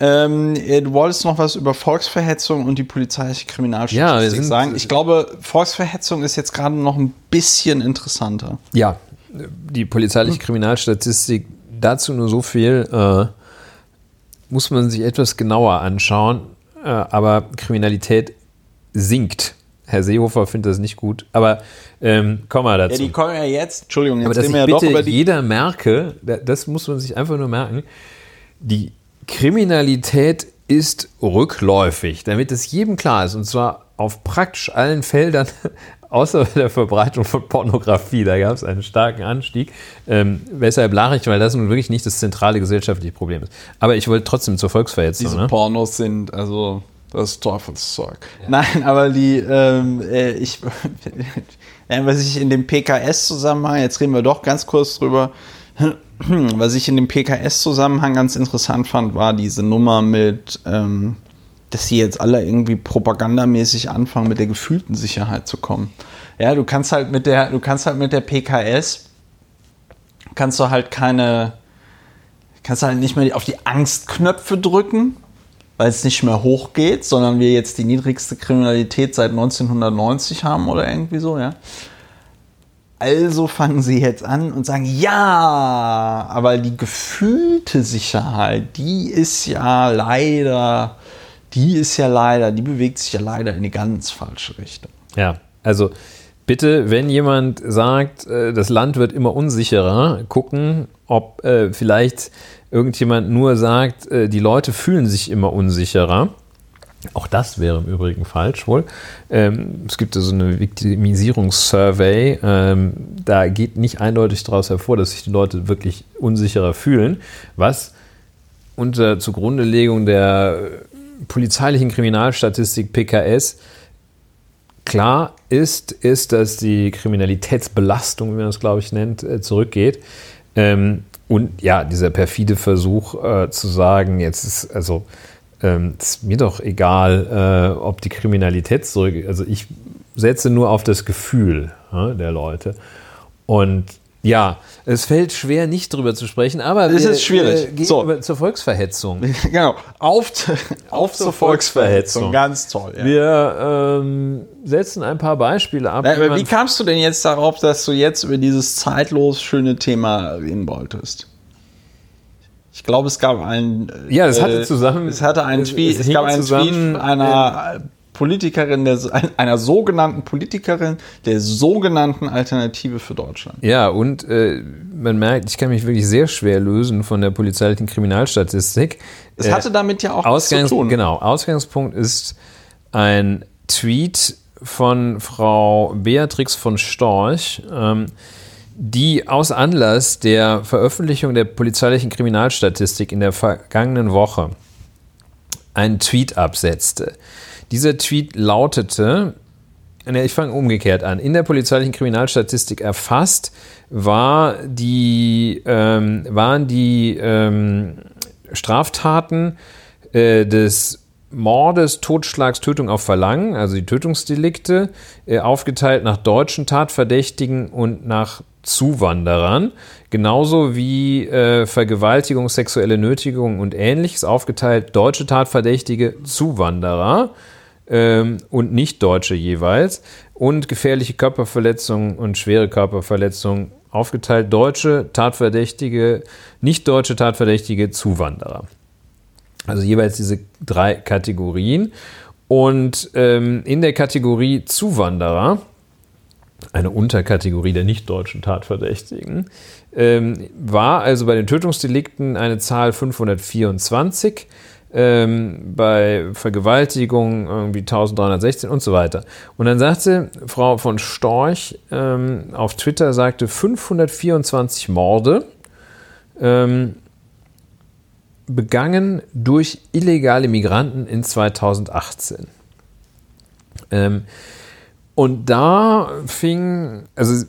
Ähm, 0.00 0.54
äh, 0.54 0.80
du 0.80 0.92
wolltest 0.92 1.24
noch 1.24 1.38
was 1.38 1.56
über 1.56 1.74
Volksverhetzung 1.74 2.66
und 2.66 2.78
die 2.78 2.84
polizeiliche 2.84 3.46
Kriminalstatistik 3.46 3.98
Ja, 3.98 4.30
sind- 4.30 4.44
sagen. 4.44 4.76
Ich 4.76 4.88
glaube, 4.88 5.36
Volksverhetzung 5.40 6.22
ist 6.22 6.36
jetzt 6.36 6.52
gerade 6.54 6.76
noch 6.76 6.96
ein 6.96 7.12
bisschen 7.30 7.80
interessanter. 7.80 8.58
Ja, 8.72 8.96
die 9.30 9.84
polizeiliche 9.84 10.38
Kriminalstatistik, 10.38 11.46
dazu 11.80 12.14
nur 12.14 12.28
so 12.28 12.42
viel, 12.42 12.88
äh, 12.92 13.26
muss 14.50 14.70
man 14.70 14.88
sich 14.88 15.00
etwas 15.00 15.36
genauer 15.36 15.80
anschauen, 15.80 16.42
äh, 16.82 16.88
aber 16.88 17.46
Kriminalität 17.56 18.32
sinkt. 18.94 19.54
Herr 19.90 20.02
Seehofer 20.02 20.46
findet 20.46 20.70
das 20.72 20.78
nicht 20.78 20.96
gut, 20.96 21.24
aber 21.32 21.58
ähm, 22.02 22.40
kommen 22.48 22.66
wir 22.66 22.76
dazu. 22.76 23.00
Ja, 23.00 23.06
die 23.06 23.12
kommen 23.12 23.34
ja 23.34 23.44
jetzt, 23.44 23.84
Entschuldigung, 23.84 24.18
jetzt 24.20 24.26
Aber 24.26 24.34
dass 24.34 24.48
wir 24.52 24.58
ja 24.60 24.66
bitte 24.66 24.78
doch 24.84 24.90
über 24.90 25.02
die. 25.02 25.10
jeder 25.12 25.40
merke, 25.42 26.14
da- 26.22 26.36
das 26.36 26.66
muss 26.66 26.86
man 26.88 27.00
sich 27.00 27.16
einfach 27.16 27.38
nur 27.38 27.48
merken, 27.48 27.82
die 28.60 28.92
Kriminalität 29.26 30.46
ist 30.68 31.08
rückläufig, 31.22 32.24
damit 32.24 32.52
es 32.52 32.70
jedem 32.70 32.96
klar 32.96 33.24
ist, 33.24 33.34
und 33.34 33.44
zwar 33.44 33.86
auf 33.96 34.22
praktisch 34.24 34.70
allen 34.74 35.02
Feldern, 35.02 35.46
außer 36.10 36.44
bei 36.44 36.60
der 36.60 36.70
Verbreitung 36.70 37.24
von 37.24 37.48
Pornografie, 37.48 38.24
da 38.24 38.38
gab 38.38 38.52
es 38.54 38.64
einen 38.64 38.82
starken 38.82 39.22
Anstieg. 39.22 39.72
Ähm, 40.06 40.42
weshalb 40.52 40.92
lache 40.92 41.16
ich, 41.16 41.26
weil 41.26 41.38
das 41.38 41.54
nun 41.54 41.68
wirklich 41.68 41.88
nicht 41.90 42.04
das 42.06 42.18
zentrale 42.18 42.60
gesellschaftliche 42.60 43.12
Problem 43.12 43.42
ist. 43.42 43.52
Aber 43.80 43.96
ich 43.96 44.06
wollte 44.08 44.24
trotzdem 44.24 44.58
zur 44.58 44.68
Volksverhetzung. 44.70 45.26
diese 45.26 45.38
Ne? 45.40 45.46
Pornos 45.48 45.96
sind, 45.96 46.32
also 46.34 46.82
das 47.10 47.32
ist 47.32 47.42
Teufelszeug. 47.42 48.18
Nein, 48.48 48.82
aber 48.84 49.08
die, 49.08 49.38
ähm, 49.38 50.02
äh, 50.02 50.32
ich, 50.32 50.60
ja, 51.88 52.06
was 52.06 52.20
ich 52.20 52.40
in 52.40 52.50
dem 52.50 52.66
PKS-Zusammenhang, 52.66 53.80
jetzt 53.80 54.00
reden 54.00 54.12
wir 54.12 54.22
doch 54.22 54.42
ganz 54.42 54.66
kurz 54.66 54.98
drüber, 54.98 55.32
was 56.18 56.74
ich 56.74 56.88
in 56.88 56.96
dem 56.96 57.08
PKS-Zusammenhang 57.08 58.14
ganz 58.14 58.36
interessant 58.36 58.88
fand, 58.88 59.14
war 59.14 59.32
diese 59.32 59.62
Nummer 59.62 60.02
mit, 60.02 60.60
ähm, 60.66 61.16
dass 61.70 61.86
sie 61.86 61.98
jetzt 61.98 62.20
alle 62.20 62.44
irgendwie 62.44 62.76
propagandamäßig 62.76 63.90
anfangen, 63.90 64.28
mit 64.28 64.38
der 64.38 64.46
gefühlten 64.46 64.94
Sicherheit 64.94 65.46
zu 65.46 65.56
kommen. 65.56 65.92
Ja, 66.38 66.54
du 66.54 66.64
kannst 66.64 66.92
halt 66.92 67.10
mit 67.10 67.26
der, 67.26 67.50
du 67.50 67.58
kannst 67.58 67.86
halt 67.86 67.96
mit 67.96 68.12
der 68.12 68.20
PKS, 68.20 69.06
kannst 70.34 70.60
du 70.60 70.70
halt 70.70 70.90
keine, 70.90 71.54
kannst 72.62 72.82
halt 72.82 72.98
nicht 72.98 73.16
mehr 73.16 73.34
auf 73.34 73.44
die 73.44 73.64
Angstknöpfe 73.64 74.58
drücken, 74.58 75.16
weil 75.78 75.88
es 75.88 76.04
nicht 76.04 76.22
mehr 76.24 76.42
hochgeht, 76.42 77.04
sondern 77.04 77.38
wir 77.38 77.52
jetzt 77.52 77.78
die 77.78 77.84
niedrigste 77.84 78.36
Kriminalität 78.36 79.14
seit 79.14 79.30
1990 79.30 80.44
haben 80.44 80.68
oder 80.68 80.86
irgendwie 80.86 81.20
so, 81.20 81.38
ja. 81.38 81.54
Also 82.98 83.46
fangen 83.46 83.80
sie 83.80 84.00
jetzt 84.00 84.24
an 84.24 84.52
und 84.52 84.66
sagen, 84.66 84.84
ja, 84.84 86.26
aber 86.28 86.58
die 86.58 86.76
gefühlte 86.76 87.84
Sicherheit, 87.84 88.76
die 88.76 89.08
ist 89.08 89.46
ja 89.46 89.90
leider, 89.90 90.96
die 91.52 91.76
ist 91.76 91.96
ja 91.96 92.08
leider, 92.08 92.50
die 92.50 92.62
bewegt 92.62 92.98
sich 92.98 93.12
ja 93.12 93.20
leider 93.20 93.54
in 93.54 93.62
die 93.62 93.70
ganz 93.70 94.10
falsche 94.10 94.58
Richtung. 94.58 94.90
Ja, 95.14 95.36
also 95.62 95.90
bitte, 96.44 96.90
wenn 96.90 97.08
jemand 97.08 97.62
sagt, 97.64 98.26
äh, 98.26 98.52
das 98.52 98.68
Land 98.68 98.96
wird 98.96 99.12
immer 99.12 99.32
unsicherer, 99.32 100.24
gucken, 100.28 100.88
ob 101.06 101.44
äh, 101.44 101.72
vielleicht 101.72 102.32
irgendjemand 102.70 103.30
nur 103.30 103.56
sagt, 103.56 104.10
äh, 104.10 104.28
die 104.28 104.40
Leute 104.40 104.72
fühlen 104.72 105.06
sich 105.06 105.30
immer 105.30 105.52
unsicherer. 105.52 106.30
Auch 107.14 107.28
das 107.28 107.60
wäre 107.60 107.78
im 107.78 107.92
Übrigen 107.92 108.24
falsch 108.24 108.66
wohl. 108.66 108.84
Ähm, 109.30 109.82
es 109.88 109.98
gibt 109.98 110.14
so 110.14 110.20
also 110.20 110.34
eine 110.34 110.58
Victimisierungssurvey. 110.58 112.40
Ähm, 112.42 112.92
da 113.24 113.48
geht 113.48 113.76
nicht 113.76 114.00
eindeutig 114.00 114.42
daraus 114.42 114.68
hervor, 114.68 114.96
dass 114.96 115.12
sich 115.12 115.22
die 115.22 115.30
Leute 115.30 115.68
wirklich 115.68 116.04
unsicherer 116.18 116.74
fühlen, 116.74 117.20
was 117.56 117.94
unter 118.74 119.18
Zugrundelegung 119.18 120.06
der 120.06 120.70
polizeilichen 121.28 121.90
Kriminalstatistik 121.90 122.92
PKS 122.92 123.58
klar 124.84 125.34
ist, 125.48 125.92
ist, 125.92 126.32
dass 126.32 126.56
die 126.56 126.90
Kriminalitätsbelastung, 126.90 128.30
wie 128.30 128.36
man 128.36 128.46
das 128.46 128.58
glaube 128.58 128.80
ich 128.80 128.92
nennt, 128.92 129.22
äh, 129.22 129.40
zurückgeht. 129.40 130.00
Und 131.28 131.62
ja, 131.62 131.84
dieser 131.84 132.10
perfide 132.10 132.56
Versuch 132.56 133.22
äh, 133.22 133.50
zu 133.50 133.68
sagen, 133.68 134.18
jetzt 134.18 134.44
ist 134.44 134.74
also 134.74 135.04
ähm, 135.62 135.94
ist 135.98 136.22
mir 136.22 136.36
doch 136.36 136.60
egal, 136.60 137.74
äh, 137.76 137.78
ob 137.78 138.00
die 138.00 138.08
Kriminalität 138.08 138.86
zurück. 138.86 139.14
Also 139.26 139.44
ich 139.44 139.66
setze 140.16 140.50
nur 140.50 140.70
auf 140.70 140.84
das 140.84 141.04
Gefühl 141.04 141.72
ja, 141.92 142.14
der 142.14 142.32
Leute. 142.32 142.74
Und 143.46 143.84
ja, 144.28 144.58
es 144.84 145.06
fällt 145.06 145.32
schwer, 145.32 145.66
nicht 145.66 145.92
drüber 145.92 146.14
zu 146.14 146.26
sprechen, 146.26 146.60
aber 146.60 146.90
es 146.90 147.04
ist 147.04 147.22
schwierig. 147.22 147.78
Äh, 147.78 147.84
so. 147.84 148.14
zur 148.20 148.36
Volksverhetzung. 148.36 149.20
genau, 149.50 149.74
auf, 149.98 150.32
auf, 150.90 150.90
auf 150.90 151.12
zur, 151.12 151.32
Volksverhetzung. 151.32 152.30
Volksverhetzung. 152.30 152.32
Ganz 152.32 152.68
toll. 152.68 152.94
Ja. 152.96 153.04
Wir 153.04 154.00
ähm, 154.00 154.46
setzen 154.64 155.02
ein 155.02 155.18
paar 155.18 155.36
Beispiele 155.36 155.90
ab. 155.90 156.04
Na, 156.06 156.36
wie 156.36 156.44
kamst 156.44 156.78
du 156.80 156.84
denn 156.84 156.98
jetzt 156.98 157.24
darauf, 157.24 157.58
dass 157.58 157.84
du 157.84 157.92
jetzt 157.92 158.24
über 158.24 158.38
dieses 158.38 158.76
zeitlos 158.76 159.42
schöne 159.42 159.76
Thema 159.76 160.32
reden 160.32 160.68
wolltest? 160.68 161.26
Ich 162.72 162.84
glaube, 162.84 163.08
es 163.08 163.18
gab 163.18 163.44
einen. 163.44 163.90
Ja, 164.08 164.26
es 164.26 164.40
hatte 164.40 164.60
äh, 164.60 164.64
zusammen. 164.64 165.08
Es 165.08 165.20
hatte 165.20 165.44
einen 165.44 165.64
Tweet. 165.64 165.98
Es, 165.98 166.06
es 166.06 166.12
gab 166.12 166.24
einen 166.24 166.44
Tweet 166.44 166.96
einer 166.96 167.80
Politikerin, 168.18 168.84
der, 168.84 168.98
einer 169.36 169.58
sogenannten 169.58 170.22
Politikerin 170.22 170.96
der 171.24 171.38
sogenannten 171.38 172.28
Alternative 172.28 172.98
für 172.98 173.14
Deutschland. 173.14 173.58
Ja, 173.62 173.86
und 173.86 174.28
äh, 174.28 174.60
man 174.92 175.20
merkt, 175.20 175.48
ich 175.48 175.56
kann 175.56 175.68
mich 175.68 175.86
wirklich 175.86 176.04
sehr 176.04 176.26
schwer 176.26 176.58
lösen 176.58 177.04
von 177.04 177.20
der 177.20 177.30
polizeilichen 177.30 177.86
Kriminalstatistik. 177.86 178.98
Es 179.36 179.46
äh, 179.46 179.52
hatte 179.52 179.70
damit 179.70 180.02
ja 180.02 180.14
auch 180.14 180.26
Ausgangs 180.26 180.68
zu 180.68 180.74
tun. 180.74 180.88
Genau, 180.88 181.14
Ausgangspunkt 181.18 181.94
ist 181.94 182.34
ein 182.90 183.44
Tweet 183.68 184.36
von 184.60 185.20
Frau 185.20 185.94
Beatrix 185.94 186.56
von 186.56 186.76
Storch, 186.76 187.62
ähm, 187.72 188.06
die 188.74 189.28
aus 189.28 189.52
Anlass 189.52 190.18
der 190.18 190.64
Veröffentlichung 190.64 191.34
der 191.34 191.44
polizeilichen 191.44 192.10
Kriminalstatistik 192.10 193.12
in 193.12 193.20
der 193.20 193.30
vergangenen 193.30 194.10
Woche 194.10 194.50
einen 195.74 196.00
Tweet 196.00 196.36
absetzte. 196.36 197.12
Dieser 197.70 197.98
Tweet 197.98 198.36
lautete, 198.36 199.34
ich 200.06 200.32
fange 200.32 200.52
umgekehrt 200.52 201.04
an. 201.04 201.18
In 201.18 201.34
der 201.34 201.42
polizeilichen 201.42 201.92
Kriminalstatistik 201.92 202.80
erfasst 202.80 203.52
war 203.90 204.54
die, 204.64 205.62
ähm, 205.66 206.26
waren 206.30 206.66
die 206.66 207.18
ähm, 207.20 207.98
Straftaten 208.52 209.58
äh, 210.12 210.46
des 210.46 211.04
Mordes, 211.30 212.00
Totschlags, 212.00 212.60
Tötung 212.60 212.88
auf 212.88 213.02
Verlangen, 213.02 213.54
also 213.54 213.74
die 213.74 213.84
Tötungsdelikte, 213.84 214.90
äh, 215.26 215.40
aufgeteilt 215.40 216.02
nach 216.02 216.16
deutschen 216.16 216.64
Tatverdächtigen 216.64 217.68
und 217.68 218.06
nach 218.06 218.42
Zuwanderern, 218.62 219.72
genauso 220.10 220.74
wie 220.74 221.26
äh, 221.26 221.66
Vergewaltigung, 221.66 222.48
sexuelle 222.48 222.98
Nötigung 222.98 223.60
und 223.60 223.74
ähnliches, 223.74 224.24
aufgeteilt 224.24 224.96
deutsche 224.96 225.26
Tatverdächtige, 225.26 226.22
Zuwanderer 226.24 227.30
ähm, 227.88 228.38
und 228.50 228.72
Nicht-Deutsche 228.72 229.34
jeweils 229.34 230.02
und 230.34 230.68
gefährliche 230.68 231.14
Körperverletzungen 231.14 232.16
und 232.16 232.38
schwere 232.38 232.68
Körperverletzungen 232.68 233.72
aufgeteilt 233.90 234.52
deutsche 234.52 235.10
Tatverdächtige, 235.12 236.22
nicht-deutsche 236.60 237.16
Tatverdächtige, 237.16 237.90
Zuwanderer. 237.90 238.64
Also 239.66 239.82
jeweils 239.82 240.16
diese 240.16 240.40
drei 240.64 240.94
Kategorien. 240.94 241.92
Und 242.48 243.10
ähm, 243.14 243.62
in 243.64 243.82
der 243.82 243.92
Kategorie 243.92 244.64
Zuwanderer, 244.64 245.60
eine 246.72 246.90
Unterkategorie 246.90 247.72
der 247.72 247.84
nicht-deutschen 247.84 248.42
Tatverdächtigen, 248.42 249.50
ähm, 249.94 250.48
war 250.58 251.02
also 251.02 251.26
bei 251.26 251.34
den 251.34 251.46
Tötungsdelikten 251.46 252.36
eine 252.36 252.58
Zahl 252.58 252.92
524 252.92 254.46
ähm, 254.92 255.74
bei 255.76 256.28
Vergewaltigung 256.32 257.46
irgendwie 257.46 257.80
1316 257.80 258.70
und 258.70 258.82
so 258.82 258.92
weiter. 258.92 259.24
Und 259.56 259.66
dann 259.66 259.78
sagte 259.78 260.30
Frau 260.46 260.78
von 260.78 260.98
Storch 260.98 261.78
ähm, 261.90 262.54
auf 262.54 262.74
Twitter, 262.74 263.12
sagte 263.12 263.48
524 263.48 264.88
Morde 264.88 265.44
ähm, 266.40 266.96
begangen 268.46 269.22
durch 269.34 269.78
illegale 269.92 270.48
Migranten 270.48 271.06
in 271.06 271.22
2018. 271.22 272.46
Ähm, 273.90 274.24
und 275.14 275.46
da 275.46 276.10
fing, 276.26 277.04
also 277.14 277.44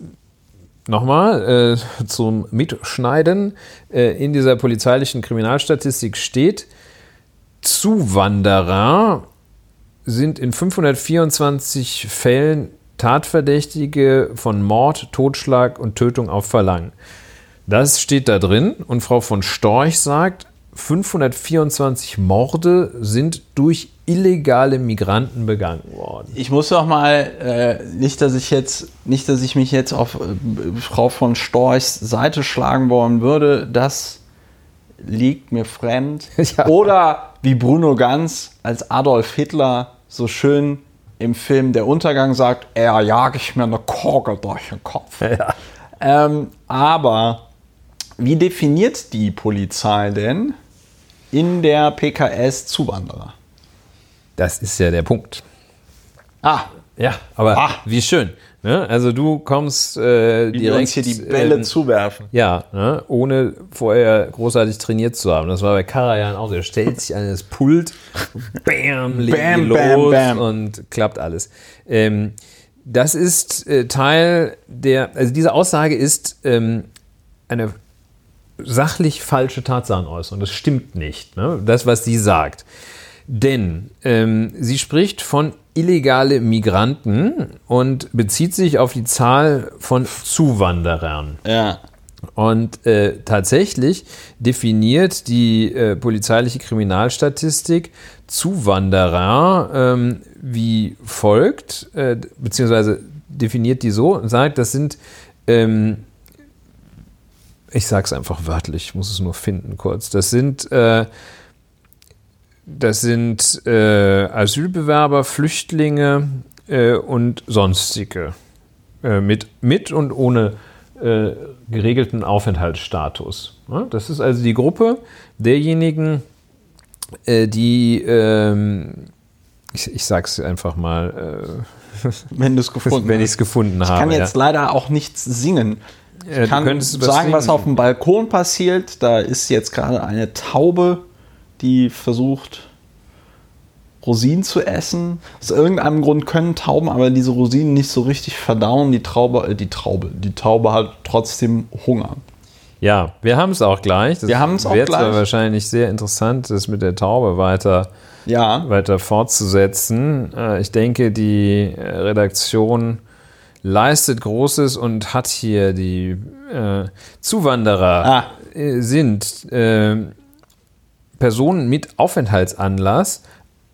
nochmal 0.87 1.77
äh, 1.77 2.05
zum 2.05 2.47
Mitschneiden, 2.51 3.55
äh, 3.93 4.23
in 4.23 4.33
dieser 4.33 4.55
polizeilichen 4.55 5.21
Kriminalstatistik 5.21 6.17
steht, 6.17 6.67
Zuwanderer 7.61 9.23
sind 10.05 10.39
in 10.39 10.53
524 10.53 12.07
Fällen 12.09 12.69
Tatverdächtige 12.97 14.31
von 14.35 14.61
Mord, 14.61 15.11
Totschlag 15.11 15.79
und 15.79 15.95
Tötung 15.95 16.29
auf 16.29 16.45
Verlangen. 16.45 16.91
Das 17.65 18.01
steht 18.01 18.27
da 18.27 18.39
drin 18.39 18.73
und 18.87 19.01
Frau 19.01 19.21
von 19.21 19.41
Storch 19.41 19.99
sagt, 19.99 20.47
524 20.73 22.17
Morde 22.17 22.91
sind 22.99 23.41
durch 23.55 23.89
illegale 24.05 24.79
Migranten 24.79 25.45
begangen 25.45 25.83
worden. 25.93 26.31
Ich 26.35 26.51
muss 26.51 26.69
doch 26.69 26.85
mal, 26.85 27.31
äh, 27.39 27.83
nicht, 27.85 28.21
dass 28.21 28.33
ich 28.33 28.49
jetzt, 28.49 28.87
nicht, 29.05 29.29
dass 29.29 29.41
ich 29.41 29.55
mich 29.55 29.71
jetzt 29.71 29.93
auf 29.93 30.15
äh, 30.15 30.79
Frau 30.79 31.09
von 31.09 31.35
Storchs 31.35 31.99
Seite 31.99 32.43
schlagen 32.43 32.89
wollen 32.89 33.21
würde, 33.21 33.67
das 33.71 34.18
liegt 35.05 35.51
mir 35.51 35.65
fremd. 35.65 36.29
Ja. 36.57 36.67
Oder 36.67 37.33
wie 37.41 37.55
Bruno 37.55 37.95
Ganz 37.95 38.51
als 38.63 38.89
Adolf 38.89 39.33
Hitler 39.35 39.95
so 40.07 40.27
schön 40.27 40.79
im 41.19 41.35
Film 41.35 41.73
Der 41.73 41.85
Untergang 41.85 42.33
sagt, 42.33 42.67
er 42.73 42.99
jage 43.01 43.37
ich 43.37 43.55
mir 43.55 43.63
eine 43.63 43.79
Korke 43.79 44.37
durch 44.37 44.69
den 44.69 44.83
Kopf. 44.83 45.21
Ja. 45.21 45.53
Ähm, 46.01 46.51
aber 46.67 47.49
wie 48.17 48.35
definiert 48.35 49.13
die 49.13 49.31
Polizei 49.31 50.09
denn 50.11 50.53
in 51.31 51.61
der 51.61 51.91
PKS 51.91 52.67
Zuwanderer? 52.67 53.33
Das 54.35 54.59
ist 54.59 54.79
ja 54.79 54.91
der 54.91 55.03
Punkt. 55.03 55.43
Ah. 56.41 56.61
Ja, 56.97 57.15
aber 57.35 57.57
ah. 57.57 57.69
wie 57.85 58.01
schön. 58.01 58.33
Ne? 58.61 58.89
Also 58.89 59.13
du 59.13 59.39
kommst 59.39 59.95
äh, 59.97 60.51
Wie 60.51 60.59
direkt 60.59 60.81
uns 60.81 60.93
hier 60.93 61.03
die 61.03 61.13
Bälle 61.13 61.55
ähm, 61.55 61.63
zuwerfen. 61.63 62.25
Ja, 62.31 62.65
ne? 62.73 63.03
ohne 63.07 63.53
vorher 63.71 64.27
großartig 64.31 64.77
trainiert 64.77 65.15
zu 65.15 65.31
haben. 65.31 65.47
Das 65.47 65.61
war 65.61 65.73
bei 65.73 65.83
Karajan 65.83 66.35
auch. 66.35 66.51
Er 66.51 66.63
stellt 66.63 66.99
sich 66.99 67.15
an 67.15 67.29
das 67.29 67.43
Pult, 67.43 67.93
bam, 68.65 69.19
legt 69.19 69.37
bam, 69.37 69.67
los 69.67 69.77
bam, 69.77 70.11
bam. 70.11 70.37
und 70.39 70.91
klappt 70.91 71.19
alles. 71.19 71.49
Ähm, 71.87 72.33
das 72.83 73.15
ist 73.15 73.65
äh, 73.67 73.87
Teil 73.87 74.57
der, 74.67 75.15
also 75.15 75.33
diese 75.33 75.53
Aussage 75.53 75.95
ist 75.95 76.39
ähm, 76.43 76.85
eine 77.47 77.73
sachlich 78.57 79.21
falsche 79.21 79.63
Tatsachenaäußerung. 79.63 80.41
Das 80.41 80.49
stimmt 80.49 80.95
nicht, 80.95 81.37
ne? 81.37 81.61
das, 81.63 81.85
was 81.85 82.03
sie 82.03 82.17
sagt. 82.17 82.65
Denn 83.27 83.91
ähm, 84.03 84.51
sie 84.59 84.79
spricht 84.79 85.21
von 85.21 85.53
illegale 85.79 86.39
Migranten 86.39 87.51
und 87.67 88.09
bezieht 88.13 88.53
sich 88.53 88.79
auf 88.79 88.93
die 88.93 89.03
Zahl 89.03 89.71
von 89.79 90.05
Zuwanderern. 90.05 91.37
Ja. 91.45 91.79
Und 92.35 92.85
äh, 92.85 93.19
tatsächlich 93.23 94.05
definiert 94.39 95.27
die 95.27 95.73
äh, 95.73 95.95
polizeiliche 95.95 96.59
Kriminalstatistik 96.59 97.91
Zuwanderer 98.27 99.69
ähm, 99.73 100.21
wie 100.41 100.97
folgt, 101.03 101.89
äh, 101.93 102.17
beziehungsweise 102.37 103.01
definiert 103.27 103.83
die 103.83 103.91
so 103.91 104.15
und 104.15 104.29
sagt, 104.29 104.57
das 104.57 104.71
sind, 104.71 104.97
ähm, 105.47 106.03
ich 107.71 107.87
sage 107.87 108.05
es 108.05 108.13
einfach 108.13 108.45
wörtlich, 108.45 108.87
ich 108.87 108.95
muss 108.95 109.11
es 109.11 109.19
nur 109.19 109.33
finden 109.33 109.77
kurz, 109.77 110.09
das 110.09 110.29
sind 110.29 110.71
äh, 110.71 111.05
das 112.77 113.01
sind 113.01 113.61
äh, 113.65 114.25
Asylbewerber, 114.25 115.23
Flüchtlinge 115.23 116.29
äh, 116.67 116.93
und 116.93 117.43
sonstige. 117.47 118.33
äh, 119.03 119.21
mit, 119.21 119.47
mit 119.61 119.91
und 119.91 120.11
ohne 120.11 120.53
äh, 121.01 121.31
geregelten 121.69 122.23
Aufenthaltsstatus. 122.23 123.57
Ja, 123.69 123.85
das 123.89 124.09
ist 124.09 124.19
also 124.19 124.43
die 124.43 124.53
Gruppe 124.53 124.97
derjenigen, 125.37 126.21
äh, 127.25 127.47
die, 127.47 128.01
ähm, 128.01 129.05
ich, 129.73 129.93
ich 129.93 130.05
sag's 130.05 130.39
einfach 130.39 130.75
mal, 130.75 131.53
äh, 132.03 132.09
wenn 132.31 132.55
du 132.55 132.61
es 132.61 132.71
gefunden 132.71 133.07
wenn 133.07 133.19
ich 133.19 133.31
es 133.31 133.37
gefunden 133.37 133.81
habe. 133.81 133.93
Ich 133.93 133.99
kann 133.99 134.11
jetzt 134.11 134.35
ja. 134.35 134.39
leider 134.39 134.73
auch 134.73 134.89
nichts 134.89 135.23
singen. 135.23 135.77
Ich 136.29 136.49
kann 136.49 136.65
was 136.65 136.91
sagen, 136.91 137.31
was 137.31 137.47
auf 137.47 137.63
dem 137.63 137.75
Balkon 137.75 138.27
passiert. 138.29 139.01
Da 139.01 139.19
ist 139.19 139.49
jetzt 139.49 139.71
gerade 139.71 140.03
eine 140.03 140.33
Taube, 140.33 140.99
die 141.61 141.89
versucht, 141.89 142.69
Rosinen 144.05 144.43
zu 144.43 144.65
essen. 144.65 145.19
Aus 145.41 145.51
irgendeinem 145.51 146.01
Grund 146.01 146.25
können 146.25 146.55
Tauben 146.55 146.89
aber 146.89 147.09
diese 147.09 147.31
Rosinen 147.31 147.73
nicht 147.73 147.89
so 147.89 148.01
richtig 148.01 148.37
verdauen. 148.37 148.91
Die 148.91 149.03
Traube, 149.03 149.47
äh, 149.47 149.55
die 149.55 149.69
Traube, 149.69 150.09
die 150.13 150.33
Taube 150.33 150.71
hat 150.71 150.93
trotzdem 151.03 151.67
Hunger. 151.85 152.15
Ja, 152.81 153.13
wir 153.21 153.35
haben 153.35 153.51
es 153.51 153.61
auch 153.61 153.81
gleich. 153.81 154.19
Das 154.19 154.29
wir 154.29 154.39
haben 154.39 154.55
es 154.55 154.65
auch 154.65 154.73
gleich. 154.73 154.87
Wäre 154.89 155.13
wahrscheinlich 155.13 155.67
sehr 155.67 155.89
interessant, 155.89 156.49
das 156.49 156.69
mit 156.69 156.81
der 156.81 156.95
Taube 156.95 157.37
weiter, 157.37 157.89
ja. 158.25 158.67
weiter 158.69 158.99
fortzusetzen. 158.99 160.33
Äh, 160.33 160.61
ich 160.61 160.71
denke, 160.71 161.11
die 161.11 161.73
äh, 161.77 161.81
Redaktion 161.81 162.99
leistet 163.61 164.21
Großes 164.21 164.77
und 164.77 165.13
hat 165.13 165.27
hier 165.27 165.73
die 165.73 166.17
äh, 166.53 166.85
Zuwanderer 167.19 168.05
ah. 168.05 168.23
Äh, 168.53 168.79
sind 168.81 169.51
äh, 169.51 169.97
Personen 171.19 171.69
mit 171.69 171.97
Aufenthaltsanlass 171.97 173.23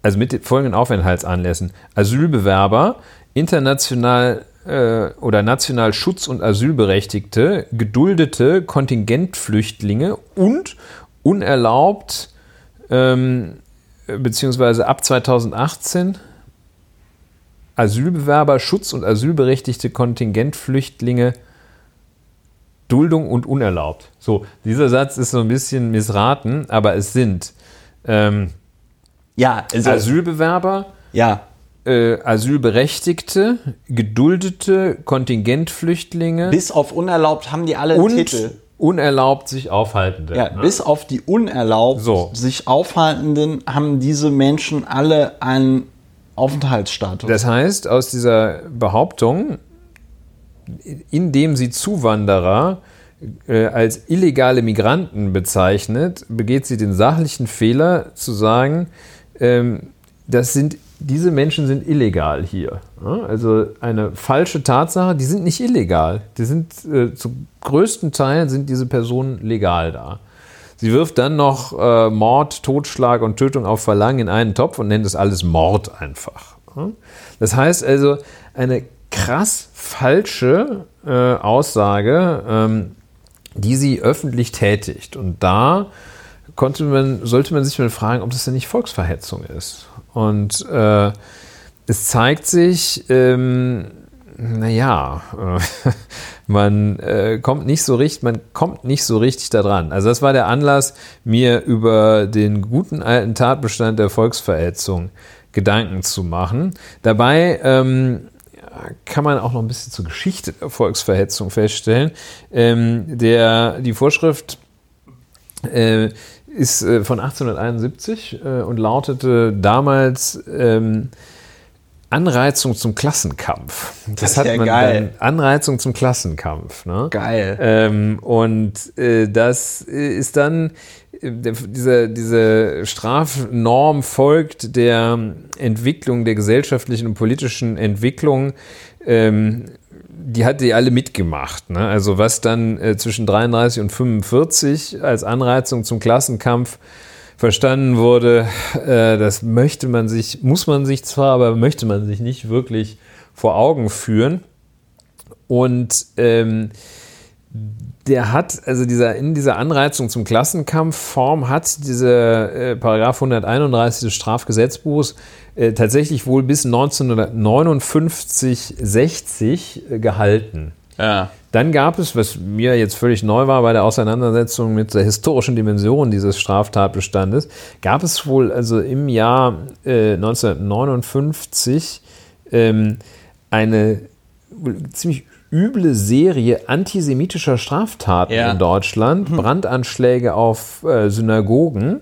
also 0.05 0.19
mit 0.19 0.45
folgenden 0.45 0.75
Aufenthaltsanlässen. 0.75 1.73
Asylbewerber, 1.95 2.97
international 3.33 4.45
äh, 4.67 5.07
oder 5.19 5.41
national 5.41 5.93
Schutz- 5.93 6.27
und 6.27 6.43
Asylberechtigte, 6.43 7.65
geduldete 7.71 8.61
Kontingentflüchtlinge 8.61 10.15
und 10.35 10.77
unerlaubt 11.23 12.29
ähm, 12.91 13.57
beziehungsweise 14.05 14.87
ab 14.87 15.03
2018 15.03 16.19
Asylbewerber, 17.75 18.59
Schutz- 18.59 18.93
und 18.93 19.03
Asylberechtigte 19.03 19.89
Kontingentflüchtlinge, 19.89 21.33
Duldung 22.87 23.31
und 23.31 23.45
unerlaubt. 23.45 24.11
So, 24.19 24.45
dieser 24.63 24.89
Satz 24.89 25.17
ist 25.17 25.31
so 25.31 25.39
ein 25.39 25.47
bisschen 25.47 25.91
missraten, 25.91 26.69
aber 26.69 26.95
es 26.95 27.13
sind 27.13 27.53
ähm, 28.07 28.51
ja, 29.35 29.65
also, 29.73 29.89
Asylbewerber, 29.89 30.87
ja. 31.11 31.41
Äh, 31.85 32.19
Asylberechtigte, 32.23 33.57
geduldete 33.87 34.95
Kontingentflüchtlinge. 35.05 36.49
Bis 36.49 36.71
auf 36.71 36.91
unerlaubt 36.91 37.51
haben 37.51 37.65
die 37.65 37.75
alle 37.75 37.97
und 37.97 38.15
Titel. 38.15 38.51
Unerlaubt 38.77 39.47
sich 39.47 39.69
Aufhaltende. 39.69 40.35
Ja, 40.35 40.49
ne? 40.49 40.61
bis 40.61 40.81
auf 40.81 41.05
die 41.05 41.21
unerlaubt 41.21 42.01
so. 42.01 42.31
sich 42.33 42.67
Aufhaltenden 42.67 43.63
haben 43.67 43.99
diese 43.99 44.31
Menschen 44.31 44.85
alle 44.85 45.41
einen 45.41 45.87
Aufenthaltsstatus. 46.35 47.29
Das 47.29 47.45
heißt, 47.45 47.87
aus 47.87 48.09
dieser 48.09 48.63
Behauptung, 48.69 49.59
indem 51.11 51.55
sie 51.55 51.69
Zuwanderer 51.69 52.81
äh, 53.47 53.65
als 53.67 54.09
illegale 54.09 54.61
Migranten 54.61 55.33
bezeichnet, 55.33 56.25
begeht 56.29 56.65
sie 56.65 56.77
den 56.77 56.93
sachlichen 56.93 57.47
Fehler 57.47 58.13
zu 58.15 58.33
sagen, 58.33 58.87
ähm, 59.39 59.87
das 60.27 60.53
sind, 60.53 60.77
diese 60.99 61.31
Menschen 61.31 61.67
sind 61.67 61.87
illegal 61.87 62.43
hier. 62.43 62.81
Also 63.27 63.67
eine 63.79 64.11
falsche 64.13 64.63
Tatsache, 64.63 65.15
die 65.15 65.25
sind 65.25 65.43
nicht 65.43 65.59
illegal. 65.59 66.21
Die 66.37 66.45
sind 66.45 66.73
äh, 66.85 67.13
zum 67.13 67.47
größten 67.61 68.11
Teil 68.11 68.49
sind 68.49 68.69
diese 68.69 68.85
Personen 68.85 69.39
legal 69.41 69.91
da. 69.91 70.19
Sie 70.77 70.91
wirft 70.91 71.17
dann 71.17 71.35
noch 71.35 71.77
äh, 71.77 72.09
Mord, 72.09 72.63
Totschlag 72.63 73.21
und 73.21 73.37
Tötung 73.37 73.65
auf 73.65 73.81
Verlangen 73.81 74.19
in 74.19 74.29
einen 74.29 74.55
Topf 74.55 74.79
und 74.79 74.87
nennt 74.87 75.05
das 75.05 75.15
alles 75.15 75.43
Mord 75.43 76.01
einfach. 76.01 76.55
Das 77.39 77.55
heißt 77.55 77.85
also, 77.85 78.17
eine 78.53 78.83
krass 79.15 79.69
falsche 79.73 80.85
äh, 81.05 81.35
Aussage, 81.35 82.43
ähm, 82.47 82.95
die 83.55 83.77
sie 83.77 84.01
öffentlich 84.01 84.51
tätigt. 84.51 85.15
Und 85.15 85.41
da 85.41 85.87
konnte 86.55 86.83
man, 86.83 87.25
sollte 87.25 87.53
man 87.53 87.63
sich 87.63 87.79
mal 87.79 87.89
fragen, 87.89 88.21
ob 88.21 88.31
das 88.31 88.45
denn 88.45 88.53
nicht 88.53 88.67
Volksverhetzung 88.67 89.45
ist. 89.45 89.87
Und 90.13 90.65
äh, 90.69 91.11
es 91.87 92.05
zeigt 92.05 92.45
sich, 92.45 93.05
ähm, 93.09 93.87
naja, 94.37 95.21
äh, 95.33 95.91
man 96.47 96.99
äh, 96.99 97.39
kommt 97.41 97.65
nicht 97.65 97.83
so 97.83 97.95
richtig, 97.95 98.23
man 98.23 98.41
kommt 98.51 98.83
nicht 98.83 99.05
so 99.05 99.17
richtig 99.17 99.49
da 99.49 99.61
dran. 99.61 99.93
Also 99.93 100.09
das 100.09 100.21
war 100.21 100.33
der 100.33 100.47
Anlass, 100.47 100.93
mir 101.23 101.61
über 101.63 102.27
den 102.27 102.61
guten 102.61 103.01
alten 103.01 103.33
Tatbestand 103.33 103.97
der 103.97 104.09
Volksverhetzung 104.09 105.11
Gedanken 105.53 106.03
zu 106.03 106.21
machen. 106.25 106.73
Dabei 107.01 107.61
ähm, 107.63 108.27
kann 109.05 109.23
man 109.23 109.39
auch 109.39 109.53
noch 109.53 109.61
ein 109.61 109.67
bisschen 109.67 109.91
zur 109.91 110.05
Geschichte 110.05 110.53
der 110.53 110.69
Volksverhetzung 110.69 111.49
feststellen. 111.49 112.11
Ähm, 112.51 113.17
der, 113.17 113.79
die 113.79 113.93
Vorschrift 113.93 114.57
äh, 115.71 116.09
ist 116.47 116.81
äh, 116.81 117.03
von 117.03 117.19
1871 117.19 118.41
äh, 118.43 118.61
und 118.61 118.77
lautete 118.77 119.53
damals 119.53 120.43
ähm, 120.47 121.09
Anreizung 122.09 122.75
zum 122.75 122.95
Klassenkampf. 122.95 123.93
Das, 124.07 124.15
das 124.21 124.37
hat 124.37 124.45
ja 124.45 124.57
man 124.57 124.67
geil. 124.67 125.13
dann 125.19 125.27
Anreizung 125.27 125.79
zum 125.79 125.93
Klassenkampf. 125.93 126.85
Ne? 126.85 127.07
Geil. 127.09 127.57
Ähm, 127.59 128.19
und 128.19 128.97
äh, 128.97 129.27
das 129.27 129.81
ist 129.81 130.37
dann 130.37 130.69
äh, 130.69 130.73
diese, 131.31 132.09
diese 132.09 132.85
Strafnorm 132.85 134.03
folgt 134.03 134.75
der 134.75 135.35
Entwicklung, 135.57 136.25
der 136.25 136.35
gesellschaftlichen 136.35 137.07
und 137.07 137.13
politischen 137.13 137.77
Entwicklung 137.77 138.53
ähm, 139.05 139.65
die 140.27 140.45
hat 140.45 140.61
die 140.61 140.73
alle 140.73 140.91
mitgemacht. 140.91 141.69
Ne? 141.69 141.79
Also 141.79 142.17
was 142.17 142.41
dann 142.41 142.79
äh, 142.79 142.97
zwischen 142.97 143.25
33 143.25 143.81
und 143.81 143.91
45 143.91 145.03
als 145.03 145.23
Anreizung 145.23 145.83
zum 145.83 145.99
Klassenkampf 145.99 146.79
verstanden 147.37 147.97
wurde, 147.97 148.47
äh, 148.73 149.17
das 149.17 149.43
möchte 149.43 149.87
man 149.87 150.07
sich, 150.07 150.41
muss 150.41 150.67
man 150.67 150.85
sich 150.85 151.03
zwar, 151.03 151.35
aber 151.35 151.55
möchte 151.55 151.85
man 151.85 152.05
sich 152.05 152.19
nicht 152.19 152.49
wirklich 152.49 152.97
vor 153.33 153.55
Augen 153.55 153.89
führen. 153.89 154.43
Und 155.47 156.07
ähm, 156.17 156.71
der 158.07 158.31
hat, 158.31 158.67
also 158.67 158.85
dieser, 158.85 159.15
in 159.15 159.33
dieser 159.33 159.57
Anreizung 159.57 160.09
zum 160.09 160.25
Klassenkampfform 160.25 161.49
hat 161.49 161.87
dieser 161.87 162.53
äh, 162.53 162.75
Paragraph 162.75 163.17
131 163.17 164.01
des 164.01 164.13
Strafgesetzbuchs 164.13 165.15
äh, 165.55 165.73
tatsächlich 165.73 166.27
wohl 166.27 166.43
bis 166.43 166.65
1959, 166.65 168.75
60 168.79 169.89
äh, 169.89 169.97
gehalten. 169.99 170.73
Ja. 170.97 171.31
Dann 171.51 171.71
gab 171.71 171.99
es, 171.99 172.15
was 172.15 172.37
mir 172.37 172.77
jetzt 172.77 172.95
völlig 172.95 173.23
neu 173.23 173.47
war 173.47 173.61
bei 173.61 173.73
der 173.73 173.83
Auseinandersetzung 173.85 174.75
mit 174.75 174.93
der 174.93 175.03
historischen 175.03 175.55
Dimension 175.55 176.11
dieses 176.11 176.37
Straftatbestandes, 176.37 177.47
gab 177.81 178.03
es 178.03 178.27
wohl 178.27 178.51
also 178.51 178.81
im 178.81 179.07
Jahr 179.07 179.59
äh, 179.85 180.13
1959 180.13 182.01
ähm, 182.51 182.97
eine 183.49 184.01
ziemlich 184.91 185.23
üble 185.55 185.95
Serie 185.95 186.67
antisemitischer 186.67 187.57
Straftaten 187.57 188.33
ja. 188.33 188.51
in 188.51 188.59
Deutschland, 188.59 189.29
mhm. 189.29 189.37
Brandanschläge 189.37 190.33
auf 190.33 190.83
äh, 190.83 191.09
Synagogen 191.09 192.01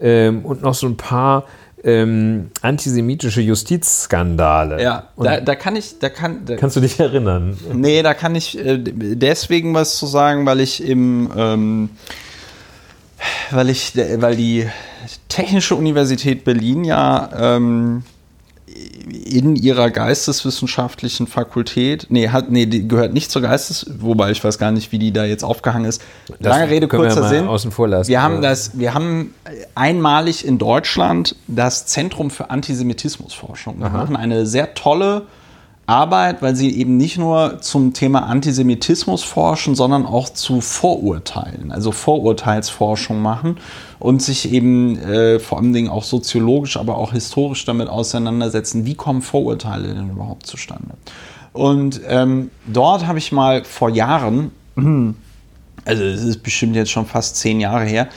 ähm, 0.00 0.44
und 0.44 0.62
noch 0.62 0.74
so 0.74 0.86
ein 0.86 0.96
paar 0.96 1.44
ähm, 1.84 2.52
antisemitische 2.60 3.40
Justizskandale. 3.40 4.80
Ja, 4.80 5.08
da, 5.16 5.40
da, 5.40 5.56
kann 5.56 5.74
ich, 5.74 5.98
da 5.98 6.10
kann. 6.10 6.44
Da, 6.44 6.54
Kannst 6.56 6.76
du 6.76 6.80
dich 6.80 7.00
erinnern? 7.00 7.58
Nee, 7.72 8.02
da 8.04 8.14
kann 8.14 8.36
ich 8.36 8.56
äh, 8.56 8.78
deswegen 8.78 9.74
was 9.74 9.98
zu 9.98 10.06
sagen, 10.06 10.46
weil 10.46 10.60
ich 10.60 10.86
im, 10.86 11.28
ähm, 11.36 11.90
weil 13.50 13.68
ich, 13.68 13.96
weil 13.96 14.36
die 14.36 14.68
Technische 15.28 15.74
Universität 15.74 16.44
Berlin 16.44 16.84
ja 16.84 17.28
ähm, 17.36 18.04
in 19.24 19.56
ihrer 19.56 19.90
geisteswissenschaftlichen 19.90 21.26
Fakultät, 21.26 22.06
nee, 22.10 22.28
hat, 22.28 22.50
nee, 22.50 22.66
die 22.66 22.86
gehört 22.86 23.12
nicht 23.12 23.30
zur 23.30 23.42
Geistes, 23.42 23.86
wobei 23.98 24.30
ich 24.30 24.42
weiß 24.42 24.58
gar 24.58 24.70
nicht, 24.70 24.92
wie 24.92 24.98
die 24.98 25.12
da 25.12 25.24
jetzt 25.24 25.44
aufgehangen 25.44 25.86
ist. 25.86 26.02
Lange 26.38 26.68
Rede, 26.68 26.88
kurzer 26.88 27.22
wir 27.22 27.28
Sinn. 27.28 27.48
Außen 27.48 27.70
vor 27.70 27.88
lassen. 27.88 28.08
Wir 28.08 28.22
haben 28.22 28.42
das, 28.42 28.78
wir 28.78 28.94
haben 28.94 29.34
einmalig 29.74 30.46
in 30.46 30.58
Deutschland 30.58 31.36
das 31.46 31.86
Zentrum 31.86 32.30
für 32.30 32.50
Antisemitismusforschung. 32.50 33.80
Wir 33.80 33.90
machen 33.90 34.16
eine 34.16 34.46
sehr 34.46 34.74
tolle 34.74 35.22
Arbeit, 35.86 36.42
weil 36.42 36.54
sie 36.54 36.78
eben 36.78 36.96
nicht 36.96 37.18
nur 37.18 37.60
zum 37.60 37.92
Thema 37.92 38.26
Antisemitismus 38.26 39.24
forschen, 39.24 39.74
sondern 39.74 40.06
auch 40.06 40.28
zu 40.28 40.60
Vorurteilen, 40.60 41.72
also 41.72 41.90
Vorurteilsforschung 41.90 43.20
machen 43.20 43.56
und 43.98 44.22
sich 44.22 44.52
eben 44.52 44.96
äh, 44.98 45.40
vor 45.40 45.58
allen 45.58 45.72
Dingen 45.72 45.90
auch 45.90 46.04
soziologisch, 46.04 46.76
aber 46.76 46.96
auch 46.96 47.12
historisch 47.12 47.64
damit 47.64 47.88
auseinandersetzen, 47.88 48.86
wie 48.86 48.94
kommen 48.94 49.22
Vorurteile 49.22 49.94
denn 49.94 50.10
überhaupt 50.10 50.46
zustande. 50.46 50.94
Und 51.52 52.00
ähm, 52.08 52.50
dort 52.66 53.06
habe 53.06 53.18
ich 53.18 53.32
mal 53.32 53.64
vor 53.64 53.90
Jahren, 53.90 54.52
also 55.84 56.04
es 56.04 56.22
ist 56.22 56.42
bestimmt 56.42 56.76
jetzt 56.76 56.90
schon 56.90 57.06
fast 57.06 57.36
zehn 57.36 57.60
Jahre 57.60 57.84
her, 57.84 58.08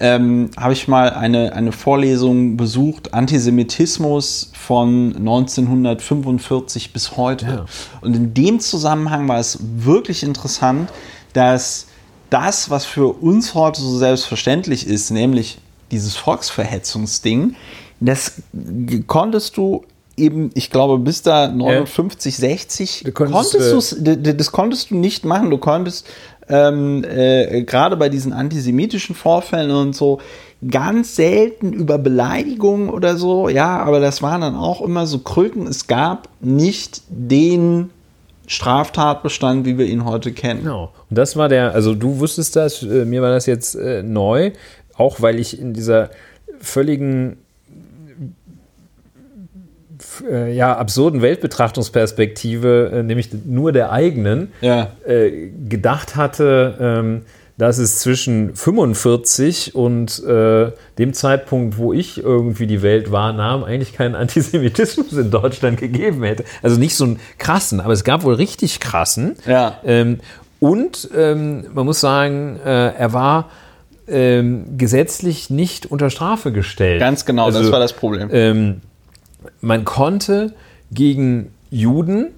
ähm, 0.00 0.50
habe 0.56 0.72
ich 0.72 0.88
mal 0.88 1.10
eine, 1.10 1.52
eine 1.52 1.72
Vorlesung 1.72 2.56
besucht, 2.56 3.14
Antisemitismus 3.14 4.50
von 4.54 5.14
1945 5.16 6.92
bis 6.92 7.16
heute. 7.16 7.46
Ja. 7.46 7.64
Und 8.00 8.16
in 8.16 8.34
dem 8.34 8.60
Zusammenhang 8.60 9.28
war 9.28 9.38
es 9.38 9.58
wirklich 9.60 10.22
interessant, 10.22 10.90
dass 11.32 11.86
das, 12.30 12.70
was 12.70 12.84
für 12.84 13.06
uns 13.20 13.54
heute 13.54 13.80
so 13.80 13.98
selbstverständlich 13.98 14.86
ist, 14.86 15.10
nämlich 15.10 15.58
dieses 15.90 16.16
Volksverhetzungsding, 16.16 17.54
das 18.00 18.42
konntest 19.06 19.56
du 19.56 19.84
eben, 20.16 20.50
ich 20.54 20.70
glaube, 20.70 20.98
bis 20.98 21.22
da 21.22 21.48
59, 21.48 22.36
60, 22.36 23.04
konntest, 23.14 23.52
konntest 23.58 24.06
äh, 24.06 24.34
das 24.34 24.52
konntest 24.52 24.90
du 24.90 24.96
nicht 24.96 25.24
machen. 25.24 25.50
Du 25.50 25.58
konntest 25.58 26.06
ähm, 26.48 27.04
äh, 27.04 27.62
gerade 27.62 27.96
bei 27.96 28.08
diesen 28.08 28.32
antisemitischen 28.32 29.14
Vorfällen 29.14 29.70
und 29.70 29.94
so 29.94 30.20
ganz 30.68 31.16
selten 31.16 31.72
über 31.72 31.98
Beleidigungen 31.98 32.88
oder 32.88 33.16
so, 33.16 33.48
ja, 33.48 33.78
aber 33.78 34.00
das 34.00 34.22
waren 34.22 34.40
dann 34.40 34.56
auch 34.56 34.80
immer 34.80 35.06
so 35.06 35.18
Krücken. 35.18 35.66
Es 35.66 35.86
gab 35.86 36.28
nicht 36.40 37.02
den 37.08 37.90
Straftatbestand, 38.46 39.66
wie 39.66 39.78
wir 39.78 39.86
ihn 39.86 40.04
heute 40.04 40.32
kennen. 40.32 40.62
Genau. 40.62 40.92
Und 41.10 41.18
das 41.18 41.36
war 41.36 41.48
der, 41.48 41.72
also 41.72 41.94
du 41.94 42.18
wusstest 42.18 42.56
das, 42.56 42.82
äh, 42.82 43.04
mir 43.04 43.22
war 43.22 43.30
das 43.30 43.46
jetzt 43.46 43.74
äh, 43.74 44.02
neu, 44.02 44.52
auch 44.96 45.20
weil 45.20 45.38
ich 45.38 45.58
in 45.58 45.72
dieser 45.72 46.10
völligen 46.60 47.36
äh, 50.28 50.52
ja, 50.52 50.76
absurden 50.76 51.22
Weltbetrachtungsperspektive, 51.22 52.90
äh, 52.92 53.02
nämlich 53.02 53.30
nur 53.44 53.72
der 53.72 53.92
eigenen, 53.92 54.52
ja. 54.60 54.92
äh, 55.06 55.50
gedacht 55.68 56.16
hatte, 56.16 56.74
ähm, 56.80 57.22
dass 57.56 57.78
es 57.78 58.00
zwischen 58.00 58.56
45 58.56 59.74
und 59.74 60.22
äh, 60.24 60.72
dem 60.98 61.12
Zeitpunkt, 61.14 61.78
wo 61.78 61.92
ich 61.92 62.18
irgendwie 62.18 62.66
die 62.66 62.82
Welt 62.82 63.12
wahrnahm, 63.12 63.62
eigentlich 63.62 63.92
keinen 63.92 64.14
Antisemitismus 64.16 65.12
in 65.12 65.30
Deutschland 65.30 65.78
gegeben 65.78 66.24
hätte. 66.24 66.44
Also 66.62 66.78
nicht 66.78 66.96
so 66.96 67.04
einen 67.04 67.20
krassen, 67.38 67.80
aber 67.80 67.92
es 67.92 68.02
gab 68.02 68.24
wohl 68.24 68.34
richtig 68.34 68.80
krassen. 68.80 69.36
Ja. 69.46 69.78
Ähm, 69.84 70.18
und 70.58 71.08
ähm, 71.16 71.66
man 71.74 71.86
muss 71.86 72.00
sagen, 72.00 72.58
äh, 72.64 72.94
er 72.94 73.12
war 73.12 73.50
ähm, 74.08 74.76
gesetzlich 74.76 75.48
nicht 75.50 75.86
unter 75.86 76.10
Strafe 76.10 76.52
gestellt. 76.52 77.00
Ganz 77.00 77.24
genau, 77.24 77.46
also, 77.46 77.60
das 77.60 77.70
war 77.70 77.80
das 77.80 77.92
Problem. 77.92 78.28
Man 79.60 79.84
konnte 79.84 80.54
gegen 80.90 81.52
Juden 81.70 82.28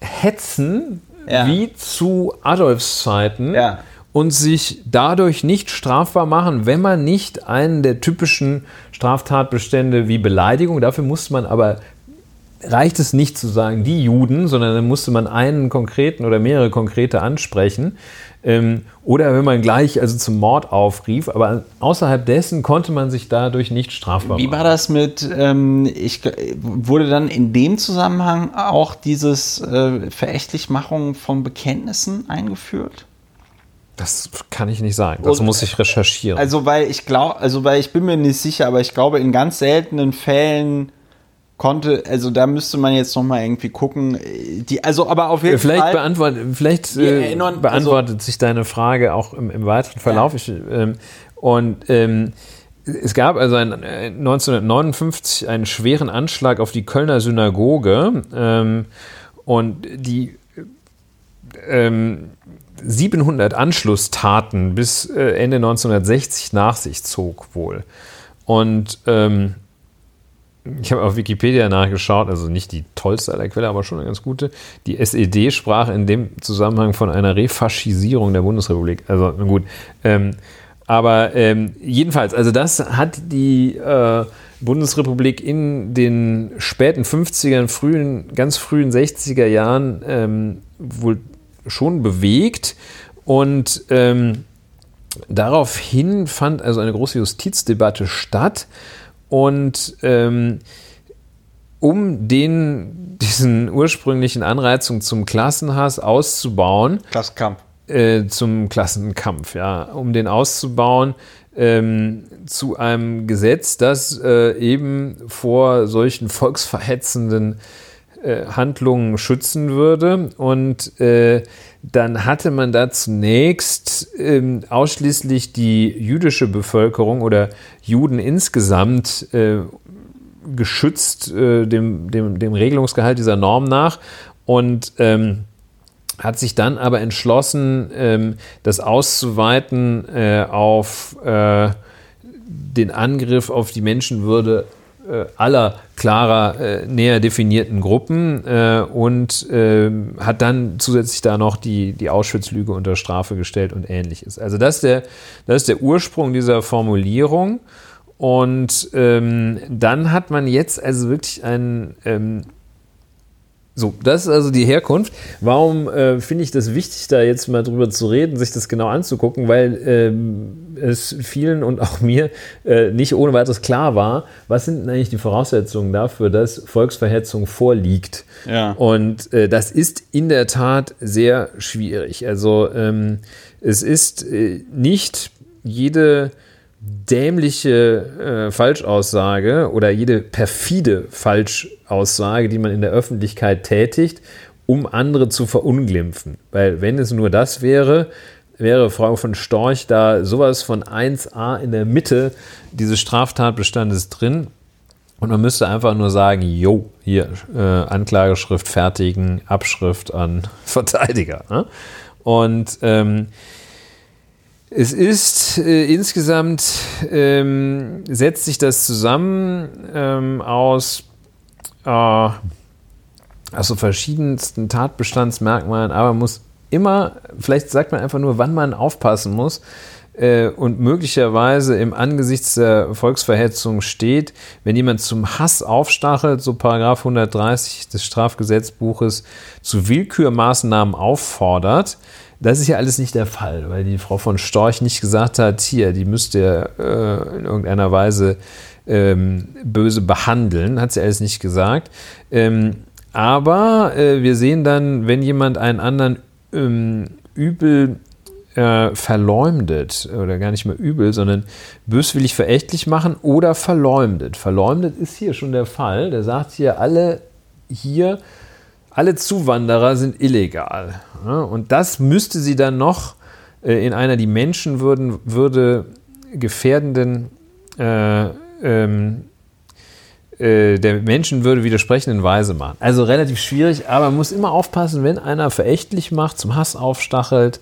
hetzen 0.00 1.00
ja. 1.28 1.46
wie 1.46 1.72
zu 1.72 2.34
Adolfs 2.42 3.02
Zeiten 3.02 3.54
ja. 3.54 3.78
und 4.12 4.30
sich 4.32 4.82
dadurch 4.84 5.44
nicht 5.44 5.70
strafbar 5.70 6.26
machen, 6.26 6.66
wenn 6.66 6.80
man 6.80 7.04
nicht 7.04 7.48
einen 7.48 7.82
der 7.82 8.00
typischen 8.00 8.64
Straftatbestände 8.92 10.08
wie 10.08 10.18
Beleidigung, 10.18 10.80
dafür 10.80 11.04
musste 11.04 11.32
man 11.32 11.46
aber 11.46 11.78
reicht 12.66 12.98
es 12.98 13.12
nicht 13.12 13.36
zu 13.36 13.48
sagen, 13.48 13.84
die 13.84 14.02
Juden, 14.02 14.48
sondern 14.48 14.74
dann 14.74 14.88
musste 14.88 15.10
man 15.10 15.26
einen 15.26 15.68
konkreten 15.68 16.24
oder 16.24 16.38
mehrere 16.38 16.70
konkrete 16.70 17.20
ansprechen. 17.20 17.98
Ähm, 18.44 18.82
oder 19.02 19.34
wenn 19.34 19.44
man 19.44 19.62
gleich 19.62 20.00
also 20.00 20.18
zum 20.18 20.38
Mord 20.38 20.70
aufrief, 20.70 21.30
aber 21.30 21.64
außerhalb 21.80 22.26
dessen 22.26 22.62
konnte 22.62 22.92
man 22.92 23.10
sich 23.10 23.28
dadurch 23.28 23.70
nicht 23.70 23.90
strafbar 23.90 24.36
machen. 24.36 24.46
Wie 24.46 24.52
war 24.52 24.64
das 24.64 24.90
mit, 24.90 25.26
ähm, 25.34 25.86
ich, 25.86 26.20
wurde 26.56 27.08
dann 27.08 27.28
in 27.28 27.54
dem 27.54 27.78
Zusammenhang 27.78 28.54
auch 28.54 28.94
dieses 28.94 29.60
äh, 29.60 30.10
Verächtlichmachung 30.10 31.14
von 31.14 31.42
Bekenntnissen 31.42 32.28
eingeführt? 32.28 33.06
Das 33.96 34.28
kann 34.50 34.68
ich 34.68 34.80
nicht 34.80 34.96
sagen. 34.96 35.22
Das 35.22 35.40
muss 35.40 35.62
ich 35.62 35.78
recherchieren. 35.78 36.38
Also 36.38 36.66
weil 36.66 36.90
ich 36.90 37.06
glaube, 37.06 37.38
also 37.38 37.64
weil 37.64 37.80
ich 37.80 37.92
bin 37.92 38.04
mir 38.04 38.16
nicht 38.16 38.40
sicher, 38.40 38.66
aber 38.66 38.80
ich 38.80 38.92
glaube 38.92 39.20
in 39.20 39.32
ganz 39.32 39.60
seltenen 39.60 40.12
Fällen 40.12 40.90
konnte, 41.56 42.02
also 42.08 42.30
da 42.30 42.46
müsste 42.46 42.78
man 42.78 42.94
jetzt 42.94 43.14
noch 43.14 43.22
mal 43.22 43.42
irgendwie 43.42 43.68
gucken. 43.68 44.18
Die, 44.68 44.82
also 44.82 45.08
aber 45.08 45.30
auf 45.30 45.44
jeden 45.44 45.58
vielleicht 45.58 45.82
Fall. 45.82 45.92
Beantwort, 45.92 46.36
vielleicht 46.52 46.96
äh, 46.96 47.22
erinnern, 47.24 47.60
beantwortet 47.60 48.14
also, 48.14 48.24
sich 48.24 48.38
deine 48.38 48.64
Frage 48.64 49.14
auch 49.14 49.34
im, 49.34 49.50
im 49.50 49.64
weiteren 49.66 50.00
Verlauf. 50.00 50.32
Ja. 50.32 50.36
Ich, 50.36 50.48
ähm, 50.48 50.94
und 51.36 51.88
ähm, 51.88 52.32
es 52.84 53.14
gab 53.14 53.36
also 53.36 53.56
ein, 53.56 53.72
1959 53.72 55.46
äh, 55.46 55.50
einen 55.50 55.66
schweren 55.66 56.10
Anschlag 56.10 56.60
auf 56.60 56.72
die 56.72 56.84
Kölner 56.84 57.20
Synagoge 57.20 58.22
ähm, 58.34 58.86
und 59.44 59.86
die 59.94 60.36
700 62.82 63.52
ähm, 63.52 63.58
Anschlusstaten 63.58 64.74
bis 64.74 65.06
äh, 65.06 65.36
Ende 65.36 65.56
1960 65.56 66.52
nach 66.52 66.76
sich 66.76 67.04
zog 67.04 67.46
wohl. 67.54 67.84
Und 68.44 68.98
ähm, 69.06 69.54
ich 70.80 70.92
habe 70.92 71.02
auf 71.02 71.16
Wikipedia 71.16 71.68
nachgeschaut, 71.68 72.28
also 72.28 72.48
nicht 72.48 72.72
die 72.72 72.84
tollste 72.94 73.34
aller 73.34 73.48
Quelle, 73.48 73.68
aber 73.68 73.84
schon 73.84 73.98
eine 73.98 74.06
ganz 74.06 74.22
gute. 74.22 74.50
Die 74.86 74.98
SED 74.98 75.52
sprach 75.52 75.90
in 75.90 76.06
dem 76.06 76.30
Zusammenhang 76.40 76.94
von 76.94 77.10
einer 77.10 77.36
Refaschisierung 77.36 78.32
der 78.32 78.42
Bundesrepublik. 78.42 79.04
Also 79.06 79.32
gut. 79.32 79.64
Ähm, 80.04 80.32
aber 80.86 81.34
ähm, 81.34 81.74
jedenfalls, 81.82 82.34
also 82.34 82.50
das 82.50 82.78
hat 82.78 83.18
die 83.30 83.76
äh, 83.76 84.24
Bundesrepublik 84.60 85.42
in 85.42 85.92
den 85.92 86.52
späten 86.58 87.02
50ern, 87.02 87.68
frühen, 87.68 88.28
ganz 88.34 88.56
frühen 88.56 88.90
60er 88.90 89.46
Jahren 89.46 90.02
ähm, 90.06 90.58
wohl 90.78 91.18
schon 91.66 92.02
bewegt. 92.02 92.76
Und 93.24 93.84
ähm, 93.90 94.44
daraufhin 95.28 96.26
fand 96.26 96.62
also 96.62 96.80
eine 96.80 96.92
große 96.92 97.18
Justizdebatte 97.18 98.06
statt. 98.06 98.66
Und 99.34 99.96
ähm, 100.02 100.60
um 101.80 102.28
den, 102.28 103.18
diesen 103.18 103.68
ursprünglichen 103.68 104.44
Anreizung 104.44 105.00
zum 105.00 105.24
Klassenhass 105.24 105.98
auszubauen, 105.98 107.00
Klassenkampf. 107.10 107.60
Äh, 107.88 108.28
zum 108.28 108.68
Klassenkampf, 108.68 109.56
ja, 109.56 109.82
um 109.82 110.12
den 110.12 110.28
auszubauen, 110.28 111.16
ähm, 111.56 112.26
zu 112.46 112.76
einem 112.76 113.26
Gesetz, 113.26 113.76
das 113.76 114.20
äh, 114.22 114.56
eben 114.56 115.16
vor 115.26 115.88
solchen 115.88 116.28
volksverhetzenden 116.28 117.58
äh, 118.24 118.46
Handlungen 118.46 119.18
schützen 119.18 119.70
würde. 119.70 120.30
Und 120.38 120.98
äh, 120.98 121.42
dann 121.82 122.24
hatte 122.24 122.50
man 122.50 122.72
da 122.72 122.90
zunächst 122.90 124.08
ähm, 124.18 124.60
ausschließlich 124.68 125.52
die 125.52 125.88
jüdische 125.88 126.48
Bevölkerung 126.48 127.20
oder 127.20 127.50
Juden 127.82 128.18
insgesamt 128.18 129.28
äh, 129.34 129.58
geschützt 130.56 131.30
äh, 131.32 131.66
dem, 131.66 132.10
dem, 132.10 132.38
dem 132.38 132.54
Regelungsgehalt 132.54 133.18
dieser 133.18 133.36
Norm 133.36 133.64
nach 133.64 133.98
und 134.46 134.92
ähm, 134.98 135.44
hat 136.18 136.38
sich 136.38 136.54
dann 136.54 136.78
aber 136.78 137.00
entschlossen, 137.00 137.90
ähm, 137.94 138.36
das 138.62 138.80
auszuweiten 138.80 140.08
äh, 140.08 140.46
auf 140.48 141.16
den 142.46 142.90
Angriff 142.90 143.50
auf 143.50 143.72
die 143.72 143.80
Menschenwürde 143.80 144.66
aller 145.36 145.74
klarer, 145.96 146.60
äh, 146.60 146.86
näher 146.86 147.20
definierten 147.20 147.80
Gruppen 147.80 148.46
äh, 148.46 148.80
und 148.80 149.48
äh, 149.50 149.90
hat 150.18 150.42
dann 150.42 150.78
zusätzlich 150.78 151.20
da 151.20 151.38
noch 151.38 151.56
die, 151.56 151.92
die 151.92 152.10
Auschwitz-Lüge 152.10 152.72
unter 152.72 152.96
Strafe 152.96 153.36
gestellt 153.36 153.72
und 153.72 153.88
ähnliches. 153.88 154.38
Also 154.38 154.58
das 154.58 154.76
ist 154.76 154.84
der, 154.84 155.02
das 155.46 155.62
ist 155.62 155.68
der 155.68 155.82
Ursprung 155.82 156.32
dieser 156.32 156.62
Formulierung. 156.62 157.60
Und 158.16 158.90
ähm, 158.94 159.58
dann 159.68 160.12
hat 160.12 160.30
man 160.30 160.46
jetzt 160.46 160.82
also 160.82 161.08
wirklich 161.08 161.42
einen 161.42 161.96
ähm, 162.04 162.42
so, 163.76 163.92
das 164.04 164.22
ist 164.22 164.28
also 164.28 164.50
die 164.52 164.64
Herkunft. 164.64 165.12
Warum 165.40 165.88
äh, 165.88 166.20
finde 166.20 166.44
ich 166.44 166.52
das 166.52 166.74
wichtig, 166.74 167.08
da 167.08 167.22
jetzt 167.22 167.48
mal 167.48 167.64
drüber 167.64 167.90
zu 167.90 168.06
reden, 168.06 168.36
sich 168.36 168.52
das 168.52 168.68
genau 168.68 168.86
anzugucken? 168.86 169.48
Weil 169.48 169.80
ähm, 169.84 170.76
es 170.80 171.16
vielen 171.22 171.64
und 171.64 171.80
auch 171.80 172.00
mir 172.00 172.30
äh, 172.64 172.92
nicht 172.92 173.14
ohne 173.14 173.32
weiteres 173.32 173.62
klar 173.62 173.96
war, 173.96 174.26
was 174.46 174.66
sind 174.66 174.82
denn 174.82 174.90
eigentlich 174.90 175.10
die 175.10 175.18
Voraussetzungen 175.18 175.92
dafür, 175.92 176.30
dass 176.30 176.62
Volksverhetzung 176.64 177.46
vorliegt. 177.48 178.24
Ja. 178.46 178.72
Und 178.72 179.32
äh, 179.32 179.48
das 179.48 179.72
ist 179.72 180.04
in 180.12 180.28
der 180.28 180.46
Tat 180.46 180.94
sehr 181.00 181.48
schwierig. 181.58 182.28
Also 182.28 182.72
ähm, 182.72 183.18
es 183.60 183.82
ist 183.82 184.24
äh, 184.24 184.62
nicht 184.72 185.32
jede 185.64 186.30
dämliche 186.86 188.48
äh, 188.48 188.50
Falschaussage 188.50 189.70
oder 189.72 189.90
jede 189.90 190.20
perfide 190.20 191.04
Falschaussage, 191.10 192.48
die 192.48 192.58
man 192.58 192.72
in 192.72 192.80
der 192.80 192.90
Öffentlichkeit 192.90 193.64
tätigt, 193.64 194.20
um 194.66 194.86
andere 194.86 195.28
zu 195.28 195.46
verunglimpfen. 195.46 196.38
Weil 196.50 196.80
wenn 196.80 196.98
es 196.98 197.12
nur 197.12 197.30
das 197.30 197.62
wäre, 197.62 198.08
wäre 198.58 198.90
Frau 198.90 199.16
von 199.16 199.34
Storch 199.34 199.86
da 199.86 200.24
sowas 200.24 200.62
von 200.62 200.82
1a 200.82 201.58
in 201.60 201.72
der 201.72 201.84
Mitte 201.84 202.32
dieses 202.72 203.00
Straftatbestandes 203.00 204.08
drin. 204.08 204.48
Und 205.20 205.30
man 205.30 205.40
müsste 205.40 205.68
einfach 205.68 205.94
nur 205.94 206.10
sagen, 206.10 206.42
jo, 206.42 206.90
hier, 207.02 207.28
äh, 207.54 207.60
Anklageschrift 207.60 208.68
fertigen, 208.68 209.42
Abschrift 209.46 210.12
an 210.12 210.42
Verteidiger. 210.64 211.44
Ne? 211.48 211.66
Und 212.24 212.78
ähm, 212.82 213.28
es 214.76 214.92
ist 214.92 215.58
äh, 215.58 215.84
insgesamt, 215.84 216.64
ähm, 217.10 218.02
setzt 218.08 218.44
sich 218.44 218.58
das 218.58 218.86
zusammen 218.86 219.68
ähm, 219.94 220.42
aus, 220.42 221.04
äh, 221.84 221.90
aus 221.90 222.38
so 223.60 223.76
verschiedensten 223.76 224.68
Tatbestandsmerkmalen, 224.68 225.92
aber 225.92 226.12
muss 226.12 226.40
immer, 226.70 227.16
vielleicht 227.38 227.70
sagt 227.70 227.92
man 227.92 228.00
einfach 228.00 228.18
nur, 228.18 228.36
wann 228.38 228.52
man 228.52 228.74
aufpassen 228.74 229.32
muss, 229.32 229.60
äh, 230.14 230.48
und 230.48 230.80
möglicherweise 230.80 231.76
im 231.78 231.94
Angesichts 231.94 232.54
der 232.54 232.94
Volksverhetzung 232.94 233.80
steht, 233.80 234.32
wenn 234.64 234.74
jemand 234.74 235.00
zum 235.00 235.38
Hass 235.38 235.62
aufstachelt, 235.62 236.42
so 236.42 236.54
Paragraph 236.54 237.00
130 237.00 237.88
des 237.88 238.04
Strafgesetzbuches, 238.04 239.22
zu 239.62 239.88
Willkürmaßnahmen 239.88 240.96
auffordert, 240.96 241.98
das 242.44 242.60
ist 242.60 242.68
ja 242.68 242.76
alles 242.76 242.98
nicht 242.98 243.14
der 243.14 243.24
Fall, 243.24 243.70
weil 243.70 243.84
die 243.84 243.96
Frau 243.96 244.18
von 244.18 244.36
Storch 244.36 244.82
nicht 244.82 245.00
gesagt 245.00 245.38
hat, 245.38 245.62
hier, 245.62 245.94
die 245.94 246.04
müsst 246.04 246.34
ihr 246.34 246.68
äh, 246.78 247.38
in 247.38 247.46
irgendeiner 247.46 247.90
Weise 247.90 248.36
ähm, 248.86 249.48
böse 249.64 250.02
behandeln, 250.02 250.78
hat 250.78 250.92
sie 250.92 251.00
alles 251.00 251.20
nicht 251.20 251.40
gesagt. 251.40 251.90
Ähm, 252.30 252.84
aber 253.14 253.96
äh, 253.96 254.22
wir 254.22 254.36
sehen 254.36 254.62
dann, 254.62 255.06
wenn 255.06 255.22
jemand 255.22 255.56
einen 255.56 255.80
anderen 255.80 256.18
ähm, 256.52 257.06
übel 257.34 257.96
äh, 258.56 258.94
verleumdet, 258.94 260.10
oder 260.14 260.38
gar 260.38 260.50
nicht 260.50 260.66
mehr 260.66 260.78
übel, 260.78 261.14
sondern 261.14 261.44
böswillig 261.86 262.34
verächtlich 262.34 262.86
machen 262.86 263.16
oder 263.22 263.54
verleumdet. 263.54 264.36
Verleumdet 264.36 264.98
ist 264.98 265.16
hier 265.16 265.32
schon 265.32 265.52
der 265.52 265.64
Fall. 265.64 266.10
Der 266.10 266.22
sagt 266.22 266.52
hier, 266.52 266.78
alle 266.78 267.22
hier 267.70 268.18
alle 268.94 269.16
Zuwanderer 269.16 269.96
sind 269.96 270.22
illegal. 270.22 271.00
Und 271.24 271.72
das 271.72 271.98
müsste 271.98 272.38
sie 272.38 272.54
dann 272.54 272.78
noch 272.78 273.16
äh, 273.62 273.84
in 273.84 273.92
einer 273.92 274.16
die 274.16 274.26
Menschenwürde 274.26 275.86
gefährdenden, 276.32 277.30
äh, 277.78 278.26
ähm, 278.62 279.24
äh, 280.38 280.78
der 280.78 281.02
Menschenwürde 281.02 281.64
widersprechenden 281.64 282.22
Weise 282.22 282.54
machen. 282.54 282.76
Also 282.80 283.04
relativ 283.04 283.40
schwierig, 283.40 283.88
aber 283.88 284.06
man 284.06 284.16
muss 284.16 284.32
immer 284.32 284.52
aufpassen, 284.52 285.02
wenn 285.02 285.18
einer 285.18 285.50
verächtlich 285.50 286.12
macht, 286.12 286.38
zum 286.38 286.54
Hass 286.54 286.76
aufstachelt, 286.76 287.60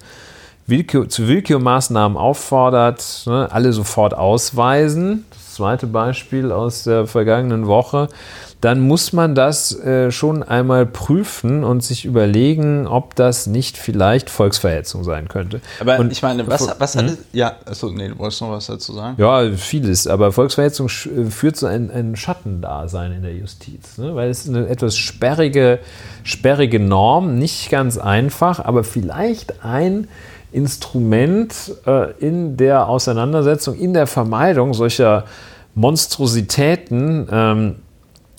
Willkür, 0.67 1.09
zu 1.09 1.29
Willkürmaßnahmen 1.29 2.17
auffordert, 2.17 3.25
ne, 3.27 3.49
alle 3.51 3.73
sofort 3.73 4.15
ausweisen. 4.15 5.25
Das 5.31 5.55
zweite 5.55 5.87
Beispiel 5.87 6.53
aus 6.53 6.85
der 6.85 7.07
vergangenen 7.07 7.67
Woche 7.67 8.09
dann 8.63 8.81
muss 8.81 9.13
man 9.13 9.35
das 9.35 9.77
äh, 9.81 10.13
schon 10.13 10.45
einmal 10.45 10.87
prüfen 10.87 11.65
und 11.65 11.83
sich 11.83 12.05
überlegen, 12.05 12.87
ob 12.87 13.17
das 13.17 13.49
nicht 13.49 13.77
vielleicht 13.77 14.31
Volksverhetzung 14.31 15.03
sein 15.03 15.27
könnte. 15.27 15.61
Aber 15.81 15.99
und, 15.99 16.13
ich 16.13 16.23
meine, 16.23 16.47
was, 16.47 16.73
was 16.79 16.95
hat 16.95 17.07
hm? 17.07 17.19
Ja, 17.33 17.57
achso, 17.67 17.91
nee, 17.91 18.07
du 18.07 18.17
wolltest 18.19 18.41
noch 18.41 18.53
was 18.53 18.67
dazu 18.67 18.93
sagen? 18.93 19.17
Ja, 19.21 19.51
vieles, 19.57 20.07
aber 20.07 20.31
Volksverhetzung 20.31 20.87
äh, 20.87 21.25
führt 21.29 21.57
zu 21.57 21.67
einem, 21.67 21.91
einem 21.91 22.15
Schattendasein 22.15 23.11
in 23.11 23.23
der 23.23 23.35
Justiz, 23.35 23.99
ne? 23.99 24.15
weil 24.15 24.31
es 24.31 24.49
eine 24.49 24.69
etwas 24.69 24.97
sperrige, 24.97 25.81
sperrige 26.23 26.79
Norm, 26.79 27.35
nicht 27.35 27.69
ganz 27.69 27.99
einfach, 27.99 28.65
aber 28.65 28.85
vielleicht 28.85 29.65
ein 29.65 30.07
Instrument 30.53 31.53
äh, 31.85 32.13
in 32.21 32.57
der 32.57 32.89
Auseinandersetzung, 32.89 33.75
in 33.75 33.93
der 33.93 34.07
Vermeidung 34.07 34.73
solcher 34.73 35.25
Monstrositäten, 35.75 37.27
ähm, 37.29 37.75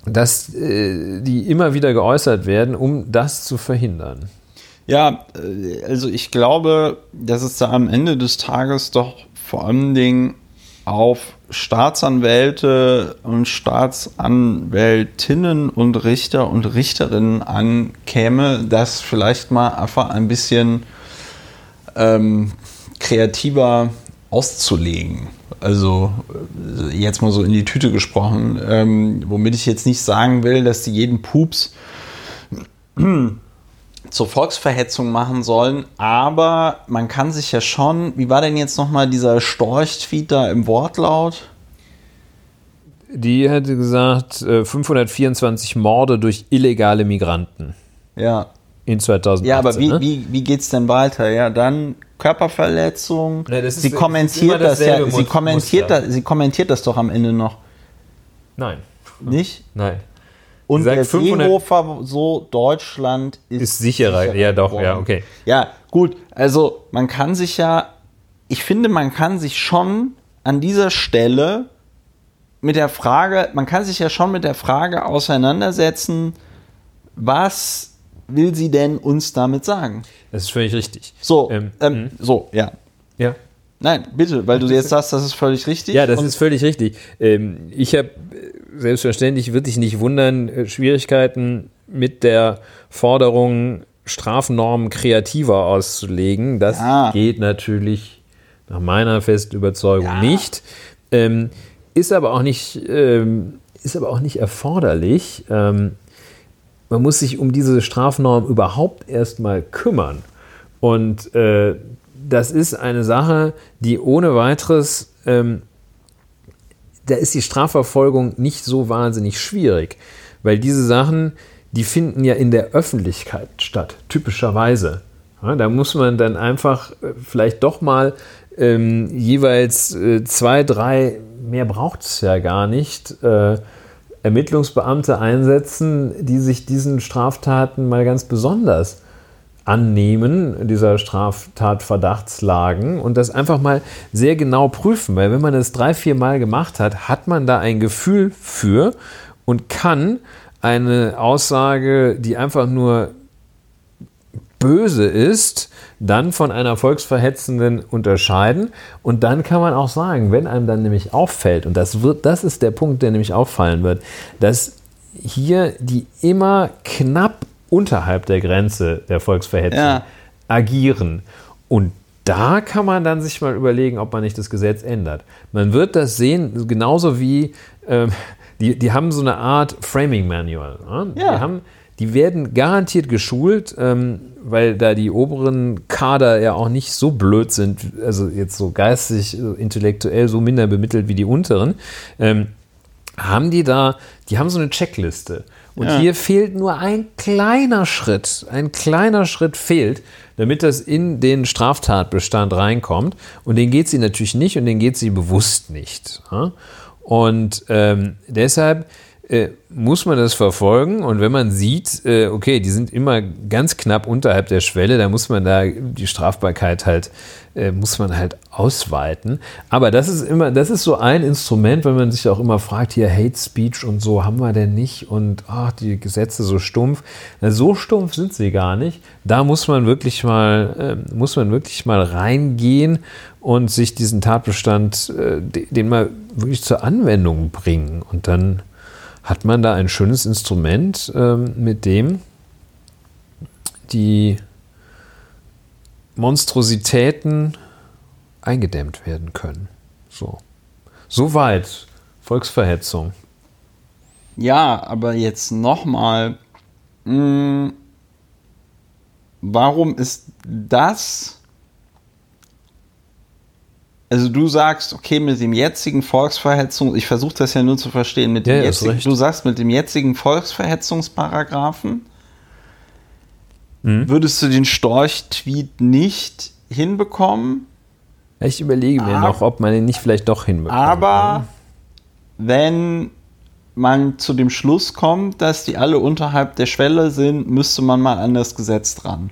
dass 0.06 0.54
äh, 0.54 1.22
die 1.22 1.50
immer 1.50 1.74
wieder 1.74 1.94
geäußert 1.94 2.46
werden, 2.46 2.76
um 2.76 3.12
das 3.12 3.46
zu 3.46 3.58
verhindern. 3.58 4.30
Ja, 4.86 5.26
äh, 5.36 5.84
also 5.86 6.10
ich 6.10 6.30
glaube, 6.32 6.98
dass 7.14 7.42
es 7.42 7.58
da 7.58 7.72
am 7.72 7.88
Ende 7.88 8.18
des 8.18 8.36
Tages 8.38 8.92
doch 8.92 9.16
vor 9.34 9.66
allen 9.66 9.96
Dingen 9.96 10.36
auf 10.86 11.34
Staatsanwälte 11.50 13.16
und 13.24 13.48
Staatsanwältinnen 13.48 15.70
und 15.70 16.04
Richter 16.04 16.50
und 16.50 16.74
Richterinnen 16.74 17.42
ankäme, 17.42 18.66
das 18.68 19.00
vielleicht 19.00 19.52
mal 19.52 19.70
einfach 19.70 20.10
ein 20.10 20.28
bisschen 20.28 20.84
ähm, 21.96 22.52
kreativer 23.00 23.92
auszulegen. 24.30 25.30
Also 25.64 26.12
äh, 26.92 26.94
jetzt 26.94 27.22
mal 27.22 27.32
so 27.32 27.42
in 27.42 27.54
die 27.54 27.64
Tüte 27.64 27.90
gesprochen, 27.90 28.60
ähm, 28.68 29.24
womit 29.28 29.56
ich 29.56 29.66
jetzt 29.66 29.86
nicht 29.86 30.02
sagen 30.02 30.44
will, 30.44 30.66
dass 30.66 30.84
die 30.84 30.92
jeden 30.92 31.22
Pups 31.22 31.74
zur 34.10 34.28
Volksverhetzung 34.28 35.10
machen 35.10 35.42
sollen, 35.42 35.86
aber 35.98 36.82
man 36.88 37.08
kann 37.08 37.32
sich 37.32 37.54
ja 37.54 37.62
schon, 37.62 38.12
wie 38.18 38.30
war 38.30 38.42
denn 38.42 38.58
jetzt 38.58 38.78
nochmal 38.78 39.10
dieser 39.10 39.40
Storch-Tweet 39.40 40.32
da 40.34 40.52
im 40.52 40.68
Wortlaut? 40.68 41.48
Die 43.14 43.50
hätte 43.50 43.78
gesagt, 43.78 44.40
524 44.40 45.76
äh, 45.76 45.80
Morde 45.80 46.20
durch 46.20 46.46
illegale 46.50 47.06
Migranten. 47.06 47.74
Ja. 48.18 48.48
In 48.86 49.00
2018. 49.00 49.48
Ja, 49.48 49.60
aber 49.60 49.78
wie, 49.78 49.88
ne? 49.88 50.02
wie, 50.02 50.26
wie 50.30 50.44
geht 50.44 50.60
es 50.60 50.68
denn 50.68 50.90
weiter? 50.90 51.30
Ja, 51.30 51.50
dann 51.50 51.96
Körperverletzung. 52.24 53.46
Ja, 53.50 53.58
ist, 53.60 53.82
sie 53.82 53.92
kommentiert 53.92 54.62
das 54.62 54.80
ja, 54.80 55.06
sie 55.12 55.26
kommentiert, 55.26 55.90
das, 55.90 56.06
sie 56.06 56.22
kommentiert 56.22 56.70
das 56.70 56.82
doch 56.82 56.96
am 56.96 57.10
Ende 57.10 57.34
noch. 57.34 57.58
Nein. 58.56 58.78
Nicht? 59.20 59.66
Nein. 59.74 60.00
Und 60.66 60.86
der 60.86 61.04
Seehofer, 61.04 62.00
so 62.04 62.48
Deutschland 62.50 63.40
ist, 63.50 63.62
ist 63.62 63.78
sicherer. 63.80 64.22
sicherer. 64.22 64.36
Ja, 64.36 64.54
doch, 64.54 64.70
geworden. 64.70 64.86
ja, 64.86 64.98
okay. 64.98 65.24
Ja, 65.44 65.72
gut. 65.92 66.16
Also 66.32 66.86
man 66.92 67.08
kann 67.08 67.36
sich 67.36 67.58
ja, 67.58 67.90
ich 68.48 68.64
finde, 68.64 68.88
man 68.88 69.14
kann 69.14 69.38
sich 69.38 69.58
schon 69.58 70.14
an 70.46 70.62
dieser 70.62 70.92
Stelle 70.92 71.66
mit 72.62 72.78
der 72.78 72.88
Frage, 72.88 73.50
man 73.54 73.66
kann 73.66 73.84
sich 73.84 74.00
ja 74.00 74.10
schon 74.10 74.32
mit 74.32 74.46
der 74.46 74.54
Frage 74.54 75.06
auseinandersetzen, 75.06 76.34
was 77.18 77.93
will 78.28 78.56
sie 78.56 78.70
denn 78.70 78.98
uns 78.98 79.34
damit 79.34 79.66
sagen? 79.66 80.04
Das 80.32 80.44
ist 80.44 80.52
völlig 80.52 80.74
richtig. 80.74 81.14
So, 81.22 81.50
ähm, 81.52 81.72
ähm, 81.80 81.94
mhm. 81.94 82.10
so, 82.20 82.50
ja. 82.52 82.72
Ja. 83.18 83.36
Nein, 83.80 84.08
bitte, 84.16 84.48
weil 84.48 84.60
du 84.60 84.68
jetzt 84.68 84.90
sagst, 84.90 85.12
das 85.12 85.26
ist 85.26 85.34
völlig 85.34 85.68
richtig. 85.68 85.94
Ja, 85.94 86.08
das 86.08 86.22
ist 86.22 86.36
völlig 86.36 86.64
richtig. 86.64 86.96
Ähm, 87.20 87.68
ich 87.70 87.94
habe 87.96 88.12
selbstverständlich, 88.78 89.52
würde 89.52 89.70
ich 89.70 89.78
nicht 89.78 90.00
wundern, 90.00 90.48
äh, 90.48 90.66
Schwierigkeiten 90.68 91.70
mit 91.88 92.24
der 92.24 92.60
Forderung, 92.90 93.84
Strafnormen 94.06 94.90
kreativer 94.90 95.66
auszulegen. 95.66 96.60
Das 96.60 96.80
ja. 96.80 97.12
geht 97.12 97.40
natürlich 97.40 98.22
nach 98.70 98.80
meiner 98.80 99.22
festen 99.22 99.56
Überzeugung 99.56 100.06
ja. 100.06 100.22
nicht. 100.22 100.62
Ähm, 101.12 101.50
ist 101.94 102.12
aber 102.12 102.34
auch 102.34 102.42
nicht, 102.42 102.82
ähm, 102.88 103.60
ist 103.84 103.96
aber 103.96 104.10
auch 104.10 104.20
nicht 104.20 104.40
erforderlich. 104.40 105.46
Ähm, 105.50 105.94
man 106.94 107.02
muss 107.02 107.18
sich 107.18 107.40
um 107.40 107.52
diese 107.52 107.82
Strafnorm 107.82 108.46
überhaupt 108.46 109.10
erstmal 109.10 109.64
kümmern. 109.64 110.20
Und 110.80 111.34
äh, 111.34 111.74
das 112.30 112.52
ist 112.52 112.76
eine 112.76 113.04
Sache, 113.04 113.54
die 113.80 113.98
ohne 113.98 114.36
weiteres, 114.36 115.12
ähm, 115.26 115.64
da 117.08 117.16
ist 117.16 117.34
die 117.34 117.42
Strafverfolgung 117.42 118.36
nicht 118.38 118.64
so 118.64 118.90
wahnsinnig 118.90 119.42
schwierig, 119.42 119.98
weil 120.44 120.60
diese 120.60 120.86
Sachen, 120.86 121.32
die 121.72 121.84
finden 121.84 122.24
ja 122.24 122.36
in 122.36 122.52
der 122.52 122.74
Öffentlichkeit 122.74 123.50
statt, 123.58 123.96
typischerweise. 124.08 125.02
Ja, 125.42 125.56
da 125.56 125.70
muss 125.70 125.96
man 125.96 126.20
dann 126.20 126.38
einfach 126.38 126.92
äh, 127.02 127.14
vielleicht 127.20 127.64
doch 127.64 127.82
mal 127.82 128.14
ähm, 128.56 129.08
jeweils 129.18 129.96
äh, 129.96 130.24
zwei, 130.26 130.64
drei, 130.64 131.20
mehr 131.42 131.66
braucht 131.66 132.02
es 132.02 132.22
ja 132.22 132.38
gar 132.38 132.68
nicht, 132.68 133.24
äh, 133.24 133.58
Ermittlungsbeamte 134.24 135.20
einsetzen, 135.20 136.26
die 136.26 136.40
sich 136.40 136.66
diesen 136.66 137.02
Straftaten 137.02 137.90
mal 137.90 138.06
ganz 138.06 138.24
besonders 138.24 139.02
annehmen, 139.66 140.68
dieser 140.68 140.98
Straftatverdachtslagen 140.98 143.00
und 143.00 143.16
das 143.16 143.30
einfach 143.30 143.62
mal 143.62 143.82
sehr 144.12 144.36
genau 144.36 144.68
prüfen, 144.68 145.16
weil 145.16 145.32
wenn 145.32 145.42
man 145.42 145.54
das 145.54 145.72
drei, 145.72 145.94
vier 145.94 146.16
Mal 146.16 146.40
gemacht 146.40 146.80
hat, 146.80 147.08
hat 147.08 147.28
man 147.28 147.46
da 147.46 147.60
ein 147.60 147.80
Gefühl 147.80 148.32
für 148.32 148.94
und 149.46 149.70
kann 149.70 150.20
eine 150.62 151.16
Aussage, 151.18 152.18
die 152.20 152.38
einfach 152.38 152.68
nur 152.68 153.12
böse 154.64 155.06
ist, 155.06 155.70
dann 156.00 156.32
von 156.32 156.50
einer 156.50 156.78
volksverhetzenden 156.78 157.82
unterscheiden. 157.82 158.72
Und 159.02 159.26
dann 159.26 159.44
kann 159.44 159.60
man 159.60 159.74
auch 159.74 159.90
sagen, 159.90 160.32
wenn 160.32 160.48
einem 160.48 160.68
dann 160.68 160.84
nämlich 160.84 161.14
auffällt, 161.14 161.66
und 161.66 161.76
das, 161.76 162.02
wird, 162.02 162.26
das 162.26 162.46
ist 162.46 162.62
der 162.62 162.72
Punkt, 162.72 163.04
der 163.04 163.12
nämlich 163.12 163.34
auffallen 163.34 163.84
wird, 163.84 164.02
dass 164.40 164.78
hier 165.22 165.74
die 165.80 166.08
immer 166.22 166.70
knapp 166.86 167.46
unterhalb 167.70 168.26
der 168.26 168.40
Grenze 168.40 169.02
der 169.10 169.20
Volksverhetzung 169.20 169.80
ja. 169.80 170.04
agieren. 170.48 171.24
Und 171.68 171.92
da 172.24 172.62
kann 172.62 172.86
man 172.86 173.04
dann 173.04 173.22
sich 173.22 173.42
mal 173.42 173.54
überlegen, 173.54 173.98
ob 173.98 174.14
man 174.14 174.24
nicht 174.24 174.38
das 174.38 174.50
Gesetz 174.50 174.82
ändert. 174.82 175.26
Man 175.52 175.74
wird 175.74 175.98
das 175.98 176.16
sehen, 176.16 176.70
genauso 176.70 177.20
wie 177.20 177.54
ähm, 177.86 178.12
die, 178.62 178.80
die 178.80 178.94
haben 178.94 179.12
so 179.12 179.20
eine 179.20 179.36
Art 179.36 179.76
Framing 179.82 180.26
Manual. 180.26 180.80
Ne? 180.90 181.12
Ja. 181.16 181.36
Die, 181.36 181.42
haben, 181.42 181.62
die 182.04 182.14
werden 182.14 182.54
garantiert 182.54 183.08
geschult, 183.08 183.74
ähm, 183.78 184.20
weil 184.44 184.76
da 184.76 184.94
die 184.94 185.10
oberen 185.10 185.88
Kader 185.88 186.42
ja 186.42 186.52
auch 186.52 186.68
nicht 186.68 186.92
so 186.92 187.12
blöd 187.12 187.54
sind, 187.54 187.80
also 188.06 188.28
jetzt 188.28 188.58
so 188.58 188.72
geistig, 188.72 189.40
äh, 189.40 189.54
intellektuell 189.62 190.28
so 190.28 190.42
minder 190.42 190.68
bemittelt 190.68 191.08
wie 191.08 191.16
die 191.16 191.24
unteren. 191.24 191.76
Ähm, 192.20 192.48
haben 193.18 193.52
die 193.52 193.64
da, 193.64 193.96
die 194.30 194.38
haben 194.38 194.50
so 194.50 194.60
eine 194.60 194.70
Checkliste. 194.70 195.46
Und 195.76 195.88
Ja. 195.88 195.98
hier 195.98 196.14
fehlt 196.14 196.56
nur 196.56 196.78
ein 196.78 197.06
kleiner 197.16 197.86
Schritt, 197.86 198.46
ein 198.52 198.74
kleiner 198.74 199.26
Schritt 199.26 199.56
fehlt, 199.56 200.02
damit 200.36 200.62
das 200.62 200.82
in 200.82 201.22
den 201.22 201.46
Straftatbestand 201.46 202.52
reinkommt. 202.52 203.16
Und 203.46 203.56
den 203.56 203.72
geht 203.72 203.88
sie 203.88 203.98
natürlich 203.98 204.36
nicht 204.36 204.58
und 204.58 204.66
den 204.66 204.80
geht 204.80 204.98
sie 204.98 205.10
bewusst 205.10 205.70
nicht. 205.70 206.22
Und 207.02 207.64
ähm, 207.70 208.18
deshalb 208.28 208.88
äh, 209.34 209.50
muss 209.70 210.06
man 210.06 210.18
das 210.18 210.36
verfolgen. 210.36 211.02
Und 211.04 211.20
wenn 211.20 211.32
man 211.32 211.50
sieht, 211.50 212.06
äh, 212.06 212.28
okay, 212.28 212.60
die 212.60 212.70
sind 212.70 212.94
immer 212.94 213.22
ganz 213.22 213.78
knapp 213.78 214.06
unterhalb 214.06 214.48
der 214.48 214.60
Schwelle, 214.60 215.00
dann 215.00 215.10
muss 215.10 215.28
man 215.30 215.44
da 215.44 215.66
die 215.66 216.06
Strafbarkeit 216.06 216.86
halt, 216.86 217.10
äh, 217.56 217.72
muss 217.72 217.98
man 217.98 218.16
halt 218.16 218.38
ausweiten. 218.52 219.40
Aber 219.70 219.90
das 219.90 220.08
ist 220.08 220.22
immer, 220.22 220.52
das 220.52 220.70
ist 220.70 220.84
so 220.84 220.98
ein 220.98 221.24
Instrument, 221.24 221.84
wenn 221.84 221.96
man 221.96 222.12
sich 222.12 222.30
auch 222.30 222.40
immer 222.40 222.60
fragt, 222.60 222.94
hier 222.94 223.12
Hate 223.12 223.36
Speech 223.36 223.84
und 223.84 224.02
so 224.02 224.24
haben 224.24 224.40
wir 224.40 224.54
denn 224.54 224.76
nicht 224.76 225.10
und 225.10 225.44
ach, 225.48 225.72
die 225.72 226.00
Gesetze 226.00 226.44
so 226.44 226.60
stumpf. 226.60 227.02
Na, 227.42 227.50
so 227.50 227.74
stumpf 227.74 228.14
sind 228.14 228.36
sie 228.36 228.52
gar 228.52 228.76
nicht. 228.76 229.02
Da 229.24 229.44
muss 229.44 229.68
man 229.68 229.88
wirklich 229.88 230.24
mal, 230.24 230.98
äh, 231.10 231.16
muss 231.16 231.36
man 231.36 231.50
wirklich 231.50 231.88
mal 231.88 232.04
reingehen 232.04 233.00
und 233.42 233.72
sich 233.72 233.96
diesen 233.96 234.22
Tatbestand, 234.22 235.12
äh, 235.18 235.42
de- 235.42 235.66
den 235.72 235.90
mal 235.90 236.12
wirklich 236.36 236.62
zur 236.62 236.84
Anwendung 236.84 237.50
bringen. 237.50 238.04
Und 238.12 238.28
dann 238.28 238.62
hat 239.24 239.46
man 239.46 239.62
da 239.62 239.74
ein 239.74 239.90
schönes 239.90 240.26
Instrument, 240.26 241.12
ähm, 241.16 241.54
mit 241.58 241.86
dem 241.86 242.20
die 243.92 244.38
Monstrositäten 246.16 247.58
eingedämmt 248.42 249.06
werden 249.06 249.34
können. 249.34 249.68
So. 250.10 250.38
Soweit 251.08 251.88
Volksverhetzung. 252.22 253.14
Ja, 254.36 254.82
aber 254.84 255.14
jetzt 255.14 255.52
nochmal, 255.52 256.38
warum 259.42 259.96
ist 259.98 260.26
das? 260.46 261.40
Also 264.14 264.30
du 264.30 264.48
sagst, 264.48 264.94
okay, 264.94 265.20
mit 265.20 265.40
dem 265.42 265.54
jetzigen 265.54 266.04
Volksverhetzung, 266.04 266.96
ich 266.96 267.08
versuche 267.08 267.34
das 267.34 267.56
ja 267.56 267.64
nur 267.64 267.78
zu 267.78 267.90
verstehen, 267.90 268.32
mit 268.32 268.46
dem 268.46 268.58
Ja, 268.58 268.64
jetzigen, 268.66 269.00
du 269.00 269.16
sagst 269.16 269.44
mit 269.44 269.58
dem 269.58 269.72
jetzigen 269.72 270.14
Volksverhetzungsparagraphen 270.14 272.06
Mhm. 273.82 274.08
würdest 274.08 274.40
du 274.42 274.50
den 274.50 274.66
Storch-Tweet 274.66 275.82
nicht 275.82 276.52
hinbekommen, 276.70 277.66
Ich 278.40 278.62
überlege 278.62 279.02
mir 279.02 279.16
Ah. 279.18 279.20
noch, 279.22 279.42
ob 279.42 279.60
man 279.60 279.72
den 279.72 279.86
nicht 279.86 280.00
vielleicht 280.00 280.28
doch 280.30 280.46
hinbekommt. 280.46 280.80
aber 280.80 281.46
wenn 282.38 283.10
man 283.74 284.20
zu 284.20 284.34
dem 284.34 284.50
Schluss 284.52 284.94
kommt, 284.94 285.42
dass 285.42 285.64
die 285.66 285.78
alle 285.78 285.98
unterhalb 285.98 286.56
der 286.58 286.66
Schwelle 286.68 287.10
sind, 287.10 287.50
müsste 287.50 287.82
man 287.82 288.00
mal 288.00 288.18
an 288.20 288.34
das 288.36 288.54
Gesetz 288.56 288.94
dran. 288.96 289.32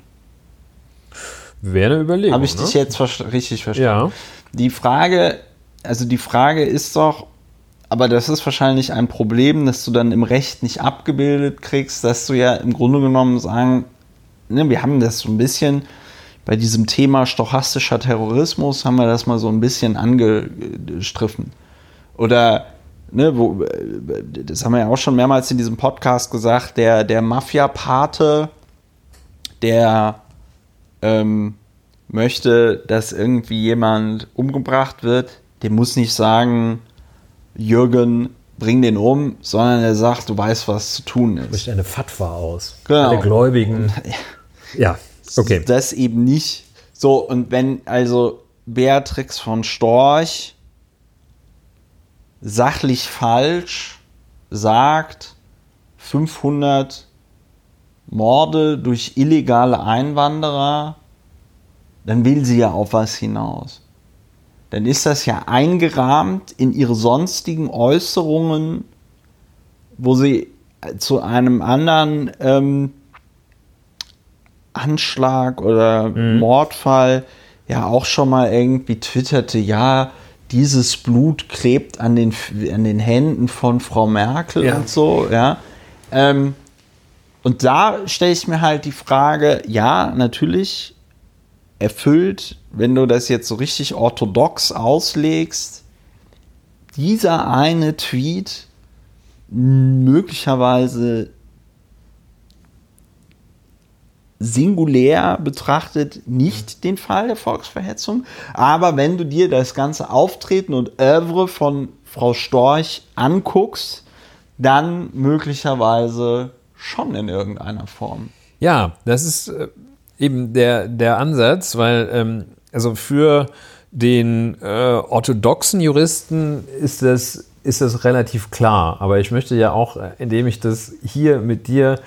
Wäre 1.61 1.93
eine 1.95 2.03
Überlegung. 2.03 2.33
Habe 2.33 2.45
ich 2.45 2.55
ne? 2.55 2.61
dich 2.63 2.73
jetzt 2.73 2.99
richtig 3.31 3.63
verstanden? 3.63 4.09
Ja. 4.09 4.11
Die 4.53 4.69
Frage, 4.69 5.39
also 5.83 6.05
die 6.05 6.17
Frage 6.17 6.63
ist 6.63 6.95
doch, 6.95 7.27
aber 7.89 8.07
das 8.07 8.29
ist 8.29 8.45
wahrscheinlich 8.45 8.93
ein 8.93 9.07
Problem, 9.07 9.65
dass 9.65 9.83
du 9.83 9.91
dann 9.91 10.11
im 10.11 10.23
Recht 10.23 10.63
nicht 10.63 10.81
abgebildet 10.81 11.61
kriegst, 11.61 12.03
dass 12.03 12.27
du 12.27 12.33
ja 12.33 12.55
im 12.55 12.73
Grunde 12.73 13.01
genommen 13.01 13.39
sagen, 13.39 13.85
ne, 14.49 14.69
wir 14.69 14.81
haben 14.81 14.99
das 14.99 15.19
so 15.19 15.29
ein 15.29 15.37
bisschen 15.37 15.83
bei 16.45 16.55
diesem 16.55 16.87
Thema 16.87 17.25
stochastischer 17.25 17.99
Terrorismus 17.99 18.85
haben 18.85 18.95
wir 18.95 19.05
das 19.05 19.27
mal 19.27 19.39
so 19.39 19.47
ein 19.47 19.59
bisschen 19.59 19.95
angestriffen. 19.95 21.51
Oder, 22.17 22.65
ne, 23.11 23.37
wo, 23.37 23.63
das 24.45 24.65
haben 24.65 24.73
wir 24.73 24.79
ja 24.79 24.87
auch 24.87 24.97
schon 24.97 25.15
mehrmals 25.15 25.51
in 25.51 25.57
diesem 25.57 25.77
Podcast 25.77 26.31
gesagt, 26.31 26.77
der, 26.77 27.03
der 27.03 27.21
Mafia-Pate, 27.21 28.49
der 29.61 30.21
ähm, 31.01 31.55
möchte, 32.11 32.83
dass 32.87 33.11
irgendwie 33.11 33.61
jemand 33.61 34.27
umgebracht 34.33 35.03
wird, 35.03 35.39
der 35.61 35.71
muss 35.71 35.95
nicht 35.95 36.13
sagen, 36.13 36.81
Jürgen, 37.55 38.35
bring 38.57 38.81
den 38.81 38.97
um, 38.97 39.37
sondern 39.41 39.81
er 39.81 39.95
sagt, 39.95 40.29
du 40.29 40.37
weißt, 40.37 40.67
was 40.67 40.93
zu 40.95 41.01
tun 41.03 41.37
ist. 41.37 41.49
Bricht 41.49 41.69
eine 41.69 41.83
Fatwa 41.83 42.35
aus. 42.35 42.75
Genau. 42.85 43.09
Alle 43.09 43.19
Gläubigen. 43.19 43.91
Ja, 44.77 44.97
okay. 45.35 45.61
Das 45.65 45.91
eben 45.91 46.23
nicht. 46.23 46.63
So, 46.93 47.27
und 47.27 47.51
wenn 47.51 47.81
also 47.85 48.43
Beatrix 48.65 49.37
von 49.37 49.65
Storch 49.65 50.55
sachlich 52.39 53.03
falsch 53.03 53.99
sagt, 54.49 55.35
500 55.97 57.07
Morde 58.07 58.77
durch 58.77 59.13
illegale 59.15 59.83
Einwanderer, 59.83 60.95
dann 62.05 62.25
will 62.25 62.45
sie 62.45 62.57
ja 62.59 62.71
auf 62.71 62.93
was 62.93 63.15
hinaus. 63.15 63.81
Dann 64.71 64.85
ist 64.85 65.05
das 65.05 65.25
ja 65.25 65.43
eingerahmt 65.47 66.51
in 66.53 66.73
ihre 66.73 66.95
sonstigen 66.95 67.69
Äußerungen, 67.69 68.85
wo 69.97 70.15
sie 70.15 70.47
zu 70.97 71.21
einem 71.21 71.61
anderen 71.61 72.31
ähm, 72.39 72.93
Anschlag 74.73 75.61
oder 75.61 76.09
Mordfall 76.09 77.25
ja 77.67 77.85
auch 77.85 78.05
schon 78.05 78.29
mal 78.29 78.51
irgendwie 78.51 78.99
twitterte, 78.99 79.59
ja, 79.59 80.11
dieses 80.51 80.97
Blut 80.97 81.47
klebt 81.49 81.99
an 81.99 82.15
den, 82.15 82.33
an 82.73 82.83
den 82.83 82.99
Händen 82.99 83.47
von 83.47 83.79
Frau 83.79 84.07
Merkel 84.07 84.65
Ja. 84.65 84.75
und 84.77 84.89
so, 84.89 85.27
ja. 85.29 85.57
Ähm, 86.11 86.55
und 87.43 87.63
da 87.63 87.99
stelle 88.07 88.31
ich 88.31 88.47
mir 88.47 88.61
halt 88.61 88.85
die 88.85 88.91
Frage, 88.91 89.61
ja, 89.67 90.13
natürlich 90.15 90.95
erfüllt, 91.81 92.57
wenn 92.71 92.95
du 92.95 93.05
das 93.05 93.27
jetzt 93.27 93.47
so 93.47 93.55
richtig 93.55 93.93
orthodox 93.95 94.71
auslegst, 94.71 95.83
dieser 96.95 97.49
eine 97.49 97.97
Tweet 97.97 98.67
möglicherweise 99.49 101.31
singulär 104.39 105.37
betrachtet 105.37 106.27
nicht 106.27 106.83
den 106.83 106.97
Fall 106.97 107.27
der 107.27 107.35
Volksverhetzung. 107.35 108.25
Aber 108.53 108.97
wenn 108.97 109.17
du 109.17 109.25
dir 109.25 109.49
das 109.49 109.75
ganze 109.75 110.09
Auftreten 110.09 110.73
und 110.73 110.99
Övre 110.99 111.47
von 111.47 111.89
Frau 112.03 112.33
Storch 112.33 113.03
anguckst, 113.15 114.03
dann 114.57 115.09
möglicherweise 115.13 116.51
schon 116.75 117.13
in 117.15 117.29
irgendeiner 117.29 117.87
Form. 117.87 118.29
Ja, 118.59 118.93
das 119.05 119.23
ist 119.23 119.47
äh, 119.49 119.67
eben 120.21 120.53
der, 120.53 120.87
der 120.87 121.17
Ansatz, 121.17 121.75
weil 121.75 122.09
ähm, 122.13 122.45
also 122.71 122.95
für 122.95 123.47
den 123.91 124.55
äh, 124.61 124.65
orthodoxen 124.65 125.81
Juristen 125.81 126.63
ist 126.79 127.01
das, 127.01 127.45
ist 127.63 127.81
das 127.81 128.05
relativ 128.05 128.51
klar. 128.51 128.97
Aber 129.01 129.19
ich 129.19 129.31
möchte 129.31 129.55
ja 129.55 129.71
auch, 129.73 129.97
äh, 129.97 130.11
indem 130.19 130.47
ich 130.47 130.59
das 130.59 130.93
hier 131.03 131.39
mit 131.39 131.67
dir 131.67 131.99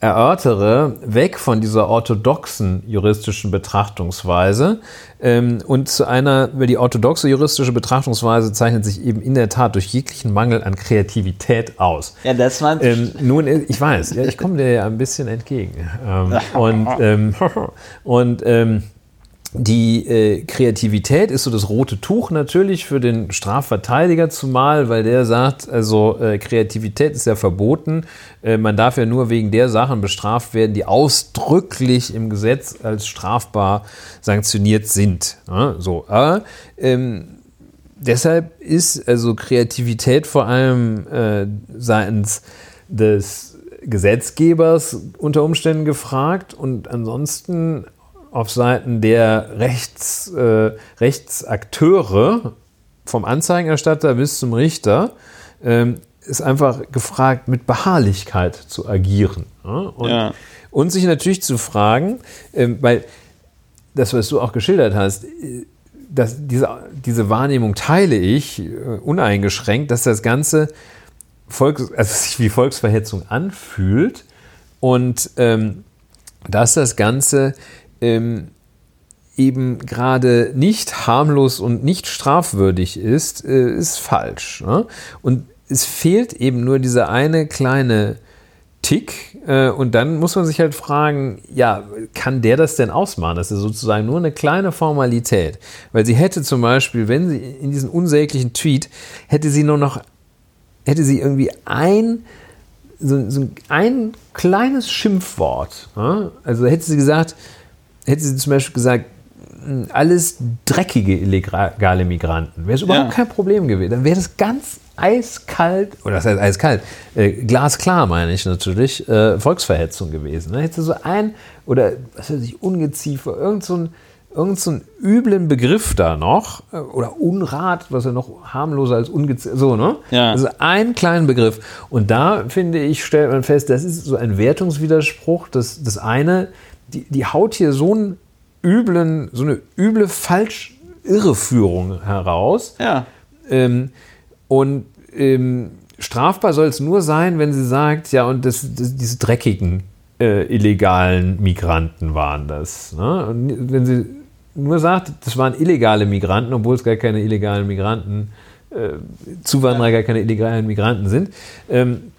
erörtere, 0.00 0.94
weg 1.04 1.38
von 1.38 1.60
dieser 1.60 1.88
orthodoxen 1.88 2.82
juristischen 2.86 3.50
Betrachtungsweise 3.50 4.80
ähm, 5.20 5.58
und 5.66 5.90
zu 5.90 6.06
einer, 6.06 6.48
weil 6.54 6.66
die 6.66 6.78
orthodoxe 6.78 7.28
juristische 7.28 7.72
Betrachtungsweise 7.72 8.52
zeichnet 8.52 8.86
sich 8.86 9.04
eben 9.04 9.20
in 9.20 9.34
der 9.34 9.50
Tat 9.50 9.74
durch 9.74 9.86
jeglichen 9.88 10.32
Mangel 10.32 10.64
an 10.64 10.74
Kreativität 10.74 11.78
aus. 11.78 12.16
Ja, 12.24 12.32
das 12.32 12.62
war 12.62 12.80
Ähm, 12.80 13.12
nun, 13.20 13.46
äh, 13.46 13.58
ich 13.68 13.78
weiß, 13.78 14.14
ja, 14.14 14.24
ich 14.24 14.38
komme 14.38 14.56
dir 14.56 14.72
ja 14.72 14.86
ein 14.86 14.96
bisschen 14.96 15.28
entgegen. 15.28 15.90
Ähm, 16.06 16.38
und 16.58 16.88
ähm, 16.98 17.34
und 18.04 18.42
ähm, 18.46 18.84
die 19.52 20.06
äh, 20.06 20.44
Kreativität 20.44 21.32
ist 21.32 21.42
so 21.42 21.50
das 21.50 21.68
rote 21.68 22.00
Tuch 22.00 22.30
natürlich 22.30 22.86
für 22.86 23.00
den 23.00 23.32
Strafverteidiger 23.32 24.30
zumal, 24.30 24.88
weil 24.88 25.02
der 25.02 25.24
sagt, 25.24 25.68
also 25.68 26.18
äh, 26.20 26.38
Kreativität 26.38 27.14
ist 27.14 27.26
ja 27.26 27.34
verboten. 27.34 28.06
Äh, 28.42 28.58
man 28.58 28.76
darf 28.76 28.96
ja 28.96 29.06
nur 29.06 29.28
wegen 29.28 29.50
der 29.50 29.68
Sachen 29.68 30.00
bestraft 30.00 30.54
werden, 30.54 30.72
die 30.72 30.84
ausdrücklich 30.84 32.14
im 32.14 32.30
Gesetz 32.30 32.76
als 32.84 33.08
strafbar 33.08 33.84
sanktioniert 34.20 34.86
sind. 34.86 35.38
Ja, 35.48 35.74
so, 35.78 36.04
aber 36.06 36.44
ähm, 36.78 37.40
deshalb 37.96 38.60
ist 38.60 39.08
also 39.08 39.34
Kreativität 39.34 40.28
vor 40.28 40.46
allem 40.46 41.08
äh, 41.08 41.46
seitens 41.76 42.42
des 42.88 43.58
Gesetzgebers 43.82 44.96
unter 45.18 45.42
Umständen 45.42 45.84
gefragt 45.84 46.54
und 46.54 46.86
ansonsten 46.86 47.86
auf 48.30 48.50
Seiten 48.50 49.00
der 49.00 49.58
Rechts, 49.58 50.28
äh, 50.28 50.72
Rechtsakteure 51.00 52.52
vom 53.04 53.24
Anzeigenerstatter 53.24 54.14
bis 54.14 54.38
zum 54.38 54.52
Richter 54.52 55.12
ähm, 55.62 55.96
ist 56.22 56.40
einfach 56.40 56.82
gefragt, 56.92 57.48
mit 57.48 57.66
Beharrlichkeit 57.66 58.54
zu 58.54 58.88
agieren. 58.88 59.46
Und, 59.62 60.10
ja. 60.10 60.32
und 60.70 60.90
sich 60.90 61.04
natürlich 61.04 61.42
zu 61.42 61.58
fragen, 61.58 62.20
ähm, 62.54 62.78
weil 62.80 63.04
das, 63.94 64.14
was 64.14 64.28
du 64.28 64.40
auch 64.40 64.52
geschildert 64.52 64.94
hast, 64.94 65.24
äh, 65.24 65.66
dass 66.08 66.36
diese, 66.38 66.68
diese 66.92 67.28
Wahrnehmung 67.28 67.74
teile 67.74 68.16
ich 68.16 68.60
äh, 68.60 68.68
uneingeschränkt, 69.02 69.90
dass 69.90 70.02
das 70.02 70.22
Ganze 70.22 70.68
Volks, 71.48 71.92
also 71.92 72.14
sich 72.14 72.38
wie 72.38 72.48
Volksverhetzung 72.48 73.24
anfühlt 73.28 74.24
und 74.78 75.30
ähm, 75.36 75.84
dass 76.48 76.74
das 76.74 76.96
Ganze 76.96 77.54
ähm, 78.00 78.48
eben 79.36 79.78
gerade 79.78 80.52
nicht 80.54 81.06
harmlos 81.06 81.60
und 81.60 81.82
nicht 81.82 82.06
strafwürdig 82.06 82.98
ist, 82.98 83.44
äh, 83.44 83.70
ist 83.70 83.98
falsch. 83.98 84.62
Ne? 84.66 84.86
Und 85.22 85.44
es 85.68 85.84
fehlt 85.84 86.34
eben 86.34 86.64
nur 86.64 86.78
dieser 86.78 87.08
eine 87.08 87.46
kleine 87.46 88.16
Tick. 88.82 89.38
Äh, 89.46 89.70
und 89.70 89.94
dann 89.94 90.18
muss 90.18 90.36
man 90.36 90.44
sich 90.44 90.60
halt 90.60 90.74
fragen, 90.74 91.42
ja, 91.52 91.84
kann 92.14 92.42
der 92.42 92.56
das 92.56 92.76
denn 92.76 92.90
ausmachen? 92.90 93.36
Das 93.36 93.50
ist 93.50 93.60
sozusagen 93.60 94.06
nur 94.06 94.18
eine 94.18 94.32
kleine 94.32 94.72
Formalität. 94.72 95.58
Weil 95.92 96.04
sie 96.04 96.14
hätte 96.14 96.42
zum 96.42 96.60
Beispiel, 96.60 97.08
wenn 97.08 97.28
sie 97.28 97.38
in 97.38 97.70
diesem 97.70 97.90
unsäglichen 97.90 98.52
Tweet, 98.52 98.90
hätte 99.26 99.50
sie 99.50 99.62
nur 99.62 99.78
noch, 99.78 100.02
hätte 100.84 101.04
sie 101.04 101.20
irgendwie 101.20 101.50
ein, 101.64 102.24
so, 102.98 103.30
so 103.30 103.48
ein 103.68 104.12
kleines 104.34 104.90
Schimpfwort. 104.90 105.88
Also 106.44 106.66
hätte 106.66 106.84
sie 106.84 106.96
gesagt, 106.96 107.34
hätte 108.10 108.22
sie 108.22 108.36
zum 108.36 108.50
Beispiel 108.50 108.74
gesagt, 108.74 109.04
alles 109.92 110.38
dreckige 110.64 111.18
illegale 111.18 112.04
Migranten, 112.04 112.66
wäre 112.66 112.76
es 112.76 112.82
überhaupt 112.82 113.10
ja. 113.10 113.14
kein 113.14 113.28
Problem 113.28 113.68
gewesen. 113.68 113.90
Dann 113.90 114.04
wäre 114.04 114.16
das 114.16 114.36
ganz 114.36 114.80
eiskalt, 114.96 115.96
oder 116.04 116.16
das 116.16 116.26
heißt 116.26 116.40
eiskalt, 116.40 116.82
äh, 117.14 117.30
glasklar 117.30 118.06
meine 118.06 118.32
ich 118.32 118.44
natürlich, 118.46 119.08
äh, 119.08 119.38
Volksverhetzung 119.38 120.10
gewesen. 120.10 120.52
Ne? 120.52 120.62
Hätte 120.62 120.82
so 120.82 120.94
ein, 121.02 121.34
oder 121.66 121.92
was 122.16 122.30
weiß 122.32 122.42
ich, 122.42 122.62
Ungeziefer, 122.62 123.36
irgend 123.36 123.64
so 123.64 123.76
ein, 123.76 123.88
irgend 124.34 124.60
so 124.60 124.70
einen 124.70 124.82
üblen 125.02 125.48
Begriff 125.48 125.94
da 125.94 126.16
noch, 126.16 126.62
äh, 126.72 126.76
oder 126.78 127.20
Unrat, 127.20 127.86
was 127.90 128.04
ja 128.04 128.12
noch 128.12 128.44
harmloser 128.44 128.96
als 128.96 129.08
Ungeziefer, 129.08 129.56
so, 129.56 129.76
ne? 129.76 129.96
Ja. 130.10 130.30
Also 130.30 130.48
einen 130.58 130.94
kleinen 130.94 131.26
Begriff. 131.26 131.60
Und 131.88 132.10
da, 132.10 132.44
finde 132.48 132.80
ich, 132.80 133.04
stellt 133.04 133.30
man 133.30 133.42
fest, 133.42 133.70
das 133.70 133.84
ist 133.84 134.04
so 134.04 134.16
ein 134.16 134.38
Wertungswiderspruch. 134.38 135.48
Das, 135.48 135.82
das 135.82 135.98
eine, 135.98 136.48
die, 136.90 137.06
die 137.08 137.24
haut 137.26 137.54
hier 137.54 137.72
so 137.72 137.94
einen 137.94 138.18
üblen, 138.64 139.30
so 139.32 139.44
eine 139.44 139.60
üble 139.76 140.08
Falsch-Irreführung 140.08 142.02
heraus. 142.02 142.76
Ja. 142.78 143.06
Ähm, 143.48 143.90
und 144.48 144.84
ähm, 145.14 145.70
strafbar 145.98 146.52
soll 146.52 146.66
es 146.66 146.80
nur 146.80 147.02
sein, 147.02 147.38
wenn 147.38 147.52
sie 147.52 147.64
sagt, 147.64 148.12
ja, 148.12 148.24
und 148.24 148.44
das, 148.44 148.74
das, 148.74 148.96
diese 148.96 149.18
dreckigen 149.18 149.82
äh, 150.20 150.44
illegalen 150.54 151.40
Migranten 151.42 152.14
waren 152.14 152.48
das. 152.48 152.92
Ne? 152.92 153.26
Und 153.26 153.72
wenn 153.72 153.86
sie 153.86 154.06
nur 154.54 154.78
sagt, 154.78 155.12
das 155.24 155.36
waren 155.36 155.54
illegale 155.54 156.06
Migranten, 156.06 156.52
obwohl 156.52 156.74
es 156.74 156.84
gar 156.84 156.96
keine 156.96 157.20
illegalen 157.20 157.66
Migranten, 157.66 158.30
äh, 158.70 158.90
Zuwanderer 159.42 159.90
gar 159.90 160.02
keine 160.02 160.20
illegalen 160.20 160.66
Migranten 160.66 161.08
sind, 161.08 161.30
ähm, 161.68 162.12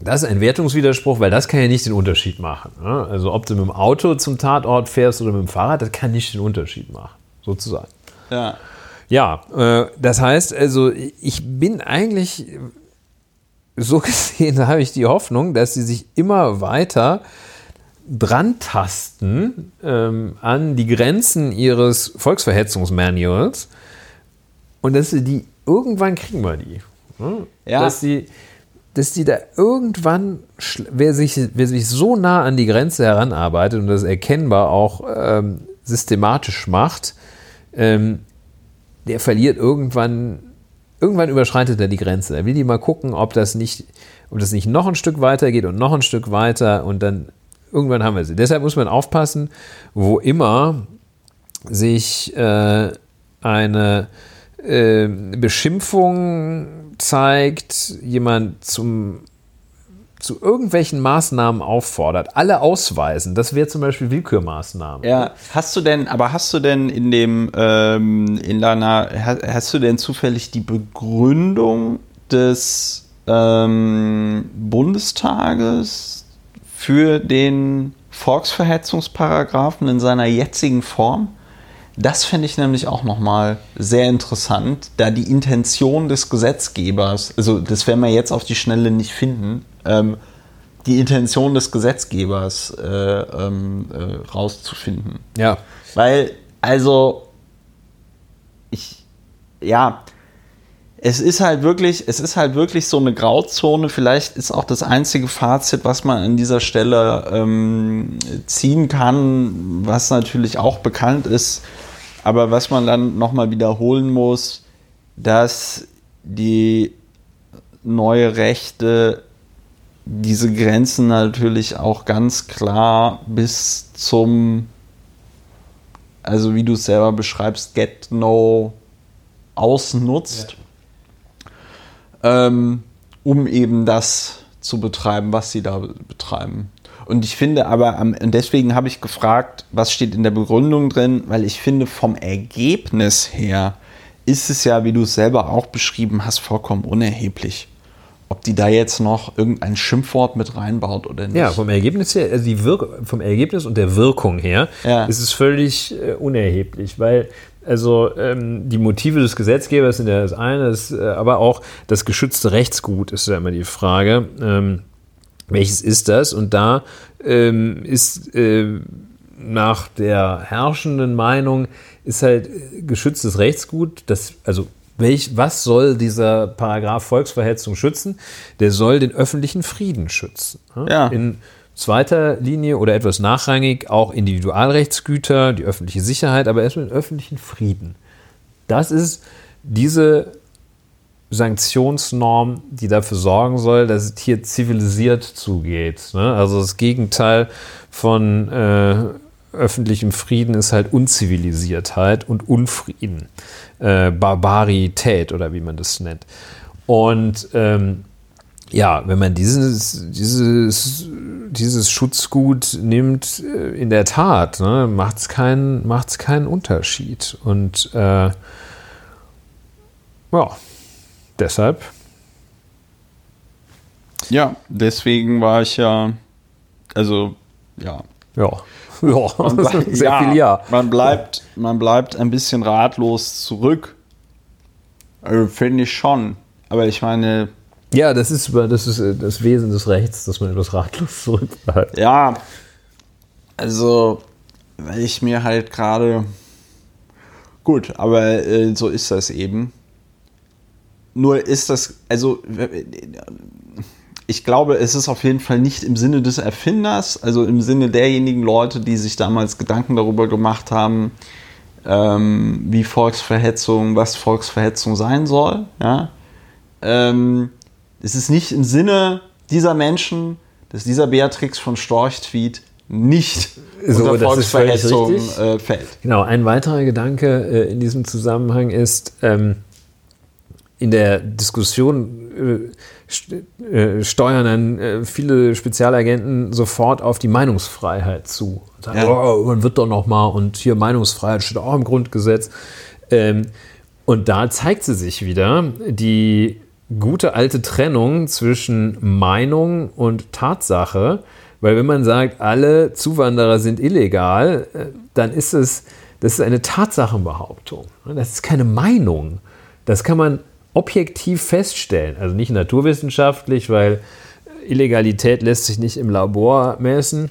das 0.00 0.22
ist 0.22 0.28
ein 0.28 0.40
Wertungswiderspruch, 0.40 1.20
weil 1.20 1.30
das 1.30 1.48
kann 1.48 1.60
ja 1.60 1.68
nicht 1.68 1.86
den 1.86 1.94
Unterschied 1.94 2.38
machen. 2.38 2.72
Ne? 2.82 3.06
Also 3.10 3.32
ob 3.32 3.46
du 3.46 3.54
mit 3.54 3.64
dem 3.64 3.70
Auto 3.70 4.14
zum 4.14 4.36
Tatort 4.36 4.88
fährst 4.88 5.22
oder 5.22 5.32
mit 5.32 5.42
dem 5.42 5.48
Fahrrad, 5.48 5.82
das 5.82 5.92
kann 5.92 6.12
nicht 6.12 6.34
den 6.34 6.40
Unterschied 6.40 6.92
machen, 6.92 7.16
sozusagen. 7.42 7.88
Ja. 8.30 8.56
Ja, 9.08 9.42
äh, 9.56 9.86
das 9.98 10.20
heißt 10.20 10.54
also, 10.54 10.90
ich 10.92 11.42
bin 11.44 11.80
eigentlich 11.80 12.46
so 13.76 13.98
gesehen, 14.00 14.56
da 14.56 14.66
habe 14.66 14.82
ich 14.82 14.92
die 14.92 15.06
Hoffnung, 15.06 15.54
dass 15.54 15.74
sie 15.74 15.82
sich 15.82 16.06
immer 16.14 16.60
weiter 16.60 17.22
dran 18.08 18.58
tasten 18.60 19.72
ähm, 19.82 20.36
an 20.40 20.76
die 20.76 20.86
Grenzen 20.86 21.52
ihres 21.52 22.12
Volksverhetzungsmanuals 22.16 23.68
und 24.80 24.94
dass 24.94 25.10
sie 25.10 25.24
die 25.24 25.44
irgendwann 25.66 26.14
kriegen 26.14 26.42
wir 26.42 26.56
die. 26.56 26.80
Ne? 27.18 27.46
Ja. 27.64 27.80
Dass 27.80 28.00
sie 28.00 28.26
dass 28.96 29.12
die 29.12 29.24
da 29.24 29.36
irgendwann, 29.58 30.38
wer 30.90 31.12
sich, 31.12 31.38
wer 31.52 31.66
sich 31.66 31.86
so 31.86 32.16
nah 32.16 32.42
an 32.42 32.56
die 32.56 32.64
Grenze 32.64 33.04
heranarbeitet 33.04 33.78
und 33.78 33.88
das 33.88 34.04
erkennbar 34.04 34.70
auch 34.70 35.02
ähm, 35.14 35.60
systematisch 35.82 36.66
macht, 36.66 37.14
ähm, 37.74 38.20
der 39.06 39.20
verliert 39.20 39.58
irgendwann, 39.58 40.38
irgendwann 40.98 41.28
überschreitet 41.28 41.78
er 41.78 41.88
die 41.88 41.98
Grenze. 41.98 42.38
Er 42.38 42.46
will 42.46 42.54
die 42.54 42.64
mal 42.64 42.78
gucken, 42.78 43.12
ob 43.12 43.34
das 43.34 43.54
nicht, 43.54 43.84
ob 44.30 44.38
das 44.38 44.52
nicht 44.52 44.66
noch 44.66 44.86
ein 44.86 44.94
Stück 44.94 45.20
weiter 45.20 45.52
geht 45.52 45.66
und 45.66 45.76
noch 45.76 45.92
ein 45.92 46.00
Stück 46.00 46.30
weiter 46.30 46.86
und 46.86 47.02
dann 47.02 47.28
irgendwann 47.72 48.02
haben 48.02 48.16
wir 48.16 48.24
sie. 48.24 48.34
Deshalb 48.34 48.62
muss 48.62 48.76
man 48.76 48.88
aufpassen, 48.88 49.50
wo 49.92 50.18
immer 50.18 50.86
sich 51.68 52.34
äh, 52.34 52.92
eine 53.42 54.08
äh, 54.56 55.06
Beschimpfung 55.06 56.85
zeigt, 56.98 57.94
jemand 58.02 58.64
zum 58.64 59.20
zu 60.18 60.40
irgendwelchen 60.40 60.98
Maßnahmen 61.00 61.60
auffordert, 61.60 62.36
alle 62.36 62.60
ausweisen, 62.60 63.34
das 63.34 63.54
wäre 63.54 63.68
zum 63.68 63.82
Beispiel 63.82 64.10
Willkürmaßnahmen. 64.10 65.06
Ja, 65.06 65.32
hast 65.52 65.76
du 65.76 65.82
denn, 65.82 66.08
aber 66.08 66.32
hast 66.32 66.52
du 66.54 66.58
denn 66.58 66.88
in 66.88 67.10
dem, 67.10 67.52
ähm, 67.54 68.38
in 68.38 68.60
deiner, 68.60 69.10
hast 69.14 69.74
du 69.74 69.78
denn 69.78 69.98
zufällig 69.98 70.50
die 70.50 70.60
Begründung 70.60 72.00
des 72.30 73.06
ähm, 73.26 74.50
Bundestages 74.54 76.24
für 76.74 77.20
den 77.20 77.94
Volksverhetzungsparagraphen 78.10 79.86
in 79.86 80.00
seiner 80.00 80.24
jetzigen 80.24 80.80
Form? 80.80 81.28
Das 81.96 82.24
finde 82.24 82.44
ich 82.44 82.58
nämlich 82.58 82.86
auch 82.86 83.04
nochmal 83.04 83.56
sehr 83.74 84.08
interessant, 84.08 84.90
da 84.98 85.10
die 85.10 85.30
Intention 85.30 86.08
des 86.08 86.28
Gesetzgebers, 86.28 87.32
also 87.38 87.58
das 87.58 87.86
werden 87.86 88.00
wir 88.00 88.10
jetzt 88.10 88.32
auf 88.32 88.44
die 88.44 88.54
Schnelle 88.54 88.90
nicht 88.90 89.12
finden, 89.12 89.64
ähm, 89.86 90.18
die 90.84 91.00
Intention 91.00 91.54
des 91.54 91.70
Gesetzgebers 91.70 92.70
äh, 92.70 92.86
ähm, 92.86 93.86
äh, 93.92 94.28
rauszufinden. 94.28 95.20
Ja. 95.38 95.56
Weil, 95.94 96.32
also, 96.60 97.28
ich, 98.70 99.04
ja, 99.62 100.02
es 100.98 101.20
ist 101.20 101.40
halt 101.40 101.62
wirklich, 101.62 102.04
es 102.08 102.20
ist 102.20 102.36
halt 102.36 102.54
wirklich 102.54 102.88
so 102.88 102.98
eine 102.98 103.12
Grauzone. 103.12 103.88
Vielleicht 103.88 104.36
ist 104.36 104.50
auch 104.50 104.64
das 104.64 104.82
einzige 104.82 105.28
Fazit, 105.28 105.84
was 105.84 106.04
man 106.04 106.18
an 106.18 106.36
dieser 106.36 106.60
Stelle 106.60 107.28
ähm, 107.32 108.18
ziehen 108.46 108.88
kann, 108.88 109.86
was 109.86 110.10
natürlich 110.10 110.58
auch 110.58 110.78
bekannt 110.78 111.26
ist, 111.26 111.62
aber 112.26 112.50
was 112.50 112.70
man 112.70 112.88
dann 112.88 113.18
nochmal 113.18 113.52
wiederholen 113.52 114.12
muss, 114.12 114.64
dass 115.14 115.86
die 116.24 116.92
neue 117.84 118.36
Rechte 118.36 119.22
diese 120.04 120.52
Grenzen 120.52 121.06
natürlich 121.06 121.76
auch 121.78 122.04
ganz 122.04 122.48
klar 122.48 123.20
bis 123.26 123.92
zum, 123.92 124.66
also 126.24 126.56
wie 126.56 126.64
du 126.64 126.72
es 126.72 126.86
selber 126.86 127.12
beschreibst, 127.12 127.76
Get 127.76 128.08
No 128.10 128.72
ausnutzt, 129.54 130.56
ja. 132.24 132.48
ähm, 132.48 132.82
um 133.22 133.46
eben 133.46 133.86
das 133.86 134.38
zu 134.60 134.80
betreiben, 134.80 135.32
was 135.32 135.52
sie 135.52 135.62
da 135.62 135.78
betreiben. 136.08 136.72
Und 137.06 137.24
ich 137.24 137.36
finde 137.36 137.66
aber, 137.66 137.98
und 138.00 138.34
deswegen 138.34 138.74
habe 138.74 138.88
ich 138.88 139.00
gefragt, 139.00 139.64
was 139.72 139.92
steht 139.92 140.14
in 140.14 140.22
der 140.22 140.32
Begründung 140.32 140.90
drin, 140.90 141.24
weil 141.28 141.44
ich 141.44 141.60
finde, 141.60 141.86
vom 141.86 142.16
Ergebnis 142.16 143.30
her 143.32 143.74
ist 144.26 144.50
es 144.50 144.64
ja, 144.64 144.84
wie 144.84 144.92
du 144.92 145.02
es 145.02 145.14
selber 145.14 145.48
auch 145.50 145.66
beschrieben 145.66 146.26
hast, 146.26 146.38
vollkommen 146.38 146.84
unerheblich 146.84 147.68
ob 148.28 148.42
die 148.42 148.54
da 148.54 148.68
jetzt 148.68 149.00
noch 149.00 149.38
irgendein 149.38 149.76
Schimpfwort 149.76 150.36
mit 150.36 150.56
reinbaut 150.56 151.06
oder 151.06 151.28
nicht. 151.28 151.36
Ja, 151.36 151.50
vom 151.50 151.68
Ergebnis 151.68 152.14
her, 152.14 152.28
also 152.32 152.44
die 152.44 152.64
Wirk 152.64 152.84
vom 153.04 153.20
Ergebnis 153.20 153.66
und 153.66 153.76
der 153.76 153.94
Wirkung 153.94 154.38
her 154.38 154.68
ja. 154.84 155.04
ist 155.04 155.20
es 155.20 155.32
völlig 155.32 155.94
äh, 155.94 156.14
unerheblich, 156.14 156.98
weil 156.98 157.28
also 157.64 158.16
ähm, 158.16 158.68
die 158.68 158.78
Motive 158.78 159.20
des 159.20 159.36
Gesetzgebers 159.36 159.96
sind 159.98 160.08
ja 160.08 160.22
das 160.22 160.32
eine, 160.32 160.70
das, 160.70 160.92
äh, 160.92 161.00
aber 161.00 161.38
auch 161.38 161.62
das 161.86 162.04
geschützte 162.04 162.52
Rechtsgut 162.52 163.12
ist 163.12 163.26
ja 163.28 163.36
immer 163.36 163.50
die 163.50 163.64
Frage. 163.64 164.28
Ähm, 164.40 164.82
welches 165.48 165.80
ist 165.80 166.08
das? 166.08 166.32
Und 166.32 166.54
da 166.54 166.84
ähm, 167.24 167.84
ist 167.84 168.34
äh, 168.34 168.80
nach 169.38 169.88
der 169.88 170.40
herrschenden 170.44 171.14
Meinung 171.14 171.68
ist 172.04 172.22
halt 172.22 172.48
geschütztes 172.86 173.38
Rechtsgut, 173.38 174.04
das 174.06 174.34
also 174.44 174.68
Welch, 174.98 175.36
was 175.36 175.62
soll 175.62 175.96
dieser 175.96 176.46
Paragraph 176.46 177.04
Volksverhetzung 177.04 177.76
schützen? 177.76 178.18
Der 178.60 178.70
soll 178.70 178.98
den 178.98 179.12
öffentlichen 179.12 179.62
Frieden 179.62 180.08
schützen. 180.08 180.58
Ja. 180.88 181.08
In 181.08 181.38
zweiter 181.74 182.36
Linie 182.40 182.78
oder 182.78 182.94
etwas 182.94 183.18
nachrangig 183.18 183.90
auch 183.90 184.12
Individualrechtsgüter, 184.12 185.52
die 185.52 185.64
öffentliche 185.64 186.00
Sicherheit, 186.00 186.48
aber 186.48 186.62
erstmal 186.62 186.86
den 186.86 186.94
öffentlichen 186.94 187.36
Frieden. 187.36 187.94
Das 188.68 188.90
ist 188.90 189.22
diese 189.62 190.32
Sanktionsnorm, 191.30 192.62
die 192.70 192.88
dafür 192.88 193.16
sorgen 193.16 193.58
soll, 193.58 193.86
dass 193.86 194.04
es 194.04 194.14
hier 194.18 194.42
zivilisiert 194.42 195.24
zugeht. 195.24 196.10
Ne? 196.14 196.34
Also 196.34 196.60
das 196.60 196.76
Gegenteil 196.76 197.48
von 197.90 198.48
äh, 198.48 198.96
öffentlichem 199.52 200.12
Frieden 200.12 200.54
ist 200.54 200.72
halt 200.72 200.92
Unzivilisiertheit 200.92 202.28
und 202.28 202.48
Unfrieden, 202.48 203.28
äh, 203.78 204.10
Barbarität 204.10 205.32
oder 205.32 205.52
wie 205.52 205.60
man 205.60 205.76
das 205.76 205.98
nennt. 206.00 206.26
Und 206.86 207.48
ähm, 207.54 208.04
ja, 208.70 209.02
wenn 209.06 209.18
man 209.18 209.34
dieses, 209.34 210.10
dieses, 210.10 211.08
dieses 211.50 211.90
Schutzgut 211.90 212.78
nimmt, 212.80 213.42
äh, 213.44 213.70
in 213.70 213.90
der 213.90 214.04
Tat, 214.04 214.60
ne, 214.60 214.86
macht 214.86 215.18
es 215.18 215.28
keinen, 215.28 215.86
macht's 215.86 216.18
keinen 216.18 216.46
Unterschied. 216.46 217.36
Und 217.44 217.90
äh, 217.94 218.30
ja, 220.32 220.50
deshalb. 221.38 221.82
Ja, 224.30 224.56
deswegen 224.68 225.40
war 225.40 225.62
ich 225.62 225.76
ja, 225.76 226.12
also 226.94 227.36
ja. 227.76 228.02
Ja, 228.34 228.50
ja, 229.02 229.28
man 229.38 229.56
bleibt, 229.56 229.86
sehr 229.96 230.10
ja, 230.10 230.18
viel 230.18 230.36
ja. 230.36 230.60
Man 230.70 230.90
bleibt, 230.90 231.42
man 231.56 231.78
bleibt 231.78 232.16
ein 232.16 232.30
bisschen 232.30 232.62
ratlos 232.62 233.42
zurück. 233.42 233.94
Also, 235.22 235.46
Finde 235.46 235.84
ich 235.84 235.92
schon. 235.92 236.36
Aber 236.68 236.86
ich 236.86 237.02
meine. 237.02 237.48
Ja, 237.94 238.12
das 238.12 238.30
ist, 238.30 238.52
das 238.52 238.86
ist 238.86 239.22
das 239.22 239.42
Wesen 239.42 239.70
des 239.70 239.88
Rechts, 239.88 240.24
dass 240.24 240.40
man 240.40 240.50
etwas 240.50 240.74
ratlos 240.74 241.22
zurückbleibt. 241.24 241.98
Ja, 241.98 242.34
also, 243.56 244.22
weil 244.76 245.00
ich 245.00 245.22
mir 245.22 245.42
halt 245.42 245.72
gerade. 245.72 246.24
Gut, 247.64 247.94
aber 247.98 248.22
äh, 248.22 248.74
so 248.76 248.88
ist 248.88 249.10
das 249.10 249.30
eben. 249.30 249.72
Nur 251.18 251.46
ist 251.46 251.70
das, 251.70 251.94
also 252.10 252.42
ich 254.26 254.44
glaube, 254.44 254.76
es 254.76 254.94
ist 254.94 255.08
auf 255.08 255.24
jeden 255.24 255.40
Fall 255.40 255.58
nicht 255.58 255.82
im 255.82 255.96
Sinne 255.96 256.20
des 256.20 256.36
Erfinders, 256.36 257.22
also 257.22 257.44
im 257.44 257.62
Sinne 257.62 257.88
derjenigen 257.88 258.42
Leute, 258.42 258.80
die 258.80 258.98
sich 258.98 259.16
damals 259.16 259.56
Gedanken 259.56 259.96
darüber 259.96 260.28
gemacht 260.28 260.70
haben, 260.70 261.12
ähm, 261.86 262.66
wie 262.68 262.84
Volksverhetzung, 262.84 263.96
was 263.96 264.14
Volksverhetzung 264.14 264.94
sein 264.94 265.26
soll. 265.26 265.64
Ja? 265.82 266.10
Ähm, 266.82 267.48
es 268.02 268.14
ist 268.14 268.28
nicht 268.28 268.52
im 268.52 268.62
Sinne 268.62 269.22
dieser 269.48 269.72
Menschen, 269.72 270.36
dass 270.68 270.84
dieser 270.84 271.06
Beatrix 271.06 271.58
von 271.58 271.76
Storch-Tweet 271.76 272.60
nicht 272.88 273.52
so, 273.86 274.10
unter 274.10 274.26
Volksverhetzung 274.26 275.14
äh, 275.14 275.58
fällt. 275.58 276.02
Genau, 276.02 276.20
ein 276.20 276.44
weiterer 276.44 276.84
Gedanke 276.84 277.42
äh, 277.42 277.72
in 277.72 277.80
diesem 277.80 278.04
Zusammenhang 278.04 278.68
ist, 278.68 279.14
ähm, 279.22 279.56
in 280.78 280.90
der 280.90 281.20
Diskussion 281.20 282.70
äh, 283.10 283.64
äh, 283.64 284.04
steuern 284.04 284.44
dann 284.44 284.78
äh, 284.78 285.04
viele 285.04 285.54
Spezialagenten 285.54 286.52
sofort 286.52 287.00
auf 287.02 287.18
die 287.18 287.28
Meinungsfreiheit 287.28 288.28
zu. 288.28 288.62
Sagen, 288.80 288.98
ja. 288.98 289.08
oh, 289.08 289.44
man 289.44 289.62
wird 289.62 289.78
doch 289.78 289.86
noch 289.86 290.06
mal 290.06 290.26
und 290.26 290.56
hier 290.56 290.74
Meinungsfreiheit 290.74 291.42
steht 291.42 291.56
auch 291.56 291.74
im 291.74 291.84
Grundgesetz. 291.84 292.50
Ähm, 293.10 293.42
und 294.04 294.28
da 294.28 294.50
zeigt 294.50 294.84
sie 294.84 294.94
sich 294.94 295.24
wieder 295.24 295.64
die 295.88 296.60
gute 297.00 297.34
alte 297.34 297.62
Trennung 297.62 298.28
zwischen 298.28 298.98
Meinung 299.00 299.90
und 299.90 300.32
Tatsache. 300.32 301.22
Weil 301.60 301.76
wenn 301.76 301.86
man 301.86 302.04
sagt, 302.04 302.40
alle 302.40 302.92
Zuwanderer 302.92 303.58
sind 303.58 303.80
illegal, 303.80 304.66
äh, 304.74 304.86
dann 305.14 305.32
ist 305.32 305.54
es, 305.54 305.84
das 306.20 306.34
ist 306.34 306.40
eine 306.40 306.60
Tatsachenbehauptung. 306.60 307.86
Das 308.04 308.34
ist 308.34 308.42
keine 308.42 308.64
Meinung. 308.64 309.38
Das 309.84 310.04
kann 310.04 310.18
man 310.18 310.40
objektiv 310.76 311.40
feststellen. 311.40 312.16
Also 312.20 312.36
nicht 312.36 312.50
naturwissenschaftlich, 312.50 313.70
weil 313.70 314.00
Illegalität 314.68 315.42
lässt 315.42 315.64
sich 315.64 315.78
nicht 315.78 315.96
im 315.96 316.10
Labor 316.10 316.76
messen, 316.78 317.30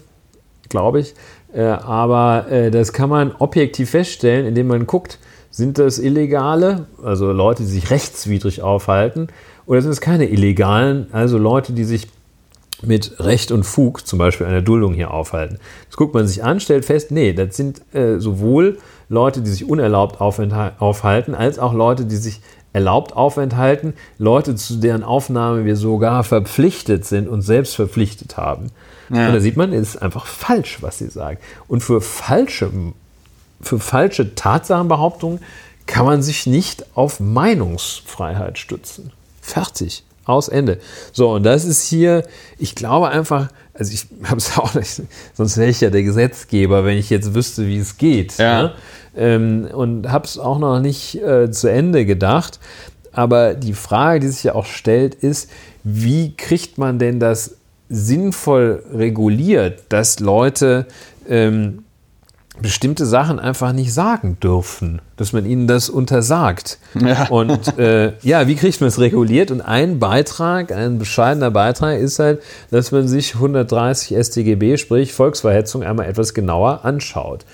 glaube 0.70 1.02
ich. 1.02 1.14
Äh, 1.54 1.62
aber 1.62 2.48
äh, 2.50 2.72
das 2.72 2.92
kann 2.92 3.10
man 3.10 3.34
objektiv 3.38 3.92
feststellen, 3.92 4.48
indem 4.48 4.68
man 4.68 4.88
guckt, 4.88 5.20
sind 5.52 5.78
das 5.78 6.00
Illegale, 6.00 6.88
also 7.04 7.32
Leute, 7.32 7.64
die 7.64 7.70
sich 7.70 7.92
rechtswidrig 7.92 8.64
aufhalten, 8.64 9.28
oder 9.68 9.82
sind 9.82 9.92
es 9.92 10.02
keine 10.02 10.28
Illegalen, 10.28 11.08
also 11.12 11.38
Leute, 11.38 11.72
die 11.72 11.86
sich 11.86 12.08
mit 12.82 13.20
Recht 13.20 13.52
und 13.52 13.64
Fug, 13.64 14.06
zum 14.06 14.20
Beispiel 14.20 14.48
einer 14.48 14.62
Duldung 14.62 14.94
hier 14.94 15.12
aufhalten. 15.12 15.60
Das 15.88 15.98
guckt 15.98 16.14
man 16.14 16.28
sich 16.28 16.44
an, 16.44 16.60
stellt 16.60 16.84
fest, 16.84 17.12
nee, 17.12 17.32
das 17.32 17.56
sind 17.56 17.82
äh, 17.94 18.20
sowohl 18.20 18.80
Leute, 19.08 19.42
die 19.42 19.50
sich 19.50 19.70
unerlaubt 19.70 20.20
aufhalten, 20.20 21.36
als 21.36 21.60
auch 21.60 21.74
Leute, 21.74 22.06
die 22.06 22.16
sich 22.16 22.42
erlaubt 22.76 23.16
aufenthalten, 23.16 23.94
Leute, 24.18 24.54
zu 24.56 24.76
deren 24.76 25.02
Aufnahme 25.02 25.64
wir 25.64 25.78
sogar 25.78 26.26
verpflichtet 26.26 27.06
sind 27.06 27.30
und 27.30 27.42
selbst 27.42 27.74
verpflichtet 27.74 28.36
haben. 28.36 28.70
Ja. 29.10 29.28
Und 29.28 29.34
da 29.34 29.40
sieht 29.40 29.56
man, 29.56 29.72
es 29.72 29.96
ist 29.96 30.02
einfach 30.02 30.26
falsch, 30.26 30.80
was 30.82 30.98
sie 30.98 31.08
sagen. 31.08 31.40
Und 31.70 31.82
für 31.82 32.02
falsche, 32.02 32.70
für 33.62 33.80
falsche 33.80 34.36
Tatsachenbehauptungen 34.36 35.40
kann 35.86 36.06
man 36.06 36.22
sich 36.22 36.48
nicht 36.48 36.86
auf 36.98 37.22
Meinungsfreiheit 37.22 38.58
stützen. 38.58 39.14
Fertig. 39.42 40.04
Aus 40.26 40.50
Ende. 40.50 40.80
So, 41.14 41.32
und 41.34 41.44
das 41.44 41.64
ist 41.64 41.88
hier, 41.88 42.24
ich 42.58 42.76
glaube 42.76 43.10
einfach, 43.10 43.50
also 43.74 43.94
ich 43.94 44.08
habe 44.24 44.38
es 44.38 44.58
auch 44.58 44.74
nicht, 44.74 45.02
sonst 45.34 45.56
wäre 45.56 45.70
ich 45.70 45.80
ja 45.80 45.92
der 45.92 46.04
Gesetzgeber, 46.04 46.84
wenn 46.84 46.98
ich 46.98 47.10
jetzt 47.10 47.34
wüsste, 47.36 47.68
wie 47.68 47.78
es 47.78 47.98
geht. 47.98 48.38
Ja. 48.38 48.64
Ne? 48.64 48.74
Ähm, 49.16 49.68
und 49.74 50.12
habe 50.12 50.26
es 50.26 50.38
auch 50.38 50.60
noch 50.60 50.80
nicht 50.80 51.22
äh, 51.22 51.52
zu 51.52 51.70
Ende 51.70 52.06
gedacht. 52.06 52.60
Aber 53.12 53.54
die 53.54 53.74
Frage, 53.74 54.20
die 54.20 54.28
sich 54.28 54.44
ja 54.44 54.56
auch 54.56 54.66
stellt, 54.66 55.16
ist, 55.16 55.50
wie 55.84 56.36
kriegt 56.36 56.78
man 56.78 57.00
denn 57.00 57.20
das 57.20 57.56
sinnvoll 57.90 58.84
reguliert, 58.94 59.84
dass 59.90 60.20
Leute 60.20 60.86
ähm, 61.30 61.86
bestimmte 62.62 63.06
Sachen 63.06 63.40
einfach 63.40 63.74
nicht 63.74 63.94
sagen 63.94 64.38
dürfen, 64.42 65.02
dass 65.18 65.34
man 65.34 65.46
ihnen 65.46 65.68
das 65.68 65.90
untersagt. 65.90 66.80
Ja. 66.96 67.28
Und 67.30 67.78
äh, 67.78 68.14
ja, 68.22 68.48
wie 68.48 68.56
kriegt 68.56 68.80
man 68.80 68.88
es 68.88 69.00
reguliert? 69.00 69.52
Und 69.52 69.62
ein 69.62 70.00
Beitrag, 70.00 70.72
ein 70.72 70.98
bescheidener 70.98 71.52
Beitrag 71.52 72.00
ist 72.00 72.20
halt, 72.20 72.42
dass 72.72 72.92
man 72.92 73.08
sich 73.08 73.36
130 73.36 74.18
StGB, 74.18 74.78
sprich 74.78 75.14
Volksverhetzung, 75.14 75.84
einmal 75.84 76.08
etwas 76.08 76.34
genauer 76.34 76.86
anschaut. 76.86 77.46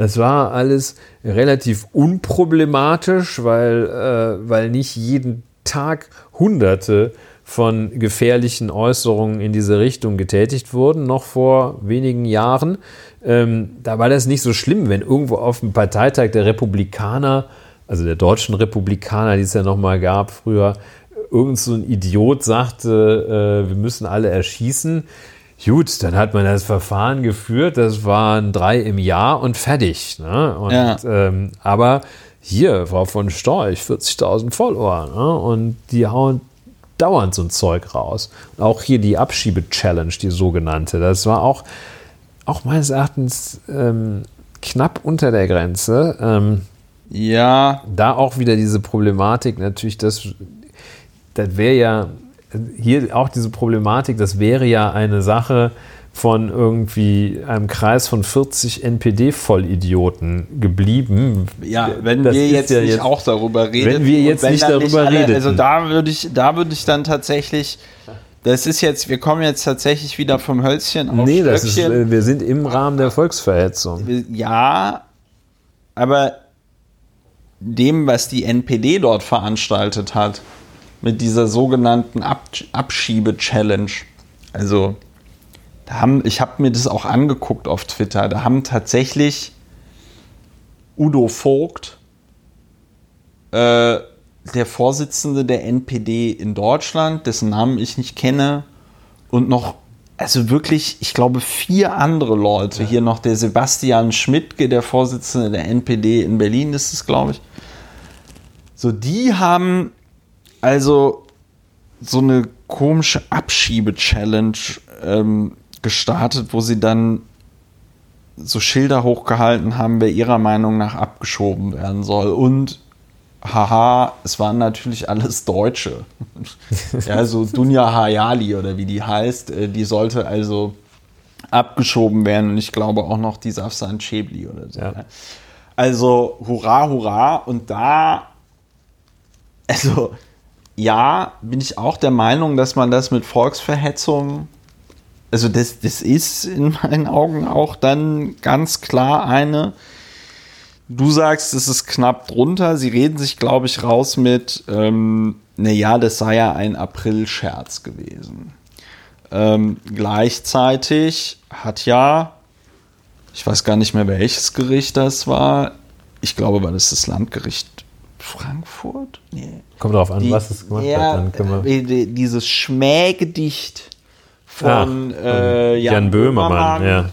Das 0.00 0.16
war 0.16 0.52
alles 0.52 0.94
relativ 1.22 1.86
unproblematisch, 1.92 3.44
weil, 3.44 3.84
äh, 3.84 4.48
weil 4.48 4.70
nicht 4.70 4.96
jeden 4.96 5.42
Tag 5.62 6.08
Hunderte 6.38 7.12
von 7.44 7.98
gefährlichen 7.98 8.70
Äußerungen 8.70 9.42
in 9.42 9.52
diese 9.52 9.78
Richtung 9.78 10.16
getätigt 10.16 10.72
wurden, 10.72 11.04
noch 11.04 11.24
vor 11.24 11.80
wenigen 11.82 12.24
Jahren. 12.24 12.78
Ähm, 13.22 13.72
da 13.82 13.98
war 13.98 14.08
das 14.08 14.24
nicht 14.24 14.40
so 14.40 14.54
schlimm, 14.54 14.88
wenn 14.88 15.02
irgendwo 15.02 15.34
auf 15.34 15.60
dem 15.60 15.74
Parteitag 15.74 16.30
der 16.30 16.46
Republikaner, 16.46 17.50
also 17.86 18.02
der 18.02 18.16
deutschen 18.16 18.54
Republikaner, 18.54 19.36
die 19.36 19.42
es 19.42 19.52
ja 19.52 19.62
nochmal 19.62 20.00
gab 20.00 20.30
früher, 20.30 20.78
irgend 21.30 21.58
so 21.58 21.74
ein 21.74 21.86
Idiot 21.86 22.42
sagte, 22.42 23.66
äh, 23.66 23.68
wir 23.68 23.76
müssen 23.76 24.06
alle 24.06 24.30
erschießen. 24.30 25.04
Gut, 25.64 26.02
dann 26.02 26.16
hat 26.16 26.32
man 26.32 26.44
das 26.44 26.64
Verfahren 26.64 27.22
geführt, 27.22 27.76
das 27.76 28.04
waren 28.04 28.52
drei 28.52 28.80
im 28.80 28.98
Jahr 28.98 29.40
und 29.40 29.56
fertig. 29.56 30.18
Ne? 30.18 30.58
Und, 30.58 30.72
ja. 30.72 30.96
ähm, 31.04 31.52
aber 31.62 32.00
hier, 32.40 32.86
Frau 32.86 33.04
von 33.04 33.28
Storch, 33.28 33.80
40.000 33.80 34.52
Follower 34.52 35.06
ne? 35.14 35.38
und 35.38 35.76
die 35.90 36.06
hauen 36.06 36.40
dauernd 36.96 37.34
so 37.34 37.42
ein 37.42 37.50
Zeug 37.50 37.94
raus. 37.94 38.30
Und 38.56 38.64
auch 38.64 38.82
hier 38.82 38.98
die 38.98 39.18
Abschiebe-Challenge, 39.18 40.12
die 40.20 40.30
sogenannte, 40.30 40.98
das 40.98 41.26
war 41.26 41.42
auch, 41.42 41.64
auch 42.46 42.64
meines 42.64 42.88
Erachtens 42.90 43.60
ähm, 43.68 44.22
knapp 44.62 45.00
unter 45.02 45.30
der 45.30 45.46
Grenze. 45.46 46.16
Ähm, 46.20 46.62
ja. 47.10 47.82
Da 47.94 48.14
auch 48.14 48.38
wieder 48.38 48.56
diese 48.56 48.80
Problematik, 48.80 49.58
natürlich, 49.58 49.98
das, 49.98 50.26
das 51.34 51.56
wäre 51.56 51.74
ja 51.74 52.06
hier 52.76 53.16
auch 53.16 53.28
diese 53.28 53.50
Problematik, 53.50 54.18
das 54.18 54.38
wäre 54.38 54.64
ja 54.64 54.90
eine 54.92 55.22
Sache 55.22 55.70
von 56.12 56.48
irgendwie 56.48 57.40
einem 57.46 57.68
Kreis 57.68 58.08
von 58.08 58.24
40 58.24 58.82
NPD-Vollidioten 58.82 60.60
geblieben. 60.60 61.46
Ja, 61.62 61.90
wenn 62.02 62.24
das 62.24 62.34
wir 62.34 62.48
jetzt 62.48 62.70
ja 62.70 62.80
nicht 62.80 62.90
jetzt, 62.90 63.00
auch 63.00 63.22
darüber 63.22 63.72
reden. 63.72 63.92
Wenn 63.92 64.04
wir 64.04 64.20
jetzt 64.20 64.42
nicht 64.42 64.62
darüber 64.62 65.10
reden. 65.10 65.34
Also 65.34 65.52
da 65.52 65.88
würde 65.88 66.10
ich, 66.10 66.28
da 66.34 66.56
würde 66.56 66.72
ich 66.72 66.84
dann 66.84 67.04
tatsächlich, 67.04 67.78
das 68.42 68.66
ist 68.66 68.80
jetzt, 68.80 69.08
wir 69.08 69.18
kommen 69.18 69.42
jetzt 69.42 69.62
tatsächlich 69.62 70.18
wieder 70.18 70.38
vom 70.38 70.64
Hölzchen 70.64 71.10
auf 71.10 71.26
Nee, 71.26 71.42
das 71.42 71.64
ist, 71.64 71.78
äh, 71.78 72.10
wir 72.10 72.22
sind 72.22 72.42
im 72.42 72.66
Rahmen 72.66 72.96
der 72.96 73.12
Volksverhetzung. 73.12 74.24
Ja, 74.32 75.04
aber 75.94 76.32
dem, 77.60 78.06
was 78.06 78.28
die 78.28 78.44
NPD 78.44 78.98
dort 78.98 79.22
veranstaltet 79.22 80.14
hat, 80.14 80.42
mit 81.02 81.20
dieser 81.20 81.46
sogenannten 81.46 82.22
Ab 82.22 82.50
Abschiebe-Challenge. 82.72 83.90
Also, 84.52 84.96
da 85.86 86.00
haben, 86.00 86.24
ich 86.24 86.40
habe 86.40 86.62
mir 86.62 86.70
das 86.70 86.86
auch 86.86 87.04
angeguckt 87.04 87.68
auf 87.68 87.84
Twitter. 87.84 88.28
Da 88.28 88.44
haben 88.44 88.64
tatsächlich 88.64 89.52
Udo 90.96 91.28
Vogt 91.28 91.98
äh, 93.52 93.98
der 94.54 94.66
Vorsitzende 94.66 95.44
der 95.44 95.64
NPD 95.64 96.30
in 96.30 96.54
Deutschland, 96.54 97.26
dessen 97.26 97.50
Namen 97.50 97.78
ich 97.78 97.98
nicht 97.98 98.16
kenne, 98.16 98.64
und 99.30 99.48
noch, 99.48 99.76
also 100.16 100.50
wirklich, 100.50 100.96
ich 101.00 101.14
glaube, 101.14 101.40
vier 101.40 101.96
andere 101.96 102.34
Leute. 102.34 102.82
Ja. 102.82 102.88
Hier 102.88 103.00
noch 103.00 103.20
der 103.20 103.36
Sebastian 103.36 104.12
Schmidtke, 104.12 104.68
der 104.68 104.82
Vorsitzende 104.82 105.50
der 105.50 105.66
NPD 105.66 106.22
in 106.22 106.38
Berlin 106.38 106.72
ist 106.72 106.92
es, 106.92 107.06
glaube 107.06 107.32
ich. 107.32 107.40
So, 108.74 108.92
die 108.92 109.34
haben 109.34 109.92
also 110.60 111.26
so 112.00 112.18
eine 112.18 112.48
komische 112.66 113.22
Abschiebe-Challenge 113.30 114.58
ähm, 115.02 115.56
gestartet, 115.82 116.52
wo 116.52 116.60
sie 116.60 116.80
dann 116.80 117.22
so 118.36 118.60
Schilder 118.60 119.02
hochgehalten 119.02 119.76
haben, 119.76 120.00
wer 120.00 120.08
ihrer 120.08 120.38
Meinung 120.38 120.78
nach 120.78 120.94
abgeschoben 120.94 121.72
werden 121.74 122.04
soll. 122.04 122.32
Und 122.32 122.80
haha, 123.44 124.14
es 124.24 124.38
waren 124.38 124.58
natürlich 124.58 125.08
alles 125.08 125.44
Deutsche. 125.44 126.04
ja, 127.06 127.24
so 127.24 127.44
Dunja 127.44 127.92
Hayali 127.92 128.54
oder 128.54 128.76
wie 128.76 128.86
die 128.86 129.02
heißt, 129.02 129.50
äh, 129.50 129.68
die 129.68 129.84
sollte 129.84 130.26
also 130.26 130.74
abgeschoben 131.50 132.24
werden 132.24 132.50
und 132.50 132.58
ich 132.58 132.70
glaube 132.70 133.02
auch 133.02 133.16
noch 133.16 133.36
die 133.36 133.50
Safsan 133.50 133.98
Chebli 133.98 134.46
oder 134.46 134.70
so. 134.70 134.80
Ja. 134.80 135.04
Also 135.74 136.38
hurra, 136.46 136.88
hurra 136.88 137.36
und 137.36 137.70
da, 137.70 138.28
also 139.66 140.12
ja, 140.76 141.32
bin 141.42 141.60
ich 141.60 141.78
auch 141.78 141.96
der 141.96 142.10
Meinung, 142.10 142.56
dass 142.56 142.76
man 142.76 142.90
das 142.90 143.10
mit 143.10 143.24
Volksverhetzung, 143.24 144.48
also 145.30 145.48
das, 145.48 145.80
das 145.80 146.02
ist 146.02 146.44
in 146.44 146.76
meinen 146.82 147.06
Augen 147.06 147.46
auch 147.46 147.76
dann 147.76 148.36
ganz 148.40 148.80
klar 148.80 149.26
eine 149.26 149.74
Du 150.92 151.08
sagst, 151.12 151.54
es 151.54 151.68
ist 151.68 151.86
knapp 151.86 152.26
drunter. 152.26 152.76
Sie 152.76 152.88
reden 152.88 153.16
sich, 153.16 153.36
glaube 153.36 153.66
ich, 153.66 153.84
raus 153.84 154.16
mit, 154.16 154.64
ähm, 154.66 155.36
naja, 155.56 155.98
das 155.98 156.18
sei 156.18 156.34
ja 156.34 156.52
ein 156.52 156.74
April-Scherz 156.74 157.84
gewesen. 157.84 158.52
Ähm, 159.30 159.76
gleichzeitig 159.86 161.38
hat 161.48 161.86
ja, 161.86 162.32
ich 163.32 163.46
weiß 163.46 163.62
gar 163.62 163.76
nicht 163.76 163.94
mehr, 163.94 164.08
welches 164.08 164.52
Gericht 164.52 164.96
das 164.96 165.28
war. 165.28 165.76
Ich 166.22 166.34
glaube, 166.34 166.60
war 166.64 166.72
das 166.72 166.90
das 166.90 167.06
Landgericht 167.06 167.79
Frankfurt? 168.22 169.20
Nee. 169.32 169.60
Kommt 169.78 169.94
darauf 169.94 170.10
an, 170.10 170.20
die, 170.20 170.30
was 170.30 170.50
es 170.50 170.68
gemacht 170.68 170.84
ja, 170.84 171.14
hat. 171.14 171.38
Dann 171.38 171.66
äh, 171.66 172.06
dieses 172.06 172.46
Schmähgedicht 172.46 173.96
von 174.46 175.14
ah, 175.14 175.24
äh, 175.24 175.76
Jan, 175.78 175.94
Jan 175.94 176.10
Böhmermann, 176.10 176.82
Böhmermann 176.82 176.82
ja 176.84 177.10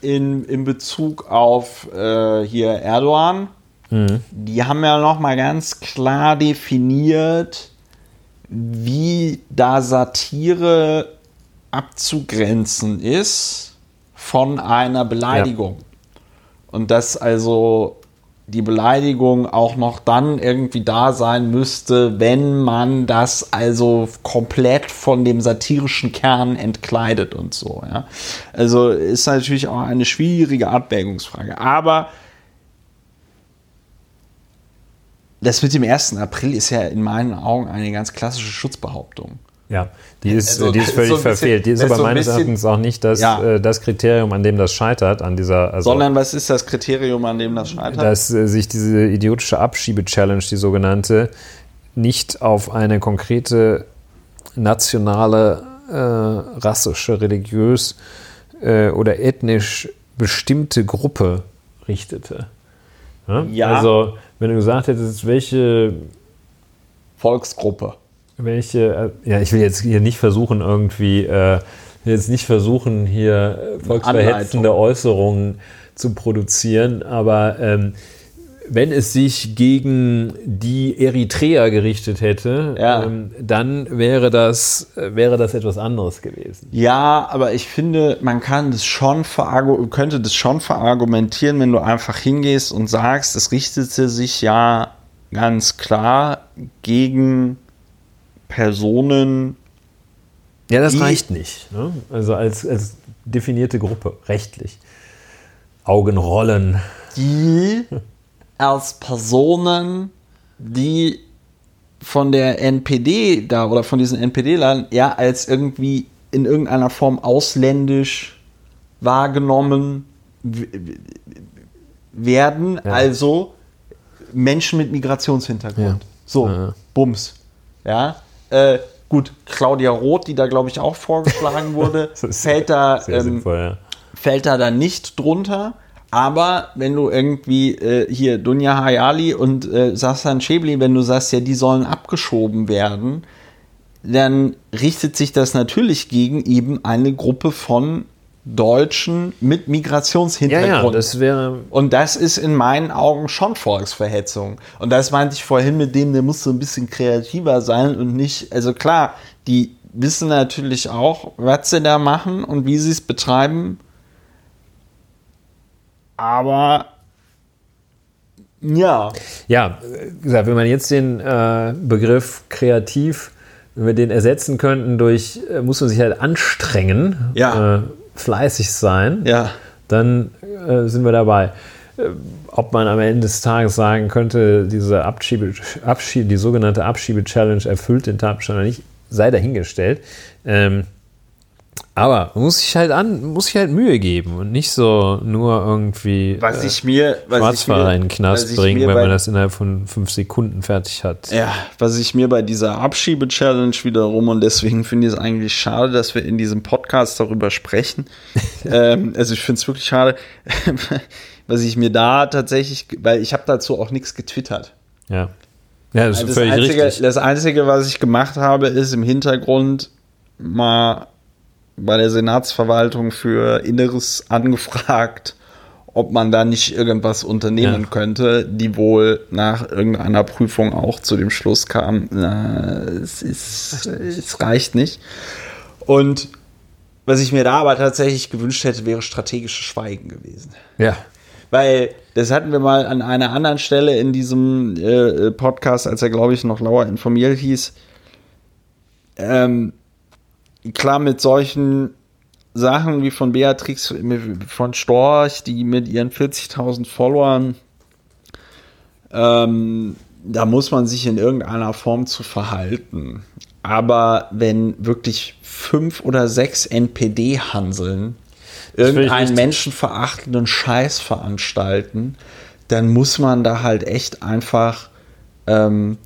in, 0.00 0.44
in 0.44 0.64
Bezug 0.64 1.30
auf 1.30 1.88
äh, 1.92 2.44
hier 2.44 2.70
Erdogan. 2.70 3.48
Mhm. 3.90 4.22
Die 4.30 4.64
haben 4.64 4.84
ja 4.84 4.98
noch 4.98 5.18
mal 5.18 5.36
ganz 5.36 5.80
klar 5.80 6.36
definiert, 6.36 7.70
wie 8.48 9.40
da 9.50 9.82
Satire 9.82 11.16
abzugrenzen 11.70 13.00
ist 13.00 13.76
von 14.14 14.58
einer 14.58 15.04
Beleidigung. 15.04 15.78
Ja. 15.78 15.84
Und 16.70 16.90
dass 16.90 17.16
also 17.16 17.96
die 18.48 18.62
Beleidigung 18.62 19.46
auch 19.46 19.76
noch 19.76 20.00
dann 20.00 20.38
irgendwie 20.38 20.82
da 20.82 21.12
sein 21.12 21.50
müsste, 21.50 22.18
wenn 22.18 22.58
man 22.62 23.06
das 23.06 23.52
also 23.52 24.08
komplett 24.22 24.90
von 24.90 25.26
dem 25.26 25.42
satirischen 25.42 26.12
Kern 26.12 26.56
entkleidet 26.56 27.34
und 27.34 27.52
so. 27.52 27.82
Ja. 27.86 28.06
Also 28.54 28.88
ist 28.88 29.26
natürlich 29.26 29.68
auch 29.68 29.80
eine 29.80 30.06
schwierige 30.06 30.68
Abwägungsfrage. 30.68 31.60
Aber 31.60 32.08
das 35.42 35.62
mit 35.62 35.74
dem 35.74 35.82
1. 35.82 36.16
April 36.16 36.54
ist 36.54 36.70
ja 36.70 36.80
in 36.82 37.02
meinen 37.02 37.34
Augen 37.34 37.68
eine 37.68 37.92
ganz 37.92 38.14
klassische 38.14 38.50
Schutzbehauptung. 38.50 39.38
Ja, 39.70 39.90
die 40.22 40.30
ist, 40.30 40.60
also, 40.60 40.72
die 40.72 40.78
ist 40.78 40.90
völlig 40.94 41.10
so 41.10 41.18
verfehlt. 41.18 41.66
Die 41.66 41.72
ist 41.72 41.84
aber 41.84 41.96
so 41.96 42.02
meines 42.02 42.26
Erachtens 42.26 42.64
auch 42.64 42.78
nicht 42.78 43.04
das, 43.04 43.20
ja. 43.20 43.42
äh, 43.42 43.60
das 43.60 43.82
Kriterium, 43.82 44.32
an 44.32 44.42
dem 44.42 44.56
das 44.56 44.72
scheitert, 44.72 45.20
an 45.20 45.36
dieser. 45.36 45.74
Also, 45.74 45.90
Sondern 45.90 46.14
was 46.14 46.32
ist 46.32 46.48
das 46.48 46.64
Kriterium, 46.64 47.24
an 47.24 47.38
dem 47.38 47.54
das 47.54 47.70
scheitert? 47.70 48.02
Dass 48.02 48.30
äh, 48.30 48.46
sich 48.48 48.68
diese 48.68 49.06
idiotische 49.06 49.58
Abschiebe-Challenge, 49.58 50.42
die 50.50 50.56
sogenannte, 50.56 51.30
nicht 51.94 52.40
auf 52.40 52.72
eine 52.72 52.98
konkrete 52.98 53.84
nationale, 54.54 55.64
äh, 55.90 55.94
rassische, 55.94 57.20
religiös 57.20 57.96
äh, 58.60 58.88
oder 58.90 59.18
ethnisch 59.20 59.88
bestimmte 60.16 60.84
Gruppe 60.84 61.42
richtete. 61.86 62.46
Ja? 63.26 63.42
ja? 63.50 63.76
Also, 63.76 64.16
wenn 64.38 64.50
du 64.50 64.56
gesagt 64.56 64.88
hättest, 64.88 65.26
welche 65.26 65.92
Volksgruppe 67.18 67.94
welche, 68.38 69.12
äh, 69.24 69.30
ja, 69.30 69.40
ich 69.40 69.52
will 69.52 69.60
jetzt 69.60 69.82
hier 69.82 70.00
nicht 70.00 70.18
versuchen, 70.18 70.60
irgendwie, 70.60 71.24
äh, 71.24 71.58
jetzt 72.04 72.30
nicht 72.30 72.46
versuchen, 72.46 73.04
hier 73.04 73.78
volksverhetzende 73.86 74.74
Äußerungen 74.74 75.58
zu 75.94 76.14
produzieren, 76.14 77.02
aber 77.02 77.58
ähm, 77.58 77.94
wenn 78.70 78.92
es 78.92 79.12
sich 79.12 79.56
gegen 79.56 80.34
die 80.44 81.02
Eritreer 81.02 81.70
gerichtet 81.70 82.20
hätte, 82.20 82.76
ja. 82.78 83.02
ähm, 83.02 83.30
dann 83.40 83.98
wäre 83.98 84.30
das, 84.30 84.92
wäre 84.94 85.36
das 85.36 85.54
etwas 85.54 85.78
anderes 85.78 86.22
gewesen. 86.22 86.68
Ja, 86.70 87.26
aber 87.30 87.54
ich 87.54 87.66
finde, 87.66 88.18
man 88.20 88.40
kann 88.40 88.70
das 88.70 88.84
schon 88.84 89.24
könnte 89.90 90.20
das 90.20 90.34
schon 90.34 90.60
verargumentieren, 90.60 91.58
wenn 91.60 91.72
du 91.72 91.78
einfach 91.78 92.18
hingehst 92.18 92.72
und 92.72 92.88
sagst, 92.88 93.36
es 93.36 93.52
richtete 93.52 94.08
sich 94.08 94.42
ja 94.42 94.92
ganz 95.32 95.76
klar 95.76 96.42
gegen 96.82 97.58
Personen. 98.48 99.56
Ja, 100.70 100.80
das 100.80 100.98
reicht 101.00 101.30
nicht. 101.30 101.72
Ne? 101.72 101.92
Also 102.10 102.34
als, 102.34 102.66
als 102.66 102.96
definierte 103.24 103.78
Gruppe, 103.78 104.16
rechtlich. 104.26 104.78
Augenrollen. 105.84 106.80
Die 107.16 107.84
als 108.58 108.94
Personen, 108.94 110.10
die 110.58 111.20
von 112.00 112.32
der 112.32 112.60
NPD 112.60 113.46
da 113.46 113.66
oder 113.66 113.82
von 113.82 113.98
diesen 113.98 114.20
NPD-Lern 114.20 114.86
ja 114.90 115.12
als 115.12 115.48
irgendwie 115.48 116.06
in 116.30 116.44
irgendeiner 116.44 116.90
Form 116.90 117.18
ausländisch 117.18 118.38
wahrgenommen 119.00 120.06
werden, 122.12 122.80
ja. 122.84 122.92
also 122.92 123.54
Menschen 124.32 124.78
mit 124.78 124.92
Migrationshintergrund. 124.92 126.02
Ja. 126.02 126.08
So, 126.26 126.46
ja. 126.46 126.74
Bums. 126.94 127.34
Ja, 127.84 128.16
äh, 128.50 128.78
gut, 129.08 129.32
Claudia 129.46 129.90
Roth, 129.90 130.26
die 130.26 130.34
da, 130.34 130.46
glaube 130.46 130.68
ich, 130.68 130.80
auch 130.80 130.96
vorgeschlagen 130.96 131.74
wurde, 131.74 132.10
fällt, 132.14 132.70
da, 132.70 133.00
ähm, 133.08 133.20
sinnvoll, 133.20 133.58
ja. 133.58 133.78
fällt 134.14 134.46
da 134.46 134.56
dann 134.56 134.78
nicht 134.78 135.18
drunter. 135.18 135.74
Aber 136.10 136.68
wenn 136.74 136.94
du 136.94 137.10
irgendwie 137.10 137.74
äh, 137.74 138.12
hier 138.12 138.38
Dunja 138.38 138.82
Hayali 138.82 139.34
und 139.34 139.70
äh, 139.70 139.94
Sassan 139.94 140.40
Schäbli, 140.40 140.80
wenn 140.80 140.94
du 140.94 141.02
sagst, 141.02 141.32
ja, 141.32 141.40
die 141.40 141.54
sollen 141.54 141.84
abgeschoben 141.84 142.68
werden, 142.68 143.24
dann 144.02 144.56
richtet 144.72 145.16
sich 145.16 145.32
das 145.32 145.52
natürlich 145.52 146.08
gegen 146.08 146.44
eben 146.44 146.84
eine 146.84 147.12
Gruppe 147.12 147.52
von 147.52 148.06
Deutschen 148.54 149.34
mit 149.40 149.68
Migrationshintergrund. 149.68 150.68
Ja, 150.68 150.82
ja, 150.82 150.90
das 150.90 151.20
wäre. 151.20 151.58
Und 151.70 151.92
das 151.92 152.16
ist 152.16 152.38
in 152.38 152.54
meinen 152.54 152.90
Augen 152.90 153.28
schon 153.28 153.56
Volksverhetzung. 153.56 154.58
Und 154.78 154.90
das 154.90 155.10
meinte 155.10 155.34
ich 155.34 155.44
vorhin 155.44 155.76
mit 155.76 155.94
dem, 155.94 156.12
der 156.12 156.22
muss 156.22 156.42
so 156.42 156.50
ein 156.50 156.58
bisschen 156.58 156.88
kreativer 156.88 157.60
sein 157.60 157.96
und 157.96 158.14
nicht, 158.14 158.52
also 158.52 158.72
klar, 158.72 159.14
die 159.46 159.76
wissen 159.92 160.28
natürlich 160.28 160.88
auch, 160.88 161.32
was 161.36 161.70
sie 161.70 161.82
da 161.82 161.98
machen 161.98 162.44
und 162.44 162.64
wie 162.64 162.78
sie 162.78 162.90
es 162.90 163.00
betreiben. 163.00 163.80
Aber 166.16 166.86
ja. 168.60 169.12
Ja, 169.46 169.78
wie 169.82 170.22
gesagt, 170.22 170.46
wenn 170.46 170.54
man 170.54 170.66
jetzt 170.66 170.90
den 170.90 171.20
äh, 171.20 171.74
Begriff 171.80 172.44
kreativ, 172.48 173.30
wenn 173.74 173.86
wir 173.86 173.94
den 173.94 174.10
ersetzen 174.10 174.58
könnten 174.58 174.98
durch, 174.98 175.40
äh, 175.50 175.60
muss 175.60 175.80
man 175.80 175.90
sich 175.90 176.00
halt 176.00 176.20
anstrengen. 176.20 177.32
Ja. 177.34 177.76
Äh, 177.76 177.82
fleißig 178.20 178.72
sein, 178.72 179.22
ja. 179.24 179.50
dann 179.88 180.30
äh, 180.66 180.88
sind 180.88 181.04
wir 181.04 181.12
dabei. 181.12 181.52
Äh, 181.96 182.10
ob 182.48 182.72
man 182.72 182.86
am 182.88 182.98
Ende 182.98 183.20
des 183.20 183.40
Tages 183.40 183.74
sagen 183.74 184.08
könnte, 184.08 184.66
diese 184.66 185.04
Abschiebe, 185.04 185.54
Abschiebe, 185.84 186.26
die 186.26 186.36
sogenannte 186.36 186.84
Abschiebe-Challenge 186.84 187.64
erfüllt 187.66 188.06
den 188.06 188.18
Tatbestand 188.18 188.58
oder 188.58 188.66
nicht, 188.66 188.82
sei 189.10 189.30
dahingestellt. 189.30 190.00
Ähm, 190.44 190.84
aber 191.94 192.30
muss 192.34 192.58
sich 192.58 192.76
halt 192.76 192.90
an, 192.90 193.24
muss 193.24 193.46
sich 193.46 193.56
halt 193.56 193.70
Mühe 193.70 193.98
geben 193.98 194.36
und 194.36 194.52
nicht 194.52 194.70
so 194.70 195.20
nur 195.24 195.64
irgendwie 195.66 196.36
was 196.40 196.62
ich 196.62 196.84
mir, 196.84 197.18
was 197.28 197.38
Schwarzfahrer 197.38 197.94
in 197.94 198.02
den 198.02 198.08
Knast 198.08 198.54
bringen, 198.56 198.86
wenn 198.86 198.94
man 198.94 199.10
das 199.10 199.26
innerhalb 199.28 199.52
von 199.52 199.86
fünf 199.86 200.10
Sekunden 200.10 200.62
fertig 200.62 201.04
hat. 201.04 201.30
Ja, 201.30 201.52
was 201.78 201.98
ich 201.98 202.14
mir 202.14 202.28
bei 202.28 202.42
dieser 202.42 202.78
Abschiebe-Challenge 202.78 203.74
wiederum 203.82 204.28
und 204.28 204.40
deswegen 204.40 204.84
finde 204.84 205.08
ich 205.08 205.14
es 205.14 205.18
eigentlich 205.18 205.54
schade, 205.54 205.92
dass 205.92 206.14
wir 206.14 206.24
in 206.24 206.38
diesem 206.38 206.62
Podcast 206.62 207.18
darüber 207.18 207.50
sprechen. 207.50 208.06
ähm, 208.64 209.14
also 209.16 209.34
ich 209.34 209.40
finde 209.40 209.58
es 209.58 209.66
wirklich 209.66 209.86
schade, 209.86 210.16
was 211.46 211.62
ich 211.62 211.76
mir 211.76 211.90
da 211.90 212.26
tatsächlich, 212.26 212.86
weil 213.00 213.20
ich 213.20 213.32
habe 213.32 213.42
dazu 213.46 213.80
auch 213.80 213.90
nichts 213.90 214.14
getwittert. 214.14 214.74
Ja. 215.08 215.30
Ja, 215.94 216.08
das 216.08 216.20
ist 216.20 216.28
das, 216.28 216.34
völlig 216.34 216.52
Einzige, 216.52 216.84
richtig. 216.84 217.02
das 217.02 217.16
Einzige, 217.16 217.66
was 217.66 217.88
ich 217.88 217.98
gemacht 217.98 218.36
habe, 218.36 218.68
ist 218.68 218.92
im 218.92 219.02
Hintergrund 219.02 219.90
mal 220.38 221.06
bei 221.80 221.96
der 221.96 222.10
Senatsverwaltung 222.10 223.10
für 223.10 223.64
Inneres 223.64 224.24
angefragt, 224.28 225.34
ob 225.94 226.12
man 226.12 226.30
da 226.30 226.44
nicht 226.44 226.76
irgendwas 226.76 227.24
unternehmen 227.24 227.82
Ja. 227.82 227.88
könnte, 227.88 228.44
die 228.44 228.76
wohl 228.76 229.20
nach 229.30 229.68
irgendeiner 229.70 230.22
Prüfung 230.24 230.72
auch 230.72 231.00
zu 231.00 231.16
dem 231.16 231.30
Schluss 231.30 231.66
kam, 231.66 232.08
na, 232.12 232.82
es, 232.84 233.22
ist, 233.22 233.86
es 233.86 234.40
reicht 234.40 234.74
nicht. 234.74 235.00
Und 235.80 236.28
was 237.06 237.20
ich 237.20 237.32
mir 237.32 237.42
da 237.42 237.54
aber 237.60 237.76
tatsächlich 237.76 238.30
gewünscht 238.30 238.64
hätte, 238.64 238.84
wäre 238.86 239.00
strategisches 239.02 239.64
Schweigen 239.64 240.08
gewesen. 240.08 240.50
Ja. 240.76 240.94
Weil 241.50 241.94
das 242.12 242.30
hatten 242.30 242.52
wir 242.52 242.58
mal 242.58 242.84
an 242.84 243.00
einer 243.00 243.32
anderen 243.32 243.58
Stelle 243.58 243.98
in 243.98 244.12
diesem 244.12 244.76
äh, 244.76 245.30
Podcast, 245.30 245.86
als 245.86 246.02
er, 246.02 246.10
glaube 246.10 246.34
ich, 246.34 246.44
noch 246.44 246.60
Lauer 246.60 246.84
informiert 246.86 247.38
hieß. 247.38 247.72
Ähm, 249.16 249.72
klar, 250.72 250.98
mit 250.98 251.20
solchen 251.20 251.90
Sachen 252.54 253.02
wie 253.02 253.10
von 253.10 253.32
Beatrix 253.32 253.94
von 254.46 254.74
Storch, 254.74 255.42
die 255.42 255.64
mit 255.64 255.88
ihren 255.88 256.10
40.000 256.10 256.86
Followern, 256.86 257.54
ähm, 259.12 259.96
da 260.24 260.44
muss 260.44 260.70
man 260.70 260.86
sich 260.86 261.06
in 261.06 261.18
irgendeiner 261.18 261.72
Form 261.72 262.06
zu 262.06 262.22
verhalten. 262.22 263.22
Aber 263.62 264.28
wenn 264.30 264.74
wirklich 264.84 265.38
fünf 265.42 266.00
oder 266.00 266.28
sechs 266.28 266.66
NPD-Hanseln 266.66 268.16
irgendeinen 268.74 269.34
menschenverachtenden 269.34 270.46
Scheiß 270.46 271.00
veranstalten, 271.00 272.16
dann 272.68 272.88
muss 272.88 273.18
man 273.18 273.44
da 273.44 273.62
halt 273.62 273.86
echt 273.86 274.22
einfach, 274.22 274.90
ähm, 275.46 275.98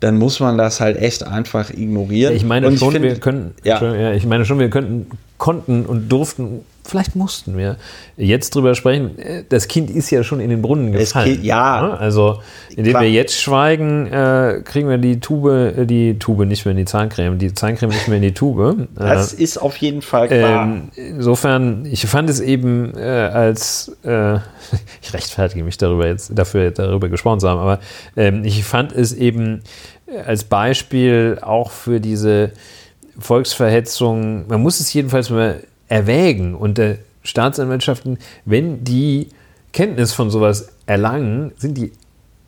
dann 0.00 0.16
muss 0.18 0.38
man 0.40 0.56
das 0.58 0.80
halt 0.80 0.96
echt 0.96 1.24
einfach 1.24 1.70
ignorieren. 1.70 2.34
Ich 2.34 2.44
meine 2.44 2.68
Und 2.68 2.78
schon, 2.78 2.92
find- 2.92 3.04
wir 3.04 3.16
können, 3.16 3.54
Ja. 3.64 3.82
Ja, 3.82 4.12
ich 4.12 4.24
meine 4.26 4.44
schon, 4.44 4.58
wir 4.58 4.70
könnten, 4.70 5.06
konnten 5.38 5.86
und 5.86 6.08
durften, 6.08 6.60
vielleicht 6.88 7.14
mussten 7.16 7.56
wir 7.56 7.76
jetzt 8.16 8.54
drüber 8.54 8.74
sprechen. 8.74 9.12
Das 9.48 9.68
Kind 9.68 9.90
ist 9.90 10.10
ja 10.10 10.22
schon 10.24 10.40
in 10.40 10.50
den 10.50 10.62
Brunnen 10.62 10.92
gefallen. 10.92 11.42
ja. 11.42 11.82
ne? 11.82 11.98
Also, 11.98 12.40
indem 12.70 12.92
Klar. 12.92 13.02
wir 13.02 13.10
jetzt 13.10 13.40
schweigen, 13.40 14.06
äh, 14.06 14.62
kriegen 14.64 14.88
wir 14.88 14.98
die 14.98 15.20
Tube, 15.20 15.50
äh, 15.78 15.84
die 15.86 16.18
Tube 16.18 16.46
nicht 16.46 16.64
mehr 16.64 16.72
in 16.72 16.78
die 16.78 16.84
Zahncreme, 16.84 17.38
die 17.38 17.54
Zahncreme 17.54 17.90
nicht 17.90 18.08
mehr 18.08 18.16
in 18.16 18.22
die 18.22 18.34
Tube. 18.34 18.88
Das 18.94 19.34
Äh, 19.34 19.42
ist 19.42 19.58
auf 19.58 19.76
jeden 19.76 20.02
Fall 20.02 20.28
klar. 20.28 20.64
ähm, 20.64 20.88
insofern, 20.96 21.84
ich 21.86 22.06
fand 22.06 22.28
es 22.30 22.40
eben 22.40 22.92
äh, 22.96 23.00
als, 23.02 23.96
äh, 24.04 24.36
ich 25.02 25.12
rechtfertige 25.12 25.64
mich 25.64 25.78
darüber 25.78 26.06
jetzt, 26.06 26.32
dafür 26.36 26.70
darüber 26.70 27.08
gesprochen 27.08 27.40
zu 27.40 27.48
haben, 27.48 27.60
aber 27.60 27.80
ähm, 28.16 28.44
ich 28.44 28.64
fand 28.64 28.92
es 28.92 29.12
eben 29.12 29.62
äh, 30.06 30.18
als 30.20 30.44
Beispiel 30.44 31.38
auch 31.42 31.70
für 31.70 32.00
diese 32.00 32.52
Volksverhetzung, 33.18 34.46
man 34.48 34.62
muss 34.62 34.80
es 34.80 34.92
jedenfalls 34.92 35.30
mal 35.30 35.60
erwägen 35.88 36.54
unter 36.54 36.96
Staatsanwaltschaften, 37.22 38.18
wenn 38.44 38.84
die 38.84 39.28
Kenntnis 39.72 40.12
von 40.12 40.30
sowas 40.30 40.70
erlangen, 40.86 41.52
sind 41.56 41.76
die 41.76 41.92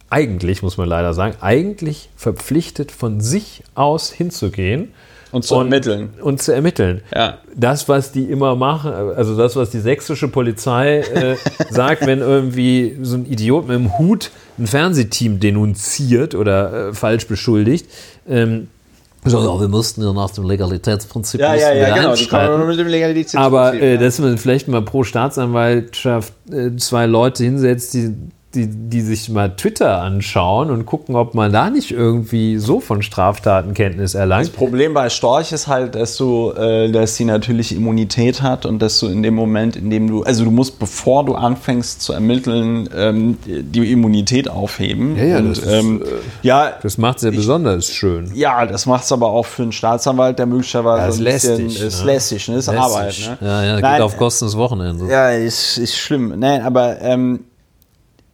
eigentlich, 0.09 0.62
muss 0.62 0.77
man 0.77 0.89
leider 0.89 1.15
sagen, 1.15 1.37
eigentlich 1.41 2.09
verpflichtet 2.17 2.91
von 2.91 3.21
sich 3.21 3.62
aus 3.75 4.11
hinzugehen 4.11 4.93
Und 5.31 5.45
zu 5.45 5.55
ermitteln. 5.55 6.11
Und 6.21 6.43
zu 6.43 6.53
ermitteln. 6.53 7.03
Ja. 7.15 7.39
Das, 7.55 7.89
was 7.89 8.11
die 8.11 8.25
immer 8.25 8.57
machen, 8.57 8.93
also 8.93 9.37
das, 9.37 9.55
was 9.55 9.71
die 9.71 9.79
sächsische 9.79 10.27
Polizei 10.27 11.01
äh, 11.01 11.37
sagt, 11.71 12.07
wenn 12.07 12.19
irgendwie 12.19 12.99
so 13.03 13.17
ein 13.17 13.27
Idiot 13.27 13.69
mit 13.69 13.77
dem 13.77 13.99
Hut 13.99 14.31
ein 14.59 14.67
Fernsehteam 14.67 15.39
denunziert 15.39 16.35
oder 16.35 16.89
äh, 16.89 16.95
falsch 16.95 17.29
beschuldigt, 17.29 17.87
ähm, 18.29 18.69
so, 19.25 19.39
ja, 19.39 19.61
wir 19.61 19.69
mussten 19.69 20.03
ja 20.03 20.13
nach 20.13 20.31
dem 20.31 20.45
Legalitätsprinzip 20.45 21.41
Ja, 21.41 21.55
ja, 21.55 21.75
ja, 21.75 21.95
genau. 21.95 22.15
Die 22.15 22.27
kommen 22.27 22.67
mit 22.67 22.79
dem 22.79 22.87
Legalitätsprinzip. 22.87 23.41
Aber 23.41 23.75
äh, 23.75 23.99
dass 23.99 24.19
man 24.19 24.39
vielleicht 24.39 24.69
mal 24.69 24.83
pro 24.83 25.05
Staatsanwaltschaft 25.05 26.33
äh, 26.51 26.75
zwei 26.77 27.07
Leute 27.07 27.45
hinsetzt, 27.45 27.93
die, 27.95 28.15
die, 28.55 28.66
die 28.66 29.01
sich 29.01 29.28
mal 29.28 29.51
Twitter 29.55 30.01
anschauen 30.02 30.70
und 30.70 30.85
gucken, 30.85 31.14
ob 31.14 31.35
man 31.35 31.52
da 31.52 31.70
nicht 31.70 31.93
irgendwie 31.93 32.59
so 32.59 32.81
von 32.81 33.01
Straftaten 33.01 33.74
Kenntnis 33.74 34.14
erlangt. 34.14 34.47
Das 34.48 34.51
Problem 34.52 34.93
bei 34.93 35.09
Storch 35.09 35.52
ist 35.52 35.68
halt, 35.68 35.94
dass 35.94 36.16
du, 36.16 36.51
äh, 36.52 36.90
dass 36.90 37.14
sie 37.14 37.24
natürlich 37.24 37.74
Immunität 37.74 38.43
hat 38.43 38.66
und 38.66 38.81
dass 38.81 38.98
du 38.98 39.06
in 39.06 39.22
dem 39.22 39.35
Moment, 39.36 39.77
in 39.77 39.89
dem 39.89 40.09
du, 40.09 40.24
also 40.24 40.44
du 40.44 40.51
musst, 40.51 40.81
bevor 40.81 41.24
du 41.24 41.36
anfängst 41.36 42.02
zu 42.02 42.12
ermitteln, 42.12 42.89
ähm, 42.97 43.39
die 43.47 43.93
Immunität 43.93 44.48
aufheben. 44.51 45.16
Ja, 45.16 45.24
ja, 45.24 45.39
und, 45.39 45.51
das 45.51 45.59
ist, 45.60 45.70
ähm, 45.72 46.02
äh, 46.02 46.06
ja, 46.47 46.72
Das 46.82 46.98
macht 46.98 47.20
sehr 47.20 47.31
besonders 47.31 47.86
schön. 47.86 48.32
ja, 48.35 48.66
das 48.66 48.85
macht 48.86 49.05
es 49.05 49.12
aber 49.12 49.28
auch 49.28 49.47
für 49.47 49.62
einen 49.62 49.72
Staatsanwalt, 49.72 50.40
der 50.40 50.47
möglicherweise 50.47 51.02
Ja, 51.02 51.09
ist 51.09 51.18
ein 51.20 51.24
bisschen, 51.24 51.66
lästig, 51.68 51.82
ist 51.86 52.01
ne? 52.01 52.06
lästig, 52.12 52.48
ne? 52.48 52.56
ist 52.56 52.68
Arbeit. 52.68 53.06
Lästig. 53.06 53.31
Ne? 53.31 53.39
Ja, 53.43 53.62
ja, 53.64 53.74
geht 53.77 53.82
Nein, 53.82 54.02
auf 54.02 54.16
Kosten 54.16 54.47
des 54.47 54.56
Wochenendes. 54.56 55.09
Ja, 55.09 55.31
ist, 55.31 55.78
ist 55.78 55.97
schlimm. 55.97 56.35
Nein, 56.36 56.62
aber 56.62 57.01
ähm, 57.01 57.44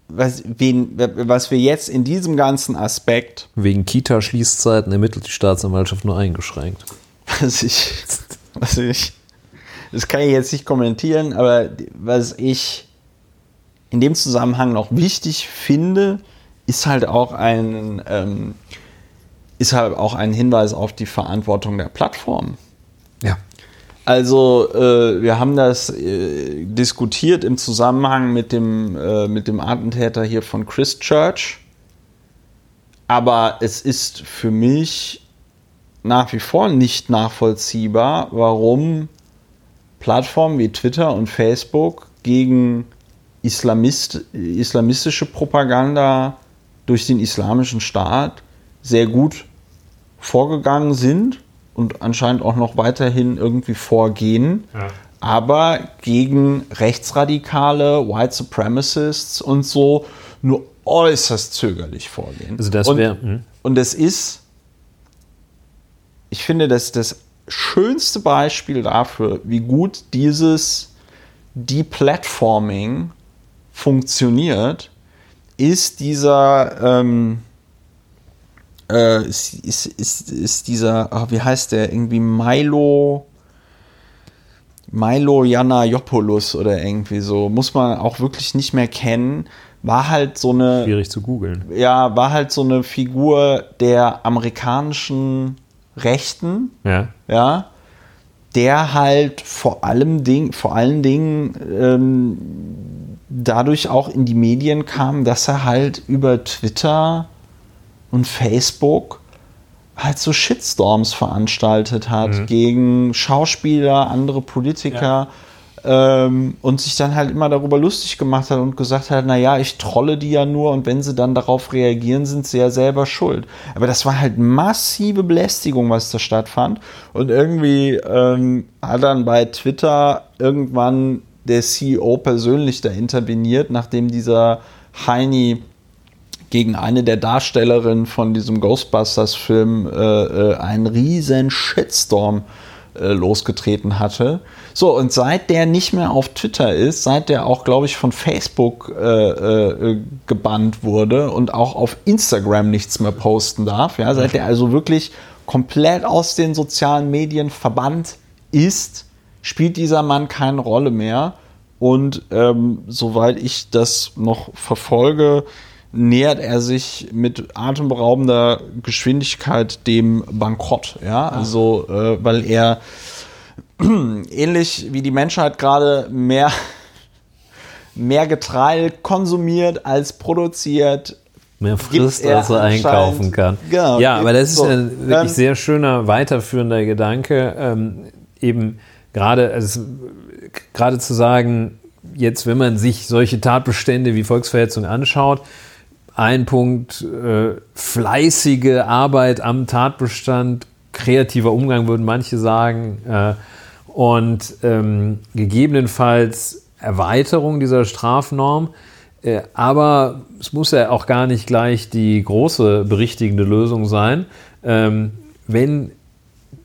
was, 0.09 0.43
wen, 0.47 0.93
was 0.97 1.51
wir 1.51 1.59
jetzt 1.59 1.89
in 1.89 2.05
diesem 2.05 2.37
ganzen 2.37 2.77
Aspekt, 2.77 3.49
Wegen 3.55 3.85
Kita-Schließzeiten 3.85 4.93
ermittelt 4.93 5.27
die 5.27 5.31
Staatsanwaltschaft 5.31 6.05
nur 6.05 6.17
eingeschränkt. 6.17 6.85
was 7.41 7.63
ich, 7.63 7.93
was 8.55 8.79
ich, 8.79 9.13
das 9.93 10.09
kann 10.09 10.21
ich 10.21 10.31
jetzt 10.31 10.53
nicht 10.53 10.65
kommentieren, 10.65 11.33
aber 11.33 11.71
was 11.95 12.35
ich 12.39 12.89
in 13.91 14.01
dem 14.01 14.15
Zusammenhang 14.15 14.73
noch 14.73 14.89
wichtig 14.91 15.49
finde, 15.49 16.21
ist 16.67 16.87
halt 16.87 17.07
auch 17.07 17.33
ein, 17.33 18.03
ähm, 18.07 18.55
ist 19.59 19.73
halt 19.73 19.97
auch 19.97 20.15
ein 20.15 20.33
Hinweis 20.33 20.75
auf 20.75 20.93
die 20.93 21.07
Verantwortung 21.07 21.79
der 21.79 21.89
Plattform. 21.89 22.59
Also 24.07 24.73
äh, 24.73 25.21
wir 25.21 25.41
haben 25.41 25.57
das 25.57 25.91
äh, 25.91 26.65
diskutiert 26.65 27.43
im 27.43 27.59
Zusammenhang 27.59 28.33
mit 28.33 28.53
dem, 28.53 28.97
äh, 28.97 29.27
mit 29.27 29.49
dem 29.49 29.59
Attentäter 29.59 30.23
hier 30.23 30.43
von 30.43 30.65
Christchurch. 30.65 31.59
Aber 33.09 33.59
es 33.61 33.81
ist 33.81 34.21
für 34.21 34.53
mich 34.53 35.27
nach 36.05 36.33
wie 36.33 36.39
vor 36.39 36.69
nicht 36.69 37.11
nachvollziehbar, 37.11 38.29
warum 38.31 39.09
Plattformen 39.99 40.61
wie 40.61 40.71
Twitter 40.71 41.13
und 41.13 41.27
Facebook 41.29 42.07
gegen 42.23 42.87
Islamist, 43.43 44.25
islamistische 44.33 45.27
Propaganda 45.27 46.37
durch 46.87 47.09
den 47.09 47.19
islamischen 47.19 47.81
Staat 47.81 48.45
sehr 48.83 49.09
gut 49.09 49.47
vorgegangen 50.21 50.95
sind 50.95 51.41
und 51.77 52.01
anscheinend 52.01 52.41
auch 52.43 52.57
noch 52.57 52.77
weiterhin 52.79 53.37
irgendwie 53.37 53.75
vorgehen, 53.75 54.65
aber 55.21 55.81
gegen 56.01 56.65
Rechtsradikale, 56.73 58.09
White 58.09 58.35
Supremacists 58.35 59.43
und 59.43 59.63
so 59.63 60.07
nur 60.41 60.65
äußerst 60.87 61.53
zögerlich 61.53 62.09
vorgehen. 62.09 62.57
Also 62.59 62.71
das 62.71 62.89
und, 62.89 62.97
wär- 62.97 63.21
hm. 63.21 63.45
und 63.63 63.77
es 63.77 63.93
ist, 63.93 64.41
ich 66.31 66.45
finde, 66.45 66.67
das 66.67 66.93
das 66.93 67.17
schönste 67.47 68.21
Beispiel 68.21 68.83
dafür, 68.83 69.41
wie 69.45 69.61
gut 69.61 70.05
dieses 70.15 70.95
Deplatforming 71.55 73.11
funktioniert, 73.73 74.91
ist 75.59 76.01
dieser 76.01 77.01
ähm, 77.01 77.39
äh, 78.91 79.25
ist, 79.27 79.55
ist, 79.55 79.87
ist, 79.87 80.31
ist 80.31 80.69
dieser, 80.69 81.13
ah, 81.13 81.27
wie 81.31 81.41
heißt 81.41 81.73
der, 81.73 81.93
irgendwie 81.93 82.21
Milo 82.21 83.27
Milo 84.91 85.45
Janayopoulos 85.45 86.55
oder 86.55 86.83
irgendwie 86.83 87.21
so, 87.21 87.49
muss 87.49 87.75
man 87.75 87.99
auch 87.99 88.21
wirklich 88.21 88.55
nicht 88.55 88.73
mehr 88.73 88.87
kennen, 88.87 89.47
war 89.83 90.09
halt 90.09 90.39
so 90.39 90.51
eine 90.51 90.85
Schwierig 90.85 91.11
zu 91.11 91.21
googeln. 91.21 91.65
ja, 91.75 92.15
war 92.17 92.31
halt 92.31 92.53
so 92.53 92.63
eine 92.63 92.83
Figur 92.83 93.65
der 93.81 94.25
amerikanischen 94.25 95.57
Rechten, 95.97 96.71
Ja. 96.85 97.09
ja, 97.27 97.67
der 98.55 98.95
halt 98.95 99.41
vor 99.41 99.83
allem 99.85 100.25
Ding, 100.25 100.53
vor 100.53 100.75
allen 100.77 101.03
Dingen 101.03 101.55
ähm, 101.79 102.39
dadurch 103.29 103.89
auch 103.89 104.09
in 104.09 104.25
die 104.25 104.35
Medien 104.35 104.87
kam, 104.87 105.25
dass 105.25 105.49
er 105.49 105.65
halt 105.65 106.03
über 106.07 106.43
Twitter 106.45 107.29
und 108.11 108.27
Facebook 108.27 109.21
halt 109.97 110.19
so 110.19 110.33
Shitstorms 110.33 111.15
veranstaltet 111.15 112.11
hat 112.11 112.47
gegen 112.47 113.15
Schauspieler, 113.15 114.11
andere 114.11 114.43
Politiker 114.43 115.29
ähm, 115.87 116.57
und 116.63 116.81
sich 116.81 116.97
dann 116.97 117.15
halt 117.15 117.31
immer 117.31 117.49
darüber 117.49 117.79
lustig 117.79 118.19
gemacht 118.19 118.51
hat 118.51 118.59
und 118.59 118.77
gesagt 118.77 119.11
hat, 119.11 119.25
naja, 119.25 119.59
ich 119.59 119.79
trolle 119.79 120.19
die 120.19 120.33
ja 120.33 120.45
nur 120.45 120.73
und 120.73 120.85
wenn 120.85 121.03
sie 121.03 121.15
dann 121.15 121.35
darauf 121.35 121.73
reagieren, 121.73 122.27
sind 122.27 122.47
sie 122.47 122.59
ja 122.59 122.71
selber 122.71 123.07
schuld. 123.07 123.47
Aber 123.75 123.87
das 123.87 124.05
war 124.05 124.21
halt 124.21 124.37
massive 124.37 125.23
Belästigung, 125.23 125.89
was 125.89 126.11
da 126.11 126.19
stattfand. 126.19 126.81
Und 127.13 127.31
irgendwie 127.31 127.95
ähm, 127.95 128.67
hat 128.83 129.03
dann 129.03 129.25
bei 129.25 129.45
Twitter 129.47 130.25
irgendwann 130.39 131.23
der 131.45 131.63
CEO 131.63 132.19
persönlich 132.19 132.81
da 132.81 132.91
interveniert, 132.91 133.71
nachdem 133.71 134.09
dieser 134.09 134.61
Heini 135.07 135.63
gegen 136.57 136.75
eine 136.75 137.05
der 137.05 137.19
Darstellerinnen 137.19 138.07
von 138.07 138.33
diesem 138.33 138.63
Ghostbusters-Film 138.63 139.91
äh, 139.93 139.93
äh, 139.93 140.55
einen 140.55 140.87
riesen 140.87 141.51
Shitstorm 141.51 142.45
äh, 142.99 143.09
losgetreten 143.09 143.99
hatte. 143.99 144.41
So, 144.73 144.97
und 144.97 145.13
seit 145.13 145.51
der 145.51 145.67
nicht 145.67 145.93
mehr 145.93 146.13
auf 146.13 146.31
Twitter 146.31 146.75
ist, 146.75 147.03
seit 147.03 147.29
der 147.29 147.45
auch, 147.45 147.63
glaube 147.63 147.85
ich, 147.85 147.99
von 147.99 148.11
Facebook 148.11 148.91
äh, 148.99 149.03
äh, 149.03 149.99
gebannt 150.27 150.83
wurde 150.83 151.31
und 151.31 151.53
auch 151.53 151.77
auf 151.77 151.99
Instagram 152.07 152.71
nichts 152.71 153.01
mehr 153.01 153.13
posten 153.13 153.67
darf, 153.67 153.99
ja, 153.99 154.15
seit 154.15 154.33
der 154.33 154.47
also 154.47 154.73
wirklich 154.73 155.13
komplett 155.45 156.07
aus 156.07 156.37
den 156.37 156.55
sozialen 156.55 157.11
Medien 157.11 157.51
verbannt 157.51 158.17
ist, 158.51 159.05
spielt 159.43 159.77
dieser 159.77 160.03
Mann 160.03 160.29
keine 160.29 160.63
Rolle 160.63 160.91
mehr. 160.91 161.35
Und 161.79 162.23
ähm, 162.31 162.79
soweit 162.87 163.37
ich 163.37 163.69
das 163.69 164.13
noch 164.17 164.49
verfolge, 164.55 165.45
nähert 165.97 166.39
er 166.39 166.61
sich 166.61 167.09
mit 167.13 167.49
atemberaubender 167.55 168.61
Geschwindigkeit 168.83 169.87
dem 169.87 170.25
Bankrott. 170.31 170.99
Ja, 171.05 171.29
also 171.29 171.87
äh, 171.89 172.23
weil 172.23 172.45
er 172.45 172.81
ähnlich 173.81 174.89
wie 174.91 175.03
die 175.03 175.11
Menschheit 175.11 175.59
gerade 175.59 176.09
mehr 176.11 176.51
mehr 177.95 178.27
Getreide 178.27 178.93
konsumiert 179.03 179.87
als 179.87 180.13
produziert. 180.13 181.17
Mehr 181.59 181.79
frisst, 181.79 182.27
als 182.27 182.51
er 182.51 182.61
einkaufen 182.61 183.33
kann. 183.33 183.57
Genau, 183.71 183.99
ja, 183.99 184.19
aber 184.19 184.35
das 184.35 184.51
ist 184.51 184.57
so. 184.57 184.65
ein 184.65 185.09
wirklich 185.09 185.21
ähm, 185.21 185.29
sehr 185.29 185.55
schöner, 185.55 186.07
weiterführender 186.07 186.85
Gedanke. 186.85 187.57
Ähm, 187.59 188.05
eben 188.43 188.79
gerade, 189.15 189.53
also, 189.55 189.81
gerade 190.75 190.99
zu 190.99 191.15
sagen, 191.15 191.79
jetzt, 192.15 192.47
wenn 192.47 192.59
man 192.59 192.77
sich 192.77 193.07
solche 193.07 193.41
Tatbestände 193.41 194.15
wie 194.15 194.25
Volksverhetzung 194.25 194.85
anschaut, 194.85 195.43
ein 196.17 196.47
Punkt, 196.47 197.03
äh, 197.03 197.57
fleißige 197.75 198.83
Arbeit 198.87 199.41
am 199.43 199.67
Tatbestand, 199.67 200.67
kreativer 200.93 201.53
Umgang, 201.53 201.87
würden 201.87 202.05
manche 202.05 202.39
sagen, 202.39 202.99
äh, 203.07 203.35
und 203.89 204.55
ähm, 204.63 205.21
gegebenenfalls 205.35 206.67
Erweiterung 206.79 207.61
dieser 207.61 207.85
Strafnorm. 207.85 208.71
Äh, 209.23 209.43
aber 209.53 210.23
es 210.41 210.55
muss 210.55 210.71
ja 210.71 210.91
auch 210.91 211.07
gar 211.07 211.27
nicht 211.27 211.47
gleich 211.47 211.91
die 211.91 212.23
große 212.23 212.85
berichtigende 212.89 213.45
Lösung 213.45 213.87
sein. 213.87 214.25
Ähm, 214.63 215.13
wenn 215.47 215.93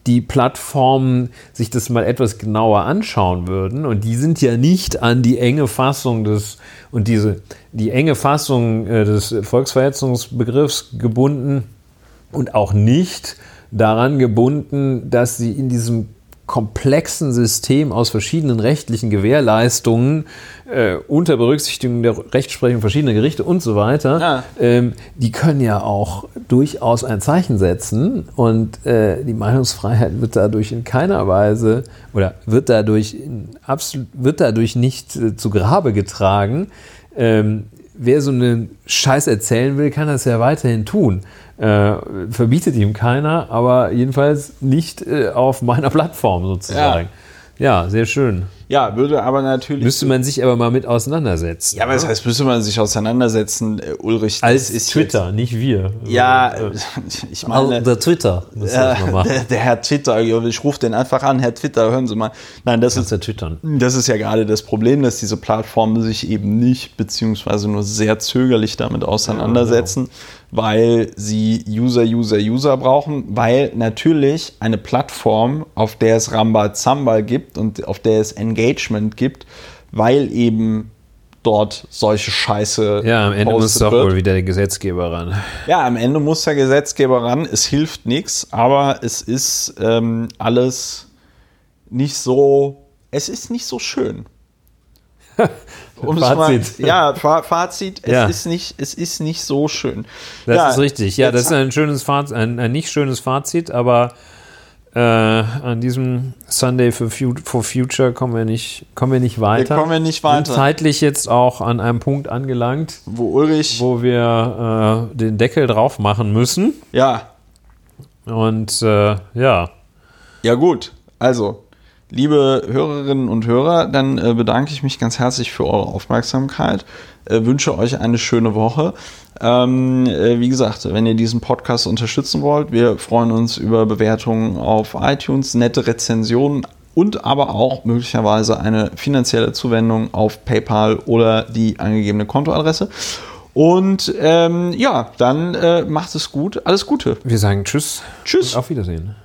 die 0.07 0.21
Plattformen 0.21 1.29
sich 1.53 1.69
das 1.69 1.89
mal 1.89 2.03
etwas 2.03 2.37
genauer 2.37 2.81
anschauen 2.81 3.47
würden, 3.47 3.85
und 3.85 4.03
die 4.03 4.15
sind 4.15 4.41
ja 4.41 4.57
nicht 4.57 5.03
an 5.03 5.21
die 5.21 5.37
enge 5.37 5.67
Fassung 5.67 6.23
des 6.23 6.57
und 6.91 7.07
diese 7.07 7.41
die 7.71 7.91
enge 7.91 8.15
Fassung 8.15 8.87
äh, 8.87 9.05
des 9.05 9.35
Volksverhetzungsbegriffs 9.43 10.95
gebunden 10.97 11.63
und 12.31 12.55
auch 12.55 12.73
nicht 12.73 13.37
daran 13.71 14.19
gebunden, 14.19 15.09
dass 15.09 15.37
sie 15.37 15.51
in 15.51 15.69
diesem 15.69 16.09
komplexen 16.51 17.31
System 17.31 17.93
aus 17.93 18.09
verschiedenen 18.09 18.59
rechtlichen 18.59 19.09
Gewährleistungen 19.09 20.25
äh, 20.69 20.95
unter 21.07 21.37
Berücksichtigung 21.37 22.03
der 22.03 22.15
Rechtsprechung 22.33 22.81
verschiedener 22.81 23.13
Gerichte 23.13 23.45
und 23.45 23.63
so 23.63 23.77
weiter, 23.77 24.19
ja. 24.19 24.43
ähm, 24.59 24.91
die 25.15 25.31
können 25.31 25.61
ja 25.61 25.81
auch 25.81 26.27
durchaus 26.49 27.05
ein 27.05 27.21
Zeichen 27.21 27.57
setzen 27.57 28.27
und 28.35 28.85
äh, 28.85 29.23
die 29.23 29.33
Meinungsfreiheit 29.33 30.19
wird 30.19 30.35
dadurch 30.35 30.73
in 30.73 30.83
keiner 30.83 31.25
Weise 31.25 31.85
oder 32.13 32.35
wird 32.45 32.67
dadurch, 32.67 33.15
absolut, 33.65 34.07
wird 34.11 34.41
dadurch 34.41 34.75
nicht 34.75 35.15
äh, 35.15 35.37
zu 35.37 35.51
Grabe 35.51 35.93
getragen. 35.93 36.67
Ähm, 37.15 37.67
wer 38.01 38.21
so 38.21 38.31
einen 38.31 38.77
Scheiß 38.87 39.27
erzählen 39.27 39.77
will, 39.77 39.91
kann 39.91 40.07
das 40.07 40.25
ja 40.25 40.39
weiterhin 40.39 40.85
tun. 40.85 41.21
Äh, 41.57 41.93
verbietet 42.31 42.75
ihm 42.75 42.93
keiner, 42.93 43.47
aber 43.51 43.91
jedenfalls 43.91 44.53
nicht 44.61 45.05
äh, 45.05 45.29
auf 45.29 45.61
meiner 45.61 45.89
Plattform 45.91 46.43
sozusagen. 46.45 47.09
Ja, 47.59 47.83
ja 47.83 47.89
sehr 47.89 48.05
schön. 48.05 48.47
Ja, 48.71 48.95
würde 48.95 49.21
aber 49.21 49.41
natürlich. 49.41 49.83
Müsste 49.83 50.05
man 50.05 50.23
sich 50.23 50.41
aber 50.41 50.55
mal 50.55 50.71
mit 50.71 50.85
auseinandersetzen. 50.85 51.75
Ja, 51.75 51.83
aber 51.83 51.93
das 51.95 52.07
heißt, 52.07 52.25
müsste 52.25 52.45
man 52.45 52.61
sich 52.61 52.79
auseinandersetzen, 52.79 53.79
äh, 53.79 53.95
Ulrich. 53.99 54.39
Als 54.41 54.69
ist 54.69 54.91
Twitter, 54.91 55.25
jetzt, 55.25 55.35
nicht 55.35 55.57
wir. 55.57 55.91
Ja, 56.05 56.53
äh, 56.53 56.71
ich 57.31 57.45
meine. 57.45 57.75
Also 57.75 57.81
der 57.81 57.99
Twitter. 57.99 58.45
Äh, 58.55 58.59
der, 58.69 59.43
der, 59.49 59.59
Herr 59.59 59.81
Twitter, 59.81 60.21
ich 60.21 60.63
rufe 60.63 60.79
den 60.79 60.93
einfach 60.93 61.21
an, 61.21 61.39
Herr 61.39 61.53
Twitter, 61.53 61.91
hören 61.91 62.07
Sie 62.07 62.15
mal. 62.15 62.31
Nein, 62.63 62.79
das 62.79 62.95
ist, 62.95 63.09
Twittern. 63.09 63.59
das 63.61 63.93
ist 63.93 64.07
ja 64.07 64.15
gerade 64.15 64.45
das 64.45 64.61
Problem, 64.61 65.03
dass 65.03 65.19
diese 65.19 65.35
Plattformen 65.35 66.01
sich 66.01 66.29
eben 66.29 66.57
nicht, 66.57 66.95
beziehungsweise 66.95 67.67
nur 67.69 67.83
sehr 67.83 68.19
zögerlich 68.19 68.77
damit 68.77 69.03
auseinandersetzen. 69.03 70.03
Ja, 70.03 70.05
genau 70.05 70.41
weil 70.51 71.11
sie 71.15 71.63
User, 71.67 72.03
User, 72.03 72.37
User 72.37 72.75
brauchen, 72.77 73.23
weil 73.29 73.71
natürlich 73.73 74.53
eine 74.59 74.77
Plattform, 74.77 75.65
auf 75.75 75.95
der 75.95 76.17
es 76.17 76.33
Rambazamba 76.33 77.21
gibt 77.21 77.57
und 77.57 77.87
auf 77.87 77.99
der 77.99 78.19
es 78.19 78.33
Engagement 78.33 78.60
gibt, 79.15 79.45
weil 79.91 80.31
eben 80.31 80.91
dort 81.43 81.87
solche 81.89 82.31
Scheiße. 82.31 83.01
Ja, 83.05 83.27
am 83.27 83.33
Ende 83.33 83.53
muss 83.53 83.75
doch 83.75 83.91
wohl 83.91 84.15
wieder 84.15 84.33
der 84.33 84.43
Gesetzgeber 84.43 85.11
ran. 85.11 85.41
Ja, 85.67 85.85
am 85.85 85.95
Ende 85.95 86.19
muss 86.19 86.43
der 86.43 86.55
Gesetzgeber 86.55 87.23
ran. 87.23 87.47
Es 87.51 87.65
hilft 87.65 88.05
nichts, 88.05 88.47
aber 88.51 88.99
es 89.01 89.21
ist 89.21 89.75
ähm, 89.79 90.27
alles 90.37 91.07
nicht 91.89 92.15
so. 92.15 92.85
Es 93.09 93.27
ist 93.27 93.49
nicht 93.49 93.65
so 93.65 93.79
schön. 93.79 94.25
Um 95.97 96.17
Fazit. 96.17 96.79
Mal, 96.79 96.87
ja, 96.87 97.13
Fazit, 97.13 98.01
es, 98.03 98.11
ja. 98.11 98.25
Ist 98.25 98.47
nicht, 98.47 98.73
es 98.79 98.95
ist 98.95 99.19
nicht 99.19 99.43
so 99.43 99.67
schön. 99.67 100.05
Das 100.47 100.55
ja, 100.55 100.69
ist 100.69 100.79
richtig. 100.79 101.17
Ja, 101.17 101.31
das 101.31 101.43
ist 101.43 101.51
ein 101.51 101.71
schönes 101.71 102.01
Fazit, 102.01 102.35
ein, 102.35 102.59
ein 102.59 102.71
nicht 102.71 102.89
schönes 102.89 103.19
Fazit, 103.19 103.69
aber 103.69 104.15
äh, 104.93 104.99
an 104.99 105.79
diesem 105.79 106.33
Sunday 106.47 106.91
for, 106.91 107.09
Future 107.09 108.11
kommen 108.11 108.35
wir 108.35 108.45
nicht, 108.45 108.85
kommen 108.93 109.13
wir 109.13 109.19
nicht 109.19 109.39
weiter. 109.39 109.75
Wir 109.75 109.77
kommen 109.77 109.91
wir 109.91 109.99
nicht 109.99 110.23
weiter. 110.23 110.45
Sind 110.45 110.55
zeitlich 110.55 110.99
jetzt 111.01 111.29
auch 111.29 111.61
an 111.61 111.79
einem 111.79 111.99
Punkt 111.99 112.27
angelangt, 112.27 112.99
wo 113.05 113.31
Ulrich, 113.31 113.79
wo 113.79 114.01
wir 114.01 115.09
äh, 115.13 115.15
den 115.15 115.37
Deckel 115.37 115.67
drauf 115.67 115.97
machen 115.99 116.33
müssen. 116.33 116.73
Ja. 116.91 117.29
Und 118.25 118.81
äh, 118.81 119.15
ja. 119.33 119.69
Ja, 120.43 120.55
gut. 120.55 120.91
Also, 121.19 121.63
Liebe 122.13 122.63
Hörerinnen 122.69 123.29
und 123.29 123.47
Hörer, 123.47 123.85
dann 123.85 124.17
äh, 124.17 124.33
bedanke 124.33 124.73
ich 124.73 124.83
mich 124.83 124.99
ganz 124.99 125.17
herzlich 125.17 125.53
für 125.53 125.65
eure 125.65 125.87
Aufmerksamkeit, 125.87 126.83
äh, 127.23 127.45
wünsche 127.45 127.77
euch 127.77 128.01
eine 128.01 128.17
schöne 128.17 128.53
Woche. 128.53 128.93
Ähm, 129.39 130.05
äh, 130.07 130.37
wie 130.41 130.49
gesagt, 130.49 130.85
wenn 130.91 131.05
ihr 131.05 131.13
diesen 131.13 131.39
Podcast 131.39 131.87
unterstützen 131.87 132.41
wollt, 132.41 132.73
wir 132.73 132.97
freuen 132.97 133.31
uns 133.31 133.55
über 133.55 133.85
Bewertungen 133.85 134.57
auf 134.57 134.97
iTunes, 134.99 135.53
nette 135.53 135.87
Rezensionen 135.87 136.67
und 136.95 137.23
aber 137.23 137.51
auch 137.51 137.85
möglicherweise 137.85 138.59
eine 138.59 138.91
finanzielle 138.97 139.53
Zuwendung 139.53 140.13
auf 140.13 140.43
PayPal 140.43 140.97
oder 141.05 141.43
die 141.43 141.79
angegebene 141.79 142.25
Kontoadresse. 142.25 142.89
Und 143.53 144.13
ähm, 144.19 144.73
ja, 144.73 145.11
dann 145.17 145.55
äh, 145.55 145.83
macht 145.83 146.13
es 146.15 146.33
gut. 146.33 146.65
Alles 146.65 146.85
Gute. 146.85 147.17
Wir 147.23 147.37
sagen 147.37 147.63
Tschüss. 147.63 148.01
Tschüss. 148.25 148.53
auf 148.57 148.69
Wiedersehen. 148.69 149.15